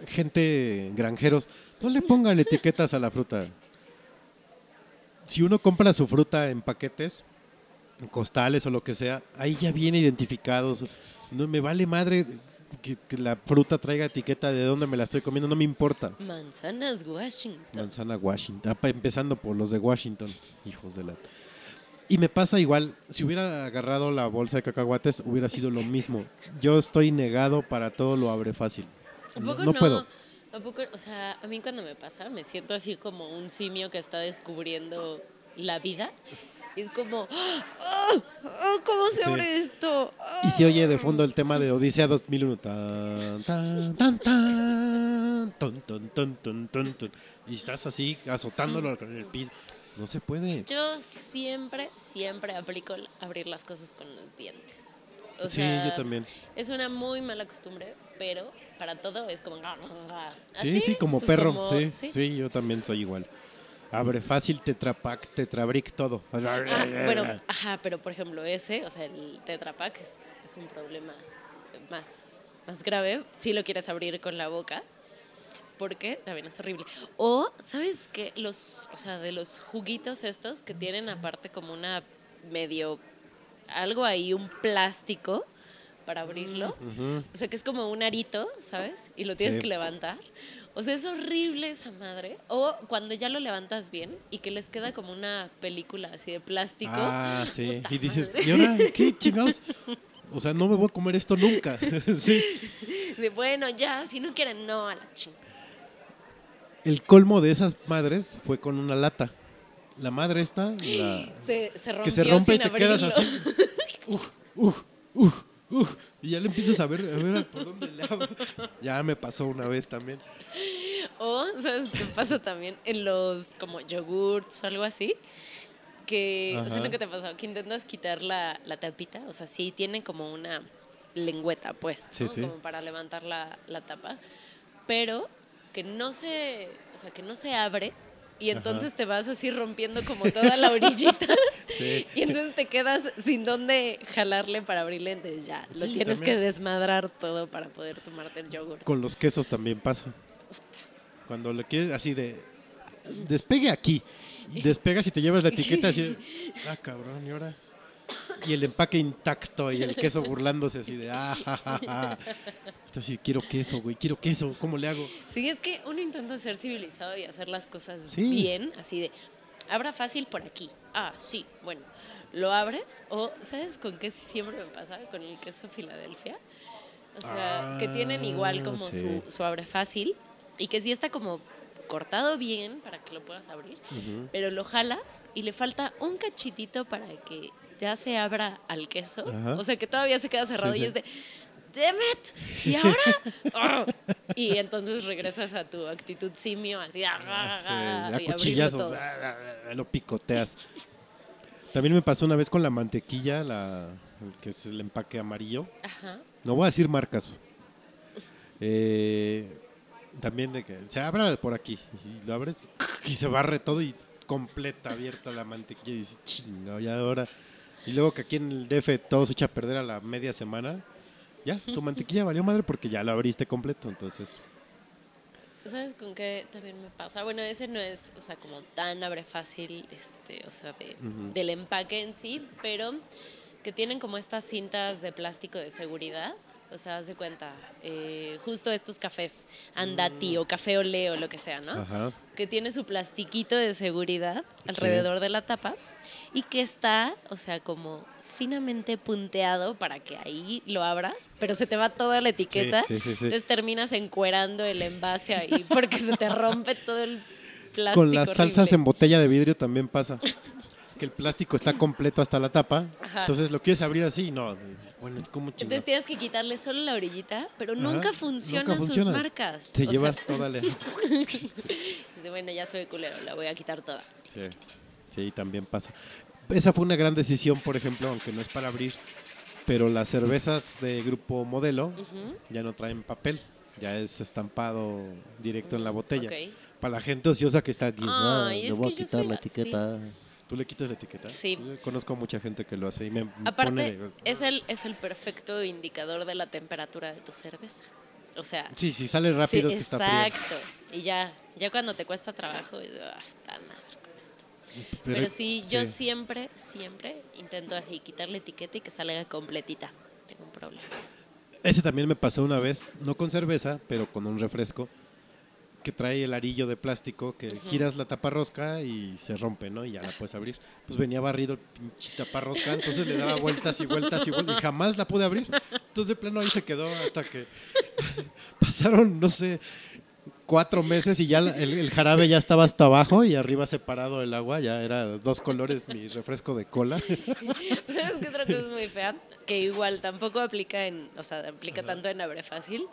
Gente, 0.07 0.93
granjeros, 0.95 1.49
no 1.81 1.89
le 1.89 2.03
pongan 2.03 2.39
etiquetas 2.39 2.95
a 2.95 3.01
la 3.01 3.11
fruta. 3.11 3.49
Si 5.27 5.43
uno 5.43 5.59
compra 5.59 5.93
su 5.93 6.07
fruta 6.07 6.51
en 6.51 6.61
paquetes, 6.63 7.25
en 8.01 8.09
costales 8.09 8.67
o 8.67 8.71
lo 8.71 8.83
que 8.83 8.95
sea, 8.95 9.23
ahí 9.39 9.57
ya 9.61 9.73
viene 9.73 9.99
identificados. 9.99 10.85
No 11.31 11.49
me 11.49 11.61
vale 11.61 11.87
madre 11.87 12.27
que, 12.83 12.97
que 13.09 13.17
la 13.17 13.37
fruta 13.37 13.79
traiga 13.79 14.05
etiqueta 14.05 14.53
de 14.53 14.65
dónde 14.65 14.87
me 14.87 14.97
la 14.97 15.05
estoy 15.05 15.21
comiendo, 15.21 15.49
no 15.49 15.57
me 15.57 15.65
importa. 15.65 16.13
Manzanas 16.19 17.05
Washington. 17.07 17.63
Manzana 17.75 18.17
Washington, 18.17 18.77
Ah, 18.81 18.89
empezando 18.89 19.37
por 19.37 19.57
los 19.57 19.71
de 19.71 19.79
Washington, 19.79 20.29
hijos 20.65 20.95
de 20.97 21.05
la. 21.05 21.15
Y 22.09 22.19
me 22.19 22.29
pasa 22.29 22.61
igual, 22.61 22.95
si 23.09 23.25
hubiera 23.25 23.65
agarrado 23.65 24.11
la 24.11 24.27
bolsa 24.27 24.59
de 24.59 24.63
cacahuates, 24.63 25.23
hubiera 25.25 25.49
sido 25.49 25.71
lo 25.71 25.83
mismo. 25.83 26.25
Yo 26.61 26.79
estoy 26.79 27.11
negado 27.11 27.63
para 27.63 27.91
todo 27.91 28.17
lo 28.17 28.31
abre 28.31 28.53
fácil. 28.53 28.85
¿A 29.35 29.41
No, 29.41 29.53
poco 29.53 29.65
no 29.65 29.73
no? 29.73 29.79
puedo. 29.79 30.07
¿A 30.55 30.61
poco? 30.61 30.83
O 30.93 30.99
sea, 30.99 31.37
a 31.43 31.47
mí 31.47 31.61
cuando 31.61 31.83
me 31.83 31.95
pasa, 31.95 32.29
me 32.29 32.45
siento 32.45 32.75
así 32.75 32.97
como 32.97 33.29
un 33.29 33.51
simio 33.51 33.91
que 33.91 33.99
está 33.99 34.19
descubriendo 34.19 35.21
la 35.57 35.79
vida. 35.79 36.13
Y 36.77 36.81
es 36.83 36.91
como, 36.91 37.29
¡Ah! 37.31 38.13
¡Ah! 38.45 38.77
¿cómo 38.85 39.07
se 39.09 39.23
Sí. 39.23 39.29
abre 39.29 39.57
esto? 39.59 40.13
¡Ah! 40.19 40.43
Y 40.45 40.51
se 40.51 40.65
oye 40.65 40.87
de 40.89 40.99
fondo 40.99 41.23
el 41.25 41.33
tema 41.35 41.59
de 41.59 41.71
Odisea 41.73 42.07
2001. 42.07 42.57
Tan, 42.57 43.43
tan, 43.45 43.97
tan, 43.97 44.19
tan, 44.19 45.55
ton, 45.59 45.81
ton, 45.83 46.09
ton, 46.11 46.37
ton, 46.37 46.69
ton, 46.69 46.95
ton. 46.95 47.13
Y 47.47 47.55
estás 47.55 47.87
así 47.87 48.17
azotándolo 48.29 48.97
con 48.99 49.17
el 49.17 49.25
piso. 49.27 49.51
No 49.97 50.09
se 50.09 50.21
puede. 50.21 50.65
Yo 50.65 50.99
siempre, 51.01 51.91
siempre 51.97 52.57
aplico 52.57 52.97
abrir 53.21 53.47
las 53.47 53.63
cosas 53.65 53.93
con 53.93 54.15
los 54.17 54.37
dientes. 54.37 54.77
O 55.41 55.45
Sí, 55.49 55.57
sea, 55.57 55.89
yo 55.89 55.95
también. 55.95 56.27
Es 56.57 56.69
una 56.69 56.89
muy 56.89 57.21
mala 57.23 57.47
costumbre, 57.47 57.95
pero 58.19 58.51
para 58.79 58.97
todo 58.97 59.29
es 59.29 59.41
como... 59.41 59.57
Sí, 59.57 59.63
¿Así? 60.55 60.81
sí, 60.81 60.95
como 60.97 61.19
Pues 61.21 61.27
perro. 61.27 61.55
como- 61.55 61.91
sí, 61.91 62.11
sí, 62.11 62.37
yo 62.37 62.51
también 62.51 62.83
soy 62.85 63.01
igual. 63.01 63.27
Abre 63.91 64.21
fácil, 64.21 64.61
tetrapack, 64.61 65.29
tetrabric, 65.35 65.93
todo. 65.93 66.23
Ah, 66.33 66.85
bueno, 67.05 67.41
ajá, 67.47 67.79
pero 67.83 67.99
por 67.99 68.11
ejemplo 68.11 68.43
ese, 68.45 68.85
o 68.85 68.91
sea, 68.91 69.05
el 69.05 69.41
Tetra 69.47 69.73
Pak 69.73 70.01
es, 70.01 70.11
es 70.45 70.57
un 70.57 70.67
problema 70.67 71.15
más, 71.91 72.07
más 72.67 72.83
grave 72.83 73.25
si 73.39 73.53
lo 73.53 73.63
quieres 73.63 73.89
abrir 73.89 74.21
con 74.21 74.37
la 74.37 74.49
boca, 74.49 74.83
porque 75.79 76.21
también 76.25 76.47
es 76.47 76.59
horrible. 76.59 76.85
O, 77.19 77.53
¿sabes 77.63 78.09
qué? 78.13 78.33
Los, 78.35 78.89
o 78.93 78.97
sea, 78.97 79.19
de 79.19 79.31
los 79.31 79.61
juguitos 79.61 80.25
estos 80.25 80.63
que 80.63 80.75
tienen 80.75 81.09
aparte 81.09 81.49
como 81.51 81.73
una 81.73 82.03
medio, 82.51 82.99
algo 83.69 84.05
ahí, 84.05 84.33
un 84.33 84.49
plástico 84.61 85.47
para 86.05 86.23
abrirlo. 86.23 86.77
O 87.33 87.37
sea, 87.37 87.49
que 87.49 87.57
es 87.57 87.63
como 87.65 87.91
un 87.91 88.03
arito, 88.03 88.49
¿sabes? 88.63 89.11
Y 89.17 89.25
lo 89.25 89.37
tienes 89.37 89.57
Sí. 89.57 89.61
que 89.63 89.67
levantar. 89.67 90.19
O 90.77 90.83
sea, 90.83 90.95
es 90.95 91.05
horrible 91.05 91.71
esa 91.71 91.93
madre. 91.93 92.39
O 92.49 92.75
cuando 92.89 93.15
ya 93.15 93.29
lo 93.29 93.39
levantas 93.41 93.91
bien 93.91 94.17
y 94.31 94.39
que 94.39 94.51
les 94.51 94.69
queda 94.69 94.93
como 94.93 95.13
una 95.13 95.49
película 95.61 96.11
así 96.13 96.33
de 96.33 96.41
plástico. 96.41 96.93
Ah, 96.95 97.45
sí. 97.51 97.81
Y 97.91 97.99
dices, 97.99 98.27
madre. 98.29 98.43
¿y 98.45 98.51
ahora 98.51 98.77
qué 98.95 99.17
chingados? 99.17 99.63
O 100.33 100.41
sea, 100.41 100.53
no 100.53 100.67
me 100.67 100.75
voy 100.75 100.87
a 100.87 100.93
comer 100.93 101.15
esto 101.15 101.37
nunca. 101.37 101.79
sí. 102.19 102.43
De 103.19 103.29
bueno, 103.31 103.69
ya, 103.71 104.05
si 104.07 104.19
no 104.19 104.35
quieren, 104.35 104.67
no, 104.67 104.89
a 104.89 104.97
la 104.97 105.15
chingada. 105.15 105.43
El 106.85 107.03
colmo 107.03 107.41
de 107.41 107.51
esas 107.51 107.77
madres 107.87 108.41
fue 108.45 108.59
con 108.59 108.79
una 108.79 108.95
lata. 108.97 109.31
La 109.99 110.11
madre 110.11 110.41
esta, 110.41 110.71
la- 110.71 111.33
Se, 111.47 111.73
se 111.79 111.95
que 112.03 112.11
se 112.11 112.25
rompe 112.25 112.55
y 112.57 112.59
te 112.59 112.71
quedas 112.73 113.01
abrirlo. 113.01 113.17
así. 113.17 113.61
Uf, 114.09 114.29
uf, 114.57 114.83
uf, 115.15 115.43
Y 116.23 116.31
ya 116.31 116.41
le 116.41 116.47
empiezas 116.49 116.81
a 116.81 116.87
ver, 116.87 117.01
a 117.03 117.17
ver 117.17 117.47
por 117.47 117.65
dónde 117.65 117.87
le 117.89 118.03
abro. 118.05 118.29
Ya 118.83 119.03
me 119.03 119.17
pasó 119.17 119.47
una 119.47 119.67
vez 119.67 119.89
también. 119.89 120.19
O, 121.19 121.45
¿sabes 121.63 121.91
qué 121.93 122.05
pasa 122.07 122.39
también? 122.41 122.77
En 122.85 123.05
los 123.05 123.55
como 123.57 123.81
yogurts 123.81 124.63
o 124.65 124.67
algo 124.67 124.83
así. 124.85 125.15
Que, 126.07 126.55
o 126.61 126.65
sea, 126.67 126.75
Ajá. 126.75 126.85
lo 126.85 126.91
que 126.91 126.99
te 126.99 127.09
pasa, 127.09 127.35
que 127.37 127.47
intentas 127.47 127.85
quitar 127.85 128.23
la, 128.23 128.61
la 128.67 128.77
tapita. 128.79 129.23
O 129.29 129.33
sea, 129.33 129.47
sí 129.47 129.73
tiene 129.73 130.03
como 130.05 130.33
una 130.33 130.63
lengüeta, 131.15 131.73
pues, 131.73 132.09
Sí, 132.11 132.25
¿no? 132.25 132.29
sí. 132.31 132.41
Como 132.43 132.55
para 132.57 132.81
levantar 132.83 133.23
la, 133.23 133.59
la 133.69 133.81
tapa. 133.81 134.19
Pero 134.87 135.29
que 135.73 135.83
no 135.83 136.13
se, 136.13 136.69
o 136.95 136.99
sea, 136.99 137.11
que 137.11 137.23
no 137.23 137.37
se 137.37 137.55
abre. 137.55 137.93
Y 138.45 138.51
entonces 138.51 138.93
te 138.95 139.05
vas 139.07 139.27
así 139.27 139.51
rompiendo 139.51 140.05
como 140.05 140.31
toda 140.31 140.57
la 140.57 140.71
orillita. 140.71 141.27
Sí. 141.67 142.07
Y 142.15 142.23
entonces 142.23 142.55
te 142.55 142.67
quedas 142.67 143.03
sin 143.19 143.43
dónde 143.43 143.99
jalarle 144.15 144.61
para 144.63 144.83
abrirle. 144.83 145.13
Entonces 145.13 145.47
ya, 145.47 145.67
lo 145.75 145.87
Sí, 145.87 145.95
tienes 145.95 146.19
también. 146.19 146.37
que 146.39 146.45
desmadrar 146.45 147.09
todo 147.09 147.47
para 147.49 147.69
poder 147.69 147.99
tomarte 148.01 148.41
el 148.41 148.51
yogur. 148.51 148.79
Con 148.85 149.01
los 149.01 149.17
quesos 149.17 149.49
también 149.49 149.81
pasa. 149.81 150.13
Cuando 151.27 151.53
le 151.55 151.65
quieres 151.65 151.91
así 151.91 152.13
de 152.13 152.39
despegue 153.29 153.71
aquí. 153.71 154.03
Despegas 154.63 155.07
y 155.07 155.11
te 155.11 155.23
llevas 155.23 155.43
la 155.43 155.49
etiqueta 155.49 155.89
así 155.89 156.03
de, 156.03 156.17
ah, 156.69 156.77
cabrón, 156.77 157.27
y 157.27 157.31
ahora. 157.31 157.57
Y 158.47 158.53
el 158.53 158.65
empaque 158.65 158.99
intacto 158.99 159.73
y 159.73 159.83
el 159.83 159.95
queso 159.97 160.23
burlándose 160.23 160.81
así 160.81 160.97
de, 160.97 161.11
ah, 161.11 161.37
ja, 161.45 161.57
ja, 161.57 161.81
ja. 161.87 162.19
Entonces, 162.87 163.19
quiero 163.23 163.41
queso, 163.43 163.81
güey, 163.81 163.97
quiero 163.97 164.19
queso, 164.21 164.55
¿cómo 164.61 164.77
le 164.77 164.89
hago? 164.89 165.09
Sí, 165.33 165.49
es 165.49 165.59
que 165.61 165.81
uno 165.87 166.01
intenta 166.01 166.39
ser 166.39 166.57
civilizado 166.57 167.17
y 167.17 167.25
hacer 167.25 167.49
las 167.49 167.67
cosas 167.67 168.01
Sí. 168.11 168.23
bien, 168.29 168.73
así 168.79 169.01
de, 169.01 169.11
abra 169.71 169.93
fácil 169.93 170.27
por 170.27 170.43
aquí. 170.43 170.71
Ah, 170.93 171.13
sí, 171.19 171.45
bueno, 171.63 171.81
lo 172.33 172.53
abres 172.53 172.85
o, 173.09 173.31
¿sabes 173.45 173.79
con 173.79 173.99
qué 173.99 174.11
siempre 174.11 174.57
me 174.59 174.65
pasa? 174.67 174.99
Con 175.11 175.23
el 175.23 175.39
queso 175.39 175.69
Filadelfia. 175.69 176.37
O 177.17 177.21
sea, 177.21 177.77
que 177.79 177.87
tienen 177.89 178.25
igual 178.25 178.63
como 178.65 178.85
Ah, 178.87 178.91
sí. 178.91 178.99
su, 179.25 179.31
su 179.31 179.45
abre 179.45 179.65
fácil 179.65 180.17
y 180.59 180.67
que 180.67 180.81
sí 180.81 180.91
está 180.91 181.11
como 181.11 181.41
cortado 181.87 182.37
bien 182.39 182.81
para 182.81 182.99
que 182.99 183.13
lo 183.13 183.21
puedas 183.25 183.49
abrir, 183.49 183.77
pero 184.33 184.51
lo 184.51 184.65
jalas 184.65 185.23
y 185.35 185.43
le 185.43 185.53
falta 185.53 185.93
un 186.01 186.17
cachitito 186.17 186.85
para 186.87 187.07
que 187.07 187.51
ya 187.81 187.97
se 187.97 188.17
abra 188.17 188.61
al 188.69 188.89
queso. 188.89 189.25
Ajá. 189.29 189.55
O 189.57 189.65
sea, 189.65 189.77
que 189.77 189.87
todavía 189.87 190.19
se 190.19 190.29
queda 190.29 190.47
cerrado 190.47 190.73
Sí, 190.75 190.81
y 190.81 190.83
sí. 190.83 190.87
es 190.87 190.95
de, 190.95 191.05
damn 191.75 191.97
it, 191.97 192.67
¿y 192.67 192.75
ahora? 192.77 192.97
Ah. 193.55 193.87
Y 194.35 194.57
entonces 194.57 195.05
regresas 195.05 195.53
a 195.55 195.65
tu 195.65 195.87
actitud 195.87 196.33
simio, 196.35 196.81
así, 196.81 197.05
ah, 197.05 197.19
ah, 197.27 197.59
Sí, 197.61 197.67
ah, 197.69 198.07
a 198.07 198.11
y 198.11 198.13
abrirlo 198.15 198.35
cuchillazos, 198.35 198.99
lo 199.75 199.85
picoteas. 199.85 200.57
También 201.73 201.95
me 201.95 202.03
pasó 202.03 202.25
una 202.25 202.37
vez 202.37 202.49
con 202.49 202.63
la 202.63 202.71
mantequilla, 202.71 203.43
la, 203.43 203.89
que 204.41 204.51
es 204.51 204.67
el 204.67 204.81
empaque 204.81 205.19
amarillo. 205.19 205.67
Ajá. 205.83 206.21
No 206.45 206.55
voy 206.55 206.65
a 206.65 206.67
decir 206.67 206.89
marcas. 206.89 207.29
Eh, 208.61 209.49
también 210.21 210.53
de 210.53 210.65
que 210.65 210.79
se 210.89 211.01
abra 211.01 211.37
por 211.37 211.55
aquí 211.55 211.79
y 212.05 212.27
lo 212.27 212.35
abres 212.35 212.69
y 213.05 213.17
se 213.17 213.27
barre 213.27 213.59
todo 213.59 213.83
y 213.83 213.95
completa 214.27 214.91
abierta 214.91 215.31
la 215.33 215.45
mantequilla 215.45 215.97
y 215.97 215.99
dices, 215.99 216.21
chinga, 216.25 216.81
ya 216.81 216.99
ahora. 216.99 217.25
Y 217.87 217.93
luego 217.93 218.13
que 218.13 218.23
aquí 218.23 218.37
en 218.37 218.51
el 218.51 218.69
DF 218.69 218.99
todo 219.09 219.27
se 219.27 219.33
echa 219.33 219.45
a 219.47 219.49
perder 219.49 219.77
a 219.77 219.83
la 219.83 220.01
media 220.01 220.33
semana. 220.33 220.83
Ya, 221.45 221.59
tu 221.59 221.83
mantequilla 221.83 222.25
valió 222.25 222.43
madre 222.43 222.63
porque 222.63 222.89
ya 222.89 223.03
lo 223.03 223.13
abriste 223.13 223.45
completo, 223.47 223.89
entonces. 223.91 224.41
¿Sabes 225.69 225.95
con 225.95 226.15
qué 226.15 226.47
también 226.53 226.81
me 226.83 226.91
pasa? 226.91 227.23
Bueno, 227.25 227.41
ese 227.41 227.69
no 227.69 227.81
es, 227.81 228.13
o 228.17 228.21
sea, 228.21 228.37
como 228.37 228.61
tan 228.75 229.03
abre 229.03 229.25
fácil, 229.25 229.87
este, 229.91 230.47
o 230.47 230.51
sea, 230.51 230.73
de- 230.75 230.97
del 231.33 231.49
empaque 231.51 232.03
en 232.03 232.15
sí, 232.15 232.47
pero 232.61 232.93
que 233.63 233.73
tienen 233.73 233.99
como 233.99 234.19
estas 234.19 234.45
cintas 234.45 235.01
de 235.01 235.13
plástico 235.13 235.59
de 235.59 235.71
seguridad. 235.71 236.35
O 236.71 236.77
sea, 236.79 236.99
haz 236.99 237.07
de 237.07 237.15
cuenta, 237.15 237.53
eh, 237.83 238.39
justo 238.45 238.71
estos 238.73 238.99
cafés 238.99 239.47
Andati 239.75 240.37
o 240.39 240.47
Café 240.47 240.77
Olé 240.77 241.11
o 241.11 241.17
lo 241.17 241.29
que 241.29 241.39
sea, 241.39 241.61
¿no? 241.61 241.73
Ajá. 241.73 242.13
que 242.35 242.47
tiene 242.49 242.73
su 242.73 242.85
plastiquito 242.85 243.55
de 243.55 243.75
seguridad 243.75 244.45
alrededor 244.67 245.21
de 245.21 245.29
la 245.29 245.47
tapa 245.47 245.75
y 246.35 246.43
que 246.43 246.61
está, 246.61 247.15
o 247.31 247.37
sea, 247.37 247.61
como 247.61 248.05
finamente 248.37 248.99
punteado 248.99 249.75
para 249.77 250.01
que 250.01 250.17
ahí 250.19 250.63
lo 250.67 250.83
abras, 250.83 251.15
pero 251.39 251.55
se 251.55 251.67
te 251.67 251.77
va 251.77 251.89
toda 251.89 252.21
la 252.21 252.31
etiqueta. 252.31 252.83
Sí, 252.83 253.01
sí, 253.01 253.17
sí. 253.17 253.25
Entonces 253.25 253.47
terminas 253.47 253.93
encuerando 253.93 254.65
el 254.65 254.83
envase 254.83 255.35
ahí 255.35 255.65
porque 255.69 255.99
se 255.99 256.17
te 256.17 256.29
rompe 256.29 256.75
todo 256.75 256.99
el 256.99 257.23
plástico. 257.73 258.01
Con 258.01 258.15
las 258.15 258.35
salsas 258.35 258.73
en 258.73 258.85
botella 258.85 259.19
de 259.21 259.29
vidrio 259.29 259.57
también 259.57 259.89
pasa. 259.89 260.19
que 260.99 261.05
el 261.05 261.11
plástico 261.11 261.57
está 261.57 261.73
completo 261.75 262.23
hasta 262.23 262.39
la 262.39 262.49
tapa. 262.49 262.87
Ajá. 263.01 263.21
Entonces 263.21 263.51
lo 263.51 263.61
quieres 263.61 263.83
abrir 263.83 264.05
así, 264.05 264.31
no. 264.31 264.57
Bueno, 265.01 265.23
¿cómo 265.31 265.51
chingado? 265.51 265.63
Entonces 265.77 265.85
tienes 265.85 266.05
que 266.05 266.17
quitarle 266.17 266.57
solo 266.59 266.81
la 266.81 266.95
orillita, 266.95 267.49
pero 267.59 267.73
Ajá, 267.73 267.83
nunca 267.83 267.95
nunca 267.95 268.13
funcionan 268.13 268.77
funciona. 268.79 269.05
sus 269.05 269.13
marcas. 269.13 269.71
Te 269.73 269.83
O 269.83 269.85
sea, 269.85 269.93
llevas 269.93 270.21
toda 270.27 270.49
la. 270.49 270.61
bueno, 272.29 272.53
ya 272.53 272.67
soy 272.67 272.87
culero, 272.87 273.17
la 273.25 273.35
voy 273.35 273.47
a 273.47 273.55
quitar 273.55 273.83
toda. 273.83 274.03
Sí, 274.33 274.43
sí, 275.15 275.31
también 275.33 275.67
pasa. 275.67 275.91
Esa 276.49 276.73
fue 276.73 276.85
una 276.85 276.97
gran 276.97 277.15
decisión, 277.15 277.59
por 277.59 277.77
ejemplo, 277.77 278.09
aunque 278.09 278.33
no 278.33 278.41
es 278.41 278.49
para 278.49 278.69
abrir, 278.69 278.93
pero 279.67 279.89
las 279.89 280.09
cervezas 280.09 280.79
de 280.81 281.03
grupo 281.03 281.45
modelo 281.45 281.93
ya 282.51 282.63
no 282.63 282.73
traen 282.75 283.03
papel, 283.03 283.41
ya 283.81 283.97
es 283.99 284.21
estampado 284.21 285.01
directo 285.39 285.77
en 285.77 285.85
la 285.85 285.91
botella. 285.91 286.31
Para 286.81 286.93
la 286.93 287.01
gente 287.01 287.29
ociosa 287.31 287.63
que 287.63 287.71
está 287.71 287.87
aquí, 287.87 288.05
"Ah, 288.07 288.51
es 288.53 288.65
le 288.65 288.73
voy 288.73 288.93
a 288.93 288.97
quitar 288.97 289.25
la 289.25 289.35
etiqueta. 289.37 289.99
¿Tú 290.47 290.57
le 290.57 290.67
quitas 290.67 290.89
la 290.89 290.95
etiqueta? 290.95 291.31
Sí. 291.31 291.57
Yo 291.59 291.81
conozco 291.81 292.15
mucha 292.15 292.39
gente 292.39 292.67
que 292.67 292.77
lo 292.77 292.89
hace 292.89 293.07
y 293.07 293.11
me 293.11 293.25
me 293.25 293.31
Aparte, 293.47 293.71
pone... 293.71 293.99
es 294.25 294.43
el, 294.43 294.63
es 294.69 294.85
el 294.85 294.95
perfecto 294.95 295.65
indicador 295.65 296.27
de 296.27 296.35
la 296.35 296.49
temperatura 296.51 297.15
de 297.15 297.21
tu 297.23 297.33
cerveza. 297.33 297.83
O 298.37 298.43
sea, 298.43 298.69
Sí, 298.77 298.93
si 298.93 299.09
sale 299.09 299.33
rápido 299.33 299.71
sí, 299.71 299.77
es 299.79 299.89
que 299.89 299.95
está 299.95 300.27
exacto. 300.27 300.57
Y 300.93 301.01
ya, 301.01 301.33
ya 301.57 301.71
cuando 301.71 301.95
te 301.95 302.05
cuesta 302.05 302.33
trabajo, 302.35 302.83
y, 302.83 302.89
ah. 303.01 303.19
Pero- 305.05 305.17
Pero, 305.17 305.29
sí, 305.29 305.63
yo 305.69 305.85
sí. 305.85 305.93
siempre, 305.93 306.51
siempre 306.57 307.23
intento 307.35 307.77
así 307.77 308.01
quitarle 308.01 308.39
etiqueta 308.39 308.79
y 308.79 308.81
que 308.81 308.91
salga 308.91 309.25
completita. 309.27 309.93
Tengo 310.27 310.45
un 310.45 310.51
problema. 310.53 310.83
Ese 311.63 311.81
también 311.83 312.07
me 312.09 312.17
pasó 312.17 312.43
una 312.45 312.59
vez, 312.61 312.95
no 313.05 313.17
con 313.17 313.31
cerveza, 313.31 313.81
pero 313.89 314.11
con 314.13 314.27
un 314.27 314.39
refresco, 314.39 314.89
que 315.83 315.93
trae 315.93 316.25
el 316.25 316.33
arillo 316.33 316.67
de 316.67 316.79
plástico, 316.79 317.37
que 317.37 317.61
giras 317.71 317.97
la 317.97 318.07
taparrosca 318.07 318.81
y 318.81 319.19
se 319.19 319.37
rompe, 319.37 319.69
¿no? 319.69 319.85
Y 319.85 319.93
ya 319.93 320.03
la 320.03 320.13
puedes 320.17 320.35
abrir. 320.35 320.57
Pues 320.87 320.99
venía 320.99 321.21
barrido 321.21 321.53
el 321.55 321.59
pinche 321.59 322.11
taparrosca, 322.17 322.73
entonces 322.73 323.07
le 323.07 323.19
daba 323.19 323.37
vueltas 323.37 323.79
y 323.83 323.87
vueltas 323.87 324.27
y 324.27 324.31
vueltas 324.31 324.59
y 324.59 324.63
jamás 324.63 324.97
la 324.97 325.07
pude 325.07 325.27
abrir. 325.27 325.47
Entonces 325.89 326.07
de 326.09 326.17
plano 326.17 326.41
ahí 326.41 326.47
se 326.49 326.65
quedó 326.65 326.89
hasta 327.05 327.23
que 327.23 327.47
pasaron, 328.61 329.21
no 329.21 329.29
sé, 329.29 329.61
cuatro 330.47 330.83
meses 330.83 331.19
y 331.21 331.27
ya 331.27 331.39
el, 331.39 331.49
el 331.79 331.91
jarabe 331.91 332.29
ya 332.29 332.39
estaba 332.39 332.65
hasta 332.65 332.85
abajo 332.85 333.25
y 333.25 333.35
arriba 333.35 333.67
separado 333.67 334.23
el 334.23 334.35
agua, 334.35 334.61
ya 334.61 334.83
era 334.83 335.05
dos 335.19 335.41
colores 335.41 335.89
mi 335.89 336.07
refresco 336.09 336.55
de 336.55 336.65
cola. 336.67 336.99
¿Sabes 337.89 338.15
qué 338.21 338.29
otra 338.29 338.45
cosa 338.47 338.59
es 338.59 338.67
muy 338.67 338.89
fea? 338.89 339.17
Que 339.47 339.61
igual 339.61 340.01
tampoco 340.01 340.41
aplica 340.41 340.87
en, 340.87 341.09
o 341.17 341.23
sea, 341.23 341.49
aplica 341.49 341.83
tanto 341.83 342.09
en 342.09 342.21
abre 342.21 342.43
fácil, 342.43 342.85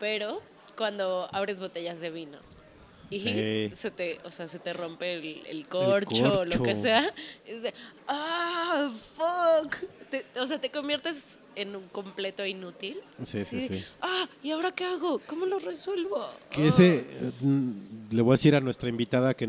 pero 0.00 0.42
cuando 0.76 1.28
abres 1.32 1.60
botellas 1.60 2.00
de 2.00 2.10
vino 2.10 2.38
y 3.10 3.18
Sí. 3.18 3.70
se 3.76 3.90
te, 3.90 4.18
o 4.24 4.30
sea, 4.30 4.48
se 4.48 4.58
te 4.58 4.72
rompe 4.72 5.12
el, 5.14 5.42
el 5.46 5.66
corcho, 5.68 6.32
o 6.40 6.44
lo 6.46 6.62
que 6.62 6.74
sea, 6.74 7.12
es 7.46 7.62
de, 7.62 7.74
ah, 8.08 8.90
fuck. 9.14 9.76
Te- 10.10 10.24
o 10.40 10.46
sea, 10.46 10.58
te 10.58 10.70
conviertes 10.70 11.36
en 11.56 11.76
un 11.76 11.88
completo 11.88 12.44
inútil. 12.46 12.98
Sí, 13.22 13.44
sí, 13.44 13.60
sí. 13.68 13.84
Ah, 14.00 14.26
¿y 14.42 14.50
ahora 14.50 14.72
qué 14.72 14.84
hago? 14.84 15.20
¿Cómo 15.26 15.46
lo 15.46 15.58
resuelvo? 15.58 16.26
Que 16.50 16.68
ese, 16.68 16.98
eh, 17.08 17.30
mm, 17.40 17.70
le 18.10 18.22
voy 18.22 18.32
a 18.32 18.34
decir 18.34 18.54
a 18.54 18.60
nuestra 18.60 18.88
invitada 18.88 19.34
que, 19.34 19.48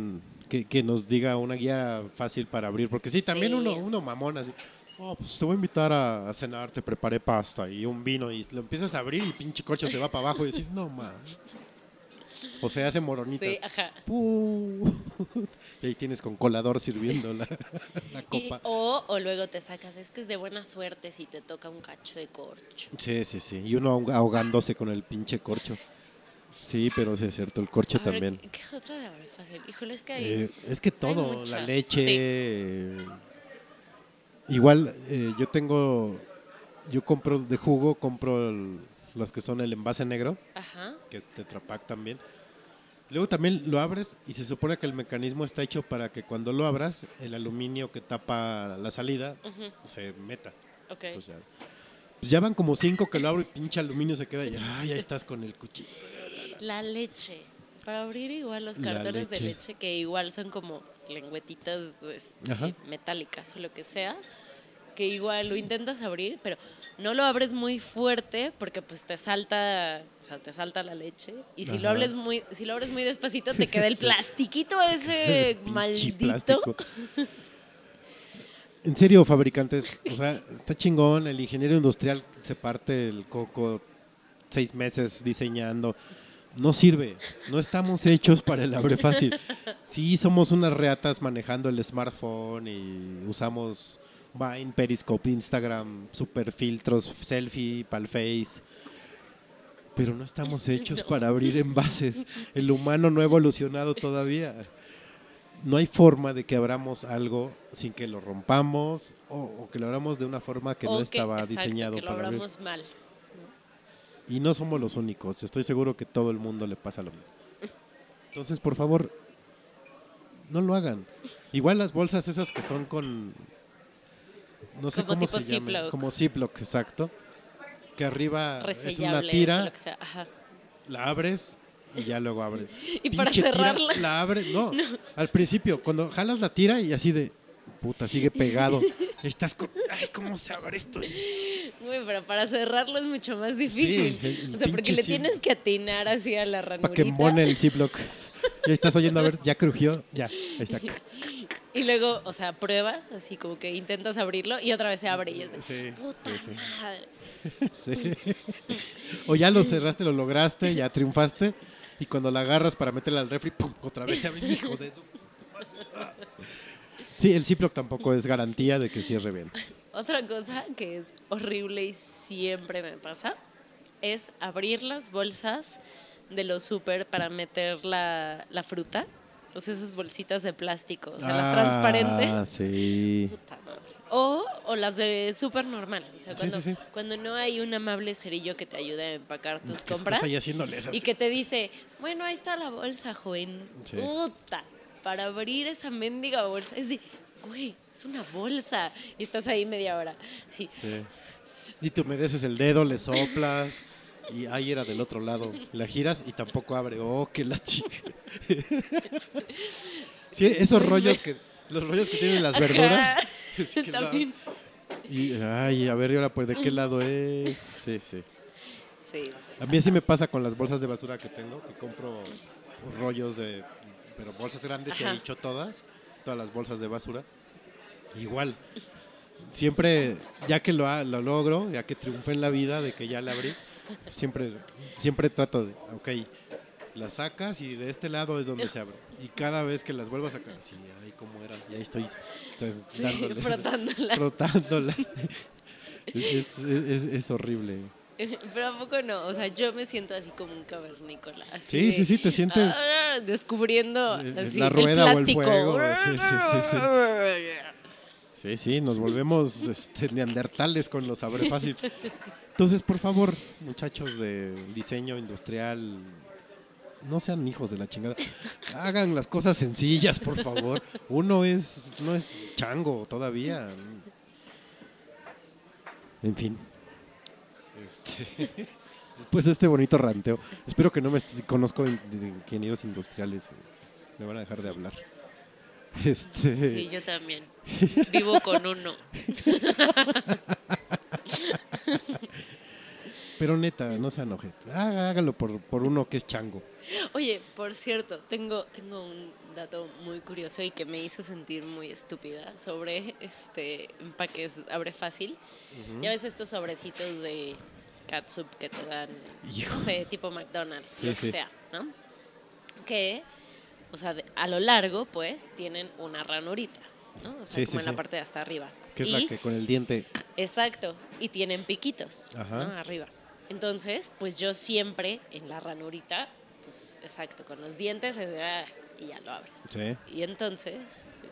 que, 0.49 0.65
que 0.65 0.83
nos 0.83 1.07
diga 1.07 1.37
una 1.37 1.55
guía 1.55 2.03
fácil 2.15 2.47
para 2.47 2.67
abrir, 2.67 2.89
porque 2.89 3.09
sí, 3.09 3.21
también 3.21 3.51
Sí. 3.53 3.57
uno, 3.59 3.75
uno 3.75 4.01
mamón 4.01 4.37
así, 4.37 4.51
oh, 4.99 5.15
pues 5.15 5.37
te 5.39 5.45
voy 5.45 5.53
a 5.53 5.55
invitar 5.55 5.91
a, 5.91 6.29
a 6.29 6.33
cenar, 6.33 6.69
te 6.71 6.81
preparé 6.81 7.19
pasta 7.19 7.69
y 7.69 7.85
un 7.85 8.03
vino 8.03 8.31
y 8.31 8.45
lo 8.51 8.59
empiezas 8.59 8.93
a 8.95 8.99
abrir 8.99 9.23
y 9.23 9.31
pinche 9.31 9.63
corcho 9.63 9.87
se 9.87 9.97
va 9.97 10.09
para 10.09 10.29
abajo 10.29 10.43
y 10.45 10.51
decís, 10.51 10.69
no 10.71 10.87
mames. 10.89 11.37
O 12.61 12.69
se 12.69 12.83
hace 12.83 12.99
moronita. 13.01 13.45
Sí, 13.45 13.57
ajá. 13.61 13.91
Y 15.81 15.85
ahí 15.87 15.95
tienes 15.95 16.21
con 16.21 16.35
colador 16.35 16.79
sirviendo 16.79 17.33
la, 17.33 17.47
la 18.13 18.21
Y- 18.31 18.47
copa. 18.49 18.61
o, 18.63 19.03
o 19.07 19.19
luego 19.19 19.47
te 19.47 19.59
sacas, 19.61 19.95
es 19.97 20.09
que 20.09 20.21
es 20.21 20.27
de 20.27 20.35
buena 20.37 20.63
suerte 20.65 21.11
si 21.11 21.25
te 21.25 21.41
toca 21.41 21.69
un 21.69 21.81
cacho 21.81 22.19
de 22.19 22.27
corcho. 22.27 22.89
Sí, 22.97 23.25
sí, 23.25 23.39
sí. 23.39 23.61
Y 23.65 23.75
uno 23.75 23.97
ahog- 23.99 24.13
ahogándose 24.13 24.75
con 24.75 24.89
el 24.89 25.03
pinche 25.03 25.39
corcho. 25.39 25.75
Sí, 26.65 26.89
pero 26.95 27.17
sí 27.17 27.25
es 27.25 27.35
cierto, 27.35 27.59
el 27.61 27.69
corcho 27.69 27.97
ver, 27.99 28.03
también. 28.13 28.37
¿qué, 28.37 28.49
qué 28.49 28.75
otra 28.75 28.95
de 28.97 29.09
fácil? 29.35 29.61
Híjole, 29.67 29.93
es 29.95 30.01
que 30.01 30.13
hay... 30.13 30.25
Eh, 30.25 30.49
es 30.69 30.79
que 30.79 30.91
todo, 30.91 31.43
la 31.45 31.59
leche. 31.61 32.05
sí. 32.05 32.15
eh, 32.17 32.97
Igual, 34.49 34.93
eh, 35.07 35.33
yo 35.39 35.47
tengo, 35.47 36.17
yo 36.91 37.03
compro 37.03 37.39
de 37.39 37.55
jugo, 37.57 37.95
compro 37.95 38.49
el- 38.49 38.79
los 39.15 39.31
que 39.31 39.41
son 39.41 39.61
el 39.61 39.73
envase 39.73 40.05
negro, 40.05 40.37
Ajá. 40.55 40.95
que 41.09 41.17
es 41.17 41.29
Tetra 41.29 41.59
Pak 41.59 41.85
también. 41.87 42.17
Luego 43.09 43.27
también 43.27 43.63
lo 43.69 43.79
abres 43.79 44.17
y 44.25 44.33
se 44.33 44.43
supone 44.45 44.77
que 44.77 44.85
el 44.87 44.93
mecanismo 44.93 45.45
está 45.45 45.61
hecho 45.61 45.83
para 45.83 46.11
que 46.11 46.23
cuando 46.23 46.51
lo 46.51 46.65
abras, 46.65 47.05
el 47.19 47.33
aluminio 47.35 47.91
que 47.91 48.01
tapa 48.01 48.75
la 48.79 48.89
salida 48.91 49.35
ujú, 49.43 49.71
se 49.83 50.13
meta. 50.13 50.51
Ok. 50.89 51.05
Pues 51.13 51.27
ya, 51.27 51.35
pues 52.19 52.29
ya 52.31 52.39
van 52.39 52.53
como 52.53 52.75
cinco 52.75 53.09
que 53.09 53.19
lo 53.19 53.27
abro 53.29 53.41
y 53.41 53.45
pinche 53.45 53.79
aluminio 53.79 54.15
se 54.15 54.25
queda 54.25 54.45
y 54.45 54.55
ay, 54.59 54.89
ya 54.89 54.95
estás 54.95 55.23
con 55.23 55.43
el 55.43 55.53
cuchillo. 55.55 55.89
La 56.59 56.81
leche. 56.81 57.41
Para 57.85 58.03
abrir 58.03 58.31
igual 58.31 58.63
los 58.63 58.79
cartones 58.79 59.29
de 59.29 59.39
leche. 59.41 59.55
leche, 59.59 59.73
que 59.75 59.97
igual 59.97 60.31
son 60.31 60.49
como 60.49 60.81
lengüetitas 61.09 61.89
Ajá. 62.49 62.71
metálicas 62.87 63.53
o 63.57 63.59
lo 63.59 63.73
que 63.73 63.83
sea, 63.83 64.15
que 64.93 65.07
igual 65.07 65.49
lo 65.49 65.55
intentas 65.55 66.01
abrir, 66.01 66.39
pero 66.41 66.57
no 66.97 67.13
lo 67.13 67.23
abres 67.23 67.53
muy 67.53 67.79
fuerte 67.79 68.51
porque 68.57 68.81
pues 68.81 69.03
te 69.03 69.17
salta, 69.17 70.03
o 70.21 70.23
sea, 70.23 70.39
te 70.39 70.53
salta 70.53 70.83
la 70.83 70.95
leche. 70.95 71.33
Y 71.55 71.65
si 71.65 71.77
lo 71.77 71.89
abres 71.89 72.13
muy, 72.13 72.43
si 72.51 72.65
lo 72.65 72.73
abres 72.73 72.91
muy 72.91 73.03
despacito, 73.03 73.53
te 73.53 73.67
queda 73.67 73.87
el 73.87 73.97
plastiquito 73.97 74.81
ese 74.81 75.57
maldito. 75.65 76.17
plástico. 76.17 76.75
En 78.85 78.97
serio, 78.97 79.23
fabricantes, 79.23 79.97
o 80.11 80.13
sea, 80.13 80.43
está 80.53 80.75
chingón, 80.75 81.25
el 81.27 81.39
ingeniero 81.39 81.73
industrial 81.73 82.21
se 82.41 82.53
parte 82.53 83.07
el 83.07 83.23
coco 83.29 83.81
seis 84.49 84.73
meses 84.73 85.23
diseñando. 85.23 85.95
No 86.57 86.73
sirve, 86.73 87.15
no 87.49 87.59
estamos 87.59 88.05
hechos 88.05 88.41
para 88.41 88.65
el 88.65 88.73
abre 88.73 88.97
fácil. 88.97 89.39
Sí, 89.85 90.15
somos 90.17 90.51
unas 90.51 90.71
reatas 90.73 91.21
manejando 91.21 91.69
el 91.69 91.81
smartphone 91.83 92.67
y 92.67 93.27
usamos 93.27 93.99
Vine, 94.33 94.73
Periscope, 94.73 95.29
Instagram, 95.29 96.07
super 96.11 96.51
filtros, 96.51 97.05
selfie, 97.21 97.85
pal 97.85 98.07
face. 98.07 98.61
Pero 99.95 100.15
no 100.15 100.23
estamos 100.23 100.67
hechos 100.69 101.03
para 101.03 101.27
abrir 101.27 101.57
envases. 101.57 102.25
El 102.55 102.71
humano 102.71 103.11
no 103.11 103.21
ha 103.21 103.25
evolucionado 103.25 103.93
todavía 103.93 104.67
no 105.63 105.77
hay 105.77 105.87
forma 105.87 106.33
de 106.33 106.43
que 106.43 106.55
abramos 106.55 107.03
algo 107.05 107.51
sin 107.71 107.93
que 107.93 108.07
lo 108.07 108.19
rompamos 108.19 109.15
o, 109.29 109.37
o 109.37 109.69
que 109.71 109.79
lo 109.79 109.87
abramos 109.87 110.19
de 110.19 110.25
una 110.25 110.39
forma 110.39 110.75
que 110.75 110.87
O 110.87 110.95
no 110.95 110.99
estaba 110.99 111.39
exacto, 111.39 111.61
diseñado 111.61 111.95
que 111.95 112.01
lo 112.01 112.07
para 112.07 112.27
abrir. 112.27 112.41
abramos 112.41 112.59
mal. 112.59 112.83
Y 114.27 114.39
no 114.39 114.53
somos 114.53 114.79
los 114.79 114.95
únicos, 114.95 115.43
estoy 115.43 115.63
seguro 115.63 115.95
que 115.97 116.05
todo 116.05 116.31
el 116.31 116.37
mundo 116.37 116.67
le 116.67 116.75
pasa 116.75 117.01
lo 117.01 117.11
mismo. 117.11 117.25
Entonces, 118.29 118.59
por 118.59 118.75
favor, 118.75 119.11
no 120.49 120.61
lo 120.61 120.75
hagan. 120.75 121.05
Igual 121.51 121.77
las 121.77 121.93
bolsas 121.93 122.27
esas 122.27 122.51
que 122.51 122.61
son 122.61 122.85
con... 122.85 123.33
No 124.81 124.91
sé 124.91 125.01
Como 125.03 125.13
cómo 125.15 125.25
tipo 125.27 125.39
se 125.39 125.53
llama. 125.53 125.89
Como 125.89 126.11
Ziploc, 126.11 126.57
exacto. 126.59 127.09
Que 127.97 128.05
arriba 128.05 128.61
es 128.83 128.99
una 128.99 129.21
tira. 129.21 129.71
Ajá. 129.99 130.27
la 130.87 131.05
abres 131.05 131.57
y 131.95 132.03
ya 132.03 132.19
luego 132.19 132.41
abres. 132.43 132.65
Y 133.03 133.15
para 133.15 133.29
tira, 133.31 133.51
cerrarla. 133.51 133.93
la 133.95 134.21
abres, 134.21 134.47
no, 134.53 134.71
al 135.15 135.27
principio, 135.27 135.81
cuando 135.83 136.09
jalas 136.09 136.39
la 136.39 136.49
tira 136.53 136.81
y 136.81 136.91
así 136.91 137.11
de, 137.11 137.31
puta, 137.81 138.07
sigue 138.07 138.31
pegado. 138.31 138.81
Estás 139.23 139.53
con, 139.55 139.69
ay, 139.89 140.07
¿cómo 140.11 140.35
se 140.35 140.53
abre 140.53 140.75
esto? 140.77 140.99
Güey, 140.99 142.05
pero 142.05 142.23
para 142.23 142.45
cerrarlo 142.47 142.97
es 142.97 143.05
mucho 143.05 143.37
más 143.37 143.57
difícil. 143.57 144.19
el- 144.21 144.25
el 144.49 144.55
o 144.55 144.57
sea, 144.57 144.67
porque 144.69 144.91
le 144.91 145.03
tienes 145.03 145.39
que 145.39 145.51
atinar 145.51 146.07
así 146.09 146.35
a 146.35 146.45
la 146.45 146.61
ranurita. 146.61 146.81
Para 146.89 146.93
que 146.93 147.03
embone 147.03 147.43
el 147.43 147.55
Ziploc. 147.55 147.97
Y 148.65 148.71
ahí 148.71 148.73
estás 148.73 148.93
oyendo, 148.97 149.19
a 149.21 149.23
ver, 149.23 149.39
ya 149.43 149.55
crujió, 149.55 150.03
ya, 150.11 150.25
ahí 150.25 150.57
está. 150.59 150.81
Y 151.73 151.83
luego, 151.83 152.21
o 152.23 152.33
sea, 152.33 152.53
pruebas, 152.53 153.09
así 153.15 153.35
como 153.35 153.57
que 153.57 153.71
intentas 153.73 154.17
abrirlo 154.17 154.59
y 154.59 154.71
otra 154.73 154.89
vez 154.89 154.99
se 154.99 155.09
abre 155.09 155.31
y 155.31 155.41
es 155.41 155.51
de, 155.51 155.61
Sí, 155.61 155.91
puta 155.99 156.29
sí, 156.29 156.37
sí. 156.45 156.51
madre. 156.81 157.07
Sí. 157.73 158.13
O 159.27 159.35
ya 159.35 159.49
lo 159.51 159.63
cerraste, 159.63 160.03
lo 160.03 160.11
lograste, 160.11 160.73
ya 160.75 160.89
triunfaste. 160.89 161.53
Y 161.99 162.05
cuando 162.05 162.29
la 162.31 162.41
agarras 162.41 162.75
para 162.75 162.91
meterla 162.91 163.21
al 163.21 163.29
refri, 163.29 163.51
¡pum! 163.51 163.73
otra 163.81 164.05
vez 164.05 164.19
se 164.19 164.27
abre. 164.27 164.45
Hijo 164.47 164.75
de 164.77 164.87
eso. 164.87 165.01
Sí, 167.17 167.33
el 167.33 167.45
Ziploc 167.45 167.73
tampoco 167.73 168.13
es 168.13 168.25
garantía 168.25 168.79
de 168.79 168.89
que 168.89 169.01
cierre 169.01 169.31
bien. 169.31 169.51
Otra 169.93 170.21
cosa 170.27 170.65
que 170.75 170.97
es 170.97 171.05
horrible 171.29 171.83
y 171.85 171.95
siempre 172.27 172.81
me 172.81 172.97
pasa 172.97 173.35
es 174.01 174.31
abrir 174.39 174.81
las 174.83 175.11
bolsas 175.11 175.79
de 176.29 176.43
los 176.43 176.63
súper 176.63 177.05
para 177.05 177.29
meter 177.29 177.85
la, 177.85 178.45
la 178.49 178.63
fruta. 178.63 179.05
Sea, 179.61 179.73
esas 179.73 179.93
bolsitas 179.95 180.43
de 180.43 180.53
plástico, 180.53 181.11
o 181.11 181.19
sea, 181.19 181.29
las 181.35 181.47
Ah, 181.47 181.51
transparentes. 181.53 182.49
sí. 182.49 183.27
Puta 183.31 183.57
madre. 183.65 183.81
O, 184.09 184.45
o 184.65 184.75
las 184.75 184.95
de 184.95 185.33
súper 185.35 185.65
normal. 185.65 186.05
O 186.15 186.19
sea, 186.19 186.33
Sí, 186.33 186.37
cuando, 186.39 186.61
sí, 186.61 186.71
sí. 186.73 186.77
cuando 186.93 187.17
no 187.17 187.33
hay 187.35 187.59
un 187.59 187.73
amable 187.73 188.13
cerillo 188.15 188.55
que 188.55 188.65
te 188.65 188.77
ayude 188.77 189.03
a 189.03 189.13
empacar 189.15 189.59
tus 189.61 189.83
Que 189.83 189.93
compras 189.93 190.17
Estás 190.17 190.29
ahí 190.29 190.35
haciéndole 190.35 190.77
esas. 190.77 190.93
y 190.95 191.01
que 191.01 191.15
te 191.15 191.29
dice, 191.29 191.71
bueno, 191.99 192.23
ahí 192.23 192.35
está 192.35 192.55
la 192.55 192.69
bolsa, 192.69 193.13
joven. 193.13 193.61
Sí. 193.83 193.97
Puta, 193.97 194.63
para 195.01 195.25
abrir 195.25 195.67
esa 195.67 195.89
mendiga 195.89 196.45
bolsa. 196.45 196.75
Es 196.75 196.89
de, 196.89 196.99
güey, 197.47 197.75
es 197.91 198.05
una 198.05 198.23
bolsa. 198.33 198.91
Y 199.17 199.23
estás 199.23 199.47
ahí 199.47 199.65
media 199.65 199.97
hora. 199.97 200.15
Sí. 200.49 200.69
Sí. 200.79 201.01
Y 201.81 201.89
te 201.89 202.01
humedeces 202.01 202.43
el 202.43 202.55
dedo, 202.57 202.85
le 202.85 202.97
soplas. 202.99 203.81
Y 204.31 204.45
ahí 204.45 204.71
era 204.71 204.83
del 204.83 205.01
otro 205.01 205.19
lado. 205.19 205.51
La 205.71 205.87
giras 205.87 206.23
y 206.27 206.31
tampoco 206.31 206.75
abre. 206.75 206.97
Oh, 206.99 207.29
qué 207.31 207.43
la 207.45 207.59
chica. 207.59 207.89
Sí, 210.31 210.47
esos 210.47 210.83
rollos 210.83 211.19
que. 211.19 211.35
Los 211.69 211.87
rollos 211.87 212.09
que 212.09 212.17
tienen 212.17 212.41
las 212.41 212.59
verduras. 212.59 213.17
Es 213.57 213.75
que 213.75 213.91
la-. 213.91 214.11
Y, 215.09 215.33
ay, 215.41 215.87
a 215.87 215.95
ver, 215.95 216.11
¿y 216.11 216.15
ahora 216.15 216.33
pues 216.33 216.47
de 216.47 216.55
qué 216.55 216.71
lado 216.71 217.01
es? 217.01 217.55
Sí, 217.83 218.01
sí. 218.09 218.23
Sí. 219.11 219.29
A 219.59 219.67
mí 219.67 219.79
sí 219.79 219.91
me 219.91 220.01
pasa 220.01 220.27
con 220.27 220.41
las 220.41 220.57
bolsas 220.57 220.81
de 220.81 220.87
basura 220.87 221.19
que 221.19 221.29
tengo, 221.29 221.61
que 221.67 221.73
compro 221.75 222.23
rollos 222.99 223.37
de, 223.37 223.63
pero 224.17 224.33
bolsas 224.33 224.63
grandes 224.65 224.99
y 224.99 225.03
he 225.03 225.11
dicho 225.11 225.35
todas, 225.35 225.83
todas 226.25 226.37
las 226.37 226.51
bolsas 226.51 226.79
de 226.79 226.87
basura. 226.87 227.23
Igual, 228.19 228.55
siempre, 229.51 230.17
ya 230.47 230.61
que 230.61 230.73
lo, 230.73 231.03
lo 231.03 231.21
logro, 231.21 231.69
ya 231.71 231.83
que 231.83 231.95
triunfé 231.95 232.31
en 232.31 232.41
la 232.41 232.49
vida, 232.49 232.81
de 232.81 232.93
que 232.93 233.07
ya 233.07 233.21
la 233.21 233.33
abrí, 233.33 233.53
siempre, 234.09 234.53
siempre 234.97 235.29
trato 235.29 235.65
de, 235.65 235.73
ok, 235.93 236.09
las 236.95 237.13
sacas 237.13 237.59
y 237.61 237.69
de 237.75 237.89
este 237.89 238.07
lado 238.09 238.39
es 238.39 238.45
donde 238.45 238.67
se 238.69 238.79
abre. 238.79 238.95
Y 239.23 239.27
cada 239.29 239.63
vez 239.63 239.83
que 239.83 239.93
las 239.93 240.09
vuelvo 240.09 240.27
a 240.27 240.29
sacar, 240.29 240.53
sí, 240.59 240.75
ahí 241.03 241.11
como 241.11 241.43
eran, 241.43 241.59
y 241.71 241.75
ahí 241.75 241.81
estoy, 241.81 242.03
estoy 242.03 242.73
dándoles, 243.01 243.43
frotándolas. 243.43 244.17
frotándolas. 244.17 244.95
Es, 246.05 246.59
es- 246.59 246.59
es- 246.59 247.03
es 247.05 247.31
horrible. 247.31 247.77
Pero 248.53 248.67
a 248.67 248.77
poco 248.77 249.01
no, 249.01 249.25
o 249.25 249.33
sea, 249.33 249.47
yo 249.47 249.71
me 249.71 249.85
siento 249.85 250.13
así 250.13 250.31
como 250.31 250.51
un 250.53 250.65
cavernícola. 250.65 251.45
Así 251.53 251.63
Sí, 251.79 251.85
de, 251.87 251.91
sí, 251.93 252.05
sí, 252.05 252.17
te 252.17 252.29
sientes- 252.29 252.75
ah, 252.75 253.19
descubriendo 253.25 254.11
así, 254.13 254.59
la 254.59 254.69
rueda 254.69 255.13
o 255.13 255.19
el 255.19 255.33
fuego, 255.33 255.79
sí, 256.03 256.17
sí, 256.17 256.57
sí, 256.71 256.77
Sí, 258.43 258.57
sí, 258.57 258.81
nos 258.81 258.99
volvemos 258.99 259.63
este, 259.69 260.09
neandertales 260.09 260.89
con 260.89 261.07
los 261.07 261.23
abre 261.23 261.49
fácil. 261.49 261.75
Entonces, 262.51 262.83
por 262.83 262.99
favor, 262.99 263.33
muchachos 263.61 264.19
de 264.19 264.53
diseño 264.75 265.17
industrial, 265.17 265.97
no 267.09 267.19
sean 267.19 267.47
hijos 267.47 267.71
de 267.71 267.77
la 267.77 267.87
chingada. 267.87 268.15
Hagan 268.75 269.15
las 269.15 269.27
cosas 269.27 269.57
sencillas, 269.57 270.19
por 270.19 270.41
favor. 270.43 270.81
Uno 271.09 271.45
es 271.45 271.93
no 272.05 272.13
es 272.13 272.37
chango 272.55 273.05
todavía. 273.05 273.69
En 276.21 276.35
fin. 276.35 276.57
Este, 277.85 278.67
después 279.17 279.45
de 279.45 279.51
este 279.53 279.67
bonito 279.67 279.97
ranteo, 279.97 280.37
espero 280.67 280.91
que 280.91 281.01
no 281.01 281.09
me 281.11 281.21
conozco 281.47 281.85
ingenieros 281.87 282.83
industriales. 282.83 283.45
eh, 283.45 283.49
Me 284.19 284.25
van 284.25 284.37
a 284.37 284.39
dejar 284.41 284.61
de 284.61 284.69
hablar. 284.69 284.93
Este, 286.05 286.55
Sí, 286.55 286.89
yo 286.89 287.03
también. 287.03 287.43
Vivo 288.11 288.39
con 288.41 288.65
uno. 288.65 288.95
Pero 293.39 293.57
neta, 293.57 293.89
no 293.89 294.09
sean 294.11 294.31
ojetes. 294.31 294.73
Há- 294.73 295.09
Hágalo 295.09 295.33
por, 295.33 295.59
por 295.61 295.83
uno 295.83 296.07
que 296.07 296.17
es 296.17 296.25
chango. 296.27 296.61
Oye, 297.13 297.41
por 297.55 297.73
cierto, 297.75 298.19
tengo, 298.19 298.65
tengo 298.65 299.03
un 299.03 299.31
dato 299.55 299.87
muy 300.03 300.19
curioso 300.21 300.61
y 300.61 300.71
que 300.71 300.85
me 300.85 300.99
hizo 300.99 301.21
sentir 301.23 301.65
muy 301.65 301.91
estúpida 301.91 302.55
sobre 302.57 303.15
este 303.19 303.89
empaques 303.99 304.53
abre 304.69 304.91
fácil. 304.93 305.35
Ya 306.01 306.09
ves 306.11 306.23
estos 306.23 306.49
sobrecitos 306.49 307.21
de 307.21 307.55
catsup 308.07 308.47
que 308.57 308.69
te 308.69 308.85
dan, 308.85 309.09
Hijo. 309.51 309.75
no 309.75 309.81
sé, 309.81 310.05
tipo 310.09 310.29
McDonald's, 310.31 310.91
Sí, 310.91 311.07
lo 311.07 311.13
que 311.13 311.19
sí. 311.19 311.31
sea, 311.31 311.49
¿no? 311.71 311.87
Que, 312.85 313.23
o 313.93 313.97
sea, 313.97 314.13
de- 314.15 314.25
a 314.35 314.47
lo 314.47 314.59
largo, 314.59 315.05
pues, 315.05 315.43
tienen 315.55 315.89
una 315.99 316.23
ranurita, 316.23 316.81
¿no? 317.23 317.29
O 317.41 317.45
sea, 317.45 317.63
Sí, 317.63 317.65
como 317.67 317.79
sí, 317.79 317.85
en 317.85 317.91
la 317.91 317.95
parte 317.95 318.15
de 318.17 318.21
hasta 318.23 318.41
arriba. 318.41 318.69
Que 318.95 319.03
es 319.03 319.09
y, 319.09 319.11
la 319.11 319.27
que 319.27 319.37
con 319.37 319.53
el 319.53 319.65
diente. 319.65 320.05
Exacto, 320.35 320.95
y 321.19 321.29
tienen 321.29 321.63
piquitos 321.63 322.29
Ajá. 322.35 322.65
¿no? 322.65 322.73
arriba. 322.77 323.05
Entonces, 323.49 324.11
pues 324.19 324.37
yo 324.37 324.53
siempre 324.53 325.19
en 325.31 325.47
la 325.47 325.59
ranurita, 325.59 326.27
pues 326.63 326.97
exacto, 327.03 327.45
con 327.45 327.61
los 327.61 327.77
dientes, 327.77 328.17
ah, 328.17 328.65
y 328.99 329.07
ya 329.07 329.19
lo 329.21 329.31
abres. 329.31 329.53
Sí. 329.69 329.95
Y 330.11 330.23
entonces, 330.23 330.79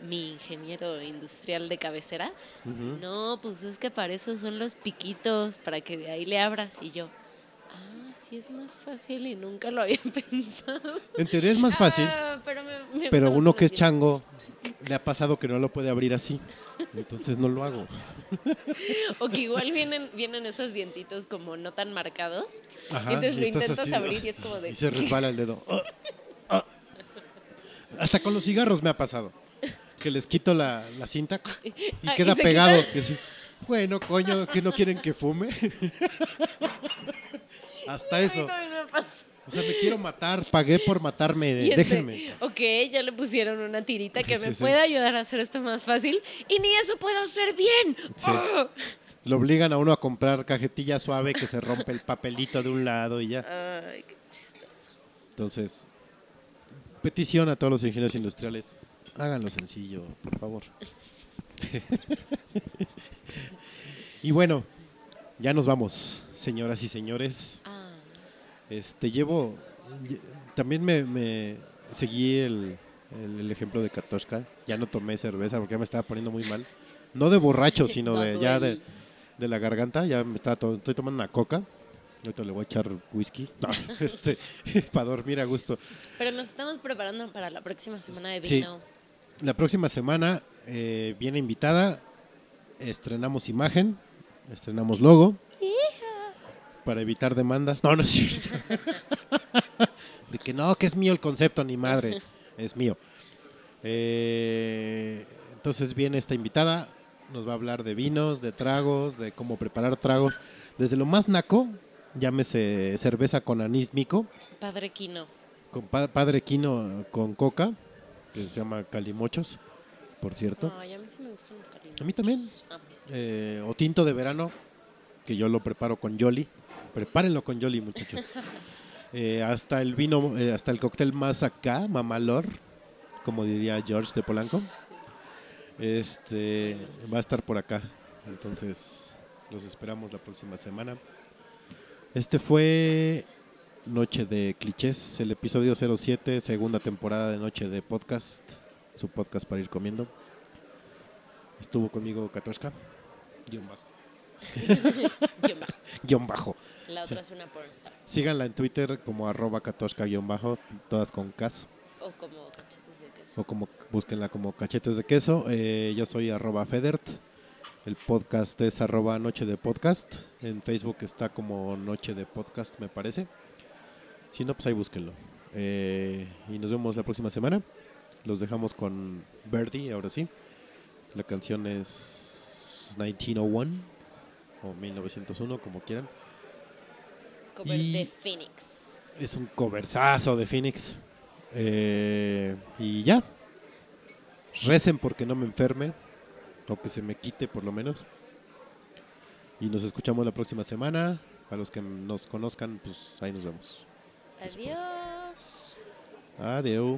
mi 0.01 0.33
ingeniero 0.33 1.01
industrial 1.01 1.69
de 1.69 1.77
cabecera, 1.77 2.31
no, 2.65 3.39
pues 3.41 3.63
es 3.63 3.77
que 3.77 3.89
para 3.91 4.13
eso 4.13 4.35
son 4.38 4.59
los 4.59 4.75
piquitos, 4.75 5.57
para 5.59 5.81
que 5.81 5.97
de 5.97 6.09
ahí 6.11 6.25
le 6.25 6.39
abras. 6.39 6.77
Y 6.81 6.91
yo, 6.91 7.09
sí 8.31 8.37
es 8.37 8.49
más 8.49 8.75
fácil 8.77 9.27
y 9.27 9.35
nunca 9.35 9.69
lo 9.71 9.81
había 9.81 9.99
pensado. 10.29 10.99
En 11.17 11.27
teoría 11.27 11.51
es 11.51 11.57
más 11.59 11.75
fácil, 11.77 12.05
Ah, 12.07 12.41
pero 12.45 12.63
me- 12.63 12.99
me 12.99 13.09
pero 13.11 13.27
gustan 13.27 13.37
uno 13.41 13.55
que 13.55 13.65
es 13.65 13.71
chango 13.73 14.23
le 14.87 14.95
ha 14.95 15.03
pasado 15.03 15.37
que 15.37 15.47
no 15.47 15.59
lo 15.59 15.69
puede 15.69 15.89
abrir 15.89 16.13
así. 16.13 16.39
Entonces 16.95 17.37
no 17.37 17.47
lo 17.49 17.63
hago. 17.63 17.87
O 19.19 19.27
que 19.29 19.41
igual 19.41 19.71
vienen, 19.71 20.09
vienen 20.15 20.45
esos 20.45 20.73
dientitos 20.73 21.25
como 21.27 21.57
no 21.57 21.73
tan 21.73 21.91
marcados. 21.93 22.61
Ajá, 22.89 23.11
y 23.11 23.15
entonces 23.15 23.37
lo 23.39 23.45
intentas 23.47 23.79
así, 23.79 23.93
abrir 23.93 24.23
y 24.25 24.29
es 24.29 24.35
como 24.37 24.55
de... 24.61 24.69
Y 24.69 24.75
se 24.75 24.89
resbala 24.89 25.27
el 25.29 25.35
dedo. 25.35 25.63
Ah, 25.67 25.83
ah. 26.49 26.65
Hasta 27.99 28.19
con 28.19 28.33
los 28.33 28.45
cigarros 28.45 28.81
me 28.81 28.89
ha 28.89 28.97
pasado. 28.97 29.31
Que 29.99 30.09
les 30.09 30.25
quito 30.25 30.53
la, 30.53 30.85
la 30.97 31.05
cinta 31.05 31.41
y 31.63 31.73
Ah, 32.07 32.15
queda 32.15 32.31
y 32.31 32.41
pegado. 32.41 32.81
bueno, 33.67 33.99
coño, 33.99 34.47
que 34.47 34.61
no 34.61 34.71
quieren 34.71 34.99
que 35.01 35.13
fume. 35.13 35.49
Hasta 37.87 38.17
A 38.17 38.19
mí 38.19 38.25
eso. 38.25 38.47
me. 38.47 38.53
O 39.47 39.51
sea, 39.51 39.63
me 39.63 39.75
quiero 39.79 39.97
matar, 39.97 40.45
pagué 40.45 40.77
por 40.79 41.01
matarme, 41.01 41.49
Y 41.63 41.71
es 41.71 41.71
de, 41.71 41.75
déjenme. 41.83 42.33
ok, 42.39 42.59
ya 42.91 43.01
le 43.01 43.11
pusieron 43.11 43.59
una 43.59 43.83
tirita 43.83 44.23
que 44.23 44.37
Sí, 44.37 44.47
me 44.47 44.53
sí. 44.53 44.61
puede 44.61 44.79
ayudar 44.79 45.15
a 45.15 45.21
hacer 45.21 45.39
esto 45.39 45.59
más 45.61 45.81
fácil 45.83 46.21
y 46.47 46.59
ni 46.59 46.69
eso 46.75 46.95
puedo 46.97 47.19
hacer 47.23 47.53
bien. 47.55 47.97
Sí. 48.15 48.25
¡Ah! 48.27 48.69
Lo 49.25 49.37
obligan 49.37 49.73
a 49.73 49.77
uno 49.77 49.91
a 49.91 49.99
comprar 49.99 50.45
cajetilla 50.45 50.99
suave 50.99 51.33
que 51.33 51.47
se 51.47 51.59
rompe 51.59 51.91
el 51.91 52.01
papelito 52.01 52.61
de 52.63 52.69
un 52.69 52.85
lado 52.85 53.19
y 53.19 53.29
ya. 53.29 53.45
Ay, 53.89 54.03
qué 54.07 54.15
chistoso. 54.29 54.91
Entonces, 55.31 55.87
petición 57.01 57.49
a 57.49 57.55
todos 57.55 57.71
los 57.71 57.83
ingenieros 57.83 58.13
industriales, 58.15 58.77
háganlo 59.17 59.49
sencillo, 59.49 60.03
por 60.23 60.39
favor. 60.39 60.63
y 64.23 64.31
bueno, 64.31 64.63
ya 65.41 65.53
nos 65.53 65.65
vamos, 65.65 66.23
señoras 66.35 66.81
y 66.84 66.88
señores. 66.88 67.59
Ah, 67.65 67.89
Este, 68.69 69.11
llevo, 69.11 69.55
lle- 70.07 70.19
también 70.55 70.84
me, 70.84 71.03
me 71.03 71.57
seguí 71.91 72.38
el, 72.39 72.77
el- 73.22 73.39
el 73.41 73.51
ejemplo 73.51 73.81
de 73.81 73.89
Katoshka. 73.89 74.47
Ya 74.65 74.77
no 74.77 74.88
tomé 74.88 75.18
cerveza 75.18 75.57
porque 75.57 75.73
ya 75.73 75.77
me 75.77 75.84
estaba 75.84 76.03
poniendo 76.03 76.31
muy 76.31 76.43
mal. 76.45 76.65
No 77.13 77.30
de 77.30 77.38
borracho, 77.38 77.88
sino 77.88 78.18
de 78.19 78.39
ya 78.39 78.59
de, 78.59 78.80
de 79.38 79.47
la 79.47 79.59
garganta. 79.59 80.05
Ya 80.05 80.23
me 80.23 80.35
estaba 80.35 80.55
to- 80.55 80.76
estoy 80.76 80.93
tomando 80.93 81.22
una 81.22 81.31
coca. 81.31 81.61
Ahorita 82.23 82.43
le 82.43 82.51
voy 82.51 82.61
a 82.61 82.63
echar 82.63 82.89
whisky. 83.11 83.49
No, 83.61 83.69
este, 83.99 84.38
para 84.93 85.05
dormir 85.05 85.39
a 85.41 85.45
gusto. 85.45 85.77
Pero 86.18 86.31
nos 86.31 86.47
estamos 86.47 86.77
preparando 86.77 87.31
para 87.34 87.49
la 87.49 87.61
próxima 87.61 88.01
semana 88.01 88.30
de 88.30 88.43
Sí. 88.43 88.55
vino. 88.57 88.80
La 89.41 89.53
próxima 89.55 89.89
semana 89.89 90.43
eh, 90.68 91.15
viene 91.19 91.39
invitada. 91.39 91.99
Estrenamos 92.80 93.49
imagen, 93.49 93.97
estrenamos 94.51 94.99
logo. 95.01 95.35
Para 96.85 97.01
evitar 97.01 97.35
demandas. 97.35 97.83
No, 97.83 97.95
no 97.95 98.01
es 98.01 98.09
cierto. 98.09 98.49
De 100.31 100.37
que 100.39 100.53
no, 100.53 100.73
que 100.75 100.85
es 100.87 100.95
mío 100.95 101.11
el 101.13 101.19
concepto, 101.19 101.63
ni 101.63 101.77
madre. 101.77 102.21
Es 102.57 102.75
mío. 102.75 102.97
Eh, 103.83 105.25
entonces 105.53 105.93
viene 105.93 106.17
esta 106.17 106.33
invitada. 106.33 106.87
Nos 107.33 107.47
va 107.47 107.51
a 107.51 107.55
hablar 107.55 107.83
de 107.83 107.95
vinos, 107.95 108.41
de 108.41 108.51
tragos, 108.51 109.17
de 109.17 109.31
cómo 109.31 109.57
preparar 109.57 109.95
tragos. 109.97 110.39
Desde 110.77 110.97
lo 110.97 111.05
más 111.05 111.29
naco, 111.29 111.67
llámese 112.19 112.97
cerveza 112.97 113.41
con 113.41 113.61
anís 113.61 113.93
mico, 113.93 114.25
Padre 114.59 114.89
Quino. 114.89 115.27
con 115.71 115.83
pa- 115.83 116.07
padre 116.09 116.41
quino 116.41 117.05
con 117.11 117.33
coca, 117.35 117.71
que 118.33 118.47
se 118.47 118.59
llama 118.59 118.83
calimochos, 118.83 119.59
por 120.22 120.34
cierto. 120.34 120.72
Ay, 120.77 120.93
a 120.93 120.99
mí 120.99 121.06
sí 121.10 121.22
me 121.22 121.31
gustan 121.31 121.57
los 121.57 121.68
cariños. 121.68 121.99
A 121.99 122.03
mí 122.03 122.14
también. 122.14 122.39
Eh, 123.10 123.61
o 123.65 123.73
tinto 123.73 124.06
de 124.06 124.14
verano, 124.14 124.52
que 125.26 125.35
yo 125.35 125.49
lo 125.49 125.61
preparo 125.61 125.98
con 125.98 126.18
Yoli. 126.18 126.48
Prepárenlo 126.93 127.43
con 127.43 127.60
Yoli, 127.60 127.81
muchachos. 127.81 128.26
Eh, 129.14 129.43
hasta 129.43 129.81
el 129.81 129.93
vino, 129.93 130.38
eh, 130.38 130.53
hasta 130.53 130.72
el 130.72 130.80
cóctel 130.80 131.11
más 131.11 131.43
acá, 131.43 131.85
mamalor, 131.89 132.45
como 133.26 133.43
diría 133.43 133.84
George 133.85 134.14
de 134.15 134.23
Polanco. 134.23 134.61
Este 135.77 136.77
va 137.14 137.18
a 137.18 137.19
estar 137.19 137.43
por 137.43 137.57
acá. 137.57 137.81
Entonces, 138.26 139.14
los 139.49 139.65
esperamos 139.65 140.14
la 140.14 140.19
próxima 140.19 140.56
semana. 140.56 140.98
Este 142.14 142.39
fue 142.39 143.26
Noche 143.85 144.26
de 144.26 144.56
Clichés, 144.57 145.19
el 145.19 145.31
episodio 145.31 145.73
07, 145.76 146.39
segunda 146.39 146.80
temporada 146.80 147.31
de 147.31 147.38
Noche 147.38 147.68
de 147.68 147.81
Podcast, 147.81 148.43
su 148.95 149.07
podcast 149.07 149.45
para 149.47 149.61
ir 149.61 149.69
comiendo. 149.69 150.07
Estuvo 151.59 151.89
conmigo 151.89 152.30
Katoshka, 152.31 152.72
guion 153.47 153.68
bajo. 153.68 153.84
Guión 156.03 156.27
bajo. 156.27 156.55
La 156.88 157.03
otra 157.03 157.19
es 157.22 157.31
una 157.31 157.45
pornstar. 157.47 157.93
Síganla 158.05 158.45
en 158.45 158.53
Twitter 158.53 158.99
como 158.99 159.27
arroba 159.27 159.61
Katoshka 159.61 160.05
guion 160.05 160.27
bajo, 160.27 160.57
todas 160.89 161.11
con 161.11 161.31
Cas. 161.31 161.68
O 161.99 162.11
como 162.11 162.49
cachetes 162.49 162.99
de 162.99 163.07
queso. 163.22 163.41
O 163.41 163.43
como 163.43 163.69
búsquenla 163.91 164.30
como 164.30 164.51
cachetes 164.53 164.95
de 164.95 165.03
queso. 165.03 165.45
Eh, 165.49 165.93
yo 165.95 166.05
soy 166.05 166.30
arroba 166.30 166.65
Federt. 166.65 167.01
El 167.85 167.95
podcast 167.95 168.59
es 168.61 168.81
arroba 168.81 169.18
Noche 169.19 169.45
de 169.45 169.57
Podcast. 169.57 170.18
En 170.41 170.61
Facebook 170.61 170.97
está 171.01 171.30
como 171.30 171.76
Noche 171.77 172.13
de 172.13 172.26
Podcast, 172.26 172.80
me 172.80 172.88
parece. 172.88 173.27
Si 174.31 174.45
no, 174.45 174.53
pues 174.53 174.68
ahí 174.68 174.73
búsquenlo. 174.73 175.13
Eh, 175.53 176.27
y 176.49 176.59
nos 176.59 176.72
vemos 176.72 176.95
la 176.95 177.03
próxima 177.03 177.30
semana. 177.30 177.61
Los 178.26 178.39
dejamos 178.39 178.73
con 178.73 179.23
Birdie, 179.45 179.91
ahora 179.91 180.10
sí. 180.10 180.27
La 181.15 181.23
canción 181.23 181.65
es 181.68 182.95
1901 182.98 183.72
o 184.64 184.73
1901, 184.73 185.57
como 185.60 185.80
quieran. 185.81 186.07
Cover 187.56 187.80
Y- 187.80 187.93
de 187.93 188.06
Phoenix. 188.06 188.52
Es 189.19 189.35
un 189.35 189.45
coversazo 189.48 190.35
de 190.38 190.45
Phoenix. 190.45 190.98
Eh, 191.53 192.56
y 192.80 193.03
ya. 193.03 193.23
Recen 194.64 194.98
porque 194.98 195.26
no 195.26 195.35
me 195.35 195.45
enferme. 195.45 195.93
O 196.69 196.76
que 196.80 196.88
se 196.88 197.02
me 197.02 197.15
quite 197.15 197.48
por 197.48 197.64
lo 197.64 197.72
menos. 197.72 198.06
Y 199.60 199.65
nos 199.65 199.84
escuchamos 199.84 200.26
la 200.26 200.31
próxima 200.31 200.64
semana. 200.64 201.19
Para 201.49 201.57
los 201.60 201.69
que 201.69 201.81
nos 201.81 202.26
conozcan, 202.27 202.80
pues 202.81 203.14
ahí 203.19 203.34
nos 203.34 203.43
vemos. 203.43 203.85
Después. 204.41 204.80
Adiós. 206.39 206.98